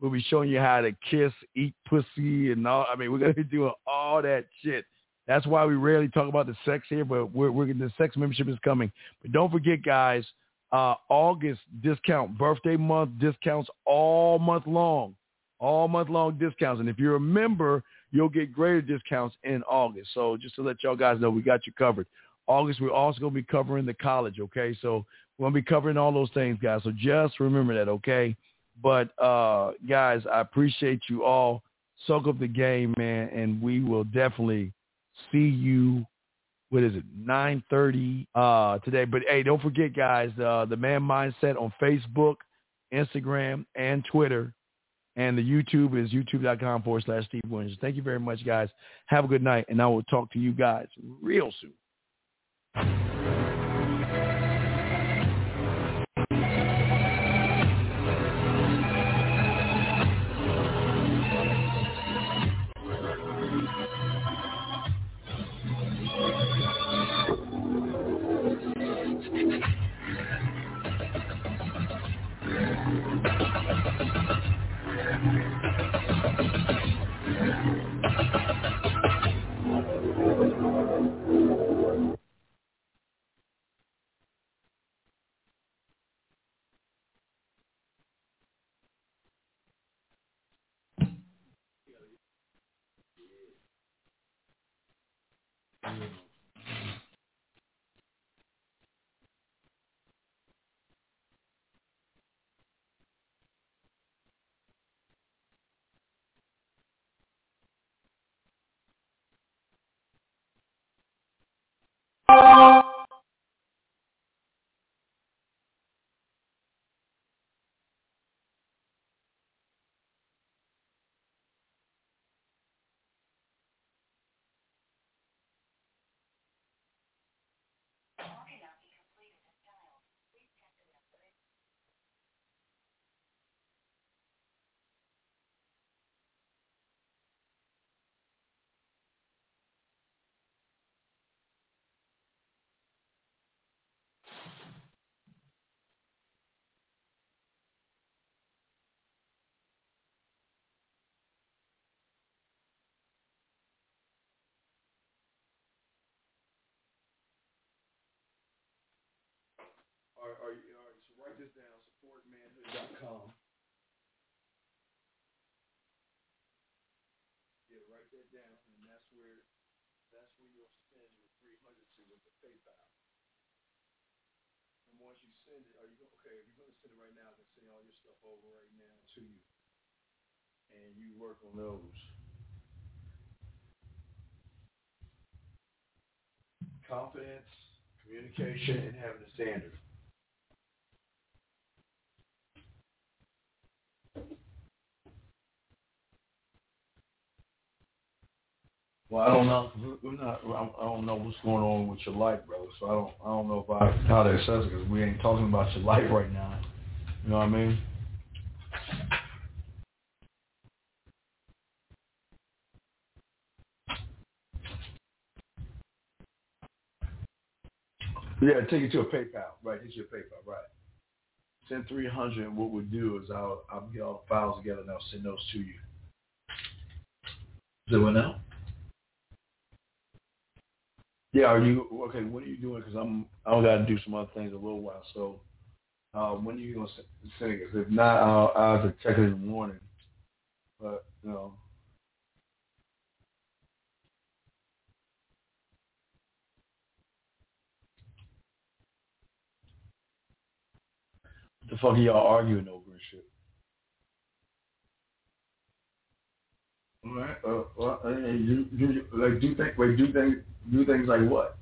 We'll 0.00 0.10
be 0.10 0.22
showing 0.22 0.50
you 0.50 0.58
how 0.58 0.80
to 0.80 0.92
kiss, 1.08 1.32
eat 1.54 1.74
pussy, 1.88 2.52
and 2.52 2.66
all. 2.66 2.84
I 2.92 2.96
mean, 2.96 3.12
we're 3.12 3.18
gonna 3.18 3.32
be 3.32 3.44
doing 3.44 3.72
all 3.86 4.22
that 4.22 4.46
shit. 4.62 4.84
That's 5.28 5.46
why 5.46 5.64
we 5.64 5.74
rarely 5.74 6.08
talk 6.08 6.28
about 6.28 6.46
the 6.46 6.56
sex 6.64 6.84
here, 6.88 7.04
but 7.04 7.34
we're, 7.34 7.50
we're 7.50 7.72
the 7.72 7.90
sex 7.96 8.16
membership 8.16 8.48
is 8.48 8.58
coming. 8.64 8.92
But 9.22 9.32
don't 9.32 9.50
forget, 9.50 9.82
guys 9.82 10.24
uh, 10.72 10.94
August 11.08 11.60
discount, 11.82 12.36
birthday 12.36 12.76
month 12.76 13.10
discounts 13.18 13.68
all 13.84 14.38
month 14.38 14.66
long, 14.66 15.14
all 15.58 15.88
month 15.88 16.08
long 16.08 16.36
discounts. 16.38 16.80
And 16.80 16.88
if 16.88 16.98
you're 16.98 17.16
a 17.16 17.20
member, 17.20 17.82
you'll 18.10 18.28
get 18.28 18.52
greater 18.52 18.82
discounts 18.82 19.36
in 19.44 19.62
August. 19.64 20.10
So 20.14 20.36
just 20.36 20.54
to 20.56 20.62
let 20.62 20.82
y'all 20.82 20.96
guys 20.96 21.20
know, 21.20 21.30
we 21.30 21.42
got 21.42 21.66
you 21.66 21.72
covered. 21.72 22.06
August, 22.46 22.80
we're 22.80 22.90
also 22.90 23.20
going 23.20 23.32
to 23.32 23.40
be 23.40 23.46
covering 23.46 23.86
the 23.86 23.94
college, 23.94 24.38
okay? 24.38 24.76
So 24.80 25.04
we're 25.38 25.44
going 25.44 25.54
to 25.54 25.60
be 25.60 25.66
covering 25.66 25.96
all 25.96 26.12
those 26.12 26.30
things, 26.32 26.58
guys. 26.62 26.80
So 26.84 26.92
just 26.96 27.40
remember 27.40 27.74
that, 27.74 27.90
okay? 27.90 28.36
But, 28.82 29.10
uh, 29.20 29.72
guys, 29.88 30.22
I 30.30 30.40
appreciate 30.40 31.02
you 31.08 31.24
all. 31.24 31.62
Soak 32.06 32.28
up 32.28 32.38
the 32.38 32.46
game, 32.46 32.94
man, 32.98 33.30
and 33.30 33.60
we 33.60 33.82
will 33.82 34.04
definitely 34.04 34.72
see 35.32 35.38
you 35.38 36.04
what 36.70 36.82
is 36.82 36.94
it, 36.94 37.04
9.30 37.26 38.26
uh, 38.34 38.78
today. 38.80 39.04
But, 39.04 39.22
hey, 39.28 39.42
don't 39.42 39.62
forget, 39.62 39.94
guys, 39.94 40.30
uh, 40.42 40.66
the 40.68 40.76
Man 40.76 41.00
Mindset 41.02 41.56
on 41.60 41.72
Facebook, 41.80 42.36
Instagram, 42.92 43.64
and 43.74 44.04
Twitter. 44.10 44.52
And 45.16 45.38
the 45.38 45.42
YouTube 45.42 46.02
is 46.02 46.12
youtube.com 46.12 46.82
forward 46.82 47.04
slash 47.06 47.24
Steve 47.26 47.40
Williams. 47.48 47.78
Thank 47.80 47.96
you 47.96 48.02
very 48.02 48.20
much, 48.20 48.44
guys. 48.44 48.68
Have 49.06 49.24
a 49.24 49.28
good 49.28 49.42
night, 49.42 49.64
and 49.68 49.80
I 49.80 49.86
will 49.86 50.02
talk 50.04 50.30
to 50.32 50.38
you 50.38 50.52
guys 50.52 50.86
real 51.22 51.50
soon. 51.60 53.05
All 160.26 160.34
right, 160.34 160.42
all 160.42 160.50
right, 160.50 160.74
all 160.74 160.86
right, 160.90 160.98
so 161.06 161.14
write 161.22 161.38
this 161.38 161.54
down, 161.54 161.78
supportmanhood.com. 161.86 163.30
Yeah, 167.70 167.86
write 167.86 168.10
that 168.10 168.26
down, 168.34 168.58
and 168.74 168.82
that's 168.90 169.06
where, 169.14 169.46
that's 170.10 170.34
where 170.34 170.50
you'll 170.50 170.74
send 170.90 171.14
your 171.14 171.30
three 171.38 171.54
hundred 171.62 171.86
to 171.94 172.02
with 172.10 172.18
the 172.26 172.34
PayPal. 172.42 172.90
And 174.90 174.98
once 174.98 175.22
you 175.22 175.30
send 175.46 175.62
it, 175.62 175.78
are 175.78 175.86
you, 175.86 175.94
okay, 176.18 176.42
if 176.42 176.50
you're 176.50 176.58
gonna 176.58 176.74
send 176.82 176.90
it 176.90 176.98
right 176.98 177.14
now, 177.14 177.30
I 177.30 177.38
can 177.38 177.46
send 177.54 177.70
all 177.70 177.86
your 177.86 177.94
stuff 177.94 178.18
over 178.26 178.50
right 178.50 178.74
now 178.74 178.98
to 179.14 179.22
you. 179.22 179.38
And 180.74 180.98
you 180.98 181.14
work 181.14 181.38
on 181.46 181.54
those. 181.54 181.94
Confidence, 186.82 187.46
communication, 188.02 188.90
and 188.90 188.98
having 188.98 189.22
a 189.22 189.30
standard. 189.38 189.78
Well, 199.08 199.22
I 199.22 199.32
don't 199.32 199.46
know. 199.46 199.70
We're 200.02 200.12
not. 200.12 200.40
I 200.44 200.84
don't 200.84 201.06
know 201.06 201.14
what's 201.14 201.36
going 201.44 201.62
on 201.62 201.86
with 201.86 202.00
your 202.04 202.16
life, 202.16 202.40
brother. 202.46 202.64
So 202.80 202.86
I 202.86 202.92
don't. 202.92 203.14
I 203.24 203.28
don't 203.28 203.48
know 203.48 203.64
if 203.66 203.70
I 203.70 204.08
how 204.08 204.24
to 204.24 204.34
assess 204.34 204.66
it 204.66 204.70
because 204.70 204.88
we 204.88 205.02
ain't 205.02 205.20
talking 205.20 205.46
about 205.46 205.72
your 205.76 205.84
life 205.84 206.10
right 206.10 206.32
now. 206.32 206.60
You 207.24 207.30
know 207.30 207.38
what 207.38 207.44
I 207.44 207.48
mean? 207.48 207.78
Yeah, 218.42 218.60
take 218.68 218.82
it 218.82 218.92
to 218.92 219.00
a 219.00 219.04
PayPal. 219.06 219.54
Right, 219.62 219.80
it's 219.84 219.94
your 219.94 220.06
PayPal. 220.06 220.44
Right. 220.44 220.58
Send 221.68 221.86
three 221.88 222.08
hundred. 222.08 222.54
What 222.54 222.70
we'll 222.70 222.84
do 222.84 223.20
is 223.22 223.30
I'll 223.30 223.62
I'll 223.70 223.88
get 223.92 224.02
all 224.02 224.24
the 224.24 224.28
files 224.28 224.62
together 224.62 224.80
and 224.80 224.90
I'll 224.90 224.98
send 225.12 225.24
those 225.24 225.38
to 225.52 225.58
you. 225.58 225.74
Is 227.88 227.94
it 227.94 227.98
what 227.98 228.14
now? 228.14 228.40
Yeah, 231.36 231.48
are 231.48 231.62
you 231.62 231.86
okay? 232.08 232.24
What 232.24 232.44
are 232.44 232.46
you 232.46 232.56
doing? 232.56 232.80
Because 232.80 232.94
I'm 232.96 233.26
I 233.44 233.50
got 233.60 233.76
to 233.76 233.86
do 233.86 233.98
some 234.04 234.14
other 234.14 234.30
things 234.34 234.52
a 234.54 234.56
little 234.56 234.80
while. 234.80 235.02
So 235.12 235.40
uh, 236.14 236.32
when 236.32 236.56
are 236.56 236.60
you 236.60 236.74
gonna 236.74 236.88
it? 237.60 237.72
'Cause 237.72 237.82
if 237.86 237.90
not, 237.90 238.22
I'll, 238.22 238.52
I'll 238.56 238.78
have 238.78 238.84
to 238.84 239.02
check 239.02 239.18
it 239.18 239.22
in 239.24 239.30
the 239.32 239.36
morning. 239.36 239.80
But 240.80 241.04
you 241.22 241.30
know, 241.30 241.54
what 251.60 251.70
the 251.70 251.76
fuck 251.78 251.92
are 251.92 251.98
y'all 251.98 252.26
arguing 252.26 252.68
over 252.68 252.90
and 252.90 253.00
shit? 253.10 253.24
All 257.04 257.14
right. 257.16 257.36
Uh, 257.46 257.64
well, 257.76 258.00
uh, 258.04 258.10
you, 258.10 258.68
you, 258.72 259.06
like 259.12 259.40
do 259.40 259.54
things 259.54 259.74
like 259.78 259.96
do 259.98 260.12
things 260.12 260.36
do 260.70 260.84
things 260.84 261.08
like 261.08 261.28
what? 261.28 261.56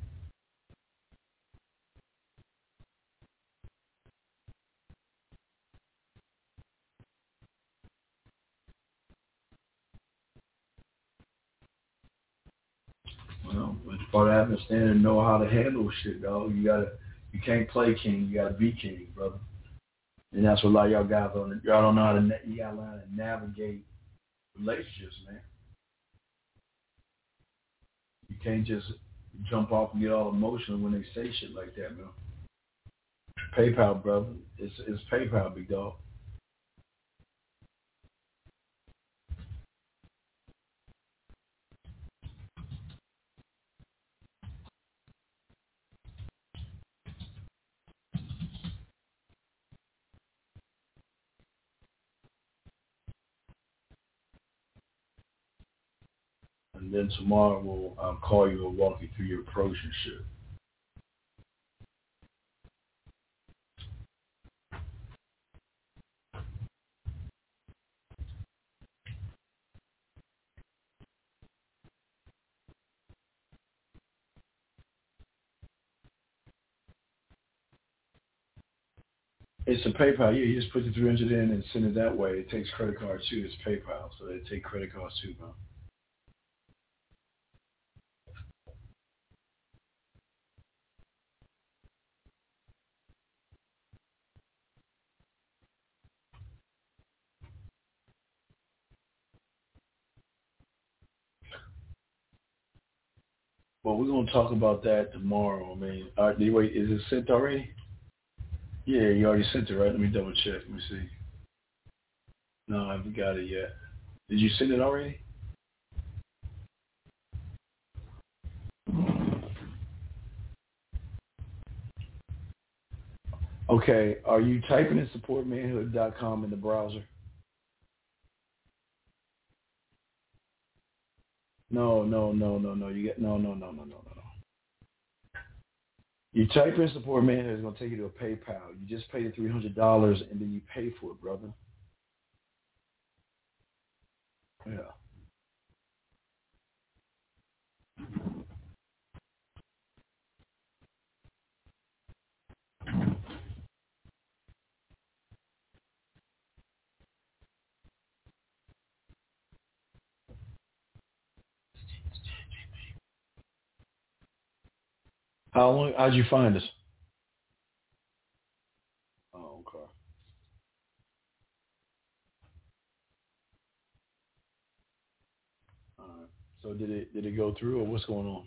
Well, 13.47 13.77
it's 13.91 14.11
part 14.11 14.29
of 14.29 14.35
having 14.35 14.57
to 14.57 14.65
stand 14.65 14.83
and 14.85 15.03
know 15.03 15.23
how 15.23 15.39
to 15.39 15.49
handle 15.49 15.91
shit, 16.03 16.23
dog. 16.23 16.55
You 16.55 16.65
gotta, 16.65 16.93
you 17.33 17.41
can't 17.41 17.69
play 17.69 17.95
king. 18.03 18.29
You 18.29 18.35
gotta 18.35 18.55
be 18.55 18.73
king, 18.73 19.09
brother. 19.15 19.39
And 20.33 20.45
that's 20.45 20.65
what 20.65 20.71
a 20.71 20.73
lot 20.73 20.87
of 20.87 20.93
y'all 20.93 21.05
guys 21.05 21.31
don't. 21.35 21.61
Y'all 21.63 21.83
don't 21.83 21.95
know 21.95 22.05
how 22.05 22.13
to. 22.13 22.41
You 22.47 22.57
gotta 22.59 22.77
learn 22.77 22.87
how 22.87 22.95
to 22.95 23.15
navigate 23.15 23.85
relationships, 24.59 25.17
man. 25.27 25.41
You 28.29 28.37
can't 28.43 28.65
just 28.65 28.87
jump 29.49 29.73
off 29.73 29.93
and 29.93 30.03
get 30.03 30.13
all 30.13 30.31
emotional 30.31 30.79
when 30.79 30.93
they 30.93 31.05
say 31.15 31.33
shit 31.41 31.55
like 31.55 31.75
that, 31.77 31.97
man. 31.97 32.09
PayPal, 33.57 34.03
brother. 34.03 34.33
It's 34.59 34.75
it's 34.87 35.03
PayPal, 35.13 35.55
big 35.55 35.69
dog. 35.69 35.95
then 56.95 57.11
tomorrow 57.19 57.61
we'll 57.63 57.97
um, 58.05 58.19
call 58.23 58.51
you 58.51 58.69
and 58.69 58.77
walk 58.77 58.99
you 59.01 59.09
through 59.17 59.27
your 59.27 59.41
approach 59.41 59.77
and 59.83 59.93
shit. 60.05 60.27
It's 79.67 79.87
a 79.87 79.91
PayPal. 79.91 80.37
Yeah, 80.37 80.45
you 80.45 80.61
just 80.61 80.73
put 80.73 80.85
the 80.85 80.93
300 80.93 81.33
in 81.33 81.51
and 81.51 81.65
send 81.73 81.87
it 81.87 81.95
that 81.95 82.15
way. 82.15 82.33
It 82.33 82.51
takes 82.51 82.71
credit 82.71 82.99
card 82.99 83.23
too. 83.31 83.47
It's 83.47 83.55
PayPal, 83.67 84.11
so 84.19 84.27
they 84.27 84.39
take 84.49 84.63
credit 84.63 84.93
cards 84.93 85.15
too, 85.23 85.35
bro. 85.39 85.55
Well, 103.85 103.97
we're 103.99 104.07
gonna 104.07 104.33
talk 104.33 104.51
about 104.51 104.83
that 104.85 105.13
tomorrow. 105.13 105.73
I 105.73 105.75
mean, 105.75 106.09
uh, 106.17 106.33
wait, 106.39 106.75
is 106.75 106.91
it 106.91 107.03
sent 107.11 107.29
already? 107.29 107.71
Yeah, 108.87 109.09
you 109.09 109.27
already 109.27 109.45
sent 109.53 109.69
it, 109.69 109.77
right? 109.77 109.91
Let 109.91 110.01
me 110.01 110.09
double 110.09 110.33
check. 110.33 110.63
Let 110.67 110.71
me 110.71 110.81
see. 110.89 111.03
No, 112.67 112.89
I 112.89 112.97
haven't 112.97 113.15
got 113.15 113.37
it 113.37 113.47
yet. 113.47 113.75
Did 114.31 114.41
you 114.41 114.49
send 114.49 114.73
it 114.73 114.81
already? 114.81 115.19
Okay, 123.69 124.19
are 124.25 124.41
you 124.41 124.63
typing 124.63 124.99
in 124.99 125.09
supportmanhood.com 125.09 126.45
in 126.45 126.51
the 126.51 126.57
browser? 126.57 127.03
No, 131.75 132.05
no, 132.05 132.31
no, 132.31 132.57
no, 132.57 132.75
no. 132.75 132.89
You 132.89 133.03
get 133.03 133.21
no, 133.21 133.37
no, 133.37 133.53
no, 133.55 133.73
no, 133.73 133.85
no, 133.85 133.85
no. 133.85 134.13
no. 134.15 134.23
You 136.33 136.47
type 136.49 136.79
in 136.79 136.89
support 136.93 137.25
man, 137.25 137.47
it's 137.47 137.63
gonna 137.63 137.77
take 137.77 137.91
you 137.91 137.97
to 137.97 138.05
a 138.05 138.11
PayPal. 138.11 138.61
You 138.81 138.97
just 138.97 139.11
pay 139.11 139.25
the 139.25 139.33
three 139.33 139.51
hundred 139.51 139.75
dollars 139.75 140.23
and 140.31 140.41
then 140.41 140.53
you 140.53 140.61
pay 140.73 140.93
for 141.01 141.11
it, 141.11 141.21
brother. 141.21 141.53
Yeah. 144.67 145.04
How 165.55 165.71
long? 165.71 165.93
How'd 165.97 166.15
you 166.15 166.25
find 166.29 166.57
us? 166.57 166.65
Oh, 169.33 169.61
okay. 169.61 169.87
All 176.01 176.07
right. 176.07 176.29
So 176.61 176.75
did 176.75 176.91
it 176.91 177.15
did 177.15 177.25
it 177.25 177.37
go 177.37 177.55
through 177.59 177.81
or 177.81 177.87
what's 177.87 178.05
going 178.05 178.27
on? 178.27 178.47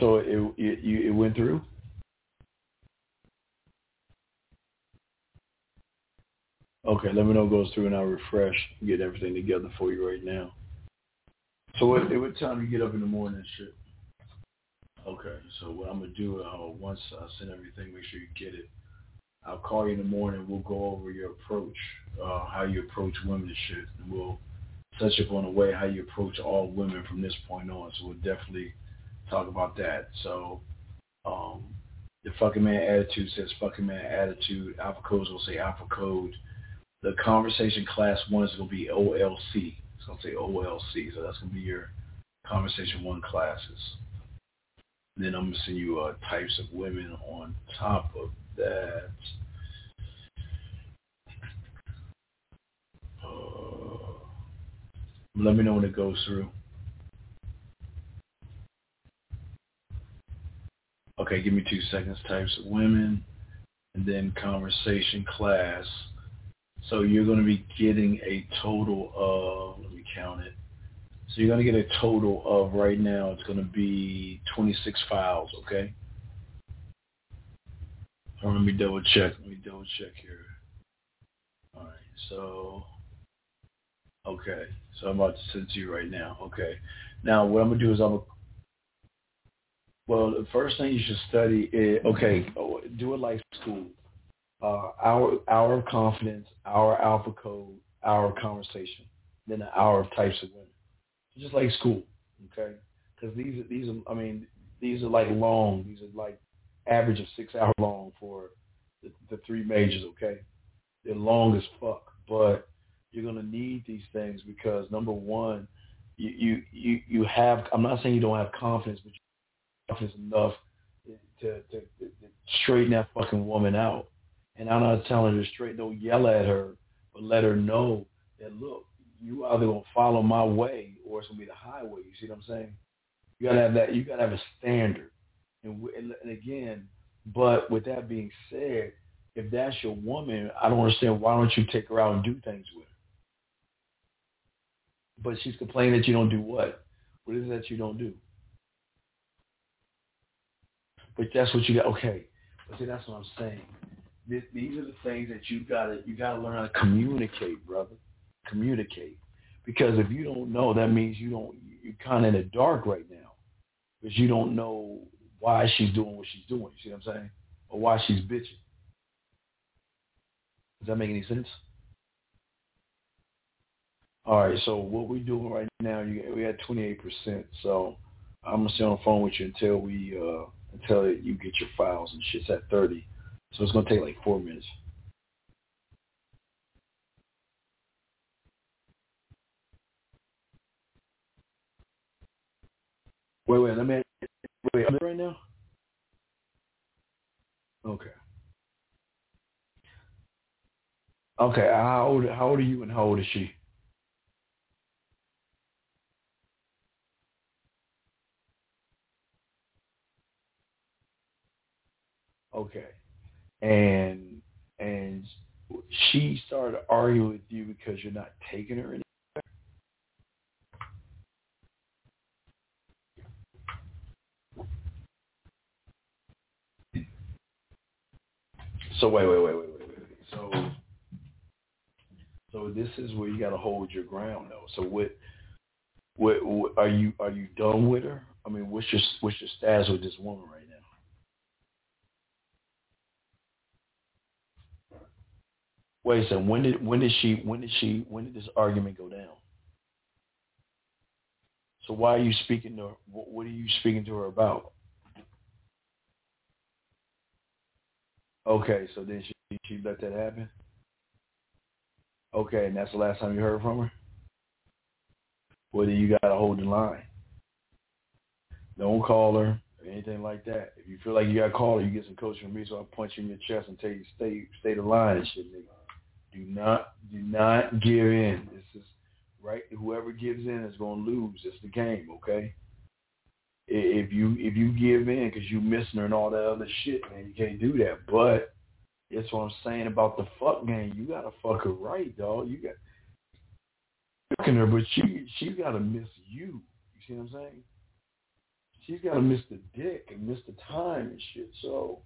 So 0.00 0.16
it 0.16 0.26
it 0.56 0.80
you 0.80 1.08
it 1.08 1.14
went 1.14 1.36
through. 1.36 1.60
Okay, 6.86 7.12
let 7.12 7.26
me 7.26 7.34
know 7.34 7.44
it 7.46 7.50
goes 7.50 7.70
through 7.74 7.86
and 7.86 7.94
I'll 7.94 8.02
refresh, 8.04 8.56
get 8.84 9.00
everything 9.00 9.34
together 9.34 9.70
for 9.78 9.92
you 9.92 10.08
right 10.08 10.24
now. 10.24 10.52
So 11.78 11.86
what, 11.86 12.02
what 12.02 12.38
time 12.38 12.60
you 12.60 12.68
get 12.68 12.82
up 12.82 12.94
in 12.94 13.00
the 13.00 13.06
morning 13.06 13.38
and 13.38 13.46
shit? 13.56 13.74
Okay, 15.06 15.36
so 15.60 15.70
what 15.70 15.88
I'm 15.88 15.98
gonna 16.00 16.12
do, 16.12 16.42
uh, 16.42 16.68
once 16.68 17.00
I 17.18 17.26
send 17.38 17.50
everything, 17.50 17.92
make 17.92 18.04
sure 18.04 18.20
you 18.20 18.28
get 18.38 18.54
it. 18.54 18.68
I'll 19.44 19.58
call 19.58 19.86
you 19.86 19.94
in 19.94 19.98
the 19.98 20.04
morning. 20.04 20.46
We'll 20.48 20.60
go 20.60 20.92
over 20.92 21.10
your 21.10 21.32
approach, 21.32 21.76
uh, 22.22 22.46
how 22.46 22.62
you 22.62 22.82
approach 22.82 23.14
women 23.26 23.48
and 23.48 23.56
shit, 23.68 23.84
and 23.98 24.12
we'll 24.12 24.38
touch 25.00 25.18
upon 25.18 25.44
the 25.44 25.50
way 25.50 25.72
how 25.72 25.86
you 25.86 26.02
approach 26.02 26.38
all 26.38 26.70
women 26.70 27.02
from 27.08 27.20
this 27.20 27.34
point 27.48 27.70
on. 27.70 27.90
So 27.98 28.06
we'll 28.06 28.14
definitely 28.16 28.72
talk 29.28 29.48
about 29.48 29.76
that. 29.78 30.08
So, 30.22 30.60
um, 31.24 31.64
the 32.22 32.30
fucking 32.38 32.62
man 32.62 32.82
attitude 32.82 33.30
says 33.34 33.50
fucking 33.58 33.84
man 33.84 34.04
attitude. 34.04 34.78
Alpha 34.78 35.00
codes 35.02 35.30
will 35.30 35.40
say 35.40 35.58
alpha 35.58 35.86
code. 35.90 36.34
The 37.02 37.14
conversation 37.24 37.84
class 37.84 38.18
one 38.30 38.44
is 38.44 38.54
gonna 38.56 38.70
be 38.70 38.88
OLC. 38.92 39.74
It's 40.02 40.08
going 40.08 40.18
to 40.18 40.24
say 40.24 40.34
OLC, 40.34 41.14
so 41.14 41.22
that's 41.22 41.38
going 41.38 41.50
to 41.50 41.54
be 41.54 41.60
your 41.60 41.90
Conversation 42.44 43.04
1 43.04 43.20
classes. 43.20 43.96
then 45.16 45.36
I'm 45.36 45.42
going 45.42 45.52
to 45.52 45.58
send 45.64 45.76
you 45.76 46.00
uh, 46.00 46.14
types 46.28 46.58
of 46.58 46.66
women 46.72 47.16
on 47.24 47.54
top 47.78 48.12
of 48.20 48.30
that. 48.56 49.12
Uh, 53.24 54.12
let 55.36 55.54
me 55.54 55.62
know 55.62 55.74
when 55.74 55.84
it 55.84 55.94
goes 55.94 56.20
through. 56.26 56.48
Okay, 61.20 61.40
give 61.42 61.52
me 61.52 61.64
two 61.70 61.80
seconds. 61.92 62.18
Types 62.26 62.58
of 62.58 62.68
women, 62.68 63.24
and 63.94 64.04
then 64.04 64.34
conversation 64.36 65.24
class. 65.28 65.86
So 66.88 67.02
you're 67.02 67.24
going 67.24 67.38
to 67.38 67.44
be 67.44 67.64
getting 67.78 68.18
a 68.24 68.46
total 68.62 69.12
of, 69.14 69.82
let 69.82 69.92
me 69.92 70.04
count 70.14 70.42
it. 70.42 70.52
So 71.28 71.40
you're 71.40 71.48
going 71.48 71.64
to 71.64 71.70
get 71.72 71.74
a 71.74 72.00
total 72.00 72.42
of, 72.44 72.74
right 72.74 72.98
now, 72.98 73.30
it's 73.30 73.42
going 73.44 73.58
to 73.58 73.64
be 73.64 74.40
26 74.54 75.02
files, 75.08 75.50
okay? 75.62 75.94
let 78.44 78.60
me 78.60 78.72
double 78.72 79.00
check. 79.02 79.32
Let 79.40 79.48
me 79.48 79.56
double 79.64 79.84
check 79.98 80.12
here. 80.20 80.40
All 81.76 81.84
right, 81.84 81.92
so, 82.28 82.84
okay. 84.26 84.64
So 85.00 85.06
I'm 85.06 85.20
about 85.20 85.36
to 85.36 85.42
send 85.52 85.68
to 85.70 85.78
you 85.78 85.94
right 85.94 86.10
now. 86.10 86.36
Okay. 86.42 86.74
Now 87.22 87.46
what 87.46 87.62
I'm 87.62 87.68
going 87.68 87.78
to 87.78 87.84
do 87.86 87.92
is 87.92 88.00
I'm 88.00 88.08
going 88.08 88.20
to 88.20 88.26
well, 90.08 90.30
the 90.30 90.46
first 90.52 90.78
thing 90.78 90.92
you 90.92 91.00
should 91.06 91.16
study 91.28 91.70
is, 91.72 92.04
okay, 92.04 92.46
do 92.96 93.14
it 93.14 93.20
like 93.20 93.40
school 93.60 93.86
uh, 94.62 94.90
hour 95.02 95.38
hour 95.48 95.74
of 95.74 95.84
confidence, 95.86 96.46
our 96.64 97.00
alpha 97.02 97.32
code, 97.32 97.74
our 98.04 98.32
conversation, 98.40 99.04
then 99.46 99.60
an 99.62 99.68
hour 99.76 100.00
of 100.00 100.14
types 100.14 100.40
of 100.42 100.50
women. 100.50 100.66
Just 101.36 101.54
like 101.54 101.70
school, 101.72 102.02
okay? 102.52 102.74
Because 103.14 103.36
these 103.36 103.60
are 103.60 103.68
these 103.68 103.88
are 103.88 104.10
I 104.10 104.14
mean 104.14 104.46
these 104.80 105.02
are 105.02 105.08
like 105.08 105.28
long. 105.30 105.84
These 105.86 106.00
are 106.00 106.16
like 106.16 106.40
average 106.86 107.20
of 107.20 107.26
six 107.36 107.54
hours 107.54 107.74
long 107.78 108.12
for 108.20 108.50
the, 109.02 109.10
the 109.30 109.40
three 109.46 109.64
majors, 109.64 110.04
okay? 110.04 110.40
They're 111.04 111.14
long 111.14 111.56
as 111.56 111.62
fuck, 111.80 112.12
but 112.28 112.68
you're 113.10 113.24
gonna 113.24 113.42
need 113.42 113.84
these 113.86 114.02
things 114.12 114.42
because 114.46 114.88
number 114.90 115.12
one, 115.12 115.66
you 116.16 116.30
you 116.30 116.62
you, 116.70 117.00
you 117.08 117.24
have. 117.24 117.66
I'm 117.72 117.82
not 117.82 118.00
saying 118.02 118.14
you 118.14 118.20
don't 118.20 118.38
have 118.38 118.52
confidence, 118.52 119.00
but 119.02 119.12
you 119.12 119.18
have 119.88 119.98
confidence 119.98 120.20
enough 120.24 120.54
to, 121.40 121.50
to, 121.72 121.80
to 121.80 121.82
straighten 122.62 122.92
that 122.92 123.08
fucking 123.14 123.44
woman 123.44 123.74
out 123.74 124.06
and 124.56 124.68
I'm 124.68 124.82
not 124.82 125.06
telling 125.06 125.36
her 125.36 125.44
straight, 125.44 125.76
don't 125.76 126.00
yell 126.00 126.26
at 126.26 126.46
her, 126.46 126.76
but 127.12 127.22
let 127.22 127.44
her 127.44 127.56
know 127.56 128.06
that, 128.40 128.52
look, 128.60 128.86
you 129.20 129.44
either 129.46 129.66
going 129.66 129.80
to 129.80 129.86
follow 129.94 130.22
my 130.22 130.44
way 130.44 130.94
or 131.06 131.20
it's 131.20 131.28
going 131.28 131.38
to 131.38 131.46
be 131.46 131.50
the 131.50 131.54
highway. 131.54 132.00
You 132.00 132.12
see 132.20 132.28
what 132.28 132.36
I'm 132.36 132.44
saying? 132.46 132.72
You 133.38 133.48
got 133.48 133.54
to 133.54 133.60
have 133.60 133.74
that. 133.74 133.94
You 133.94 134.04
got 134.04 134.16
to 134.16 134.22
have 134.22 134.32
a 134.32 134.42
standard. 134.58 135.10
And, 135.64 135.88
and 135.96 136.30
again, 136.30 136.88
but 137.26 137.70
with 137.70 137.84
that 137.84 138.08
being 138.08 138.30
said, 138.50 138.92
if 139.34 139.50
that's 139.50 139.76
your 139.82 139.94
woman, 139.94 140.50
I 140.60 140.68
don't 140.68 140.80
understand 140.80 141.20
why 141.20 141.36
don't 141.36 141.56
you 141.56 141.64
take 141.72 141.88
her 141.88 142.00
out 142.00 142.14
and 142.14 142.24
do 142.24 142.40
things 142.44 142.66
with 142.74 142.84
her? 142.84 142.90
But 145.22 145.36
she's 145.42 145.56
complaining 145.56 145.98
that 146.00 146.08
you 146.08 146.12
don't 146.12 146.28
do 146.28 146.40
what? 146.40 146.84
What 147.24 147.36
is 147.36 147.46
it 147.46 147.50
that 147.50 147.70
you 147.70 147.76
don't 147.76 147.96
do? 147.96 148.12
But 151.16 151.28
that's 151.32 151.54
what 151.54 151.68
you 151.68 151.76
got. 151.76 151.86
Okay. 151.86 152.26
But 152.68 152.78
see, 152.78 152.84
that's 152.84 153.06
what 153.06 153.18
I'm 153.18 153.24
saying 153.38 153.62
this, 154.28 154.42
these 154.54 154.78
are 154.78 154.84
the 154.84 154.94
things 155.02 155.28
that 155.30 155.50
you 155.50 155.60
gotta 155.60 156.00
you 156.06 156.16
gotta 156.16 156.40
learn 156.40 156.56
how 156.56 156.62
to 156.62 156.78
communicate, 156.80 157.64
brother. 157.66 157.96
Communicate, 158.48 159.18
because 159.64 159.98
if 159.98 160.10
you 160.10 160.24
don't 160.24 160.52
know, 160.52 160.74
that 160.74 160.88
means 160.88 161.16
you 161.18 161.30
don't 161.30 161.56
you're 161.82 161.94
kind 162.04 162.24
of 162.24 162.34
in 162.34 162.40
the 162.40 162.48
dark 162.48 162.86
right 162.86 163.08
now, 163.10 163.32
because 164.00 164.16
you 164.18 164.28
don't 164.28 164.54
know 164.54 165.00
why 165.38 165.70
she's 165.76 165.92
doing 165.94 166.16
what 166.16 166.26
she's 166.32 166.44
doing. 166.48 166.62
You 166.62 166.68
see 166.82 166.90
what 166.90 166.96
I'm 166.96 167.14
saying? 167.14 167.30
Or 167.68 167.80
why 167.80 168.00
she's 168.06 168.20
bitching. 168.20 168.58
Does 170.80 170.88
that 170.88 170.96
make 170.96 171.10
any 171.10 171.24
sense? 171.24 171.46
All 174.24 174.46
right, 174.46 174.58
so 174.64 174.76
what 174.76 175.08
we're 175.08 175.18
doing 175.18 175.50
right 175.50 175.68
now, 175.80 176.00
you, 176.00 176.32
we 176.34 176.42
had 176.42 176.56
28%. 176.60 177.44
So 177.62 177.96
I'm 178.44 178.58
gonna 178.58 178.68
stay 178.70 178.84
on 178.84 178.96
the 178.96 179.04
phone 179.04 179.22
with 179.22 179.34
you 179.38 179.46
until 179.46 179.78
we 179.78 180.16
uh, 180.16 180.44
until 180.72 181.08
you 181.08 181.34
get 181.34 181.52
your 181.60 181.68
files 181.76 182.10
and 182.12 182.22
shit's 182.30 182.48
at 182.50 182.68
30. 182.70 183.04
So 183.56 183.64
it's 183.64 183.72
going 183.72 183.84
to 183.84 183.90
take 183.90 184.00
like 184.02 184.16
four 184.24 184.40
minutes. 184.40 184.66
Wait, 193.46 193.58
wait, 193.58 193.76
let 193.76 193.86
me. 193.86 194.02
Wait, 194.74 194.86
I'm 194.88 194.98
right 195.02 195.16
now. 195.16 195.36
Okay. 197.86 198.10
Okay. 201.40 201.70
How 201.72 202.08
old? 202.08 202.24
How 202.28 202.48
old 202.50 202.60
are 202.60 202.62
you, 202.62 202.82
and 202.82 202.92
how 202.92 203.04
old 203.04 203.18
is 203.20 203.26
she? 203.32 203.50
Okay. 212.54 212.86
And 213.62 214.42
and 214.78 215.24
she 216.10 216.42
started 216.46 216.80
arguing 216.88 217.30
with 217.30 217.40
you 217.48 217.64
because 217.64 218.02
you're 218.02 218.12
not 218.12 218.32
taking 218.50 218.76
her 218.76 218.88
anywhere. 218.88 219.02
So 229.00 229.08
wait, 229.08 229.26
wait, 229.26 229.42
wait, 229.42 229.56
wait, 229.56 229.68
wait, 229.70 229.88
wait. 229.88 230.18
So 230.30 230.72
so 232.52 232.70
this 232.74 232.88
is 232.98 233.14
where 233.14 233.28
you 233.28 233.38
got 233.40 233.50
to 233.50 233.56
hold 233.56 233.90
your 233.90 234.04
ground, 234.04 234.48
though. 234.50 234.66
So 234.76 234.82
what, 234.82 235.16
what, 236.16 236.44
what 236.44 236.72
are 236.76 236.88
you 236.88 237.12
are 237.18 237.30
you 237.30 237.48
done 237.56 237.88
with 237.88 238.04
her? 238.04 238.22
I 238.46 238.50
mean, 238.50 238.68
what's 238.70 238.86
your 238.92 239.00
what's 239.20 239.40
your 239.40 239.48
status 239.58 239.88
with 239.88 240.02
this 240.02 240.14
woman 240.20 240.44
right 240.52 240.68
now? 240.68 240.76
Wait 246.04 246.20
a 246.20 246.22
second. 246.24 246.48
When 246.48 246.62
did 246.62 246.84
when 246.84 247.00
did 247.00 247.12
she 247.20 247.40
when 247.44 247.60
did 247.60 247.70
she 247.80 248.04
when 248.08 248.24
did 248.24 248.34
this 248.34 248.48
argument 248.56 248.98
go 248.98 249.08
down? 249.08 249.28
So 251.86 251.94
why 251.94 252.14
are 252.14 252.22
you 252.22 252.32
speaking 252.44 252.76
to 252.76 252.88
her? 252.88 252.94
What 253.10 253.46
are 253.46 253.50
you 253.50 253.66
speaking 253.80 254.04
to 254.06 254.14
her 254.14 254.26
about? 254.26 254.72
Okay, 258.46 258.88
so 258.94 259.04
then 259.04 259.22
she 259.26 259.58
she 259.64 259.80
let 259.84 260.00
that 260.00 260.12
happen. 260.12 260.48
Okay, 262.34 262.66
and 262.66 262.76
that's 262.76 262.90
the 262.92 262.98
last 262.98 263.20
time 263.20 263.34
you 263.34 263.40
heard 263.40 263.60
from 263.62 263.80
her? 263.80 263.92
Well, 265.72 265.86
then 265.86 265.96
you 265.96 266.08
got 266.08 266.28
to 266.28 266.34
hold 266.34 266.58
the 266.58 266.64
line. 266.64 267.02
Don't 268.78 269.02
call 269.02 269.38
her 269.38 269.60
or 269.84 269.90
anything 269.90 270.22
like 270.22 270.44
that. 270.46 270.72
If 270.76 270.88
you 270.88 270.98
feel 271.04 271.14
like 271.14 271.28
you 271.28 271.34
got 271.40 271.48
to 271.48 271.52
call 271.52 271.78
her, 271.78 271.84
you 271.84 271.90
get 271.90 272.06
some 272.06 272.16
coaching 272.16 272.44
from 272.44 272.54
me, 272.54 272.64
so 272.68 272.76
I'll 272.76 272.84
punch 272.84 273.12
you 273.16 273.24
in 273.24 273.28
your 273.28 273.38
chest 273.46 273.68
and 273.68 273.78
tell 273.78 273.90
you 273.90 274.02
stay 274.16 274.48
stay 274.60 274.74
the 274.74 274.82
line 274.82 275.18
and 275.18 275.26
shit, 275.34 275.52
nigga. 275.52 275.81
Do 276.32 276.40
not 276.40 276.94
do 277.10 277.18
not 277.18 277.80
give 277.82 278.06
in. 278.06 278.48
This 278.52 278.82
is 278.82 278.88
right. 279.42 279.62
Whoever 279.78 280.12
gives 280.12 280.46
in 280.46 280.64
is 280.64 280.76
gonna 280.78 281.02
lose. 281.02 281.40
It's 281.44 281.56
the 281.62 281.68
game, 281.68 282.08
okay? 282.16 282.54
If 283.68 284.12
you 284.12 284.34
if 284.38 284.56
you 284.56 284.72
give 284.72 285.08
in 285.08 285.30
because 285.30 285.50
you 285.50 285.60
missing 285.60 285.98
her 285.98 286.04
and 286.06 286.14
all 286.14 286.30
that 286.30 286.44
other 286.44 286.66
shit, 286.84 287.02
man, 287.10 287.26
you 287.26 287.34
can't 287.34 287.60
do 287.60 287.76
that. 287.78 288.06
But 288.10 288.54
that's 289.10 289.30
what 289.32 289.42
I'm 289.42 289.52
saying 289.64 289.86
about 289.86 290.16
the 290.16 290.26
fuck 290.40 290.66
game. 290.66 290.94
You 290.96 291.04
gotta 291.04 291.30
fuck 291.42 291.64
her 291.64 291.70
right, 291.70 292.16
dog. 292.16 292.48
You 292.48 292.58
got 292.58 292.74
fucking 294.38 294.56
her, 294.56 294.66
but 294.66 294.84
she 294.94 295.26
she 295.38 295.50
gotta 295.50 295.80
miss 295.80 296.08
you. 296.26 296.62
You 296.94 297.00
see 297.06 297.14
what 297.14 297.22
I'm 297.22 297.32
saying? 297.32 297.62
She's 298.86 299.00
gotta 299.04 299.20
miss 299.20 299.40
the 299.50 299.58
dick 299.76 300.08
and 300.12 300.26
miss 300.26 300.38
the 300.46 300.54
time 300.68 301.08
and 301.08 301.22
shit. 301.34 301.50
So 301.60 302.00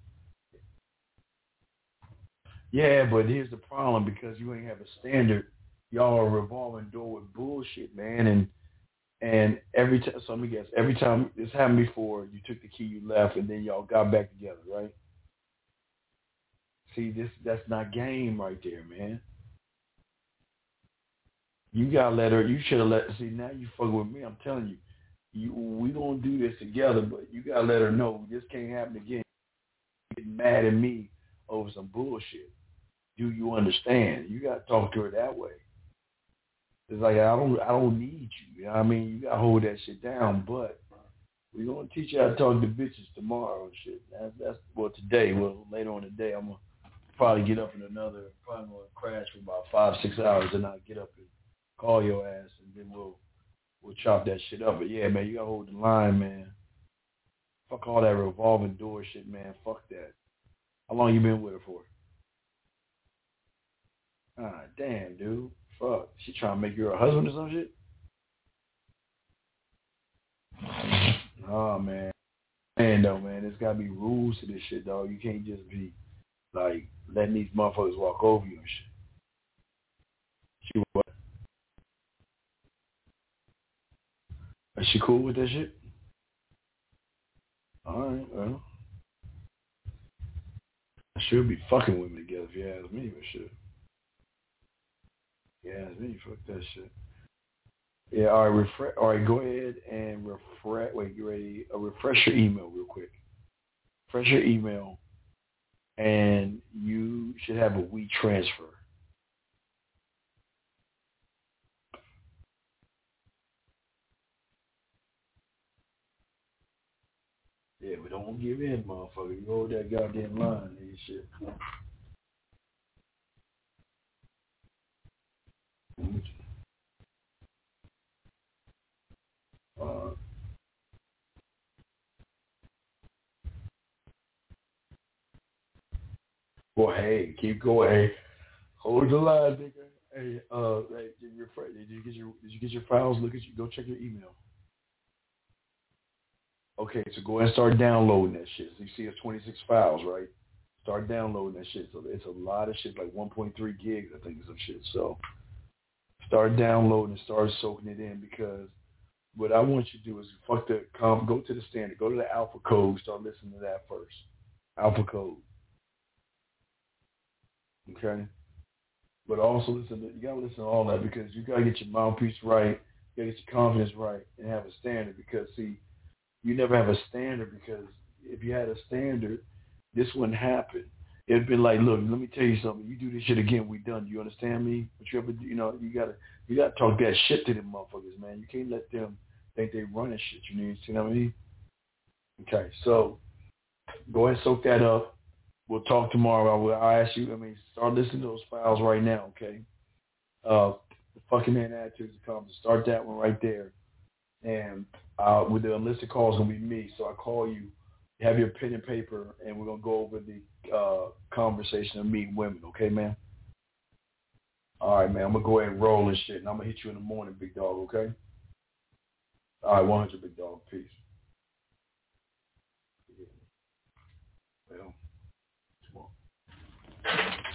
yeah, 2.77 3.07
but 3.07 3.25
here's 3.25 3.49
the 3.49 3.57
problem 3.57 4.05
because 4.05 4.39
you 4.39 4.53
ain't 4.53 4.67
have 4.67 4.83
a 4.83 5.01
standard. 5.01 5.47
Y'all 5.91 6.21
are 6.21 6.29
revolving 6.29 6.85
door 6.93 7.15
with 7.15 7.33
bullshit, 7.33 7.97
man. 7.97 8.27
And 8.27 8.49
and 9.23 9.59
every 9.75 9.99
time, 9.99 10.13
so 10.27 10.35
let 10.35 10.43
me 10.43 10.49
guess, 10.49 10.67
every 10.77 10.95
time 10.95 11.31
this 11.39 11.51
happened 11.53 11.87
before, 11.87 12.27
you 12.31 12.39
took 12.47 12.61
the 12.61 12.69
key, 12.69 12.85
you 12.85 13.01
left, 13.03 13.37
and 13.37 13.49
then 13.49 13.63
y'all 13.63 13.81
got 13.81 14.13
back 14.13 14.31
together, 14.31 14.59
right? 14.71 14.93
See, 16.95 17.13
this 17.13 17.31
that's 17.43 17.67
not 17.67 17.95
game 17.95 18.39
right 18.39 18.59
there, 18.63 18.85
man. 18.91 19.23
You 21.73 21.91
gotta 21.91 22.15
let 22.15 22.33
her. 22.33 22.47
You 22.47 22.59
should 22.69 22.81
have 22.81 22.89
let. 22.89 23.05
See, 23.19 23.25
now 23.25 23.53
you 23.59 23.69
fucking 23.79 23.95
with 23.95 24.09
me. 24.09 24.23
I'm 24.23 24.37
telling 24.45 24.69
you, 24.69 24.77
you 25.33 25.55
we 25.55 25.89
gonna 25.93 26.19
do 26.19 26.39
this 26.39 26.59
together, 26.59 27.01
but 27.01 27.27
you 27.33 27.43
gotta 27.43 27.67
let 27.67 27.81
her 27.81 27.91
know 27.91 28.27
this 28.31 28.43
can't 28.53 28.69
happen 28.69 28.99
again. 28.99 29.23
Getting 30.15 30.37
mad 30.37 30.67
at 30.67 30.75
me 30.75 31.09
over 31.49 31.71
some 31.75 31.87
bullshit. 31.87 32.51
Do 33.17 33.31
you 33.31 33.55
understand? 33.55 34.27
You 34.29 34.41
gotta 34.41 34.63
talk 34.69 34.93
to 34.93 35.03
her 35.03 35.11
that 35.11 35.37
way. 35.37 35.51
It's 36.89 37.01
like 37.01 37.17
I 37.17 37.35
don't, 37.35 37.59
I 37.61 37.69
don't 37.69 37.99
need 37.99 38.31
you. 38.31 38.61
You 38.61 38.65
know 38.67 38.73
what 38.73 38.79
I 38.79 38.83
mean? 38.83 39.09
You 39.09 39.21
gotta 39.23 39.39
hold 39.39 39.63
that 39.65 39.79
shit 39.85 40.03
down, 40.03 40.45
but 40.47 40.81
we're 41.55 41.67
gonna 41.67 41.89
teach 41.95 42.13
you 42.13 42.21
how 42.21 42.29
to 42.29 42.37
talk 42.37 42.61
to 42.61 42.67
bitches 42.67 43.13
tomorrow 43.15 43.65
and 43.65 43.73
shit. 43.85 44.03
That's 44.13 44.33
that's 44.39 44.59
well 44.75 44.91
today. 44.91 45.33
Well 45.33 45.67
later 45.73 45.91
on 45.91 46.03
today, 46.03 46.35
I'm 46.35 46.47
gonna 46.47 46.59
probably 47.17 47.45
get 47.45 47.59
up 47.59 47.75
in 47.75 47.83
another, 47.83 48.25
probably 48.45 48.67
gonna 48.67 48.85
crash 48.95 49.27
for 49.33 49.41
about 49.41 49.65
five, 49.73 49.95
six 50.03 50.19
hours, 50.19 50.51
and 50.53 50.67
I'll 50.67 50.79
get 50.87 50.99
up 50.99 51.11
and 51.17 51.27
call 51.79 52.03
your 52.03 52.29
ass, 52.29 52.51
and 52.63 52.73
then 52.77 52.95
we'll 52.95 53.17
we'll 53.83 53.95
chop 53.95 54.27
that 54.27 54.39
shit 54.49 54.63
up. 54.63 54.79
But 54.79 54.91
yeah, 54.91 55.09
man, 55.09 55.27
you 55.27 55.35
gotta 55.35 55.47
hold 55.47 55.69
the 55.73 55.79
line, 55.79 56.19
man. 56.19 56.51
Fuck 57.71 57.89
all 57.89 58.03
that 58.03 58.15
revolving 58.15 58.75
door 58.75 59.05
shit, 59.13 59.27
man. 59.27 59.55
Fuck 59.65 59.89
that. 59.89 60.13
How 60.89 60.95
long 60.95 61.15
you 61.15 61.21
been 61.21 61.43
with 61.43 61.55
her 61.55 61.61
for? 61.67 61.81
Ah, 64.39 64.63
damn, 64.77 65.17
dude. 65.17 65.51
Fuck. 65.81 66.09
She 66.19 66.33
trying 66.33 66.61
to 66.61 66.69
make 66.69 66.77
you 66.77 66.87
her 66.87 66.97
husband 66.97 67.29
or 67.29 67.33
some 67.33 67.51
shit? 67.51 67.71
Oh 71.49 71.79
man. 71.79 72.11
Man 72.79 73.03
though, 73.03 73.19
man, 73.19 73.43
there's 73.43 73.57
gotta 73.59 73.79
be 73.79 73.89
rules 73.89 74.39
to 74.41 74.47
this 74.47 74.61
shit, 74.69 74.85
dog. 74.85 75.11
You 75.11 75.19
can't 75.19 75.47
just 75.47 75.69
be 75.71 75.93
like 76.53 76.87
letting 77.15 77.35
these 77.35 77.49
motherfuckers 77.57 77.97
walk 77.97 78.23
over 78.23 78.47
you 78.47 78.59
and 78.59 78.67
shit. 78.67 78.87
She 80.63 80.83
what? 80.93 81.07
Is 84.79 84.87
she 84.93 85.01
cool 85.01 85.23
with 85.23 85.37
that 85.37 85.49
shit? 85.49 85.75
Alright, 87.87 88.27
well. 88.35 88.63
I 91.17 91.21
should 91.29 91.49
be 91.49 91.59
fucking 91.71 91.99
women 91.99 92.17
together 92.27 92.47
if 92.51 92.57
you 92.57 92.69
ask 92.69 92.93
me, 92.93 93.09
but 93.09 93.23
shit. 93.33 93.51
Yeah, 95.67 95.89
me, 95.99 96.17
fuck 96.25 96.39
that 96.47 96.63
shit. 96.75 96.91
Yeah, 98.13 98.27
all 98.27 98.49
right, 98.49 98.57
refresh. 98.65 98.95
All 98.97 99.09
right, 99.09 99.27
go 99.27 99.41
ahead 99.41 99.75
and 99.91 100.25
refresh. 100.25 100.95
Wait, 100.95 101.17
you 101.17 101.29
ready? 101.29 101.67
Uh, 101.75 101.79
refresh 101.79 102.19
your 102.27 102.37
email 102.37 102.71
real 102.73 102.85
quick. 102.85 103.11
Refresh 104.09 104.31
your 104.31 104.45
email 104.45 104.99
and 105.99 106.59
you 106.75 107.35
should 107.45 107.57
have 107.57 107.77
a 107.77 107.81
we 107.81 108.09
transfer. 108.21 108.65
Yeah, 117.81 117.97
but 118.03 118.11
don't 118.11 118.41
give 118.41 118.61
in, 118.61 118.85
motherfucker. 118.85 119.41
You 119.41 119.45
hold 119.47 119.71
that 119.71 119.91
goddamn 119.91 120.37
line 120.37 120.77
and 120.81 120.99
shit. 121.07 121.27
Uh, 129.81 130.11
Well, 136.77 136.95
hey, 136.95 137.35
keep 137.41 137.63
going. 137.63 138.11
Hold 138.77 139.11
the 139.11 139.17
line, 139.17 139.57
nigga. 139.57 139.73
Hey, 140.15 140.41
uh, 140.51 140.83
hey, 140.95 141.09
did 141.21 141.33
you, 141.35 141.47
did 141.73 141.89
you 141.89 142.03
get 142.03 142.15
your 142.15 142.33
did 142.43 142.53
you 142.53 142.61
get 142.61 142.71
your 142.71 142.83
files? 142.83 143.17
Look 143.21 143.35
at 143.35 143.43
you. 143.43 143.57
Go 143.57 143.67
check 143.67 143.87
your 143.87 143.97
email. 143.97 144.35
Okay, 146.79 147.03
so 147.15 147.23
go 147.23 147.39
ahead 147.39 147.49
and 147.49 147.55
start 147.55 147.79
downloading 147.79 148.35
that 148.35 148.47
shit. 148.57 148.69
So 148.77 148.85
you 148.85 148.91
see 148.95 149.05
it's 149.05 149.19
26 149.21 149.57
files, 149.67 150.03
right? 150.05 150.29
Start 150.83 151.09
downloading 151.09 151.59
that 151.59 151.67
shit. 151.73 151.89
So 151.93 152.03
it's 152.07 152.27
a 152.27 152.31
lot 152.31 152.69
of 152.69 152.77
shit, 152.83 152.99
like 152.99 153.13
1.3 153.15 153.55
gigs, 153.83 154.13
I 154.15 154.23
think, 154.23 154.39
some 154.47 154.57
shit. 154.67 154.83
So 154.93 155.17
start 156.27 156.57
downloading 156.57 157.13
and 157.13 157.25
start 157.25 157.51
soaking 157.61 157.89
it 157.89 158.01
in 158.01 158.21
because 158.21 158.69
what 159.37 159.53
I 159.53 159.61
want 159.61 159.87
you 159.93 160.01
to 160.01 160.05
do 160.05 160.19
is 160.21 160.27
fuck 160.47 160.67
the 160.67 160.85
comp, 160.99 161.29
go 161.29 161.41
to 161.41 161.55
the 161.55 161.61
standard, 161.71 161.99
go 161.99 162.09
to 162.09 162.17
the 162.17 162.33
alpha 162.33 162.59
code, 162.65 162.99
start 163.01 163.23
listening 163.23 163.53
to 163.53 163.59
that 163.61 163.85
first. 163.89 164.15
Alpha 164.79 165.05
code. 165.05 165.37
Okay? 167.97 168.27
But 169.29 169.39
also 169.39 169.73
listen 169.73 170.01
to, 170.01 170.07
you 170.07 170.23
gotta 170.23 170.41
listen 170.41 170.57
to 170.57 170.63
all 170.63 170.85
that 170.87 171.03
because 171.03 171.33
you 171.35 171.43
gotta 171.43 171.65
get 171.65 171.81
your 171.81 171.91
mouthpiece 171.91 172.35
right, 172.43 172.81
you 173.15 173.25
gotta 173.25 173.33
get 173.33 173.41
your 173.47 173.55
confidence 173.55 173.93
right 173.97 174.27
and 174.39 174.49
have 174.49 174.65
a 174.65 174.73
standard 174.81 175.17
because 175.17 175.49
see, 175.57 175.79
you 176.43 176.55
never 176.55 176.77
have 176.77 176.89
a 176.89 176.97
standard 177.09 177.53
because 177.53 177.85
if 178.25 178.43
you 178.43 178.53
had 178.53 178.69
a 178.69 178.77
standard, 178.87 179.41
this 179.95 180.09
wouldn't 180.15 180.39
happen. 180.39 180.85
It'd 181.29 181.49
be 181.49 181.57
like, 181.57 181.81
look, 181.81 182.01
let 182.03 182.21
me 182.21 182.29
tell 182.29 182.45
you 182.45 182.59
something. 182.63 182.87
You 182.87 182.97
do 182.97 183.13
this 183.13 183.25
shit 183.25 183.39
again, 183.39 183.67
we 183.67 183.79
done. 183.79 184.07
You 184.09 184.21
understand 184.21 184.65
me? 184.65 184.89
But 184.99 185.09
you 185.13 185.19
ever, 185.19 185.33
you 185.41 185.57
know, 185.57 185.77
you 185.81 185.93
gotta, 185.93 186.15
you 186.47 186.57
gotta 186.57 186.75
talk 186.79 186.99
that 187.01 187.15
shit 187.27 187.45
to 187.47 187.55
them 187.55 187.73
motherfuckers, 187.75 188.21
man. 188.21 188.41
You 188.41 188.47
can't 188.51 188.71
let 188.71 188.91
them 188.93 189.19
think 189.57 189.73
they 189.73 189.83
running 189.93 190.19
shit. 190.31 190.43
You 190.51 190.63
need, 190.63 190.79
you 190.87 190.95
know 190.95 191.03
what 191.03 191.13
I 191.13 191.15
mean? 191.15 191.35
Okay, 192.43 192.69
so 192.85 193.19
go 194.13 194.27
ahead 194.27 194.37
and 194.37 194.45
soak 194.45 194.63
that 194.65 194.83
up 194.83 195.17
we'll 195.69 195.83
talk 195.83 196.13
tomorrow. 196.13 196.55
I 196.55 196.63
will. 196.63 196.75
I 196.75 197.01
ask 197.01 197.17
you. 197.17 197.33
I 197.33 197.37
mean, 197.37 197.57
start 197.73 197.95
listening 197.95 198.23
to 198.23 198.29
those 198.29 198.41
files 198.51 198.81
right 198.81 199.03
now. 199.03 199.33
Okay. 199.37 199.61
Uh, 200.45 200.75
the 201.15 201.21
fucking 201.31 201.55
man 201.55 201.73
attitudes 201.73 202.15
to 202.15 202.27
come. 202.27 202.47
Start 202.61 202.87
that 202.87 203.05
one 203.05 203.17
right 203.17 203.41
there, 203.41 203.73
and 204.43 204.85
uh, 205.19 205.45
with 205.49 205.63
the 205.63 205.75
enlisted 205.75 206.09
calls 206.09 206.39
gonna 206.39 206.51
be 206.51 206.59
me. 206.59 206.91
So 206.97 207.07
I 207.07 207.13
call 207.13 207.49
you 207.49 207.65
have 208.21 208.39
your 208.39 208.49
pen 208.49 208.75
and 208.75 208.85
paper, 208.85 209.35
and 209.45 209.59
we're 209.59 209.67
gonna 209.67 209.83
go 209.83 210.01
over 210.01 210.21
the 210.21 210.75
uh, 210.75 211.09
conversation 211.31 212.01
of 212.01 212.07
meeting 212.07 212.35
women. 212.35 212.61
Okay, 212.69 212.89
man. 212.89 213.15
All 214.81 214.99
right, 214.99 215.13
man. 215.13 215.25
I'm 215.25 215.33
gonna 215.33 215.45
go 215.45 215.61
ahead 215.61 215.73
and 215.73 215.81
roll 215.81 216.09
and 216.09 216.19
shit, 216.27 216.37
and 216.37 216.49
I'm 216.49 216.57
gonna 216.57 216.69
hit 216.69 216.79
you 216.83 216.91
in 216.91 216.97
the 216.97 217.03
morning, 217.03 217.35
big 217.39 217.55
dog. 217.55 217.95
Okay. 217.95 218.13
All 219.63 219.75
right, 219.75 219.85
100, 219.85 220.23
big 220.23 220.37
dog. 220.37 220.61
Peace. 220.71 220.85
Yeah. 223.19 223.27
Well, 224.71 224.95
come 225.93 226.03
on. 226.03 227.46